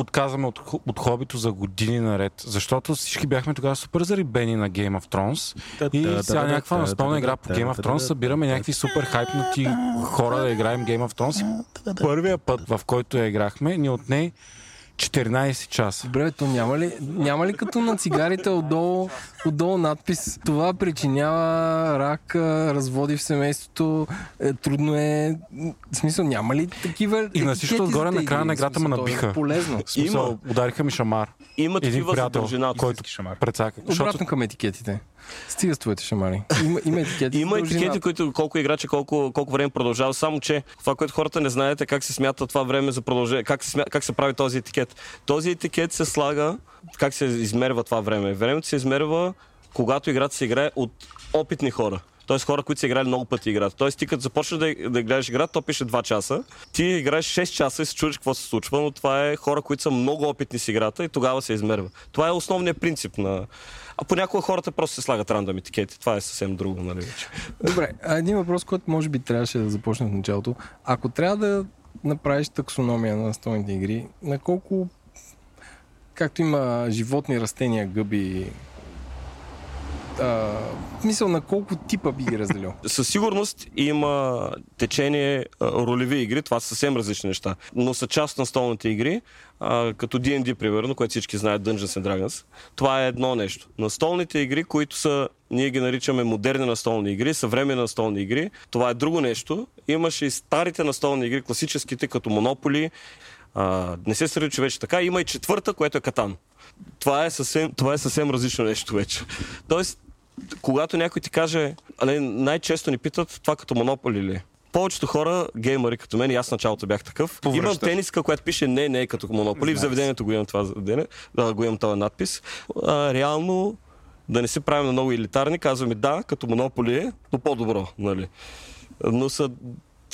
Отказваме 0.00 0.46
от, 0.46 0.60
от 0.86 0.98
хобито 0.98 1.38
за 1.38 1.52
години 1.52 2.00
наред, 2.00 2.32
защото 2.46 2.94
всички 2.94 3.26
бяхме 3.26 3.54
тогава 3.54 3.76
супер 3.76 4.02
зарибени 4.02 4.56
на 4.56 4.70
Game 4.70 5.00
of 5.00 5.04
Thrones. 5.04 5.56
И 5.92 6.22
сега 6.22 6.42
някаква 6.42 6.78
настолна 6.78 7.18
игра 7.18 7.36
по 7.36 7.48
Game 7.48 7.74
of 7.74 7.86
Thrones 7.86 7.98
събираме 7.98 8.46
някакви 8.46 8.72
супер 8.72 9.04
хайпнати 9.04 9.68
хора 10.02 10.36
да 10.36 10.50
играем 10.50 10.86
Game 10.86 11.08
of 11.08 11.18
Thrones. 11.18 11.64
Първия 12.02 12.38
път, 12.38 12.68
в 12.68 12.80
който 12.86 13.18
я 13.18 13.26
играхме, 13.26 13.76
ни 13.76 13.88
отне 13.88 14.32
14 15.00 15.68
часа. 15.68 16.06
Добре, 16.06 16.30
то 16.30 16.46
няма 16.46 16.78
ли, 16.78 16.92
няма 17.00 17.46
ли 17.46 17.52
като 17.52 17.80
на 17.80 17.96
цигарите 17.96 18.50
отдолу, 18.50 19.08
отдолу 19.46 19.78
надпис 19.78 20.38
това 20.44 20.74
причинява 20.74 21.98
рак, 21.98 22.34
разводи 22.74 23.16
в 23.16 23.22
семейството, 23.22 24.06
е, 24.40 24.52
трудно 24.52 24.94
е... 24.94 25.38
В 25.92 25.96
смисъл, 25.96 26.24
няма 26.24 26.54
ли 26.54 26.66
такива 26.66 27.30
И 27.34 27.42
на 27.42 27.54
всичко 27.54 27.82
отгоре 27.82 28.10
на 28.10 28.24
края 28.24 28.44
на 28.44 28.52
играта 28.52 28.80
ме 28.80 28.86
е 28.86 28.88
набиха. 28.88 29.32
Полезно. 29.32 29.82
Смисъл, 29.86 30.26
Има. 30.26 30.50
удариха 30.50 30.84
ми 30.84 30.90
шамар. 30.90 31.32
Има 31.56 31.80
такива 31.80 32.10
за 32.10 32.12
приятел, 32.12 32.40
дължината. 32.40 32.78
който 32.78 33.02
шамар. 33.08 33.38
прецака. 33.38 33.80
Защото 33.86 34.08
Обратно 34.10 34.26
към 34.26 34.42
етикетите. 34.42 35.00
Стига 35.48 35.74
с 35.74 35.78
твоите 35.78 36.04
шамари. 36.04 36.42
Има, 36.64 36.80
има 36.84 37.00
етикети. 37.00 37.38
Има 37.38 37.58
етикети, 37.58 38.00
които 38.00 38.32
колко 38.32 38.58
играчи, 38.58 38.88
колко, 38.88 39.30
колко 39.34 39.52
време 39.52 39.70
продължава. 39.70 40.14
Само, 40.14 40.40
че 40.40 40.62
това, 40.78 40.94
което 40.94 41.14
хората 41.14 41.40
не 41.40 41.48
знаят 41.48 41.80
е 41.80 41.86
как 41.86 42.04
се 42.04 42.12
смята 42.12 42.46
това 42.46 42.62
време 42.62 42.92
за 42.92 43.02
продължение, 43.02 43.44
как 43.44 43.64
се, 43.64 43.70
смя... 43.70 43.84
как 43.90 44.04
се 44.04 44.12
прави 44.12 44.34
този 44.34 44.58
етикет. 44.58 44.96
Този 45.26 45.50
етикет 45.50 45.92
се 45.92 46.04
слага, 46.04 46.58
как 46.98 47.14
се 47.14 47.24
измерва 47.24 47.84
това 47.84 48.00
време. 48.00 48.32
Времето 48.32 48.66
се 48.66 48.76
измерва, 48.76 49.34
когато 49.74 50.10
играта 50.10 50.34
се 50.34 50.44
играе 50.44 50.70
от 50.76 50.92
опитни 51.32 51.70
хора. 51.70 52.00
Тоест 52.30 52.44
хора, 52.44 52.62
които 52.62 52.80
са 52.80 52.86
играли 52.86 53.08
много 53.08 53.24
пъти 53.24 53.50
играта. 53.50 53.76
Тоест 53.76 53.98
ти 53.98 54.06
като 54.06 54.20
започнеш 54.20 54.58
да, 54.58 54.90
да 54.90 55.02
гледаш 55.02 55.28
играта, 55.28 55.52
то 55.52 55.62
пише 55.62 55.84
2 55.84 56.02
часа. 56.02 56.42
Ти 56.72 56.84
играеш 56.84 57.26
6 57.26 57.52
часа 57.52 57.82
и 57.82 57.86
се 57.86 57.94
чудиш 57.94 58.16
какво 58.16 58.34
се 58.34 58.42
случва, 58.42 58.80
но 58.80 58.90
това 58.90 59.26
е 59.26 59.36
хора, 59.36 59.62
които 59.62 59.82
са 59.82 59.90
много 59.90 60.28
опитни 60.28 60.58
с 60.58 60.68
играта 60.68 61.04
и 61.04 61.08
тогава 61.08 61.42
се 61.42 61.52
измерва. 61.52 61.88
Това 62.12 62.28
е 62.28 62.30
основният 62.30 62.80
принцип 62.80 63.18
на... 63.18 63.46
А 64.00 64.04
понякога 64.04 64.42
хората 64.42 64.72
просто 64.72 64.94
се 64.94 65.02
слагат 65.02 65.30
рандом 65.30 65.58
етикети. 65.58 66.00
Това 66.00 66.16
е 66.16 66.20
съвсем 66.20 66.56
друго, 66.56 66.82
нали. 66.82 67.06
Добре, 67.64 67.92
а 68.02 68.18
един 68.18 68.36
въпрос, 68.36 68.64
който 68.64 68.90
може 68.90 69.08
би 69.08 69.18
трябваше 69.18 69.58
да 69.58 69.70
започне 69.70 70.06
в 70.06 70.12
началото. 70.12 70.54
Ако 70.84 71.08
трябва 71.08 71.36
да 71.36 71.64
направиш 72.04 72.48
таксономия 72.48 73.16
на 73.16 73.22
настолните 73.22 73.72
игри, 73.72 74.06
на 74.22 74.38
колко 74.38 74.88
както 76.14 76.42
има 76.42 76.86
животни, 76.90 77.40
растения, 77.40 77.86
гъби, 77.86 78.52
а, 80.20 80.52
мисъл 81.04 81.28
на 81.28 81.40
колко 81.40 81.76
типа 81.76 82.12
би 82.12 82.24
ги 82.24 82.38
разделил? 82.38 82.72
Със 82.86 83.08
сигурност 83.08 83.66
има 83.76 84.50
течение 84.78 85.46
ролеви 85.62 86.18
игри, 86.18 86.42
това 86.42 86.60
са 86.60 86.68
съвсем 86.68 86.96
различни 86.96 87.28
неща, 87.28 87.56
но 87.74 87.94
са 87.94 88.06
част 88.06 88.38
на 88.38 88.46
столните 88.46 88.88
игри, 88.88 89.20
а, 89.60 89.94
като 89.94 90.18
D&D, 90.18 90.54
примерно, 90.54 90.94
което 90.94 91.10
всички 91.10 91.36
знаят 91.36 91.62
Dungeons 91.62 92.00
and 92.00 92.02
Dragons. 92.02 92.44
Това 92.76 93.04
е 93.04 93.08
едно 93.08 93.34
нещо. 93.34 93.68
На 93.78 93.90
столните 93.90 94.38
игри, 94.38 94.64
които 94.64 94.96
са, 94.96 95.28
ние 95.50 95.70
ги 95.70 95.80
наричаме 95.80 96.24
модерни 96.24 96.66
настолни 96.66 97.12
игри, 97.12 97.34
съвременни 97.34 97.80
настолни 97.80 98.20
игри, 98.22 98.50
това 98.70 98.90
е 98.90 98.94
друго 98.94 99.20
нещо. 99.20 99.66
Имаше 99.88 100.26
и 100.26 100.30
старите 100.30 100.84
настолни 100.84 101.26
игри, 101.26 101.42
класическите, 101.42 102.06
като 102.06 102.30
Монополи, 102.30 102.90
а, 103.54 103.96
не 104.06 104.14
се 104.14 104.28
сърди, 104.28 104.50
че 104.50 104.62
вече 104.62 104.80
така. 104.80 105.02
Има 105.02 105.20
и 105.20 105.24
четвърта, 105.24 105.74
което 105.74 105.98
е 105.98 106.00
Катан. 106.00 106.36
Това 106.98 107.24
е 107.24 107.30
съвсем, 107.30 107.72
това 107.76 107.94
е 107.94 107.98
съвсем 107.98 108.30
различно 108.30 108.64
нещо 108.64 108.94
вече. 108.94 109.20
Тоест, 109.68 109.98
когато 110.62 110.96
някой 110.96 111.22
ти 111.22 111.30
каже, 111.30 111.74
най-често 112.20 112.90
ни 112.90 112.98
питат 112.98 113.40
това 113.42 113.56
като 113.56 113.74
монополи 113.74 114.22
ли 114.22 114.34
е? 114.34 114.44
повечето 114.72 115.06
хора, 115.06 115.46
геймери 115.56 115.96
като 115.96 116.16
мен, 116.16 116.30
и 116.30 116.34
аз 116.34 116.50
началото 116.50 116.86
бях 116.86 117.04
такъв, 117.04 117.40
Повръща. 117.40 117.66
имам 117.66 117.76
тениска, 117.76 118.22
която 118.22 118.42
пише 118.42 118.66
не, 118.66 118.88
не 118.88 119.00
е 119.00 119.06
като 119.06 119.28
монополи. 119.30 119.74
В 119.74 119.78
заведението 119.78 120.24
го 120.24 120.32
имам 120.32 120.46
това 120.46 120.64
заведение, 120.64 121.06
да, 121.34 121.54
го 121.54 121.64
имам 121.64 121.78
този 121.78 121.98
надпис. 121.98 122.42
А, 122.86 123.14
реално, 123.14 123.76
да 124.28 124.42
не 124.42 124.48
се 124.48 124.60
правим 124.60 124.86
на 124.86 124.92
много 124.92 125.12
елитарни, 125.12 125.58
казваме 125.58 125.94
да, 125.94 126.22
като 126.22 126.46
монополи 126.46 126.96
е, 126.96 127.12
но 127.32 127.38
по-добро, 127.38 127.88
нали? 127.98 128.28
Но 129.04 129.28
са 129.28 129.50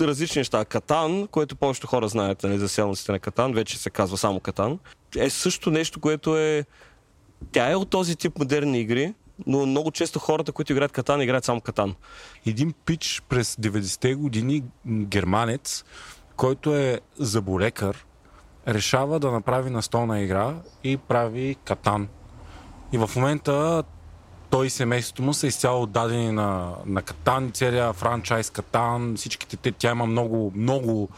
различни 0.01 0.41
неща. 0.41 0.65
Катан, 0.65 1.27
което 1.27 1.57
повечето 1.57 1.87
хора 1.87 2.09
знаят, 2.09 2.43
нали, 2.43 2.59
за 2.59 2.69
селниците 2.69 3.13
на 3.13 3.19
Катан, 3.19 3.53
вече 3.53 3.79
се 3.79 3.91
казва 3.91 4.19
само 4.19 4.41
Катан, 4.41 4.79
е 5.17 5.31
също 5.31 5.71
нещо, 5.71 6.01
което 6.01 6.39
е... 6.39 6.65
Тя 7.53 7.71
е 7.71 7.75
от 7.75 7.91
този 7.91 8.17
тип 8.17 8.39
модерни 8.39 8.81
игри, 8.81 9.15
но 9.47 9.67
много 9.67 9.91
често 9.91 10.19
хората, 10.19 10.53
които 10.53 10.73
играят 10.73 10.93
Катан, 10.93 11.21
играят 11.21 11.45
само 11.45 11.61
Катан. 11.61 11.95
Един 12.47 12.75
пич 12.85 13.23
през 13.29 13.57
90-те 13.57 14.15
години, 14.15 14.63
германец, 14.87 15.85
който 16.37 16.77
е 16.77 17.01
заболекар, 17.19 18.07
решава 18.69 19.21
да 19.21 19.31
направи 19.31 19.71
настолна 19.71 20.21
игра 20.21 20.55
и 20.85 20.97
прави 20.97 21.57
Катан. 21.65 22.09
И 22.93 22.99
в 22.99 23.11
момента 23.17 23.83
той 24.51 24.67
и 24.67 24.71
семейството 24.71 25.23
му 25.23 25.35
са 25.35 25.47
изцяло 25.47 25.83
отдадени 25.83 26.33
на, 26.33 26.75
на 26.87 27.03
Катан, 27.03 27.51
целият 27.53 27.97
франчайз 27.97 28.51
Катан, 28.51 29.15
всичките 29.17 29.57
те, 29.57 29.73
тя 29.73 29.91
има 29.91 30.07
много, 30.07 30.53
много 30.57 31.09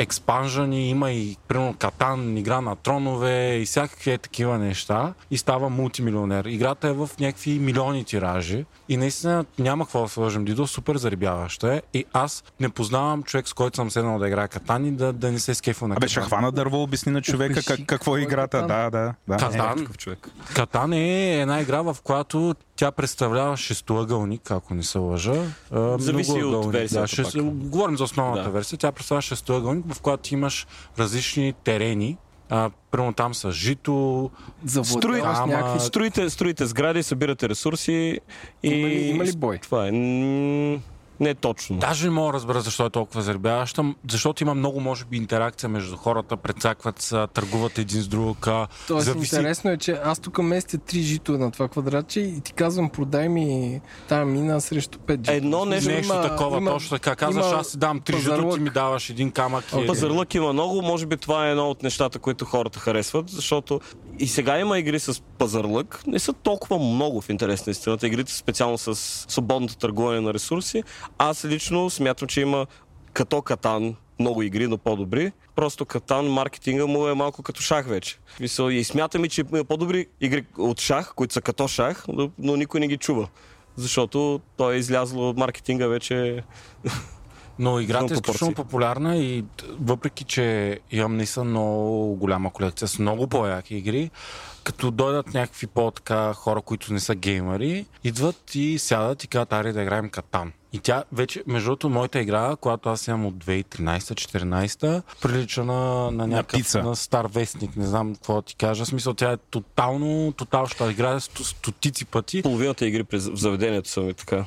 експанжани, 0.00 0.88
има 0.88 1.12
и 1.12 1.36
примерно 1.48 1.74
Катан, 1.78 2.36
игра 2.36 2.60
на 2.60 2.76
тронове 2.76 3.56
и 3.56 3.64
всякакви 3.64 4.10
е 4.10 4.18
такива 4.18 4.58
неща 4.58 5.14
и 5.30 5.38
става 5.38 5.68
мултимилионер. 5.68 6.44
Играта 6.44 6.88
е 6.88 6.92
в 6.92 7.10
някакви 7.20 7.58
милиони 7.58 8.04
тиражи 8.04 8.64
и 8.88 8.96
наистина 8.96 9.44
няма 9.58 9.84
какво 9.84 10.02
да 10.02 10.08
сложим 10.08 10.44
Дидо, 10.44 10.66
супер 10.66 10.96
зарибяващо 10.96 11.66
е 11.66 11.82
и 11.94 12.04
аз 12.12 12.44
не 12.60 12.68
познавам 12.68 13.22
човек, 13.22 13.48
с 13.48 13.52
който 13.52 13.76
съм 13.76 13.90
седнал 13.90 14.18
да 14.18 14.28
играе 14.28 14.48
Катан 14.48 14.86
и 14.86 14.92
да, 14.92 15.12
да 15.12 15.32
не 15.32 15.38
се 15.38 15.54
скефа 15.54 15.88
на 15.88 15.94
Абе, 15.94 16.06
Катан. 16.06 16.08
ще 16.08 16.20
хвана 16.20 16.52
дърво, 16.52 16.82
обясни 16.82 17.12
на 17.12 17.22
човека 17.22 17.62
как, 17.66 17.80
какво 17.86 18.16
е 18.16 18.20
е 18.20 18.22
играта. 18.22 18.60
Катан. 18.60 18.68
Да, 18.68 18.90
да, 18.90 19.14
да. 19.28 19.36
Катан, 19.36 19.86
човек. 19.98 20.28
Катан 20.54 20.92
е 20.92 21.40
една 21.40 21.60
игра, 21.60 21.82
в 21.82 21.96
която 22.04 22.54
тя 22.80 22.92
представлява 22.92 23.56
шестоъгълник, 23.56 24.50
ако 24.50 24.74
не 24.74 24.82
се 24.82 24.98
лъжа. 24.98 25.34
А, 25.70 25.98
Зависи 25.98 26.42
от 26.42 26.72
версията 26.72 27.00
Да, 27.00 27.06
шест... 27.06 27.32
пак. 27.34 27.44
Говорим 27.44 27.96
за 27.96 28.04
основната 28.04 28.42
Да. 28.42 28.50
версия. 28.50 28.78
Тя 28.78 28.92
представлява 28.92 29.22
шестоъгълник, 29.22 29.84
в 29.88 30.00
която 30.00 30.34
имаш 30.34 30.66
различни 30.98 31.52
терени. 31.54 32.16
А, 32.50 32.70
примерно 32.90 33.12
там 33.12 33.34
са 33.34 33.52
жито, 33.52 34.30
Завладяваш 34.64 35.38
Ама- 35.38 35.46
някакви... 35.46 35.80
Строите, 35.80 36.30
строите 36.30 36.66
сгради, 36.66 37.02
събирате 37.02 37.48
ресурси 37.48 38.20
и... 38.62 38.68
Има 38.68 38.88
ли- 38.88 38.92
има 38.94 39.24
ли 39.24 39.32
бой? 39.32 39.58
Това 39.58 39.86
е. 39.86 39.90
Не 41.20 41.34
точно. 41.34 41.76
Даже 41.78 42.04
не 42.04 42.10
мога 42.10 42.28
да 42.28 42.32
разбера 42.32 42.60
защо 42.60 42.86
е 42.86 42.90
толкова 42.90 43.22
заребяваща, 43.22 43.84
защото 44.10 44.42
има 44.42 44.54
много, 44.54 44.80
може 44.80 45.04
би, 45.04 45.16
интеракция 45.16 45.68
между 45.68 45.96
хората, 45.96 46.36
прецакват 46.36 47.02
се, 47.02 47.26
търгуват 47.26 47.78
един 47.78 48.02
с 48.02 48.08
друг. 48.08 48.48
Тоест, 48.88 49.04
зависи- 49.06 49.34
интересно 49.34 49.70
е, 49.70 49.76
че 49.76 50.00
аз 50.04 50.18
тук 50.18 50.38
местя 50.38 50.78
три 50.78 51.00
жито 51.00 51.32
на 51.32 51.50
това 51.50 51.68
квадратче 51.68 52.20
и 52.20 52.40
ти 52.40 52.52
казвам, 52.52 52.90
продай 52.90 53.28
ми 53.28 53.80
тази 54.08 54.24
мина 54.24 54.60
срещу 54.60 54.98
пет 54.98 55.20
жито. 55.20 55.32
Едно 55.32 55.64
нещо- 55.64 55.90
Нещо 55.90 56.12
Има- 56.12 56.22
такова, 56.22 56.56
има- 56.56 56.70
точно 56.70 56.90
така. 56.90 57.16
Казваш, 57.16 57.46
има 57.46 57.54
аз 57.54 57.66
си 57.66 57.78
дам 57.78 58.00
три 58.00 58.18
жито, 58.18 58.50
ти 58.54 58.60
ми 58.60 58.70
даваш 58.70 59.10
един 59.10 59.30
камък. 59.30 59.64
и- 59.74 59.86
Пазарлък 59.86 60.34
има 60.34 60.52
много, 60.52 60.82
може 60.82 61.06
би 61.06 61.16
това 61.16 61.46
е 61.46 61.50
едно 61.50 61.70
от 61.70 61.82
нещата, 61.82 62.18
които 62.18 62.44
хората 62.44 62.78
харесват, 62.78 63.28
защото 63.28 63.80
и 64.18 64.26
сега 64.28 64.58
има 64.58 64.78
игри 64.78 64.98
с 64.98 65.22
пазарлък, 65.38 66.02
не 66.06 66.18
са 66.18 66.32
толкова 66.32 66.78
много 66.78 67.20
в 67.20 67.28
интерес 67.28 67.66
на 67.66 67.70
истината. 67.70 68.06
Игрите 68.06 68.32
специално 68.32 68.78
с 68.78 68.94
свободното 69.28 69.76
търгуване 69.76 70.20
на 70.20 70.34
ресурси. 70.34 70.82
Аз 71.18 71.44
лично 71.44 71.90
смятам, 71.90 72.28
че 72.28 72.40
има 72.40 72.66
като 73.12 73.42
Катан 73.42 73.94
много 74.18 74.42
игри, 74.42 74.66
но 74.66 74.78
по-добри. 74.78 75.32
Просто 75.54 75.84
Катан, 75.84 76.26
маркетинга 76.26 76.86
му 76.86 77.08
е 77.08 77.14
малко 77.14 77.42
като 77.42 77.62
шах 77.62 77.86
вече. 77.86 78.18
И 78.70 78.84
смятам 78.84 79.24
и, 79.24 79.28
че 79.28 79.44
има 79.52 79.64
по-добри 79.64 80.06
игри 80.20 80.46
от 80.58 80.80
шах, 80.80 81.12
които 81.14 81.34
са 81.34 81.40
като 81.40 81.68
шах, 81.68 82.04
но, 82.38 82.56
никой 82.56 82.80
не 82.80 82.88
ги 82.88 82.96
чува. 82.96 83.28
Защото 83.76 84.40
той 84.56 84.74
е 84.74 84.78
излязло 84.78 85.28
от 85.28 85.36
маркетинга 85.36 85.86
вече 85.86 86.42
Но 87.58 87.80
играта 87.80 88.14
е 88.14 88.16
изключително 88.16 88.54
популярна 88.54 89.16
и 89.16 89.44
въпреки, 89.80 90.24
че 90.24 90.78
имам 90.90 91.16
наистина 91.16 91.44
много 91.44 92.14
голяма 92.16 92.52
колекция 92.52 92.88
с 92.88 92.98
много 92.98 93.26
по-яки 93.26 93.76
игри, 93.76 94.10
като 94.64 94.90
дойдат 94.90 95.34
някакви 95.34 95.66
по-така 95.66 96.32
хора, 96.32 96.60
които 96.60 96.92
не 96.92 97.00
са 97.00 97.14
геймери, 97.14 97.86
идват 98.04 98.54
и 98.54 98.78
сядат 98.78 99.24
и 99.24 99.28
казват, 99.28 99.52
аре 99.52 99.72
да 99.72 99.82
играем 99.82 100.10
Катан. 100.10 100.52
И 100.72 100.78
тя 100.78 101.04
вече, 101.12 101.42
между 101.46 101.66
другото, 101.66 101.88
моята 101.88 102.20
игра, 102.20 102.56
която 102.56 102.88
аз 102.88 103.06
имам 103.06 103.26
от 103.26 103.34
2013-14, 103.34 105.02
прилича 105.22 105.64
на, 105.64 106.10
на 106.10 106.26
някакъв 106.26 106.60
птица. 106.60 106.82
на 106.82 106.96
стар 106.96 107.26
вестник, 107.26 107.76
не 107.76 107.86
знам 107.86 108.14
какво 108.14 108.34
да 108.34 108.42
ти 108.42 108.54
кажа. 108.56 108.84
В 108.84 108.88
смисъл, 108.88 109.14
тя 109.14 109.32
е 109.32 109.36
тотално, 109.36 110.32
тотално, 110.32 110.66
ще 110.66 110.84
играе 110.84 111.20
сто- 111.20 111.42
стотици 111.42 112.04
пъти. 112.04 112.42
половината 112.42 112.86
игри 112.86 113.04
през, 113.04 113.28
в 113.28 113.36
заведението 113.36 113.88
са 113.88 114.00
ми 114.00 114.14
така. 114.14 114.44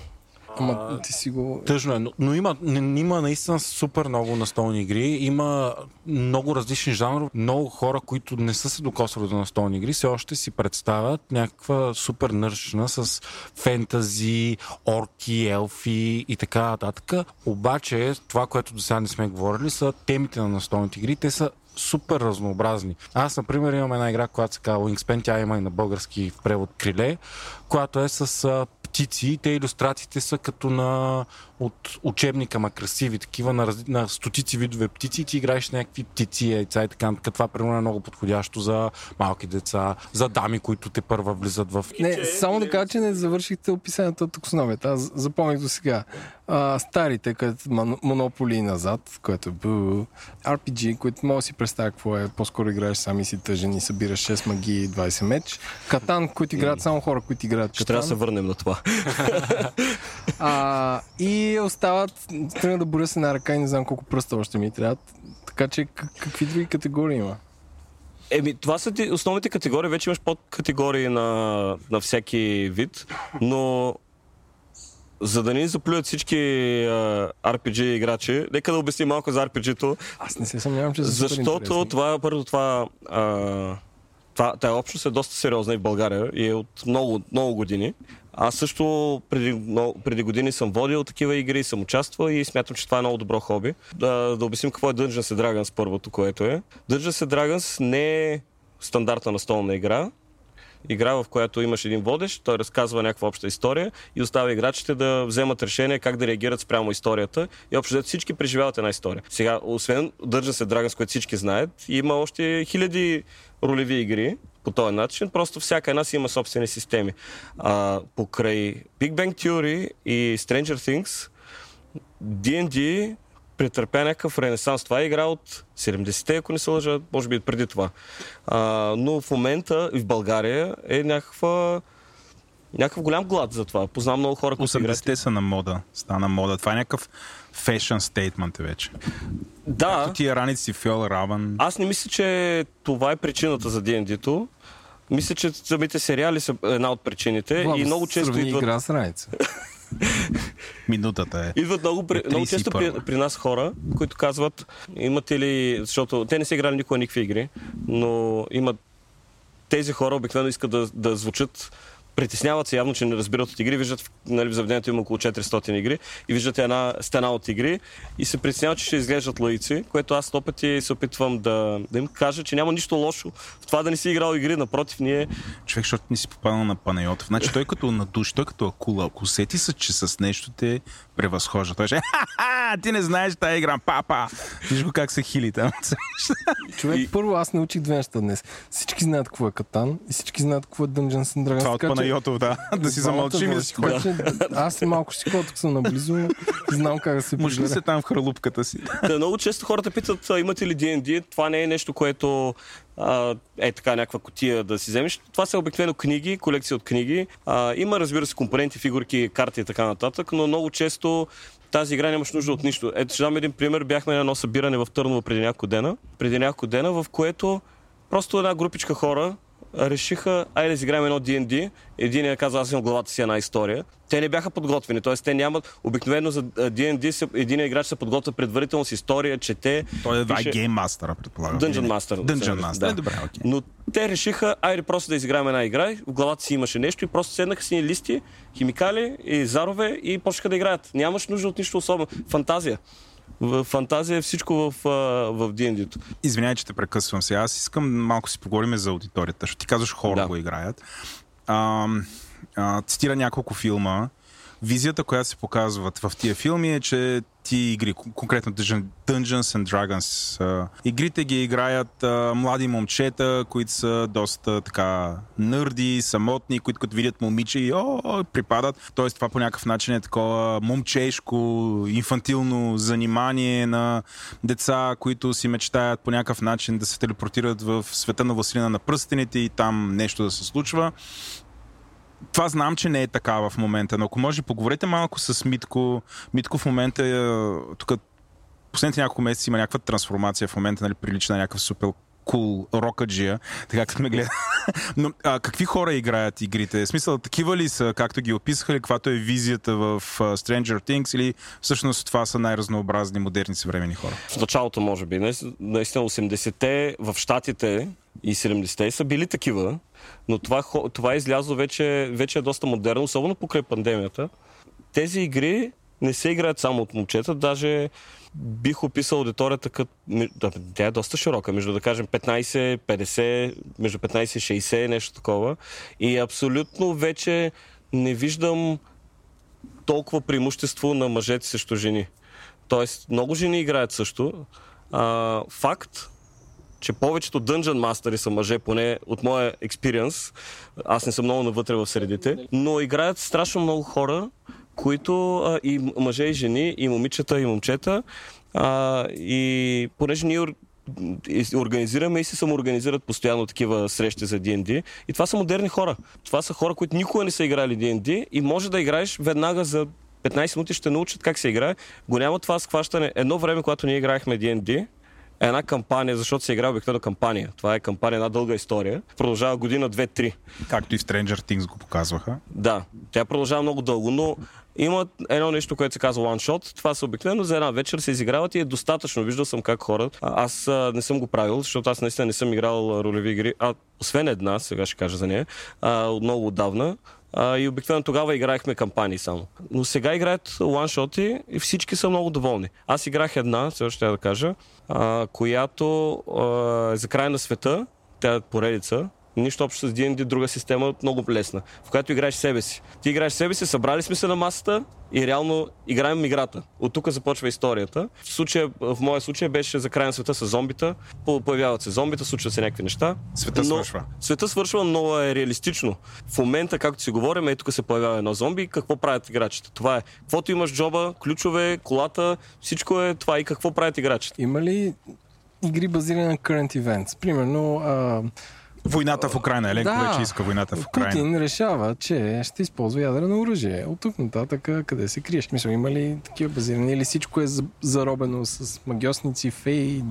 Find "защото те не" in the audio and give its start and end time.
155.80-156.46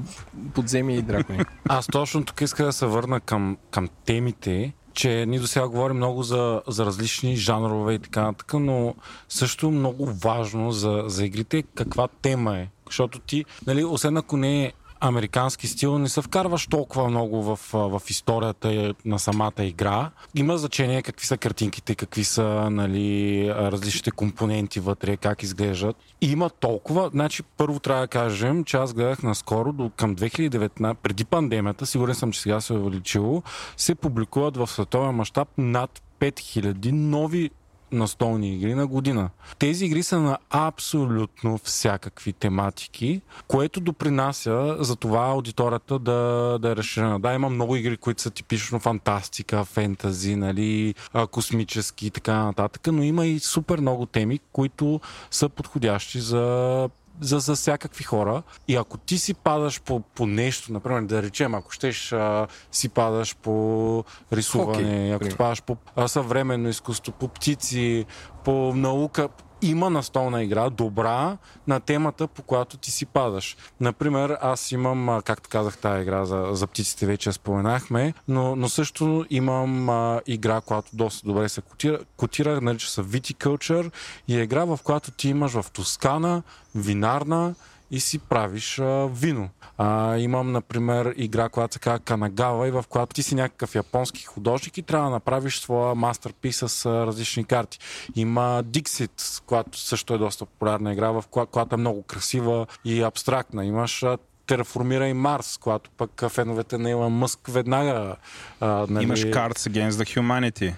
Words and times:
подземия 0.55 0.99
и 0.99 1.03
дракони? 1.03 1.45
Аз 1.69 1.87
точно 1.87 2.25
тук 2.25 2.41
иска 2.41 2.65
да 2.65 2.73
се 2.73 2.87
върна 2.87 3.21
към, 3.21 3.57
към 3.71 3.89
темите, 4.05 4.73
че 4.95 5.27
ние 5.29 5.39
до 5.39 5.47
сега 5.47 5.69
говорим 5.69 5.97
много 5.97 6.23
за, 6.23 6.63
за 6.69 6.87
различни 6.87 7.37
жанрове 7.37 7.95
и 7.95 7.99
така 7.99 8.23
нататък, 8.23 8.55
но 8.55 8.95
също 9.29 9.71
много 9.71 10.07
важно 10.07 10.73
за, 10.73 11.05
за 11.07 11.25
игрите 11.25 11.63
каква 11.65 12.09
тема 12.23 12.59
е. 12.59 12.69
Защото 12.87 13.19
ти, 13.19 13.45
нали, 13.67 13.85
освен 13.85 14.17
ако 14.17 14.37
не 14.37 14.65
е 14.65 14.73
американски 15.03 15.67
стил, 15.67 15.99
не 15.99 16.09
се 16.09 16.23
вкарваш 16.23 16.67
толкова 16.67 17.09
много 17.09 17.43
в, 17.43 17.59
в 17.73 18.03
историята 18.09 18.95
на 19.05 19.19
самата 19.19 19.53
игра. 19.59 20.11
Има 20.35 20.59
значение 20.59 21.03
какви 21.03 21.27
са 21.27 21.37
картинките, 21.37 21.95
какви 21.95 22.25
са 22.25 22.71
нали, 22.71 23.49
различните 23.55 24.11
компоненти 24.11 24.81
вътре, 24.81 25.17
как 25.17 25.43
изглеждат. 25.43 25.97
И 26.21 26.33
има 26.33 26.51
толкова, 26.51 27.11
значи 27.13 27.43
първо 27.43 27.81
трябва 27.81 28.03
да 28.03 28.09
кажем, 28.09 28.65
че 28.65 28.77
аз 28.77 28.95
гледах 28.95 29.23
наскоро 29.23 29.73
до 29.73 29.91
към 29.97 30.17
2019, 30.17 30.95
преди 30.95 31.25
пандемията, 31.25 31.87
сигурен 31.87 32.15
съм, 32.15 32.33
че 32.33 32.41
сега 32.41 32.61
се 32.61 32.75
е 32.75 32.77
увеличило, 32.77 33.43
се 33.77 33.95
публикуват 33.95 34.57
в 34.57 34.67
световен 34.67 35.15
мащаб 35.15 35.49
над 35.59 36.03
5000 36.21 36.91
нови 36.93 37.51
настолни 37.93 38.55
игри 38.55 38.75
на 38.75 38.87
година. 38.87 39.31
Тези 39.59 39.85
игри 39.85 40.03
са 40.03 40.21
на 40.21 40.39
абсолютно 40.51 41.59
всякакви 41.59 42.33
тематики, 42.33 43.21
което 43.49 43.81
допринася 43.81 44.77
за 44.81 44.97
това 44.97 45.27
аудиторията 45.27 45.99
да, 45.99 46.59
да 46.63 46.71
е 46.71 46.77
разширена. 46.77 47.21
Да, 47.21 47.35
има 47.35 47.51
много 47.51 47.77
игри, 47.77 47.97
които 47.97 48.23
са 48.23 48.31
типично 48.31 48.79
фантастика, 48.79 49.65
фентази, 49.65 50.37
нали, 50.37 50.95
космически 51.31 52.07
и 52.07 52.11
така 52.11 52.45
нататък, 52.45 52.87
но 52.93 53.03
има 53.03 53.27
и 53.27 53.39
супер 53.39 53.79
много 53.79 54.07
теми, 54.07 54.41
които 54.53 55.01
са 55.31 55.49
подходящи 55.49 56.21
за 56.21 56.89
за, 57.23 57.39
за 57.39 57.55
всякакви 57.55 58.05
хора. 58.05 58.43
И 58.69 58.77
ако 58.77 58.99
ти 58.99 59.19
си 59.19 59.35
падаш 59.35 59.81
по, 59.81 60.01
по 60.01 60.27
нещо, 60.27 60.73
например, 60.73 61.03
да 61.03 61.23
речем, 61.23 61.55
ако 61.55 61.71
щеш 61.71 62.13
а, 62.13 62.47
си 62.73 62.89
падаш 62.89 63.37
по 63.37 64.05
рисуване, 64.33 64.83
Хокей, 64.83 65.15
ако 65.15 65.25
ти 65.25 65.37
падаш 65.37 65.63
по 65.63 65.77
а, 65.97 66.09
съвременно 66.09 66.69
изкуство, 66.69 67.13
по 67.13 67.29
птици, 67.29 68.07
по 68.45 68.75
наука, 68.75 69.29
има 69.63 69.91
настолна 69.91 70.43
игра, 70.43 70.71
добра, 70.71 71.37
на 71.67 71.81
темата, 71.81 72.27
по 72.27 72.43
която 72.43 72.77
ти 72.77 72.91
си 72.91 73.07
падаш. 73.07 73.57
Например, 73.81 74.39
аз 74.41 74.73
имам, 74.73 75.21
както 75.25 75.49
казах, 75.51 75.79
тази 75.79 76.03
игра 76.03 76.25
за, 76.25 76.49
за 76.53 76.67
птиците 76.67 77.07
вече 77.07 77.33
споменахме, 77.33 78.15
но, 78.29 78.57
но 78.57 78.69
също 78.69 79.27
имам 79.31 79.91
а, 79.91 80.21
игра, 80.27 80.61
която 80.61 80.91
доста 80.93 81.27
добре 81.27 81.49
се 81.49 81.61
котира, 81.61 81.99
котира 82.17 82.61
нарича 82.61 82.91
се 82.91 83.03
Viticulture 83.03 83.91
и 84.29 84.39
е 84.39 84.43
игра, 84.43 84.65
в 84.65 84.79
която 84.85 85.11
ти 85.11 85.29
имаш 85.29 85.53
в 85.53 85.71
Тоскана 85.73 86.43
винарна 86.75 87.55
и 87.93 88.01
си 88.01 88.19
правиш 88.19 88.79
а, 88.79 89.09
вино. 89.13 89.49
А, 89.79 90.17
имам, 90.19 90.53
например, 90.53 91.15
игра, 91.17 91.49
която 91.49 91.75
се 91.75 91.79
казва 91.79 91.99
Канагава 91.99 92.69
и 92.69 92.71
в 92.71 92.85
която 92.89 93.15
ти 93.15 93.23
си 93.23 93.35
някакъв 93.35 93.75
японски 93.75 94.25
художник 94.25 94.79
и 94.79 94.83
трябва 94.83 95.07
да 95.07 95.15
направиш 95.15 95.59
своя 95.59 95.95
мастерпис 95.95 96.57
с 96.57 96.87
а, 96.87 97.07
различни 97.07 97.45
карти. 97.45 97.79
Има 98.15 98.65
Dixit, 98.65 99.43
която 99.47 99.79
също 99.79 100.15
е 100.15 100.19
доста 100.19 100.47
популярна 100.47 100.93
игра, 100.93 101.11
в 101.11 101.25
коя, 101.31 101.47
която 101.47 101.75
е 101.75 101.79
много 101.79 102.03
красива 102.03 102.67
и 102.85 103.03
абстрактна. 103.03 103.65
Имаш 103.65 104.03
а, 104.03 104.19
Терраформирай 104.47 105.15
Марс, 105.15 105.59
която 105.59 105.91
пък 105.91 106.25
феновете 106.29 106.79
на 106.79 106.91
Илон 106.91 107.13
Мъск 107.13 107.49
веднага... 107.49 108.17
А, 108.61 108.87
нали, 108.91 109.05
Имаш 109.05 109.25
Cards 109.25 109.71
Against 109.71 109.91
the 109.91 110.21
Humanity. 110.21 110.75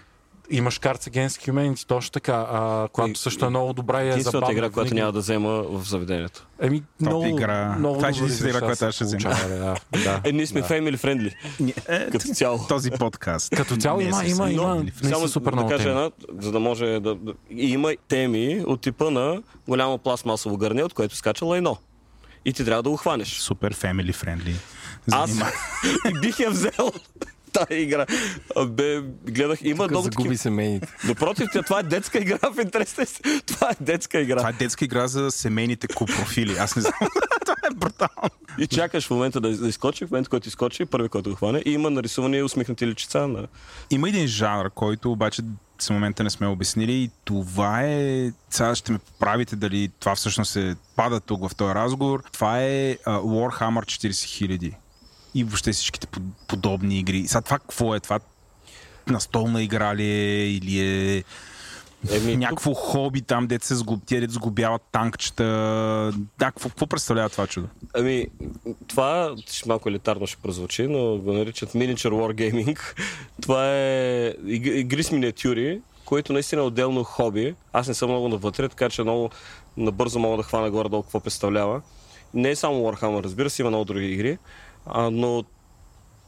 Имаш 0.50 0.80
Cards 0.80 1.10
Against 1.10 1.50
Humanity, 1.50 1.86
точно 1.86 2.10
така, 2.10 2.46
а, 2.50 2.88
която 2.88 3.10
И- 3.10 3.16
също 3.16 3.46
е 3.46 3.50
много 3.50 3.72
добра 3.72 3.98
и 3.98 4.06
е 4.06 4.08
Единствената 4.08 4.36
забавна. 4.36 4.52
игра, 4.54 4.70
която 4.70 4.94
няма 4.94 5.12
да 5.12 5.18
взема 5.18 5.50
в 5.50 5.82
заведението. 5.82 6.46
Еми, 6.60 6.82
много, 7.00 7.26
игра. 7.26 7.76
много 7.78 7.96
Това 7.96 8.08
е 8.08 8.12
добри 8.12 8.24
единствената 8.24 8.56
игра, 8.56 8.66
която 8.66 8.84
аз 8.84 8.94
ще 8.94 9.04
взема. 9.04 9.34
Да, 9.48 9.74
да, 10.04 10.20
Е, 10.24 10.32
ние 10.32 10.46
сме 10.46 10.60
да. 10.60 10.68
family 10.68 10.96
friendly, 10.96 11.34
Е, 11.88 12.10
като 12.10 12.24
цяло. 12.26 12.66
този 12.68 12.90
подкаст. 12.90 13.50
Като 13.50 13.76
цяло 13.76 13.98
Не 13.98 14.04
има, 14.04 14.24
има, 14.24 14.50
има, 14.50 14.84
Само 15.04 15.28
супер 15.28 15.52
да 15.52 15.62
кажа 15.62 15.78
теми. 15.78 15.90
една, 15.90 16.10
за 16.38 16.52
да 16.52 16.60
може 16.60 17.00
да, 17.00 17.16
има 17.50 17.94
теми 18.08 18.64
от 18.66 18.80
типа 18.80 19.10
на 19.10 19.42
голямо 19.68 19.98
пластмасово 19.98 20.56
гърне, 20.56 20.84
от 20.84 20.94
което 20.94 21.16
скача 21.16 21.44
лайно. 21.44 21.76
И 22.44 22.52
ти 22.52 22.64
трябва 22.64 22.82
да 22.82 22.90
го 22.90 22.96
хванеш. 22.96 23.28
Супер 23.30 23.74
family 23.74 24.14
friendly. 24.14 24.54
Аз 25.12 25.30
бих 26.20 26.38
я 26.38 26.50
взел 26.50 26.92
тази 27.54 27.80
игра. 27.80 28.06
Бе, 28.66 29.00
гледах, 29.26 29.58
има 29.62 29.84
Тук 29.84 29.90
много 29.90 30.04
загуби 30.04 30.22
такива. 30.22 30.38
семейните. 30.38 30.88
Напротив, 31.04 31.48
това 31.66 31.80
е 31.80 31.82
детска 31.82 32.18
игра 32.18 32.38
в 32.42 32.62
интерес. 32.62 32.96
на 32.96 33.02
истината. 33.02 33.46
Това 33.46 33.70
е 33.70 33.74
детска 33.80 34.20
игра. 34.20 34.36
Това 34.36 34.48
е 34.48 34.52
детска 34.52 34.84
игра 34.84 35.08
за 35.08 35.30
семейните 35.30 35.86
копрофили. 35.86 36.56
Аз 36.58 36.76
не 36.76 36.82
знам. 36.82 36.94
Това 37.44 37.56
е 37.70 37.74
брутално. 37.74 38.30
И 38.58 38.66
чакаш 38.66 39.06
в 39.06 39.10
момента 39.10 39.40
да, 39.40 39.56
да 39.56 39.68
изскочи, 39.68 40.06
в 40.06 40.10
момента, 40.10 40.30
който 40.30 40.48
изскочи, 40.48 40.84
първи, 40.84 41.08
който 41.08 41.30
го 41.30 41.36
хване. 41.36 41.62
И 41.66 41.72
има 41.72 41.90
нарисувани 41.90 42.42
усмихнати 42.42 42.86
личица 42.86 43.28
на... 43.28 43.46
Има 43.90 44.08
един 44.08 44.26
жанр, 44.26 44.70
който 44.70 45.12
обаче 45.12 45.42
в 45.82 45.90
момента 45.90 46.24
не 46.24 46.30
сме 46.30 46.46
обяснили 46.46 46.92
и 46.92 47.10
това 47.24 47.82
е... 47.82 48.30
Сега 48.50 48.74
ще 48.74 48.92
ме 48.92 48.98
правите 49.18 49.56
дали 49.56 49.90
това 50.00 50.14
всъщност 50.14 50.56
е 50.56 50.76
пада 50.96 51.20
тук 51.20 51.48
в 51.48 51.54
този 51.54 51.74
разговор. 51.74 52.22
Това 52.32 52.62
е 52.62 52.98
а, 53.04 53.18
Warhammer 53.18 53.84
40 53.84 54.08
000 54.10 54.74
и 55.34 55.44
въобще 55.44 55.72
всичките 55.72 56.06
под- 56.06 56.22
подобни 56.48 56.98
игри. 56.98 57.28
Сега 57.28 57.40
това 57.40 57.58
какво 57.58 57.94
е? 57.94 58.00
Това 58.00 58.20
настолна 59.06 59.62
игра 59.62 59.96
ли 59.96 60.04
е 60.04 60.48
или 60.48 60.80
е 60.80 61.24
Еми, 62.10 62.36
някакво 62.36 62.74
хоби 62.74 63.22
там, 63.22 63.46
дете 63.46 63.66
се 63.66 63.74
сгуб, 63.74 64.02
тия 64.06 64.20
дете 64.20 64.32
сгубяват 64.32 64.82
танкчета. 64.92 65.44
Да, 66.38 66.46
какво, 66.46 66.68
какво 66.68 66.86
представлява 66.86 67.28
това 67.28 67.46
чудо? 67.46 67.68
Ами, 67.94 68.26
това 68.86 69.34
малко 69.66 69.88
елитарно 69.88 70.26
ще 70.26 70.36
прозвучи, 70.36 70.86
но 70.86 71.16
го 71.18 71.32
наричат 71.32 71.72
Miniature 71.72 71.94
Wargaming. 72.10 72.78
Това 73.42 73.70
е 73.70 74.32
иг- 74.44 74.74
игри 74.74 75.02
с 75.02 75.10
миниатюри, 75.10 75.80
които 76.04 76.32
наистина 76.32 76.62
е 76.62 76.64
отделно 76.64 77.04
хоби. 77.04 77.54
Аз 77.72 77.88
не 77.88 77.94
съм 77.94 78.10
много 78.10 78.28
навътре, 78.28 78.68
така 78.68 78.90
че 78.90 79.02
много 79.02 79.30
набързо 79.76 80.18
мога 80.18 80.36
да 80.36 80.42
хвана 80.42 80.70
горе-долу 80.70 81.02
какво 81.02 81.20
представлява. 81.20 81.82
Не 82.34 82.50
е 82.50 82.56
само 82.56 82.76
Warhammer, 82.76 83.22
разбира 83.24 83.50
се, 83.50 83.62
има 83.62 83.70
много 83.70 83.84
други 83.84 84.06
игри, 84.06 84.38
а, 84.86 85.10
но 85.10 85.44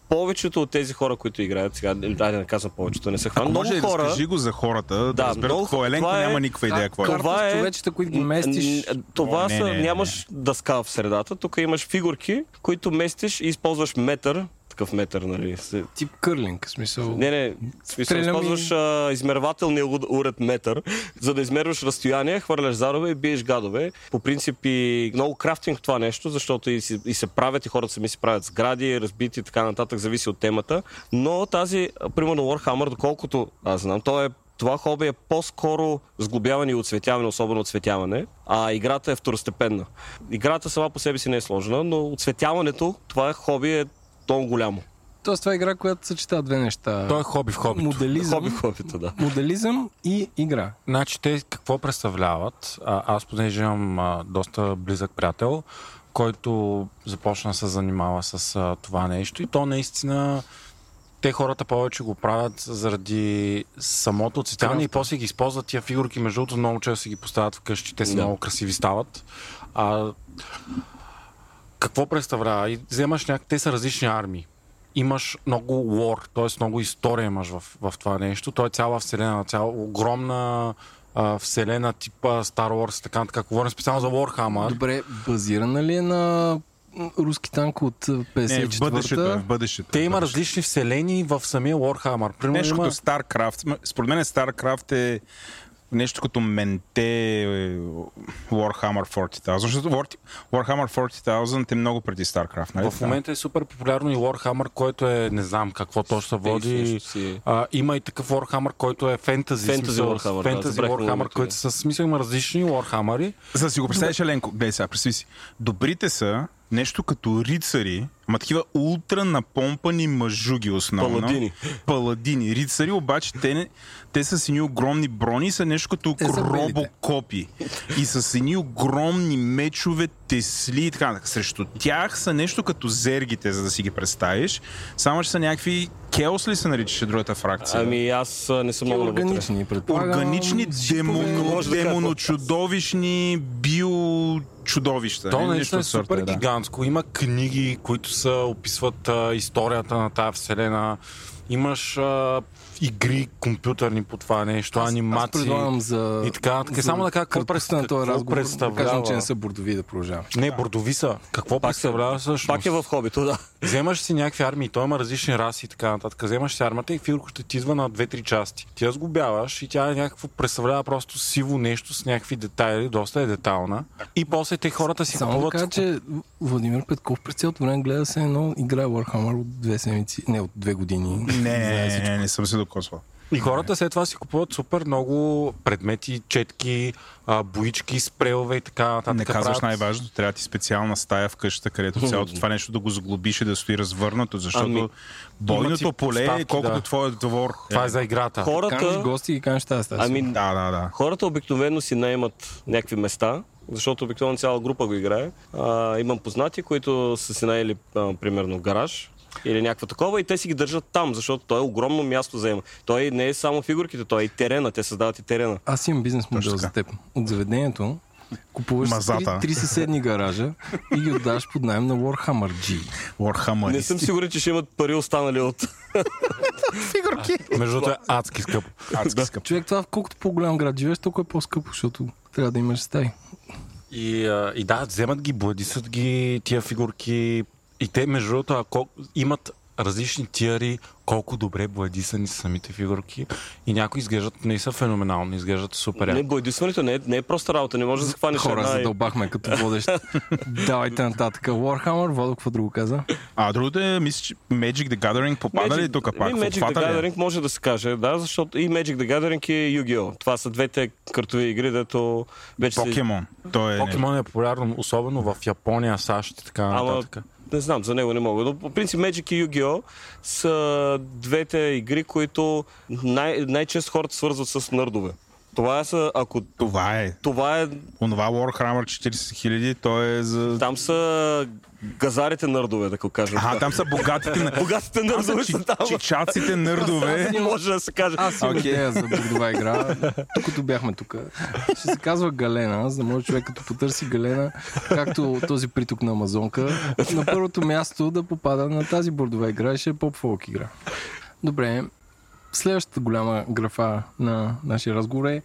повечето 0.09 0.63
от 0.63 0.71
тези 0.71 0.93
хора, 0.93 1.17
които 1.17 1.43
играят, 1.43 1.75
сега, 1.75 1.95
дай 1.95 2.33
да 2.33 2.39
не 2.39 2.45
казвам 2.45 2.73
повечето, 2.77 3.11
не 3.11 3.19
са 3.19 3.31
хвана. 3.31 3.51
Много 3.51 3.69
може, 3.69 3.81
хора... 3.81 4.03
разкажи 4.03 4.27
го 4.27 4.37
за 4.37 4.53
хората, 4.53 4.95
да, 4.95 5.13
Да, 5.13 5.27
разберат 5.27 5.51
много 5.51 5.63
какво 5.63 5.85
е. 5.85 5.89
Еленко 5.89 6.07
това 6.07 6.23
е- 6.23 6.27
няма 6.27 6.41
никаква 6.41 6.69
идея 6.69 6.89
какво 6.89 7.05
е. 7.05 7.07
Карта 7.07 7.51
с 7.51 7.53
човечета, 7.53 7.91
които 7.91 8.13
ги 8.13 8.21
местиш. 8.21 8.85
Това 9.15 9.45
О, 9.45 9.49
не, 9.49 9.59
са, 9.59 9.65
не, 9.65 9.73
не, 9.73 9.81
нямаш 9.83 10.27
дъска 10.31 10.83
в 10.83 10.91
средата, 10.91 11.37
тук 11.37 11.57
имаш 11.59 11.87
фигурки, 11.89 12.45
които 12.63 12.91
местиш 12.91 13.41
и 13.41 13.47
използваш 13.47 13.97
метър, 13.97 14.47
такъв 14.77 14.93
метър, 14.93 15.23
нали? 15.23 15.57
Тип 15.95 16.11
кърлинг, 16.21 16.71
смисъл. 16.71 17.17
Не, 17.17 17.31
не, 17.31 17.55
смисъл, 17.85 18.05
Стрелям 18.05 18.25
и- 18.25 18.39
използваш 18.39 18.71
а, 18.71 19.09
измервателния 19.13 19.87
уред 20.09 20.41
метър, 20.41 20.83
за 21.21 21.35
да 21.35 21.41
измерваш 21.41 21.83
разстояние, 21.83 22.41
хвърляш 22.41 22.75
зарове 22.75 23.11
и 23.11 23.15
биеш 23.15 23.45
гадове. 23.45 23.93
По 24.11 24.19
принцип 24.21 24.57
и 24.65 25.11
много 25.15 25.35
крафтинг 25.35 25.83
това 25.83 25.99
нещо, 25.99 26.31
защото 26.31 26.71
и, 26.71 26.81
си, 26.81 27.01
и 27.05 27.15
се 27.15 27.27
правят 27.27 27.67
и 27.67 27.69
хората 27.69 27.93
сами 27.93 28.09
си 28.09 28.19
правят 28.19 28.45
сгради, 28.45 29.01
разбити 29.01 29.41
и 29.41 29.43
така 29.43 29.63
нататък, 29.63 29.99
зависи 29.99 30.29
от 30.29 30.39
темата. 30.39 30.83
Но 31.13 31.47
тази, 31.47 31.91
примерно 32.15 32.43
Warhammer, 32.43 32.91
доколкото 32.91 33.49
аз 33.65 33.81
знам, 33.81 34.01
то 34.01 34.25
е 34.25 34.29
това 34.59 34.79
хоби 34.79 35.07
е 35.07 35.13
по-скоро 35.13 36.01
сглобяване 36.19 36.73
и 36.73 36.75
оцветяване, 36.75 37.29
особено 37.29 37.61
оцветяване, 37.61 38.27
а 38.47 38.73
играта 38.73 39.13
е 39.13 39.17
второстепенна. 39.17 39.87
Играта 40.31 40.71
сама 40.71 40.91
по 40.91 40.99
себе 40.99 41.19
си 41.19 41.29
не 41.29 41.37
е 41.37 41.41
сложна, 41.41 41.85
но 41.85 42.07
оцветяването, 42.07 42.95
това 43.09 43.31
е 43.31 43.33
хоби 43.33 43.73
е 43.73 43.85
много 44.29 44.47
голямо. 44.47 44.83
Тоест, 45.23 45.43
това 45.43 45.53
е 45.53 45.57
игра, 45.57 45.75
която 45.75 46.07
съчетава 46.07 46.43
две 46.43 46.59
неща. 46.59 47.07
Той 47.09 47.21
е 47.21 47.23
хоби 47.23 47.53
в 47.53 47.57
хобито. 47.57 47.85
Моделизъм, 47.87 48.39
Хоби 48.39 48.51
в 48.51 48.61
хобито, 48.61 48.99
да. 48.99 49.13
моделизъм 49.19 49.91
и 50.05 50.31
игра. 50.37 50.73
Значи 50.89 51.21
те 51.21 51.41
какво 51.51 51.79
представляват? 51.79 52.79
А, 52.85 53.03
аз 53.07 53.27
понеже 53.27 53.63
имам 53.63 53.99
а, 53.99 54.25
доста 54.27 54.77
близък 54.77 55.11
приятел, 55.11 55.63
който 56.13 56.89
започна 57.07 57.51
да 57.51 57.55
се 57.55 57.67
занимава 57.67 58.23
с 58.23 58.57
а, 58.57 58.77
това 58.83 59.09
нещо 59.09 59.43
и 59.43 59.47
то 59.47 59.67
наистина 59.67 60.43
те 61.21 61.33
хората 61.33 61.65
повече 61.65 62.03
го 62.03 62.15
правят 62.15 62.61
заради 62.61 63.65
самото 63.79 64.41
оцветяване 64.41 64.83
и 64.83 64.89
после 64.89 65.17
ги 65.17 65.25
използват 65.25 65.67
тия 65.67 65.83
фигурки. 65.83 66.21
Между 66.21 66.41
другото, 66.41 66.57
много 66.57 66.81
често 66.81 67.03
си 67.03 67.09
ги 67.09 67.17
поставят 67.17 67.55
вкъщи, 67.55 67.95
те 67.95 68.07
са 68.07 68.15
Да. 68.15 68.23
много 68.23 68.37
красиви 68.37 68.73
стават. 68.73 69.25
А, 69.75 70.13
какво 71.79 72.07
представлява? 72.07 72.71
И 72.71 72.79
вземаш 72.91 73.27
някак... 73.27 73.47
Те 73.49 73.59
са 73.59 73.73
различни 73.73 74.09
армии. 74.09 74.47
Имаш 74.95 75.39
много 75.47 75.73
лор, 75.73 76.29
т.е. 76.35 76.47
много 76.61 76.81
история 76.81 77.27
имаш 77.27 77.49
в, 77.49 77.63
в 77.81 77.95
това 77.99 78.19
нещо. 78.19 78.53
То 78.53 78.67
е 78.67 78.71
цяла 78.71 79.01
вселена, 79.01 79.45
цяла 79.45 79.69
огромна 79.71 80.75
а, 81.15 81.39
вселена 81.39 81.93
типа 81.93 82.45
Star 82.45 82.71
Wars, 82.71 83.03
така, 83.03 83.25
така. 83.25 83.43
Говорим 83.43 83.71
специално 83.71 84.01
за 84.01 84.07
Warhammer. 84.07 84.69
Добре, 84.69 85.03
базирана 85.27 85.83
ли 85.83 85.95
е 85.95 86.03
на 86.03 86.61
руски 87.19 87.51
танк 87.51 87.83
от 87.83 88.09
Не, 88.09 88.15
в 88.17 88.79
бъдещето, 88.79 89.23
е, 89.23 89.25
в 89.25 89.29
54-та? 89.29 89.37
бъдещето. 89.37 89.91
Те 89.91 90.01
има 90.01 90.21
различни 90.21 90.63
вселени 90.63 91.23
в 91.25 91.41
самия 91.47 91.77
Warhammer. 91.77 92.33
Примерно 92.33 92.59
Нещо 92.59 92.75
има... 92.75 92.85
като 92.85 92.97
StarCraft. 92.97 93.79
Според 93.85 94.09
мен 94.09 94.25
StarCraft 94.25 94.93
е 94.93 95.21
нещо 95.93 96.21
като 96.21 96.41
менте 96.41 97.43
е, 97.43 97.47
Warhammer 98.51 99.07
40,000. 99.07 99.57
Защото 99.59 99.91
War- 99.91 100.17
Warhammer 100.53 100.87
40,000 100.87 101.73
е 101.73 101.75
много 101.75 102.01
преди 102.01 102.25
StarCraft. 102.25 102.75
Нали? 102.75 102.91
В 102.91 103.01
момента 103.01 103.33
е 103.33 103.35
супер 103.35 103.65
популярно 103.65 104.11
и 104.11 104.17
Warhammer, 104.17 104.69
който 104.69 105.09
е, 105.09 105.31
не 105.33 105.43
знам 105.43 105.71
какво 105.71 106.03
точно 106.03 106.39
води. 106.39 107.01
А, 107.45 107.67
има 107.73 107.97
и 107.97 108.01
такъв 108.01 108.29
Warhammer, 108.31 108.73
който 108.73 109.11
е 109.11 109.17
фентази. 109.17 109.67
Фентази 109.67 110.03
Warhammer, 110.03 110.37
да, 110.37 110.43
Фентази 110.43 110.75
забравих 110.75 110.97
Warhammer, 111.07 111.33
който 111.33 111.51
да. 111.51 111.55
са 111.55 111.71
смисъл 111.71 112.05
има 112.05 112.19
различни 112.19 112.65
Warhammer. 112.65 113.33
За 113.55 113.67
да 113.67 113.71
си 113.71 113.81
го 113.81 113.89
представиш, 113.89 114.21
Еленко, 114.21 114.51
гледай 114.51 114.73
сега, 114.73 114.89
представи 114.89 115.13
си. 115.13 115.27
Добрите 115.61 116.11
са 116.11 116.47
нещо 116.73 117.03
като 117.03 117.45
рицари, 117.45 118.07
ама 118.29 118.39
такива 118.39 118.63
ултра 118.75 119.25
напомпани 119.25 120.07
мъжуги 120.07 120.71
основно. 120.71 121.21
Паладини. 121.21 121.53
Паладини. 121.87 122.55
Рицари, 122.55 122.91
обаче 122.91 123.33
те, 123.33 123.55
не, 123.55 123.69
те 124.13 124.25
са 124.25 124.39
с 124.39 124.49
едни 124.49 124.61
огромни 124.61 125.09
брони, 125.09 125.51
са 125.51 125.67
нещо 125.67 125.89
като 125.89 126.15
Те 126.15 126.25
са 126.25 126.41
робокопи. 126.41 127.49
И 127.99 128.05
с 128.05 128.35
едни 128.35 128.57
огромни 128.57 129.37
мечове, 129.37 130.09
тесли 130.29 130.87
и 130.87 130.91
така 130.91 131.07
нататък. 131.07 131.29
Срещу 131.29 131.65
тях 131.65 132.19
са 132.19 132.35
нещо 132.35 132.63
като 132.63 132.89
зергите, 132.89 133.53
за 133.53 133.63
да 133.63 133.71
си 133.71 133.83
ги 133.83 133.91
представиш. 133.91 134.63
Само, 134.97 135.23
че 135.23 135.31
са 135.31 135.39
някакви 135.39 135.89
Келс 136.11 136.49
ли 136.49 136.57
се 136.57 136.69
наричаше 136.69 137.07
другата 137.07 137.35
фракция? 137.35 137.81
Ами 137.81 138.11
аз 138.11 138.51
не 138.65 138.73
съм 138.73 138.89
много. 138.89 139.03
Органични, 139.03 139.65
предполагам. 139.65 140.11
Органични 140.11 140.63
шипове. 140.63 140.97
демоно, 140.97 141.63
демоночудовищни 141.71 143.39
био-чудовища. 143.39 145.31
То 145.31 145.41
Е, 145.41 145.47
наистина 145.47 145.81
е 145.81 145.85
супер 145.85 146.17
да. 146.17 146.33
гигантско. 146.33 146.85
Има 146.85 147.03
книги, 147.03 147.79
които 147.83 148.11
са 148.11 148.16
описват 148.25 149.09
а, 149.09 149.35
историята 149.35 149.97
на 149.97 150.11
тази 150.11 150.37
вселена. 150.37 150.97
Имаш 151.51 151.99
а, 151.99 152.43
игри 152.81 153.29
компютърни 153.41 154.03
по 154.03 154.17
това 154.17 154.45
нещо, 154.45 154.79
Аз, 154.79 154.85
аз 154.85 154.91
анимации. 154.91 155.41
предлагам 155.41 155.81
за... 155.81 156.23
и 156.27 156.31
така, 156.31 156.65
така, 156.65 156.83
само 156.83 157.05
да 157.05 157.11
кажа, 157.11 157.25
какво, 157.27 157.41
краткостта 157.41 157.77
на 157.77 157.87
този 157.87 157.99
какво 158.01 158.15
разговор, 158.15 158.37
да 158.37 158.43
представлява? 158.43 158.77
кажем, 158.85 159.03
че 159.07 159.13
не 159.13 159.21
са 159.21 159.35
бордови 159.35 159.75
да 159.75 159.83
продължавам. 159.83 160.25
Не, 160.37 160.51
бордови 160.51 160.95
са. 160.95 161.17
Какво 161.33 161.61
Пак, 161.61 161.71
представлява 161.71 162.15
е, 162.15 162.19
всъщност? 162.19 162.47
пак 162.47 162.67
е 162.67 162.71
в 162.71 162.83
хобито, 162.83 163.25
да. 163.25 163.39
Вземаш 163.63 164.01
си 164.01 164.15
някакви 164.15 164.45
армии, 164.45 164.69
той 164.69 164.85
има 164.85 164.99
различни 164.99 165.39
раси 165.39 165.67
и 165.67 165.69
така 165.69 165.91
нататък. 165.91 166.23
Вземаш 166.23 166.55
си 166.55 166.63
армията 166.63 166.95
и 166.95 166.99
фигурката 166.99 167.43
ти 167.43 167.57
идва 167.57 167.75
на 167.75 167.91
2-3 167.91 168.23
части. 168.23 168.67
Ти 168.75 168.85
я 168.85 168.93
сглобяваш 168.93 169.63
и 169.63 169.69
тя 169.69 169.91
е 169.91 169.95
някакво 169.95 170.29
представлява 170.29 170.85
просто 170.85 171.19
сиво 171.19 171.59
нещо 171.59 171.95
с 171.95 172.05
някакви 172.05 172.37
детайли, 172.37 172.89
доста 172.89 173.21
е 173.21 173.27
детална. 173.27 173.85
И 174.17 174.25
после 174.25 174.57
те 174.57 174.71
хората 174.71 175.05
си 175.07 175.17
Само 175.17 175.31
да 175.31 175.37
купуват... 175.37 175.53
кажа, 175.53 175.69
че 175.69 176.01
Владимир 176.41 176.87
Петков 176.87 177.21
през 177.21 177.35
цялото 177.35 177.65
време 177.65 177.83
гледа 177.83 178.07
се 178.07 178.21
едно 178.21 178.55
играе 178.59 178.87
Warhammer 178.87 179.41
от 179.41 179.61
две 179.61 179.79
седмици, 179.79 180.23
не 180.29 180.41
от 180.41 180.51
две 180.57 180.75
години. 180.75 181.27
Не, 181.43 181.59
не, 181.59 181.99
не, 181.99 182.19
не, 182.19 182.29
съм 182.29 182.47
се 182.47 182.57
докосвал. 182.57 183.01
И 183.33 183.39
хората 183.39 183.77
след 183.77 183.91
това 183.91 184.07
си 184.07 184.17
купуват 184.17 184.53
супер 184.53 184.85
много 184.87 185.55
предмети, 185.65 186.23
четки, 186.29 186.93
боички, 187.45 188.01
спреове 188.01 188.57
и 188.57 188.61
така 188.61 188.89
нататък. 188.89 189.19
Не 189.19 189.25
казваш 189.25 189.61
най-важното. 189.61 190.13
Трябва 190.13 190.33
ти 190.33 190.43
специална 190.43 190.97
стая 190.97 191.29
в 191.29 191.37
къщата, 191.37 191.71
където 191.71 192.09
цялото 192.09 192.35
това 192.35 192.49
нещо 192.49 192.73
да 192.73 192.79
го 192.79 192.91
заглобиш 192.91 193.41
и 193.41 193.45
да 193.45 193.57
стои 193.57 193.79
развърнато, 193.79 194.39
защото 194.39 194.67
Ами, 194.67 194.89
бойното 195.41 195.93
поле 195.93 196.25
е 196.25 196.45
колкото 196.45 196.75
да. 196.75 196.81
твоят 196.81 197.19
двор. 197.19 197.51
Това 197.71 197.85
е 197.85 197.89
за 197.89 198.03
играта. 198.03 198.45
Каниш 198.45 198.55
Хората, 198.55 199.01
гости 199.05 199.33
и 199.33 199.41
каниш 199.41 199.65
тази 199.65 199.85
стая. 199.85 200.01
ами, 200.05 200.23
Да, 200.23 200.55
да, 200.55 200.71
да. 200.71 200.91
хората 200.93 201.27
обикновено 201.27 201.81
си 201.81 201.95
наемат 201.95 202.63
някакви 202.67 202.97
места, 202.97 203.43
защото 203.73 204.05
обикновено 204.05 204.39
цяла 204.39 204.61
група 204.61 204.87
го 204.87 204.95
играе. 204.95 205.31
А, 205.59 205.99
имам 205.99 206.19
познати, 206.19 206.63
които 206.63 207.17
са 207.17 207.35
си 207.35 207.47
наели, 207.47 207.77
а, 207.95 208.15
примерно, 208.15 208.59
гараж 208.59 209.11
или 209.45 209.63
някакво 209.63 209.87
такова 209.87 210.21
и 210.21 210.25
те 210.25 210.39
си 210.39 210.49
ги 210.49 210.55
държат 210.55 210.85
там, 210.93 211.15
защото 211.15 211.45
той 211.47 211.59
е 211.59 211.63
огромно 211.63 212.03
място 212.03 212.39
заема. 212.39 212.63
Той 212.85 213.11
не 213.11 213.29
е 213.29 213.35
само 213.35 213.63
фигурките, 213.63 214.05
той 214.05 214.23
е 214.23 214.25
и 214.25 214.29
терена, 214.29 214.71
те 214.71 214.83
създават 214.83 215.19
и 215.19 215.23
терена. 215.23 215.59
Аз 215.67 215.89
имам 215.89 216.03
бизнес 216.03 216.31
модел 216.31 216.57
за 216.57 216.73
теб. 216.73 216.87
От 217.15 217.29
заведението 217.29 217.99
купуваш 218.53 218.91
Мазата. 218.91 219.39
три, 219.41 219.49
три 219.49 219.55
съседни 219.55 220.01
гаража 220.01 220.53
и 220.97 221.01
ги 221.01 221.13
отдаваш 221.13 221.49
под 221.53 221.63
найем 221.63 221.87
на 221.87 221.95
Warhammer 221.95 222.53
G. 222.53 222.81
Warhammer. 223.21 223.73
Не 223.73 223.83
съм 223.83 223.99
сигурен, 223.99 224.31
че 224.31 224.41
ще 224.41 224.51
имат 224.51 224.69
пари 224.69 224.95
останали 224.95 225.41
от... 225.41 225.69
Между 227.59 227.75
другото 227.75 227.91
е 227.91 227.97
адски 228.09 228.43
скъп. 228.43 228.65
Адски 228.95 229.25
скъп. 229.25 229.45
Човек, 229.45 229.67
това 229.67 229.85
колкото 229.91 230.17
по-голям 230.17 230.59
град 230.59 230.79
живееш, 230.79 230.99
толкова 230.99 231.23
е 231.23 231.31
по-скъпо, 231.31 231.69
защото 231.69 232.09
трябва 232.35 232.51
да 232.51 232.59
имаш 232.59 232.81
стаи. 232.81 233.11
И, 233.93 234.27
а, 234.27 234.53
и 234.57 234.65
да, 234.65 234.85
вземат 234.85 235.23
ги, 235.23 235.33
бладисат 235.33 235.91
ги 235.91 236.41
тия 236.45 236.61
фигурки. 236.61 237.45
И 237.81 237.89
те, 237.89 238.07
между 238.07 238.29
другото, 238.29 238.55
ако 238.55 238.89
имат 239.15 239.53
различни 239.79 240.27
тиари, 240.27 240.79
колко 241.07 241.37
добре 241.37 241.69
бладисани 241.69 242.27
са 242.27 242.35
самите 242.35 242.73
фигурки. 242.73 243.27
И 243.67 243.73
някои 243.73 243.99
изглеждат, 243.99 244.45
не 244.45 244.59
са 244.59 244.73
феноменално, 244.73 245.35
изглеждат 245.35 245.75
супер. 245.75 246.09
Не, 246.09 246.19
яко. 246.19 246.29
бойдисването 246.29 246.83
не 246.83 246.95
е, 246.95 246.99
не 247.07 247.17
е 247.17 247.23
проста 247.23 247.55
работа, 247.55 247.79
не 247.79 247.85
може 247.85 248.03
да 248.03 248.09
се 248.09 248.15
хванеш 248.15 248.41
Хора, 248.41 248.61
една... 248.61 248.73
задълбахме 248.73 249.31
като 249.31 249.57
водещ. 249.57 249.89
Давайте 250.47 251.03
нататък. 251.03 251.43
Warhammer, 251.43 252.13
Водо, 252.13 252.35
какво 252.35 252.51
друго 252.51 252.71
каза? 252.71 253.01
А 253.37 253.53
другото 253.53 253.79
е, 253.79 254.01
мисля, 254.01 254.23
че 254.23 254.35
Magic 254.35 254.89
the 254.89 254.97
Gathering 254.97 255.39
попада 255.39 255.77
ли 255.77 255.89
тук 255.89 256.19
пак? 256.19 256.33
Ми, 256.33 256.41
В 256.41 256.43
Magic 256.43 256.61
the 256.61 256.81
ли 256.81 256.85
е? 256.85 257.11
Gathering 257.11 257.17
може 257.17 257.41
да 257.41 257.49
се 257.49 257.61
каже, 257.61 257.97
да, 257.97 258.19
защото 258.19 258.59
и 258.59 258.69
Magic 258.69 258.97
the 258.97 259.09
Gathering 259.09 259.51
и 259.51 259.81
Yu-Gi-Oh! 259.81 260.19
Това 260.19 260.37
са 260.37 260.51
двете 260.51 260.91
картови 261.13 261.45
игри, 261.45 261.71
дето 261.71 262.27
вече 262.59 262.75
се... 262.75 262.85
Покемон. 262.85 263.27
Той 263.53 263.75
е... 263.75 263.79
Покемон 263.79 264.17
е 264.17 264.23
популярно, 264.23 264.75
особено 264.79 265.23
в 265.23 265.37
Япония, 265.47 265.99
САЩ 265.99 266.41
и 266.41 266.45
така 266.45 266.63
Ама, 266.63 266.93
нататък. 266.93 267.25
Не 267.53 267.61
знам, 267.61 267.85
за 267.85 267.95
него 267.95 268.15
не 268.15 268.21
мога. 268.21 268.45
Но 268.45 268.55
по 268.59 268.71
принцип 268.71 269.01
Magic 269.01 269.33
и 269.33 269.47
Yu-Gi-Oh! 269.47 269.83
са 270.23 270.99
двете 271.01 271.59
игри, 271.59 272.05
които 272.05 272.65
най- 273.03 273.45
най-често 273.49 273.93
хората 273.93 274.15
свързват 274.15 274.49
с 274.49 274.73
нърдове. 274.73 275.11
Това 275.57 275.85
са, 275.85 276.13
ако 276.15 276.41
Това 276.41 277.01
е. 277.01 277.13
това 277.23 277.61
е, 277.61 277.69
Онова 278.01 278.27
Warhammer 278.27 278.85
40 278.85 279.11
000, 279.11 279.77
то 279.81 280.03
е 280.03 280.23
за... 280.23 280.59
там 280.59 280.77
са 280.77 281.49
газарите 281.89 282.47
нърдове, 282.47 282.89
да 282.89 282.97
го 282.97 283.09
кажем. 283.11 283.39
Аха, 283.39 283.59
там 283.59 283.73
са 283.73 283.85
богатите... 283.85 284.39
на- 284.45 284.51
Богатите 284.51 285.03
нърдове 285.03 285.45
са 285.45 285.65
там. 285.65 285.77
чичаците 285.89 286.57
нърдове. 286.57 287.31
Не 287.33 287.41
може 287.41 287.71
да 287.71 287.81
се 287.81 287.93
каже. 287.93 288.17
Аз 288.19 288.41
имам 288.41 288.57
идея 288.57 288.93
за 288.93 289.03
бордова 289.03 289.51
игра. 289.51 289.95
Тук 290.35 290.45
като 290.45 290.63
бяхме 290.63 290.93
тук. 290.93 291.15
Ще 291.69 291.81
се 291.83 291.97
казва 291.97 292.31
Галена, 292.31 292.91
за 292.91 292.97
да 292.97 293.05
може 293.05 293.27
човек 293.27 293.45
като 293.45 293.65
потърси 293.65 294.07
Галена, 294.07 294.53
както 294.89 295.41
този 295.49 295.69
приток 295.69 296.03
на 296.03 296.13
Амазонка, 296.13 296.69
на 297.13 297.25
първото 297.25 297.61
място 297.63 298.11
да 298.11 298.23
попада 298.23 298.69
на 298.69 298.85
тази 298.85 299.11
бордова 299.11 299.51
игра 299.51 299.73
и 299.73 299.79
ще 299.79 299.91
е 299.91 299.95
поп-фолк 299.95 300.49
игра. 300.49 300.69
Добре, 301.43 301.85
следващата 302.53 303.01
голяма 303.01 303.45
графа 303.49 304.03
на 304.21 304.57
нашия 304.65 304.95
разговор 304.95 305.27
е 305.27 305.43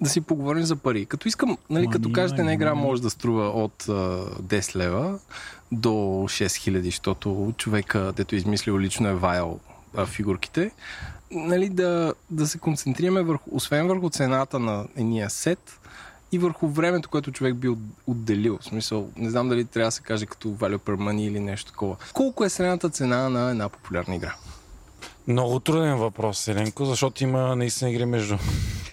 да 0.00 0.08
си 0.08 0.20
поговорим 0.20 0.62
за 0.62 0.76
пари. 0.76 1.06
Като 1.06 1.28
искам, 1.28 1.58
нали, 1.70 1.86
като 1.86 2.12
кажете, 2.12 2.40
една 2.40 2.52
игра 2.52 2.74
може 2.74 3.02
да 3.02 3.10
струва 3.10 3.44
от 3.44 3.84
а, 3.88 3.92
10 3.92 4.76
лева 4.76 5.18
до 5.72 5.88
6000, 5.88 6.80
защото 6.80 7.54
човека, 7.56 8.12
дето 8.16 8.36
измислил 8.36 8.78
лично 8.78 9.08
е 9.08 9.14
ваял 9.14 9.60
а, 9.96 10.06
фигурките, 10.06 10.70
нали, 11.30 11.68
да, 11.68 12.14
да 12.30 12.46
се 12.46 12.58
концентрираме 12.58 13.22
върху, 13.22 13.50
освен 13.52 13.88
върху 13.88 14.10
цената 14.10 14.58
на 14.58 14.86
едния 14.96 15.30
сет, 15.30 15.78
и 16.32 16.38
върху 16.38 16.68
времето, 16.68 17.08
което 17.08 17.32
човек 17.32 17.54
би 17.54 17.68
от- 17.68 17.78
отделил. 18.06 18.58
В 18.60 18.64
смисъл, 18.64 19.08
не 19.16 19.30
знам 19.30 19.48
дали 19.48 19.64
трябва 19.64 19.88
да 19.88 19.92
се 19.92 20.02
каже 20.02 20.26
като 20.26 20.48
value 20.48 20.78
per 20.78 20.96
money 20.96 21.20
или 21.20 21.40
нещо 21.40 21.70
такова. 21.72 21.96
Колко 22.12 22.44
е 22.44 22.48
средната 22.48 22.90
цена 22.90 23.28
на 23.28 23.50
една 23.50 23.68
популярна 23.68 24.16
игра? 24.16 24.34
Много 25.28 25.60
труден 25.60 25.96
въпрос, 25.96 26.48
Еленко, 26.48 26.84
защото 26.84 27.24
има 27.24 27.56
наистина 27.56 27.90
игри 27.90 28.04
между 28.04 28.36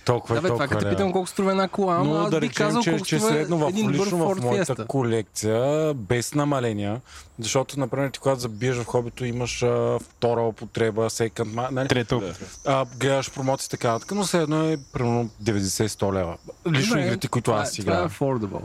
толкова 0.06 0.36
Да, 0.36 0.42
бе, 0.42 0.48
това 0.48 0.58
толкова. 0.58 0.68
като 0.70 0.84
те 0.86 0.96
питам 0.96 1.12
колко 1.12 1.28
струва 1.28 1.52
една 1.52 1.68
кола, 1.68 1.96
ама 1.96 2.06
Но 2.06 2.16
аз 2.16 2.30
да 2.30 2.40
би 2.40 2.48
речем, 2.48 2.66
казал 2.68 2.82
че, 2.82 2.90
колко 2.92 3.06
че 3.06 3.18
струва 3.18 3.34
средно 3.34 3.58
в, 3.58 3.70
един 3.70 3.92
лично 3.92 4.18
в 4.18 4.42
моята 4.42 4.76
Fiesta. 4.76 4.88
колекция, 4.88 5.94
без 5.94 6.34
намаления, 6.34 7.02
защото, 7.40 7.80
например, 7.80 8.10
ти 8.10 8.20
когато 8.20 8.40
забиеш 8.40 8.76
в 8.76 8.86
хобито, 8.86 9.26
имаш 9.26 9.64
а, 9.64 10.00
втора 10.02 10.42
употреба, 10.42 11.10
ma- 11.10 11.72
нали? 11.72 11.88
Трета. 11.88 12.34
а, 12.66 12.86
гледаш 12.98 13.32
промоции 13.32 13.66
и 13.66 13.72
така 13.72 13.92
нататък, 13.92 14.12
но 14.12 14.24
все 14.24 14.38
едно 14.38 14.64
е 14.64 14.78
примерно 14.94 15.30
90-100 15.44 16.14
лева. 16.14 16.38
Лично 16.72 16.90
Добре, 16.90 17.02
игрите, 17.02 17.28
които 17.28 17.46
това 17.46 17.58
е- 17.58 17.62
аз 17.62 17.72
си 17.72 17.82
Това 17.82 17.94
е 17.94 17.96
играя. 17.96 18.10
affordable. 18.10 18.62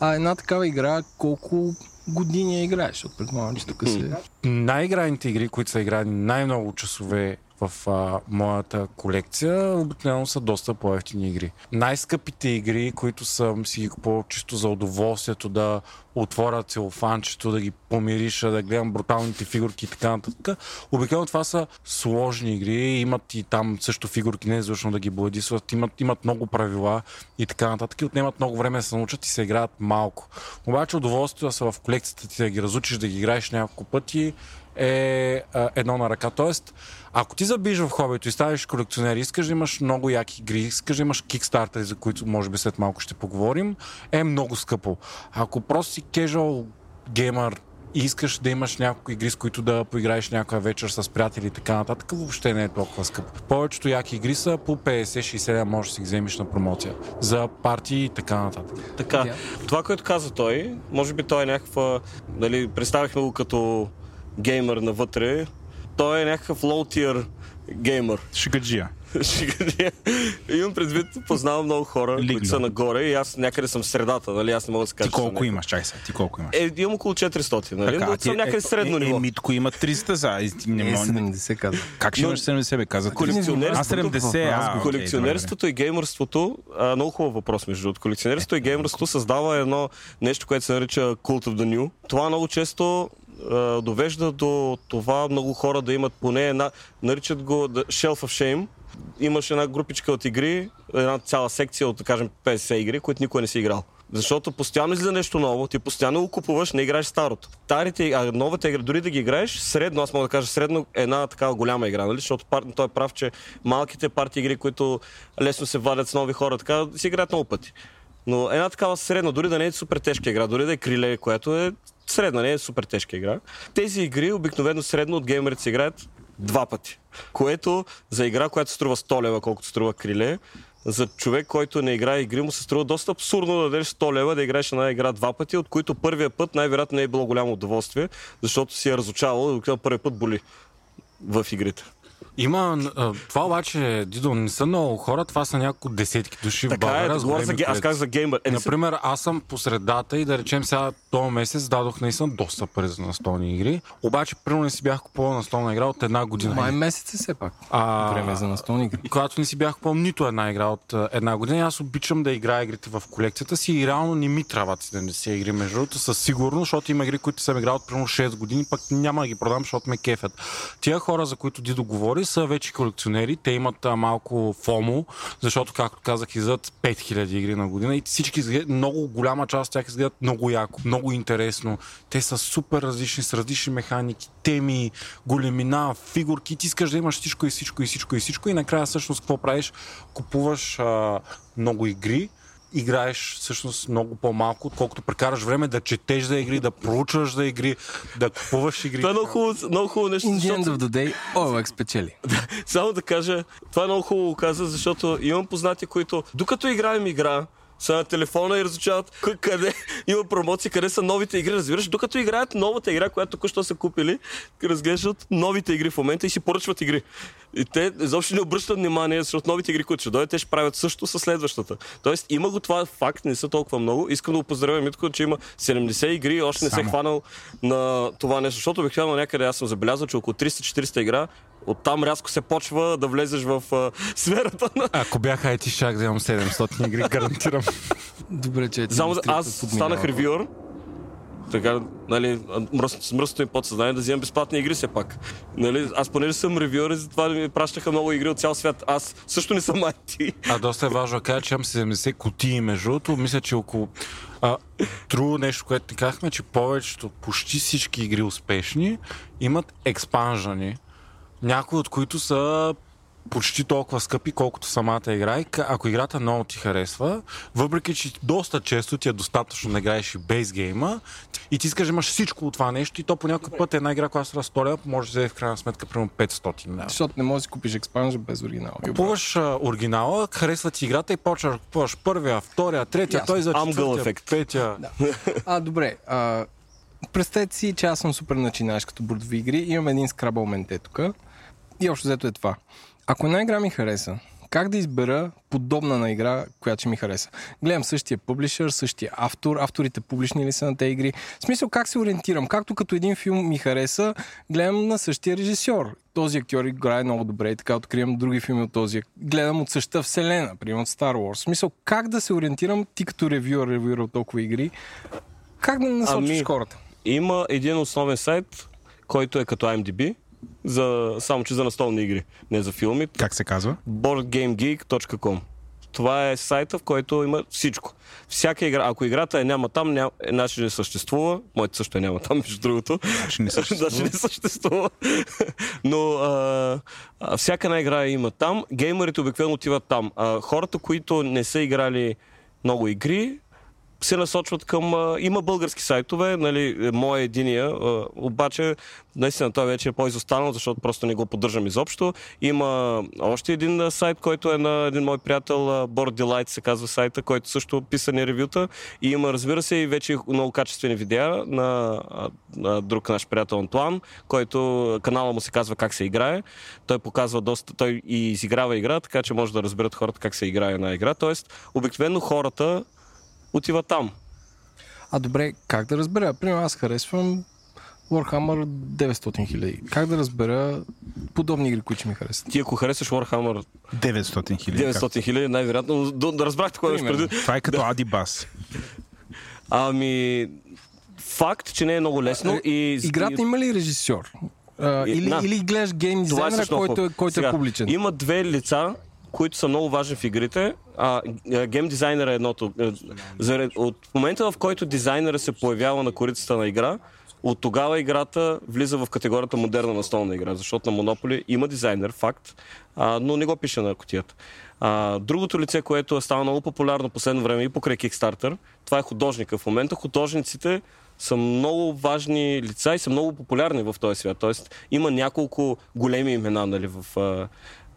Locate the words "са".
5.70-5.80, 10.26-10.40, 21.44-21.66, 31.52-31.72, 54.34-54.58, 72.48-72.60, 144.48-144.66, 145.44-145.58, 172.24-172.46, 182.20-182.38, 207.78-207.94, 210.88-211.02, 213.64-213.74, 223.34-223.48, 262.18-262.74, 300.52-300.64, 341.44-341.60, 399.56-399.68, 421.18-421.36, 422.98-423.10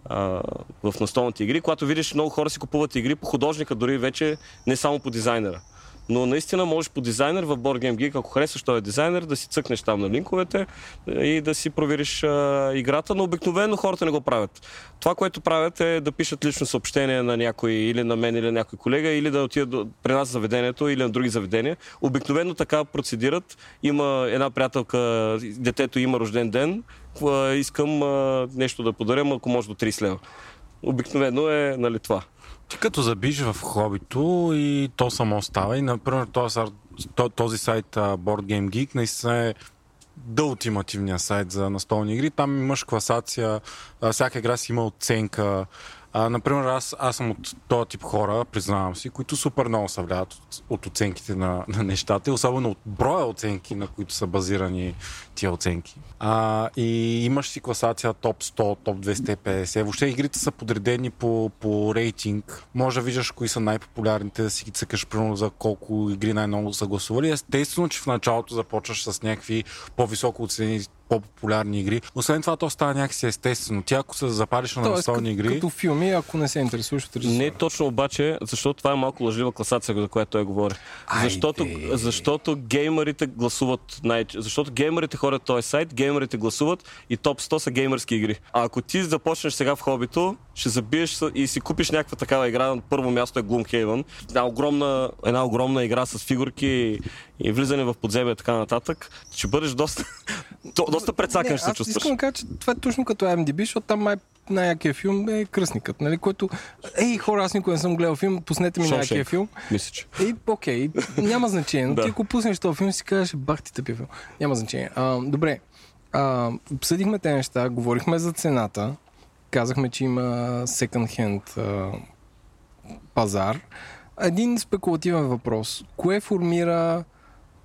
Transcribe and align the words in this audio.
а, 0.06 0.42
в 0.84 0.94
настолните 1.00 1.44
игри. 1.44 1.62
Когато 1.62 1.86
видиш 1.86 2.14
много 2.14 2.30
хора 2.30 2.50
си 2.50 2.60
купуват 2.60 2.96
игри 2.96 3.16
по 3.16 3.26
художника, 3.26 3.76
дори 3.76 3.98
вече 3.98 4.38
не 4.68 4.76
само 4.76 5.00
по 5.00 5.10
дизайнера. 5.10 5.62
Но 6.10 6.26
наистина 6.26 6.66
можеш 6.66 6.92
по 6.92 7.02
дизайнер 7.02 7.44
в 7.44 7.58
Board 7.58 7.80
Game 7.80 7.96
Geek, 7.96 8.16
ако 8.16 8.30
харесваш 8.30 8.64
този 8.64 8.82
дизайнер, 8.82 9.22
да 9.22 9.36
си 9.36 9.48
цъкнеш 9.48 9.82
там 9.82 10.00
на 10.00 10.10
линковете 10.10 10.66
и 11.08 11.42
да 11.42 11.56
си 11.56 11.70
провериш 11.70 12.24
а, 12.24 12.72
играта, 12.76 13.16
но 13.16 13.24
обикновено 13.24 13.76
хората 13.76 14.06
не 14.06 14.12
го 14.12 14.22
правят. 14.22 14.62
Това, 15.00 15.16
което 15.16 15.42
правят 15.42 15.82
е 15.82 16.02
да 16.02 16.12
пишат 16.12 16.46
лично 16.46 16.66
съобщение 16.66 17.24
на 17.24 17.38
някой 17.38 17.72
или 17.72 18.04
на 18.04 18.16
мен 18.16 18.36
или 18.36 18.46
на 18.46 18.52
някой 18.52 18.80
колега, 18.80 19.10
или 19.10 19.32
да 19.32 19.44
отидат 19.44 19.88
при 20.04 20.14
нас 20.14 20.30
заведението 20.30 20.90
или 20.90 21.04
на 21.04 21.10
други 21.10 21.30
заведения. 21.30 21.78
Обикновено 22.02 22.54
така 22.54 22.86
процедират. 22.86 23.58
Има 23.84 24.28
една 24.30 24.50
приятелка, 24.50 25.38
детето 25.42 26.00
има 26.00 26.20
рожден 26.20 26.50
ден, 26.50 26.84
а, 27.26 27.54
искам 27.54 28.04
а, 28.04 28.48
нещо 28.56 28.84
да 28.84 28.94
подаря, 28.94 29.36
ако 29.36 29.50
може 29.50 29.68
до 29.68 29.76
30 29.76 30.02
лева. 30.02 30.20
Обикновено 30.84 31.50
е 31.50 31.76
нали, 31.78 32.00
това. 32.00 32.22
Ти 32.70 32.78
като 32.78 33.02
забиш 33.02 33.42
в 33.42 33.56
хобито 33.62 34.52
и 34.54 34.90
то 34.96 35.12
само 35.12 35.42
става 35.42 35.78
и 35.78 35.82
например 35.82 36.28
този, 37.36 37.58
сайт 37.58 37.86
Board 37.96 38.42
Game 38.42 38.70
Geek 38.70 38.96
наистина 38.96 39.38
е 39.38 39.54
да 40.18 40.44
ултимативния 40.44 41.20
сайт 41.20 41.52
за 41.52 41.70
настолни 41.70 42.14
игри. 42.14 42.30
Там 42.30 42.58
имаш 42.58 42.84
класация, 42.84 43.62
всяка 44.12 44.40
игра 44.40 44.58
си 44.58 44.72
има 44.72 44.86
оценка. 44.86 45.66
А, 46.14 46.30
например, 46.30 46.66
аз, 46.66 46.96
аз 47.00 47.16
съм 47.16 47.32
от 47.32 47.56
този 47.68 47.90
тип 47.90 48.04
хора, 48.04 48.46
признавам 48.46 48.96
си, 48.96 49.10
които 49.10 49.36
супер 49.36 49.68
много 49.68 49.90
се 49.90 50.02
влияят 50.02 50.34
от, 50.34 50.64
от 50.70 50.86
оценките 50.86 51.36
на, 51.36 51.66
на 51.68 51.84
нещата 51.84 52.34
особено 52.34 52.70
от 52.70 52.78
броя 52.86 53.26
оценки, 53.26 53.76
на 53.76 53.88
които 53.88 54.14
са 54.14 54.28
базирани 54.28 54.96
тия 55.36 55.52
оценки. 55.52 56.00
А, 56.20 56.70
и 56.78 57.26
имаш 57.26 57.50
си 57.50 57.62
класация 57.62 58.14
топ 58.14 58.44
100, 58.44 58.78
топ 58.84 58.98
250. 58.98 59.84
Въобще 59.84 60.06
игрите 60.06 60.40
са 60.40 60.52
подредени 60.52 61.10
по, 61.10 61.52
по 61.60 61.96
рейтинг. 61.96 62.64
Може 62.76 63.00
да 63.00 63.06
виждаш 63.06 63.32
кои 63.32 63.48
са 63.48 63.60
най-популярните, 63.60 64.44
да 64.44 64.50
си 64.50 64.66
ги 64.66 64.72
цъкаш 64.72 65.08
примерно 65.08 65.36
за 65.36 65.50
колко 65.50 66.10
игри 66.12 66.34
най-много 66.34 66.74
са 66.74 66.88
гласували. 66.88 67.32
Естествено, 67.32 67.90
че 67.90 68.00
в 68.00 68.08
началото 68.08 68.56
започваш 68.56 69.04
с 69.04 69.22
някакви 69.22 69.64
по-високо 69.96 70.44
оценени 70.44 70.82
по-популярни 71.10 71.80
игри. 71.80 72.02
Освен 72.16 72.42
това, 72.42 72.58
то 72.58 72.70
става 72.70 72.94
някакси 72.94 73.28
естествено. 73.28 73.84
Ти 73.84 73.94
ако 73.94 74.16
се 74.16 74.30
запалиш 74.30 74.76
на 74.76 74.90
настолни 74.90 75.38
като, 75.38 75.48
игри, 75.48 75.56
като 75.56 75.70
филми, 75.70 76.12
ако 76.12 76.38
не 76.38 76.48
се 76.48 76.60
интересуваш 76.60 77.06
от 77.06 77.16
режисора. 77.16 77.38
Не 77.38 77.52
точно 77.52 77.86
обаче, 77.86 78.38
защото 78.42 78.78
това 78.78 78.92
е 78.92 78.96
малко 78.96 79.24
лъжлива 79.24 79.52
класация, 79.52 79.96
за 80.02 80.08
която 80.08 80.32
той 80.32 80.44
говори. 80.44 80.76
Айде. 81.08 81.30
Защото, 81.30 81.68
защото 81.92 82.56
геймерите 82.56 83.26
гласуват 83.28 84.00
най- 84.04 84.26
Защото 84.36 84.72
геймерите 84.72 85.18
ходят 85.18 85.44
този 85.44 85.68
сайт, 85.68 85.94
геймерите 85.94 86.38
гласуват 86.38 86.90
и 87.10 87.18
топ 87.18 87.42
100 87.42 87.58
са 87.58 87.72
геймърски 87.72 88.16
игри. 88.16 88.40
А 88.54 88.64
ако 88.64 88.82
ти 88.82 89.04
започнеш 89.04 89.54
сега 89.54 89.76
в 89.76 89.82
хобито, 89.82 90.38
ще 90.56 90.70
забиеш 90.70 91.20
и 91.36 91.48
си 91.48 91.62
купиш 91.62 91.92
някаква 91.92 92.16
такава 92.18 92.48
игра. 92.48 92.76
На 92.76 92.82
първо 92.82 93.12
място 93.12 93.40
е 93.40 93.44
Gloomhaven. 93.44 94.04
Една 94.30 94.46
огромна, 94.46 95.12
една 95.26 95.46
огромна 95.46 95.84
игра 95.84 96.06
с 96.06 96.18
фигурки 96.18 96.68
и, 96.68 97.00
и 97.40 97.52
влизане 97.52 97.84
в 97.84 97.94
подземие 98.02 98.34
и 98.34 98.36
така 98.36 98.54
нататък. 98.54 99.10
Ще 99.32 99.48
бъдеш 99.48 99.72
доста, 99.72 100.04
до, 100.76 100.86
доста 101.00 101.14
прецакан 101.14 101.52
Не, 101.52 101.58
ще 101.58 101.66
се 101.66 101.72
аз 101.72 101.78
чувстваш. 101.78 101.96
искам 101.96 102.12
да 102.12 102.18
кажа, 102.18 102.32
че 102.32 102.46
това 102.60 102.74
е 102.74 102.76
точно 102.76 103.06
като 103.06 103.26
IMDb, 103.26 103.60
защото 103.60 103.88
там 103.88 104.00
май 104.00 104.16
най-якия 104.50 104.94
филм 104.94 105.30
е 105.30 105.46
Кръстникът, 105.46 106.02
нали, 106.02 106.18
който... 106.18 106.50
Ей, 106.98 107.18
хора, 107.18 107.44
аз 107.44 107.54
никога 107.54 107.72
не 107.72 107.78
съм 107.80 107.96
гледал 107.96 108.16
филм, 108.16 108.42
пуснете 108.42 108.82
ми 108.82 108.90
най-якия 108.90 109.26
филм. 109.26 109.48
Мисля, 109.72 109.92
че. 109.92 110.06
Ей, 110.20 110.34
окей, 110.48 110.90
няма 111.18 111.50
значение, 111.50 111.88
но 111.88 111.96
Да. 111.96 112.04
ти 112.04 112.10
ако 112.10 112.24
пуснеш 112.24 112.60
този 112.60 112.78
филм, 112.78 112.92
си 112.92 113.04
кажеш, 113.04 113.36
бах 113.36 113.64
ти 113.64 113.74
тъпия 113.74 113.96
филм. 113.96 114.08
Няма 114.40 114.56
значение. 114.56 114.90
А, 114.96 115.20
добре, 115.24 115.60
а, 116.12 116.52
обсъдихме 116.74 117.20
те 117.20 117.34
неща, 117.34 117.70
говорихме 117.70 118.20
за 118.20 118.32
цената, 118.32 118.96
казахме, 119.52 119.90
че 119.90 120.04
има 120.04 120.22
second 120.66 121.20
hand 121.20 121.58
а, 121.58 121.92
пазар. 123.14 123.60
Един 124.22 124.60
спекулативен 124.60 125.24
въпрос. 125.28 125.84
Кое 125.98 126.20
формира 126.20 127.04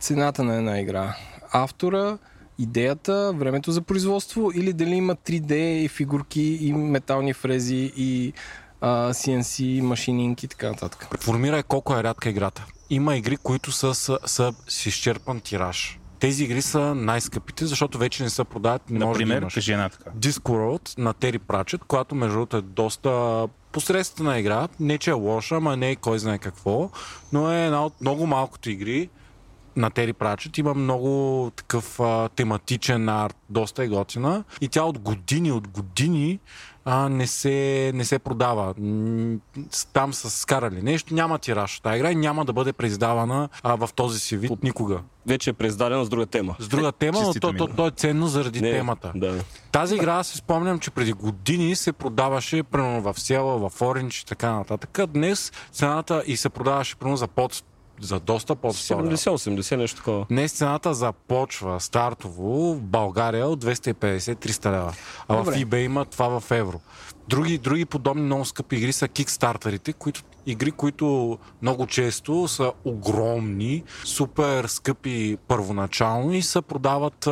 цената 0.00 0.44
на 0.44 0.56
една 0.56 0.80
игра? 0.80 1.16
Автора, 1.52 2.18
идеята, 2.58 3.32
времето 3.36 3.72
за 3.72 3.82
производство 3.82 4.50
или 4.54 4.72
дали 4.72 4.94
има 4.94 5.16
3D 5.16 5.52
и 5.54 5.88
фигурки 5.88 6.42
и 6.42 6.72
метални 6.72 7.32
фрези 7.32 7.92
и 7.96 8.32
а, 8.80 9.12
CNC, 9.12 9.80
машининг 9.80 10.42
и 10.42 10.48
така 10.48 10.68
нататък? 10.68 11.08
Формира 11.20 11.58
е 11.58 11.62
колко 11.62 11.94
е 11.96 12.02
рядка 12.02 12.28
играта. 12.28 12.66
Има 12.90 13.16
игри, 13.16 13.36
които 13.36 13.72
са, 13.72 13.94
са, 13.94 14.18
са 14.26 14.52
с 14.68 14.86
изчерпан 14.86 15.40
тираж. 15.40 15.98
Тези 16.18 16.44
игри 16.44 16.62
са 16.62 16.94
най-скъпите, 16.94 17.66
защото 17.66 17.98
вече 17.98 18.22
не 18.22 18.30
се 18.30 18.44
продават. 18.44 18.90
Не 18.90 18.98
може 18.98 19.06
да 19.06 19.12
Например, 19.12 19.42
имаш. 19.42 19.54
кажи 19.54 19.72
една 19.72 19.88
така. 19.88 20.10
Discworld 20.10 20.98
на 20.98 21.12
Тери 21.12 21.38
Пратчет, 21.38 21.84
която 21.84 22.14
между 22.14 22.34
другото 22.34 22.56
е 22.56 22.62
доста 22.62 23.48
посредствена 23.72 24.38
игра. 24.38 24.68
Не 24.80 24.98
че 24.98 25.10
е 25.10 25.12
лоша, 25.12 25.54
ама 25.54 25.76
не 25.76 25.90
е 25.90 25.96
кой 25.96 26.18
знае 26.18 26.38
какво, 26.38 26.90
но 27.32 27.52
е 27.52 27.64
една 27.64 27.86
от 27.86 28.00
много 28.00 28.26
малкото 28.26 28.70
игри 28.70 29.08
на 29.76 29.90
Тери 29.90 30.12
Пратчет. 30.12 30.58
Има 30.58 30.74
много 30.74 31.50
такъв 31.56 32.00
а, 32.00 32.28
тематичен 32.28 33.08
арт, 33.08 33.36
доста 33.50 33.84
е 33.84 33.88
готина. 33.88 34.44
И 34.60 34.68
тя 34.68 34.82
от 34.82 34.98
години, 34.98 35.52
от 35.52 35.68
години 35.68 36.38
а, 36.84 37.08
не, 37.08 37.26
се, 37.26 37.90
не 37.94 38.04
се 38.04 38.18
продава. 38.18 38.74
Там 39.92 40.14
са 40.14 40.30
скарали 40.30 40.82
нещо, 40.82 41.14
няма 41.14 41.38
тираж 41.38 41.76
от 41.76 41.82
тази 41.82 41.96
игра 41.96 42.12
и 42.12 42.14
няма 42.14 42.44
да 42.44 42.52
бъде 42.52 42.72
преиздавана 42.72 43.48
а, 43.62 43.74
в 43.74 43.90
този 43.94 44.20
си 44.20 44.36
вид 44.36 44.62
никога. 44.62 45.00
Вече 45.26 45.50
е 45.50 45.52
преиздадена 45.52 46.04
с 46.04 46.08
друга 46.08 46.26
тема. 46.26 46.56
С 46.58 46.68
друга 46.68 46.92
тема, 46.92 47.20
но 47.22 47.34
то, 47.34 47.52
то, 47.52 47.66
то 47.66 47.86
е 47.86 47.90
ценно 47.90 48.26
заради 48.26 48.60
Не, 48.60 48.70
темата. 48.70 49.12
Да. 49.14 49.34
Тази 49.72 49.94
игра 49.94 50.14
аз 50.14 50.26
си 50.26 50.36
спомням, 50.38 50.78
че 50.78 50.90
преди 50.90 51.12
години 51.12 51.76
се 51.76 51.92
продаваше 51.92 52.62
примерно 52.62 53.00
в 53.00 53.20
Села, 53.20 53.68
в 53.68 53.82
Оранж 53.82 54.20
и 54.20 54.26
така 54.26 54.52
нататък. 54.52 55.00
Днес 55.08 55.52
цената 55.72 56.22
и 56.26 56.36
се 56.36 56.48
продаваше 56.48 56.96
примерно 56.96 57.16
за, 57.16 57.26
под, 57.26 57.62
за 58.00 58.20
доста 58.20 58.56
под 58.56 58.74
100 58.74 59.02
лева. 59.02 59.16
70-80, 59.16 59.76
нещо 59.76 59.96
такова. 59.96 60.26
Днес 60.30 60.52
цената 60.52 60.94
започва 60.94 61.80
стартово 61.80 62.74
в 62.74 62.80
България 62.80 63.46
от 63.46 63.64
250-300 63.64 64.72
лева. 64.72 64.94
А 65.28 65.36
Добре. 65.36 65.52
в 65.52 65.54
eBay 65.54 65.76
има 65.76 66.04
това 66.04 66.40
в 66.40 66.50
евро. 66.50 66.80
Други, 67.28 67.58
други 67.58 67.84
подобни 67.84 68.22
много 68.22 68.44
скъпи 68.44 68.76
игри 68.76 68.92
са 68.92 69.08
кикстартерите, 69.08 69.92
които, 69.92 70.22
игри, 70.46 70.70
които 70.70 71.38
много 71.62 71.86
често 71.86 72.48
са 72.48 72.72
огромни, 72.84 73.82
супер 74.04 74.64
скъпи 74.64 75.36
първоначално 75.48 76.32
и 76.32 76.42
се 76.42 76.62
продават, 76.62 77.28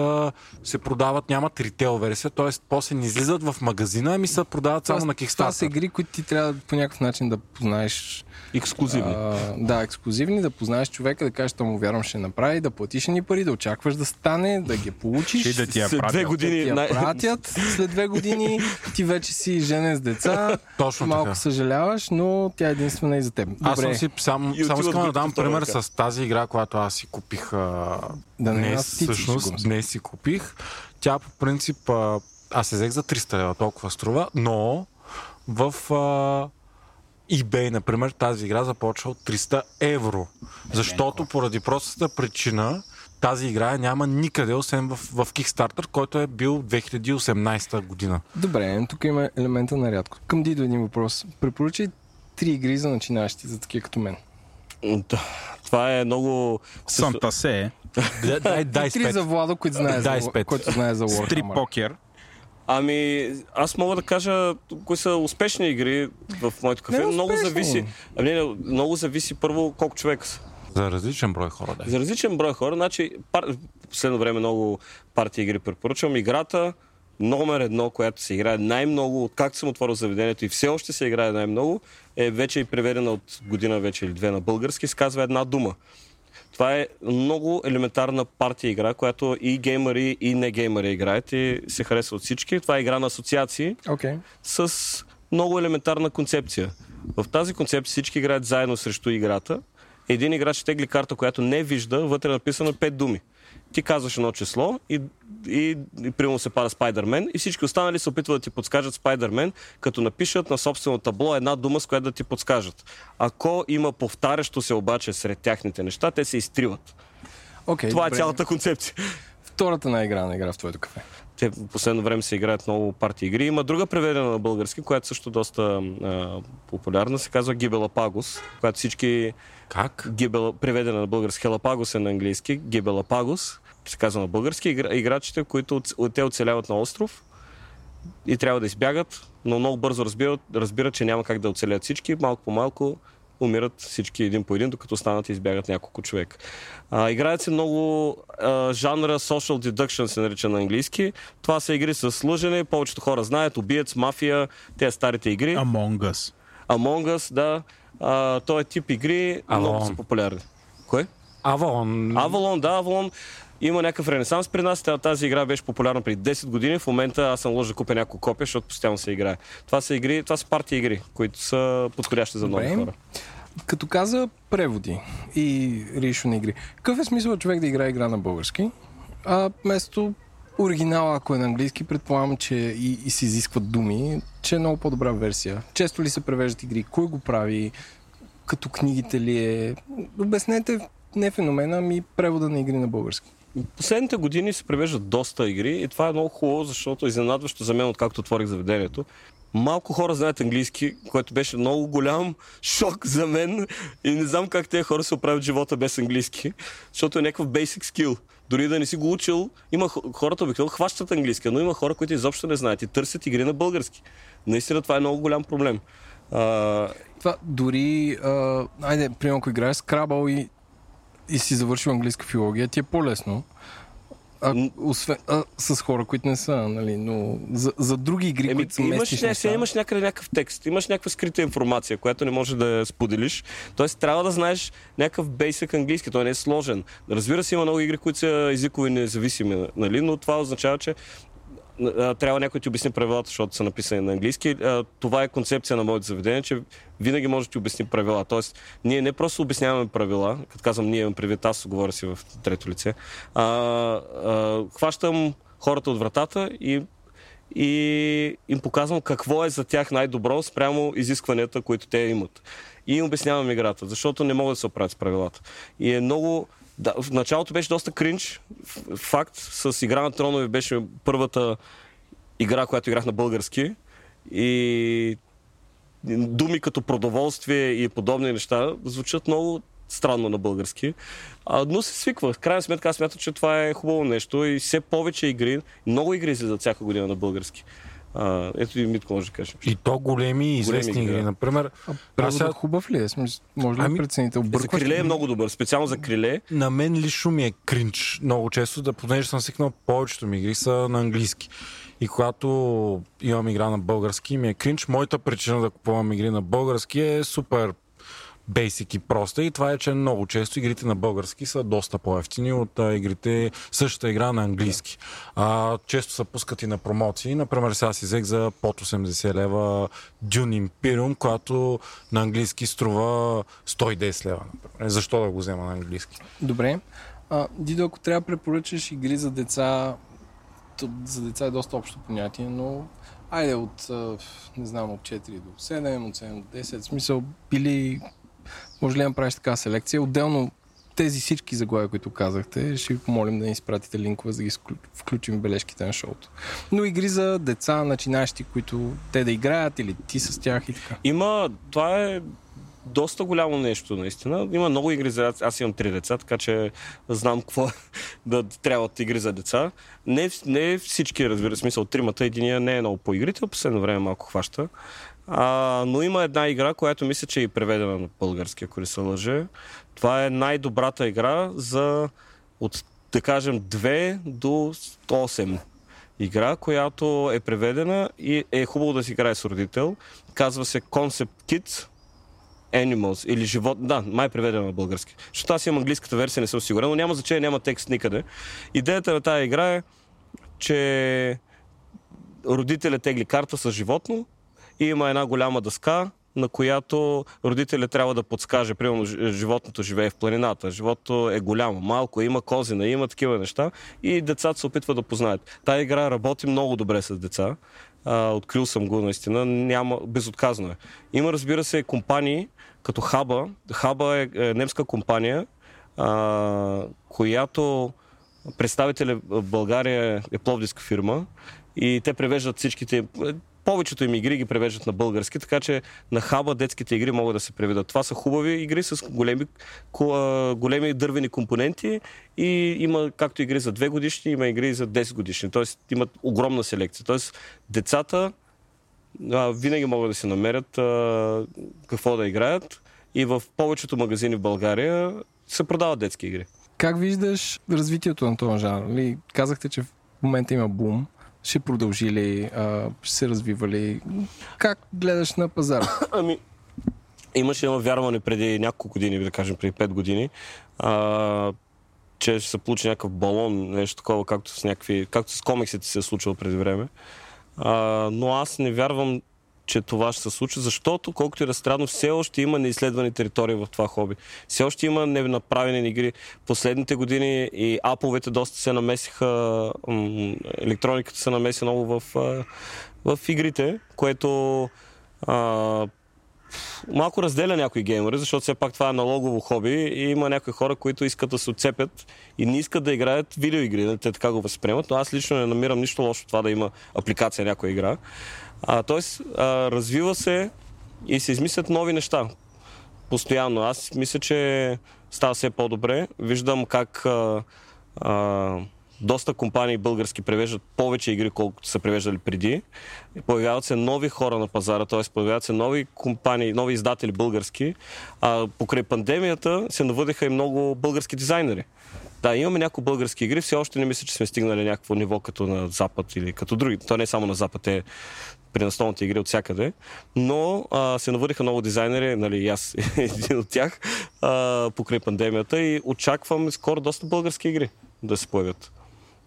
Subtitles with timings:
[0.64, 2.48] се продават нямат ритейл версия, т.е.
[2.68, 5.66] после не излизат в магазина, ами се продават само на Това са кикстартер.
[5.66, 8.24] игри, които ти трябва по някакъв начин да познаеш.
[8.54, 9.12] Ексклюзивни.
[9.16, 13.22] А, да, ексклюзивни, да познаеш човека, да кажеш, му вярвам, ще направи, да платиш ни
[13.22, 15.46] пари, да очакваш да стане, да ги получиш.
[15.46, 17.46] И да ти я След две години да ти я пратят
[17.76, 18.60] след две години,
[18.94, 21.34] ти вече си женен с деца, Точно малко така.
[21.34, 23.48] съжаляваш, но тя е единствена и за теб.
[23.62, 26.94] Аз Добре, съм си, сам, само искам да дам пример с тази игра, която аз
[26.94, 27.98] си купих а,
[28.40, 30.54] Да, не, днес, аз всъщност, днес си купих.
[31.00, 32.20] Тя по принцип, а,
[32.50, 34.86] аз се взех за 300 лева, толкова струва, но
[35.48, 36.61] в а,
[37.30, 40.26] eBay, например, тази игра започва от 300 евро.
[40.72, 42.82] Защото поради простата причина
[43.20, 48.20] тази игра няма никъде, освен в, в Kickstarter, който е бил 2018 година.
[48.36, 50.18] Добре, тук има елемента на рядко.
[50.26, 51.26] Към Дидо един въпрос.
[51.40, 51.86] Препоръчай
[52.36, 54.16] три игри за начинащи, за такива като мен.
[54.84, 55.22] Да.
[55.64, 56.60] Това е много...
[56.86, 57.70] Санта се,
[58.22, 61.54] Дай, дай, дай с три за Владо, който знае, Дай за, който знае за Warhammer.
[61.54, 61.94] покер.
[62.66, 66.08] Ами, аз мога да кажа кои са успешни игри
[66.40, 66.98] в моето кафе.
[66.98, 67.84] Не много зависи.
[68.16, 70.40] Ами, много зависи първо колко човека са.
[70.74, 71.90] За различен брой хора, да.
[71.90, 73.44] За различен брой хора, значи, пар...
[73.88, 74.78] последно време много
[75.14, 76.16] партии игри препоръчвам.
[76.16, 76.72] Играта
[77.20, 81.32] номер едно, която се играе най-много, откакто съм отворил заведението и все още се играе
[81.32, 81.80] най-много,
[82.16, 85.74] е вече и преведена от година вече или две на български, се казва една дума.
[86.62, 91.84] Това е много елементарна партия игра, която и геймери, и не геймери играят и се
[91.84, 92.60] харесва от всички.
[92.60, 94.14] Това е игра на асоциации Окей.
[94.42, 94.72] с
[95.32, 96.70] много елементарна концепция.
[97.16, 99.60] В тази концепция всички играят заедно срещу играта.
[100.08, 103.20] Един играч тегли карта, която не вижда, вътре е написано 5 думи.
[103.72, 105.00] Ти казваш едно число и,
[105.46, 109.52] и, и примерно се пада Спайдермен и всички останали се опитват да ти подскажат Спайдермен,
[109.80, 112.84] като напишат на собствено табло една дума, с която да ти подскажат.
[113.18, 116.94] Ако има повтарящо се обаче сред тяхните неща, те се изтриват.
[117.66, 118.16] Окей, Това е добре.
[118.18, 118.94] цялата концепция.
[119.42, 121.00] Втората най-играна игра в твоето кафе.
[121.36, 123.46] Те в последно време се играят много партии игри.
[123.46, 129.32] Има друга преведена на български, която също доста а, популярна, се казва Гибелапагос, която всички
[129.72, 130.08] Как?
[130.10, 135.44] Гибела, преведена на български Хелапагос е на английски, Гибелапагос, се казва на български, игра, играчите,
[135.44, 135.82] които
[136.14, 137.24] те оцеляват на остров
[138.26, 142.14] и трябва да избягат, но много бързо разбират, разбират, че няма как да оцелят всички,
[142.14, 142.96] малко по малко
[143.40, 146.36] умират всички един по един, докато станат и избягат няколко човека.
[146.90, 151.12] А, играят се много а, жанра social deduction се нарича на английски.
[151.42, 154.48] Това са игри с лъжене, повечето хора знаят, убиец, мафия,
[154.78, 155.56] те старите игри.
[155.56, 156.34] Among Us.
[156.68, 157.62] Among Us, да.
[158.00, 159.86] А, той е тип игри, много Avalon.
[159.86, 160.40] са популярни.
[160.86, 161.06] Кое?
[161.42, 162.16] Авалон.
[162.16, 163.10] Авалон, да, Авалон
[163.62, 164.82] има някакъв ренесанс при нас.
[165.02, 166.78] Тази игра беше популярна преди 10 години.
[166.78, 169.36] В момента аз съм ложил да купя няколко копия, защото постоянно се играе.
[169.66, 172.74] Това са игри, това са партии игри, които са подходящи за Добре.
[172.74, 172.92] хора.
[173.66, 175.00] Като каза преводи
[175.34, 178.70] и ришо на игри, какъв е смисъл човек да играе игра на български,
[179.24, 180.14] а вместо
[180.58, 184.76] оригинала, ако е на английски, предполагам, че и, и се изискват думи, че е много
[184.76, 185.62] по-добра версия.
[185.74, 186.82] Често ли се превеждат игри?
[186.82, 187.72] Кой го прави?
[188.46, 189.74] Като книгите ли е?
[190.20, 190.78] Обяснете
[191.16, 193.30] не феномена, ами превода на игри на български.
[193.76, 197.74] Последните години се превеждат доста игри и това е много хубаво, защото е изненадващо за
[197.74, 199.04] мен, откакто отворих заведението.
[199.54, 203.66] Малко хора знаят английски, което беше много голям шок за мен
[204.04, 206.52] и не знам как тези хора се оправят живота без английски,
[206.92, 208.18] защото е някакъв basic skill.
[208.50, 212.14] Дори да не си го учил, има хората обикновено хващат английски, но има хора, които
[212.14, 214.02] изобщо не знаят и търсят игри на български.
[214.46, 215.80] Наистина това е много голям проблем.
[216.32, 216.88] А...
[217.18, 220.48] Това дори, а, айде, примерно ако играеш Scrabble и,
[221.28, 223.42] и си завършил английска филология, ти е по-лесно.
[224.44, 228.54] А, освен, а, с хора, които не са, нали, но за, за други игри, Еми,
[228.54, 232.30] които са имаш, не, сега имаш някъде някакъв текст, имаш някаква скрита информация, която не
[232.30, 233.44] може да я споделиш.
[233.76, 236.84] Тоест трябва да знаеш някакъв бейсък английски, той не е сложен.
[237.10, 240.94] Разбира се, има много игри, които са езикови независими, нали, но това означава, че
[242.18, 244.56] трябва някой да ти обясни правилата, защото са написани на английски.
[245.00, 246.62] Това е концепция на моето заведение, че
[247.00, 248.24] винаги може да ти обясни правила.
[248.24, 252.18] Тоест, ние не просто обясняваме правила, като казвам ние имам предвид, аз говоря си в
[252.42, 252.94] трето лице,
[253.34, 256.82] а, а, хващам хората от вратата и
[257.54, 262.42] и им показвам какво е за тях най-добро спрямо изискванията, които те имат.
[262.86, 265.40] И им обяснявам играта, защото не могат да се оправят с правилата.
[265.80, 268.40] И е много да, в началото беше доста кринч.
[268.96, 271.56] Факт, с Игра на тронове беше първата
[272.38, 273.74] игра, която играх на български.
[274.30, 275.16] И
[276.04, 280.94] думи като продоволствие и подобни неща звучат много странно на български.
[281.46, 282.32] А, но се свиква.
[282.32, 286.14] В крайна сметка аз смятам, че това е хубаво нещо и все повече игри, много
[286.14, 287.64] игри за всяка година на български.
[288.14, 289.54] А, ето и Митко може да каже.
[289.66, 291.16] И то големи и известни големи, игри.
[291.16, 291.22] Да.
[291.22, 291.70] Например,
[292.16, 292.52] а сега...
[292.52, 293.06] хубав ли е?
[293.56, 293.96] Може ли ами...
[293.96, 294.40] да прецените?
[294.54, 295.48] За криле е много добър.
[295.48, 296.40] Специално за криле.
[296.50, 300.54] На мен лично ми е кринч много често, да понеже съм свикнал, повечето ми игри
[300.54, 301.48] са на английски.
[302.00, 304.88] И когато имам игра на български, ми е кринч.
[304.88, 307.72] Моята причина да купувам игри на български е супер
[308.48, 312.52] бейсик и проста и това е, че много често игрите на български са доста по-ефтини
[312.52, 314.98] от а, игрите, същата игра на английски.
[315.36, 317.34] А, често се пускат и на промоции.
[317.34, 319.88] Например, сега си взех за под 80 лева
[320.24, 321.80] Dune Imperium, която
[322.12, 324.44] на английски струва 110 лева.
[324.62, 324.88] Например.
[324.88, 326.18] Защо да го взема на английски?
[326.42, 326.80] Добре.
[327.30, 329.96] А, Дидо, ако трябва да препоръчаш игри за деца,
[331.04, 332.86] за деца е доста общо понятие, но
[333.30, 333.88] айде от,
[334.56, 338.00] не знам, от 4 до 7, от 7 до 10, в смисъл били
[338.82, 340.02] може ли да направиш така селекция?
[340.02, 340.50] Отделно
[340.96, 344.50] тези всички заглавия, които казахте, ще ви помолим да ни изпратите линкове, за да ги
[344.94, 346.30] включим в бележките на шоуто.
[346.72, 350.96] Но игри за деца, начинащи, които те да играят или ти с тях и така.
[351.04, 352.20] Има, това е
[352.86, 354.48] доста голямо нещо, наистина.
[354.52, 356.70] Има много игри за Аз имам три деца, така че
[357.08, 357.68] знам какво
[358.26, 359.70] да трябват игри за деца.
[360.06, 362.24] Не, не всички, разбира смисъл, тримата.
[362.24, 364.68] Единия не е много по игрите, последно време малко хваща.
[365.26, 369.00] А, но има една игра, която мисля, че е преведена на български, ако не се
[369.00, 369.46] лъже.
[369.94, 372.08] Това е най-добрата игра за
[372.60, 374.48] от, да кажем, 2 до
[375.08, 375.58] 8
[376.18, 379.96] игра, която е преведена и е хубаво да си играе с родител.
[380.34, 381.86] Казва се Concept Kids
[382.72, 383.86] Animals или живот.
[383.86, 385.16] Да, май е преведена на български.
[385.32, 388.22] Защото аз имам английската версия, не съм сигурен, но няма значение, няма текст никъде.
[388.74, 389.82] Идеята на тази игра е,
[390.58, 391.38] че
[392.46, 394.26] родителят тегли карта с животно
[394.80, 398.74] и има една голяма дъска, на която родителят трябва да подскаже.
[398.74, 400.70] Примерно, животното живее в планината.
[400.70, 403.70] Животното е голямо, малко, има козина, има такива неща
[404.02, 405.60] и децата се опитват да познаят.
[405.64, 407.56] Тая игра работи много добре с деца.
[408.04, 409.44] А, открил съм го наистина.
[409.44, 410.76] Няма, безотказно е.
[411.12, 412.48] Има, разбира се, компании
[412.82, 413.48] като Хаба.
[413.72, 415.46] Хаба е, е немска компания,
[415.96, 417.92] а, която
[418.58, 421.26] представителя в България е пловдивска фирма
[421.76, 423.04] и те превеждат всичките
[423.64, 425.82] повечето им игри ги превеждат на български, така че
[426.12, 427.86] на хаба детските игри могат да се преведат.
[427.86, 429.46] Това са хубави игри с големи,
[430.56, 432.00] големи дървени компоненти
[432.36, 435.50] и има както игри за 2 годишни, има игри за 10 годишни.
[435.50, 437.06] Тоест имат огромна селекция.
[437.06, 437.38] Тоест
[437.70, 438.32] децата
[439.32, 441.46] а, винаги могат да се намерят а,
[441.86, 442.82] какво да играят
[443.14, 445.14] и в повечето магазини в България
[445.46, 446.46] се продават детски игри.
[446.78, 448.94] Как виждаш развитието на този жанр?
[448.94, 451.06] Ли, казахте, че в момента има бум.
[451.42, 452.44] Ще продължи ли?
[452.44, 454.00] А, ще се развива ли?
[454.58, 455.88] Как гледаш на пазара?
[456.12, 456.38] Ами,
[457.34, 460.30] имаше едно вярване преди няколко години, да кажем преди 5 години,
[460.78, 461.52] а,
[462.18, 465.98] че ще се получи някакъв балон, нещо такова, както с някакви, както с комиксите се
[465.98, 466.88] е случило преди време.
[467.56, 467.72] А,
[468.12, 469.22] но аз не вярвам,
[469.72, 473.54] че това ще се случи, защото колкото и да странно, все още има неизследвани територии
[473.54, 474.14] в това хоби.
[474.48, 476.12] Все още има ненаправени игри.
[476.46, 479.72] Последните години и аповете доста се намесиха,
[480.58, 482.02] електрониката се намеси много в,
[483.04, 484.68] в игрите, което
[485.26, 485.86] а,
[486.92, 490.76] малко разделя някои геймери, защото все пак това е налогово хоби и има някои хора,
[490.76, 492.06] които искат да се отцепят
[492.38, 493.98] и не искат да играят видеоигри.
[493.98, 497.44] Те така го възприемат, но аз лично не намирам нищо лошо това да има апликация
[497.44, 497.96] някоя игра.
[498.62, 500.50] А, тоест, а, развива се
[501.06, 502.28] и се измислят нови неща.
[503.10, 503.62] Постоянно.
[503.62, 504.78] Аз мисля, че
[505.10, 506.08] става все по-добре.
[506.18, 507.42] Виждам как а,
[508.00, 508.58] а,
[509.00, 512.62] доста компании български превеждат повече игри, колкото са превеждали преди.
[513.26, 515.00] Появяват се нови хора на пазара, т.е.
[515.14, 517.74] появяват се нови компании, нови издатели български.
[518.20, 521.64] А покрай пандемията се навъдиха и много български дизайнери.
[522.22, 525.46] Да, имаме някои български игри, все още не мисля, че сме стигнали някакво ниво като
[525.46, 526.78] на Запад или като други.
[526.88, 527.82] То не е само на Запад, е
[528.52, 529.72] при настолните игри от всякъде,
[530.16, 533.80] но а, се навъдиха много дизайнери, нали, и аз един от тях,
[534.22, 537.70] а, покрай пандемията и очаквам скоро доста български игри
[538.02, 538.72] да се появят.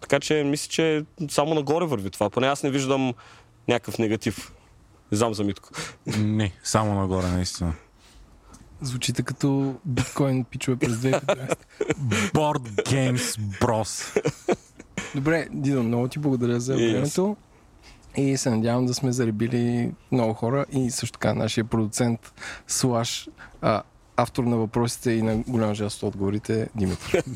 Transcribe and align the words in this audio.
Така 0.00 0.20
че 0.20 0.44
мисля, 0.44 0.68
че 0.70 1.04
само 1.28 1.54
нагоре 1.54 1.84
върви 1.84 2.10
това. 2.10 2.30
Поне 2.30 2.46
аз 2.46 2.62
не 2.62 2.70
виждам 2.70 3.14
някакъв 3.68 3.98
негатив. 3.98 4.52
Не 5.12 5.18
знам 5.18 5.34
за 5.34 5.44
Митко. 5.44 5.70
Не, 6.18 6.52
само 6.64 6.94
нагоре, 6.94 7.26
наистина. 7.26 7.74
Звучите 8.80 9.22
като 9.22 9.74
биткоин 9.84 10.44
пичове 10.44 10.76
през 10.76 10.92
2015. 10.92 11.56
Board 12.32 12.84
Games 12.84 13.38
Bros. 13.60 14.22
Добре, 15.14 15.48
Дидо, 15.50 15.82
много 15.82 16.08
ти 16.08 16.18
благодаря 16.18 16.60
за 16.60 16.74
времето. 16.74 17.36
И 18.16 18.36
се 18.36 18.50
надявам 18.50 18.86
да 18.86 18.94
сме 18.94 19.12
заребили 19.12 19.92
много 20.12 20.34
хора 20.34 20.66
и 20.72 20.90
също 20.90 21.12
така 21.12 21.34
нашия 21.34 21.64
продуцент 21.64 22.32
Слаш, 22.66 23.28
а, 23.60 23.82
автор 24.16 24.44
на 24.44 24.56
въпросите 24.56 25.10
и 25.10 25.22
на 25.22 25.36
голяма 25.36 25.74
част 25.74 26.02
от 26.02 26.08
отговорите, 26.08 26.68
Димитър. 26.74 27.22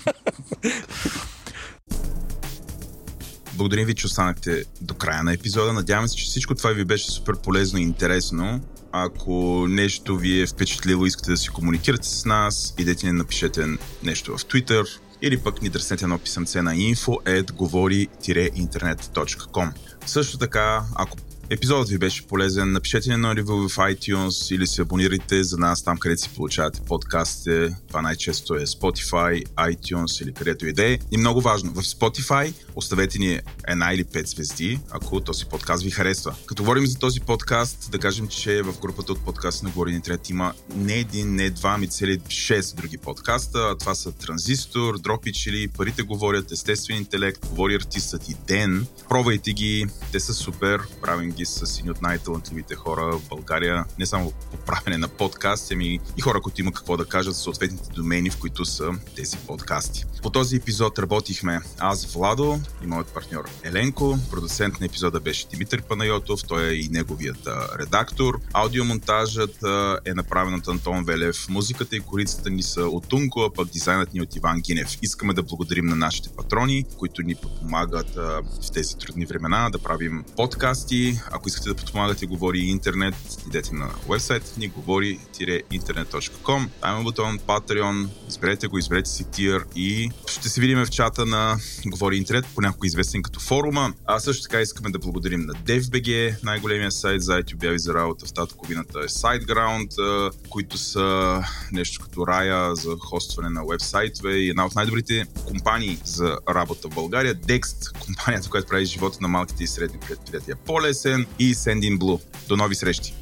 Благодарим 3.54 3.86
ви, 3.86 3.94
че 3.94 4.06
останахте 4.06 4.64
до 4.80 4.94
края 4.94 5.22
на 5.22 5.32
епизода. 5.32 5.72
Надявам 5.72 6.08
се, 6.08 6.16
че 6.16 6.24
всичко 6.24 6.54
това 6.54 6.70
ви 6.70 6.84
беше 6.84 7.10
супер 7.10 7.36
полезно 7.36 7.78
и 7.78 7.82
интересно. 7.82 8.60
Ако 8.92 9.66
нещо 9.68 10.16
ви 10.16 10.40
е 10.40 10.46
впечатлило, 10.46 11.06
искате 11.06 11.30
да 11.30 11.36
си 11.36 11.48
комуникирате 11.48 12.08
с 12.08 12.24
нас, 12.24 12.74
идете 12.78 13.06
ни 13.06 13.12
напишете 13.12 13.66
нещо 14.02 14.38
в 14.38 14.44
Twitter 14.44 15.00
или 15.22 15.38
пък 15.38 15.62
ни 15.62 15.68
дръснете 15.68 16.04
едно 16.04 16.18
писъмце 16.18 16.62
на 16.62 16.74
info.govori-internet.com 16.74 19.72
Също 20.06 20.38
така, 20.38 20.82
ако 20.94 21.16
епизодът 21.50 21.88
ви 21.88 21.98
беше 21.98 22.26
полезен, 22.26 22.72
напишете 22.72 23.12
едно 23.12 23.36
ревю 23.36 23.68
в 23.68 23.76
iTunes 23.76 24.54
или 24.54 24.66
се 24.66 24.82
абонирайте 24.82 25.44
за 25.44 25.58
нас 25.58 25.82
там, 25.82 25.98
където 25.98 26.22
си 26.22 26.30
получавате 26.36 26.80
подкастите. 26.80 27.76
Това 27.88 28.02
най-често 28.02 28.54
е 28.54 28.66
Spotify, 28.66 29.46
iTunes 29.46 30.22
или 30.22 30.32
където 30.32 30.66
и 30.66 30.72
да 30.72 30.92
е. 30.92 30.98
И 31.10 31.18
много 31.18 31.40
важно, 31.40 31.72
в 31.72 31.82
Spotify 31.82 32.54
оставете 32.74 33.18
ни 33.18 33.40
една 33.68 33.92
или 33.92 34.04
пет 34.04 34.28
звезди, 34.28 34.80
ако 34.90 35.20
този 35.20 35.44
подкаст 35.44 35.82
ви 35.82 35.90
харесва. 35.90 36.34
Като 36.46 36.62
говорим 36.62 36.86
за 36.86 36.98
този 36.98 37.20
подкаст, 37.20 37.88
да 37.92 37.98
кажем, 37.98 38.28
че 38.28 38.62
в 38.62 38.80
групата 38.80 39.12
от 39.12 39.24
подкаст 39.24 39.62
на 39.62 39.70
Говори 39.70 39.92
Интернет 39.92 40.30
има 40.30 40.52
не 40.76 40.94
един, 40.94 41.34
не 41.34 41.50
два, 41.50 41.78
ми 41.78 41.88
цели 41.88 42.20
шест 42.28 42.76
други 42.76 42.98
подкаста. 42.98 43.78
Това 43.78 43.94
са 43.94 44.12
Транзистор, 44.12 44.98
Дропич 44.98 45.46
или 45.46 45.68
Парите 45.68 46.02
говорят, 46.02 46.52
Естествен 46.52 46.96
интелект, 46.96 47.46
Говори 47.46 47.74
артистът 47.74 48.28
и 48.28 48.34
Ден. 48.46 48.86
Пробвайте 49.08 49.52
ги, 49.52 49.86
те 50.12 50.20
са 50.20 50.34
супер, 50.34 50.80
правим 51.02 51.30
ги 51.30 51.39
с 51.46 51.78
едни 51.78 51.90
от 51.90 52.02
най-талантливите 52.02 52.74
хора 52.74 53.18
в 53.18 53.28
България, 53.28 53.84
не 53.98 54.06
само 54.06 54.32
по 54.50 54.56
правене 54.56 54.98
на 54.98 55.08
подкасти, 55.08 55.74
ами 55.74 56.00
и 56.16 56.20
хора, 56.20 56.40
които 56.40 56.60
има 56.60 56.72
какво 56.72 56.96
да 56.96 57.04
кажат 57.04 57.34
за 57.34 57.40
съответните 57.40 57.90
домени, 57.90 58.30
в 58.30 58.36
които 58.36 58.64
са 58.64 58.90
тези 59.16 59.36
подкасти. 59.36 60.04
По 60.22 60.30
този 60.30 60.56
епизод 60.56 60.98
работихме 60.98 61.60
аз, 61.78 62.06
Владо 62.06 62.60
и 62.84 62.86
моят 62.86 63.08
партньор 63.08 63.44
Еленко. 63.62 64.18
Продуцент 64.30 64.80
на 64.80 64.86
епизода 64.86 65.20
беше 65.20 65.46
Димитър 65.46 65.82
Панайотов, 65.82 66.40
той 66.48 66.68
е 66.68 66.72
и 66.72 66.88
неговият 66.88 67.48
редактор. 67.78 68.40
Аудиомонтажът 68.52 69.56
е 70.04 70.14
направен 70.14 70.54
от 70.54 70.68
Антон 70.68 71.04
Велев. 71.04 71.48
Музиката 71.48 71.96
и 71.96 72.00
корицата 72.00 72.50
ни 72.50 72.62
са 72.62 72.82
от 72.82 73.08
Тунко, 73.08 73.40
а 73.40 73.52
пък 73.52 73.68
дизайнът 73.68 74.12
ни 74.12 74.18
е 74.18 74.22
от 74.22 74.36
Иван 74.36 74.60
Гинев. 74.60 74.98
Искаме 75.02 75.34
да 75.34 75.42
благодарим 75.42 75.86
на 75.86 75.96
нашите 75.96 76.28
патрони, 76.28 76.84
които 76.98 77.22
ни 77.22 77.34
подпомагат 77.34 78.14
в 78.14 78.42
тези 78.72 78.96
трудни 78.96 79.26
времена 79.26 79.70
да 79.70 79.78
правим 79.78 80.24
подкасти. 80.36 81.20
Ако 81.30 81.48
искате 81.48 81.68
да 81.68 81.74
подпомагате 81.74 82.26
Говори 82.26 82.58
Интернет, 82.58 83.14
идете 83.46 83.74
на 83.74 83.90
вебсайт 84.08 84.54
ни 84.58 84.68
говори-интернет.com. 84.68 86.68
Там 86.80 86.94
има 86.94 87.02
бутон 87.02 87.38
Patreon, 87.38 88.08
изберете 88.28 88.66
го, 88.66 88.78
изберете 88.78 89.10
си 89.10 89.30
тир 89.30 89.64
и 89.76 90.10
ще 90.26 90.48
се 90.48 90.60
видим 90.60 90.84
в 90.84 90.90
чата 90.90 91.26
на 91.26 91.56
Говори 91.86 92.16
Интернет, 92.16 92.44
понякога 92.54 92.86
известен 92.86 93.22
като 93.22 93.40
форума. 93.40 93.92
А 94.06 94.20
също 94.20 94.42
така 94.42 94.60
искаме 94.60 94.90
да 94.90 94.98
благодарим 94.98 95.40
на 95.40 95.54
DevBG, 95.54 96.36
най-големия 96.44 96.92
сайт 96.92 97.22
за 97.22 97.32
IT 97.32 97.54
обяви 97.54 97.78
за 97.78 97.94
работа 97.94 98.26
в 98.26 98.32
татковината 98.32 98.98
е 98.98 99.08
SiteGround, 99.08 100.30
които 100.48 100.78
са 100.78 101.40
нещо 101.72 102.02
като 102.02 102.26
рая 102.26 102.76
за 102.76 102.96
хостване 103.00 103.50
на 103.50 103.62
вебсайтове 103.70 104.32
и 104.32 104.50
една 104.50 104.66
от 104.66 104.74
най-добрите 104.74 105.24
компании 105.46 105.98
за 106.04 106.38
работа 106.48 106.88
в 106.88 106.94
България. 106.94 107.34
Dext, 107.34 107.98
компанията, 107.98 108.48
която 108.48 108.68
прави 108.68 108.84
живота 108.84 109.18
на 109.20 109.28
малките 109.28 109.64
и 109.64 109.66
средни 109.66 109.98
предприятия 110.08 110.56
по-лесен 110.56 111.19
и 111.38 111.52
Sending 111.52 111.98
Blue. 111.98 112.20
До 112.48 112.56
нови 112.56 112.74
срещи! 112.74 113.19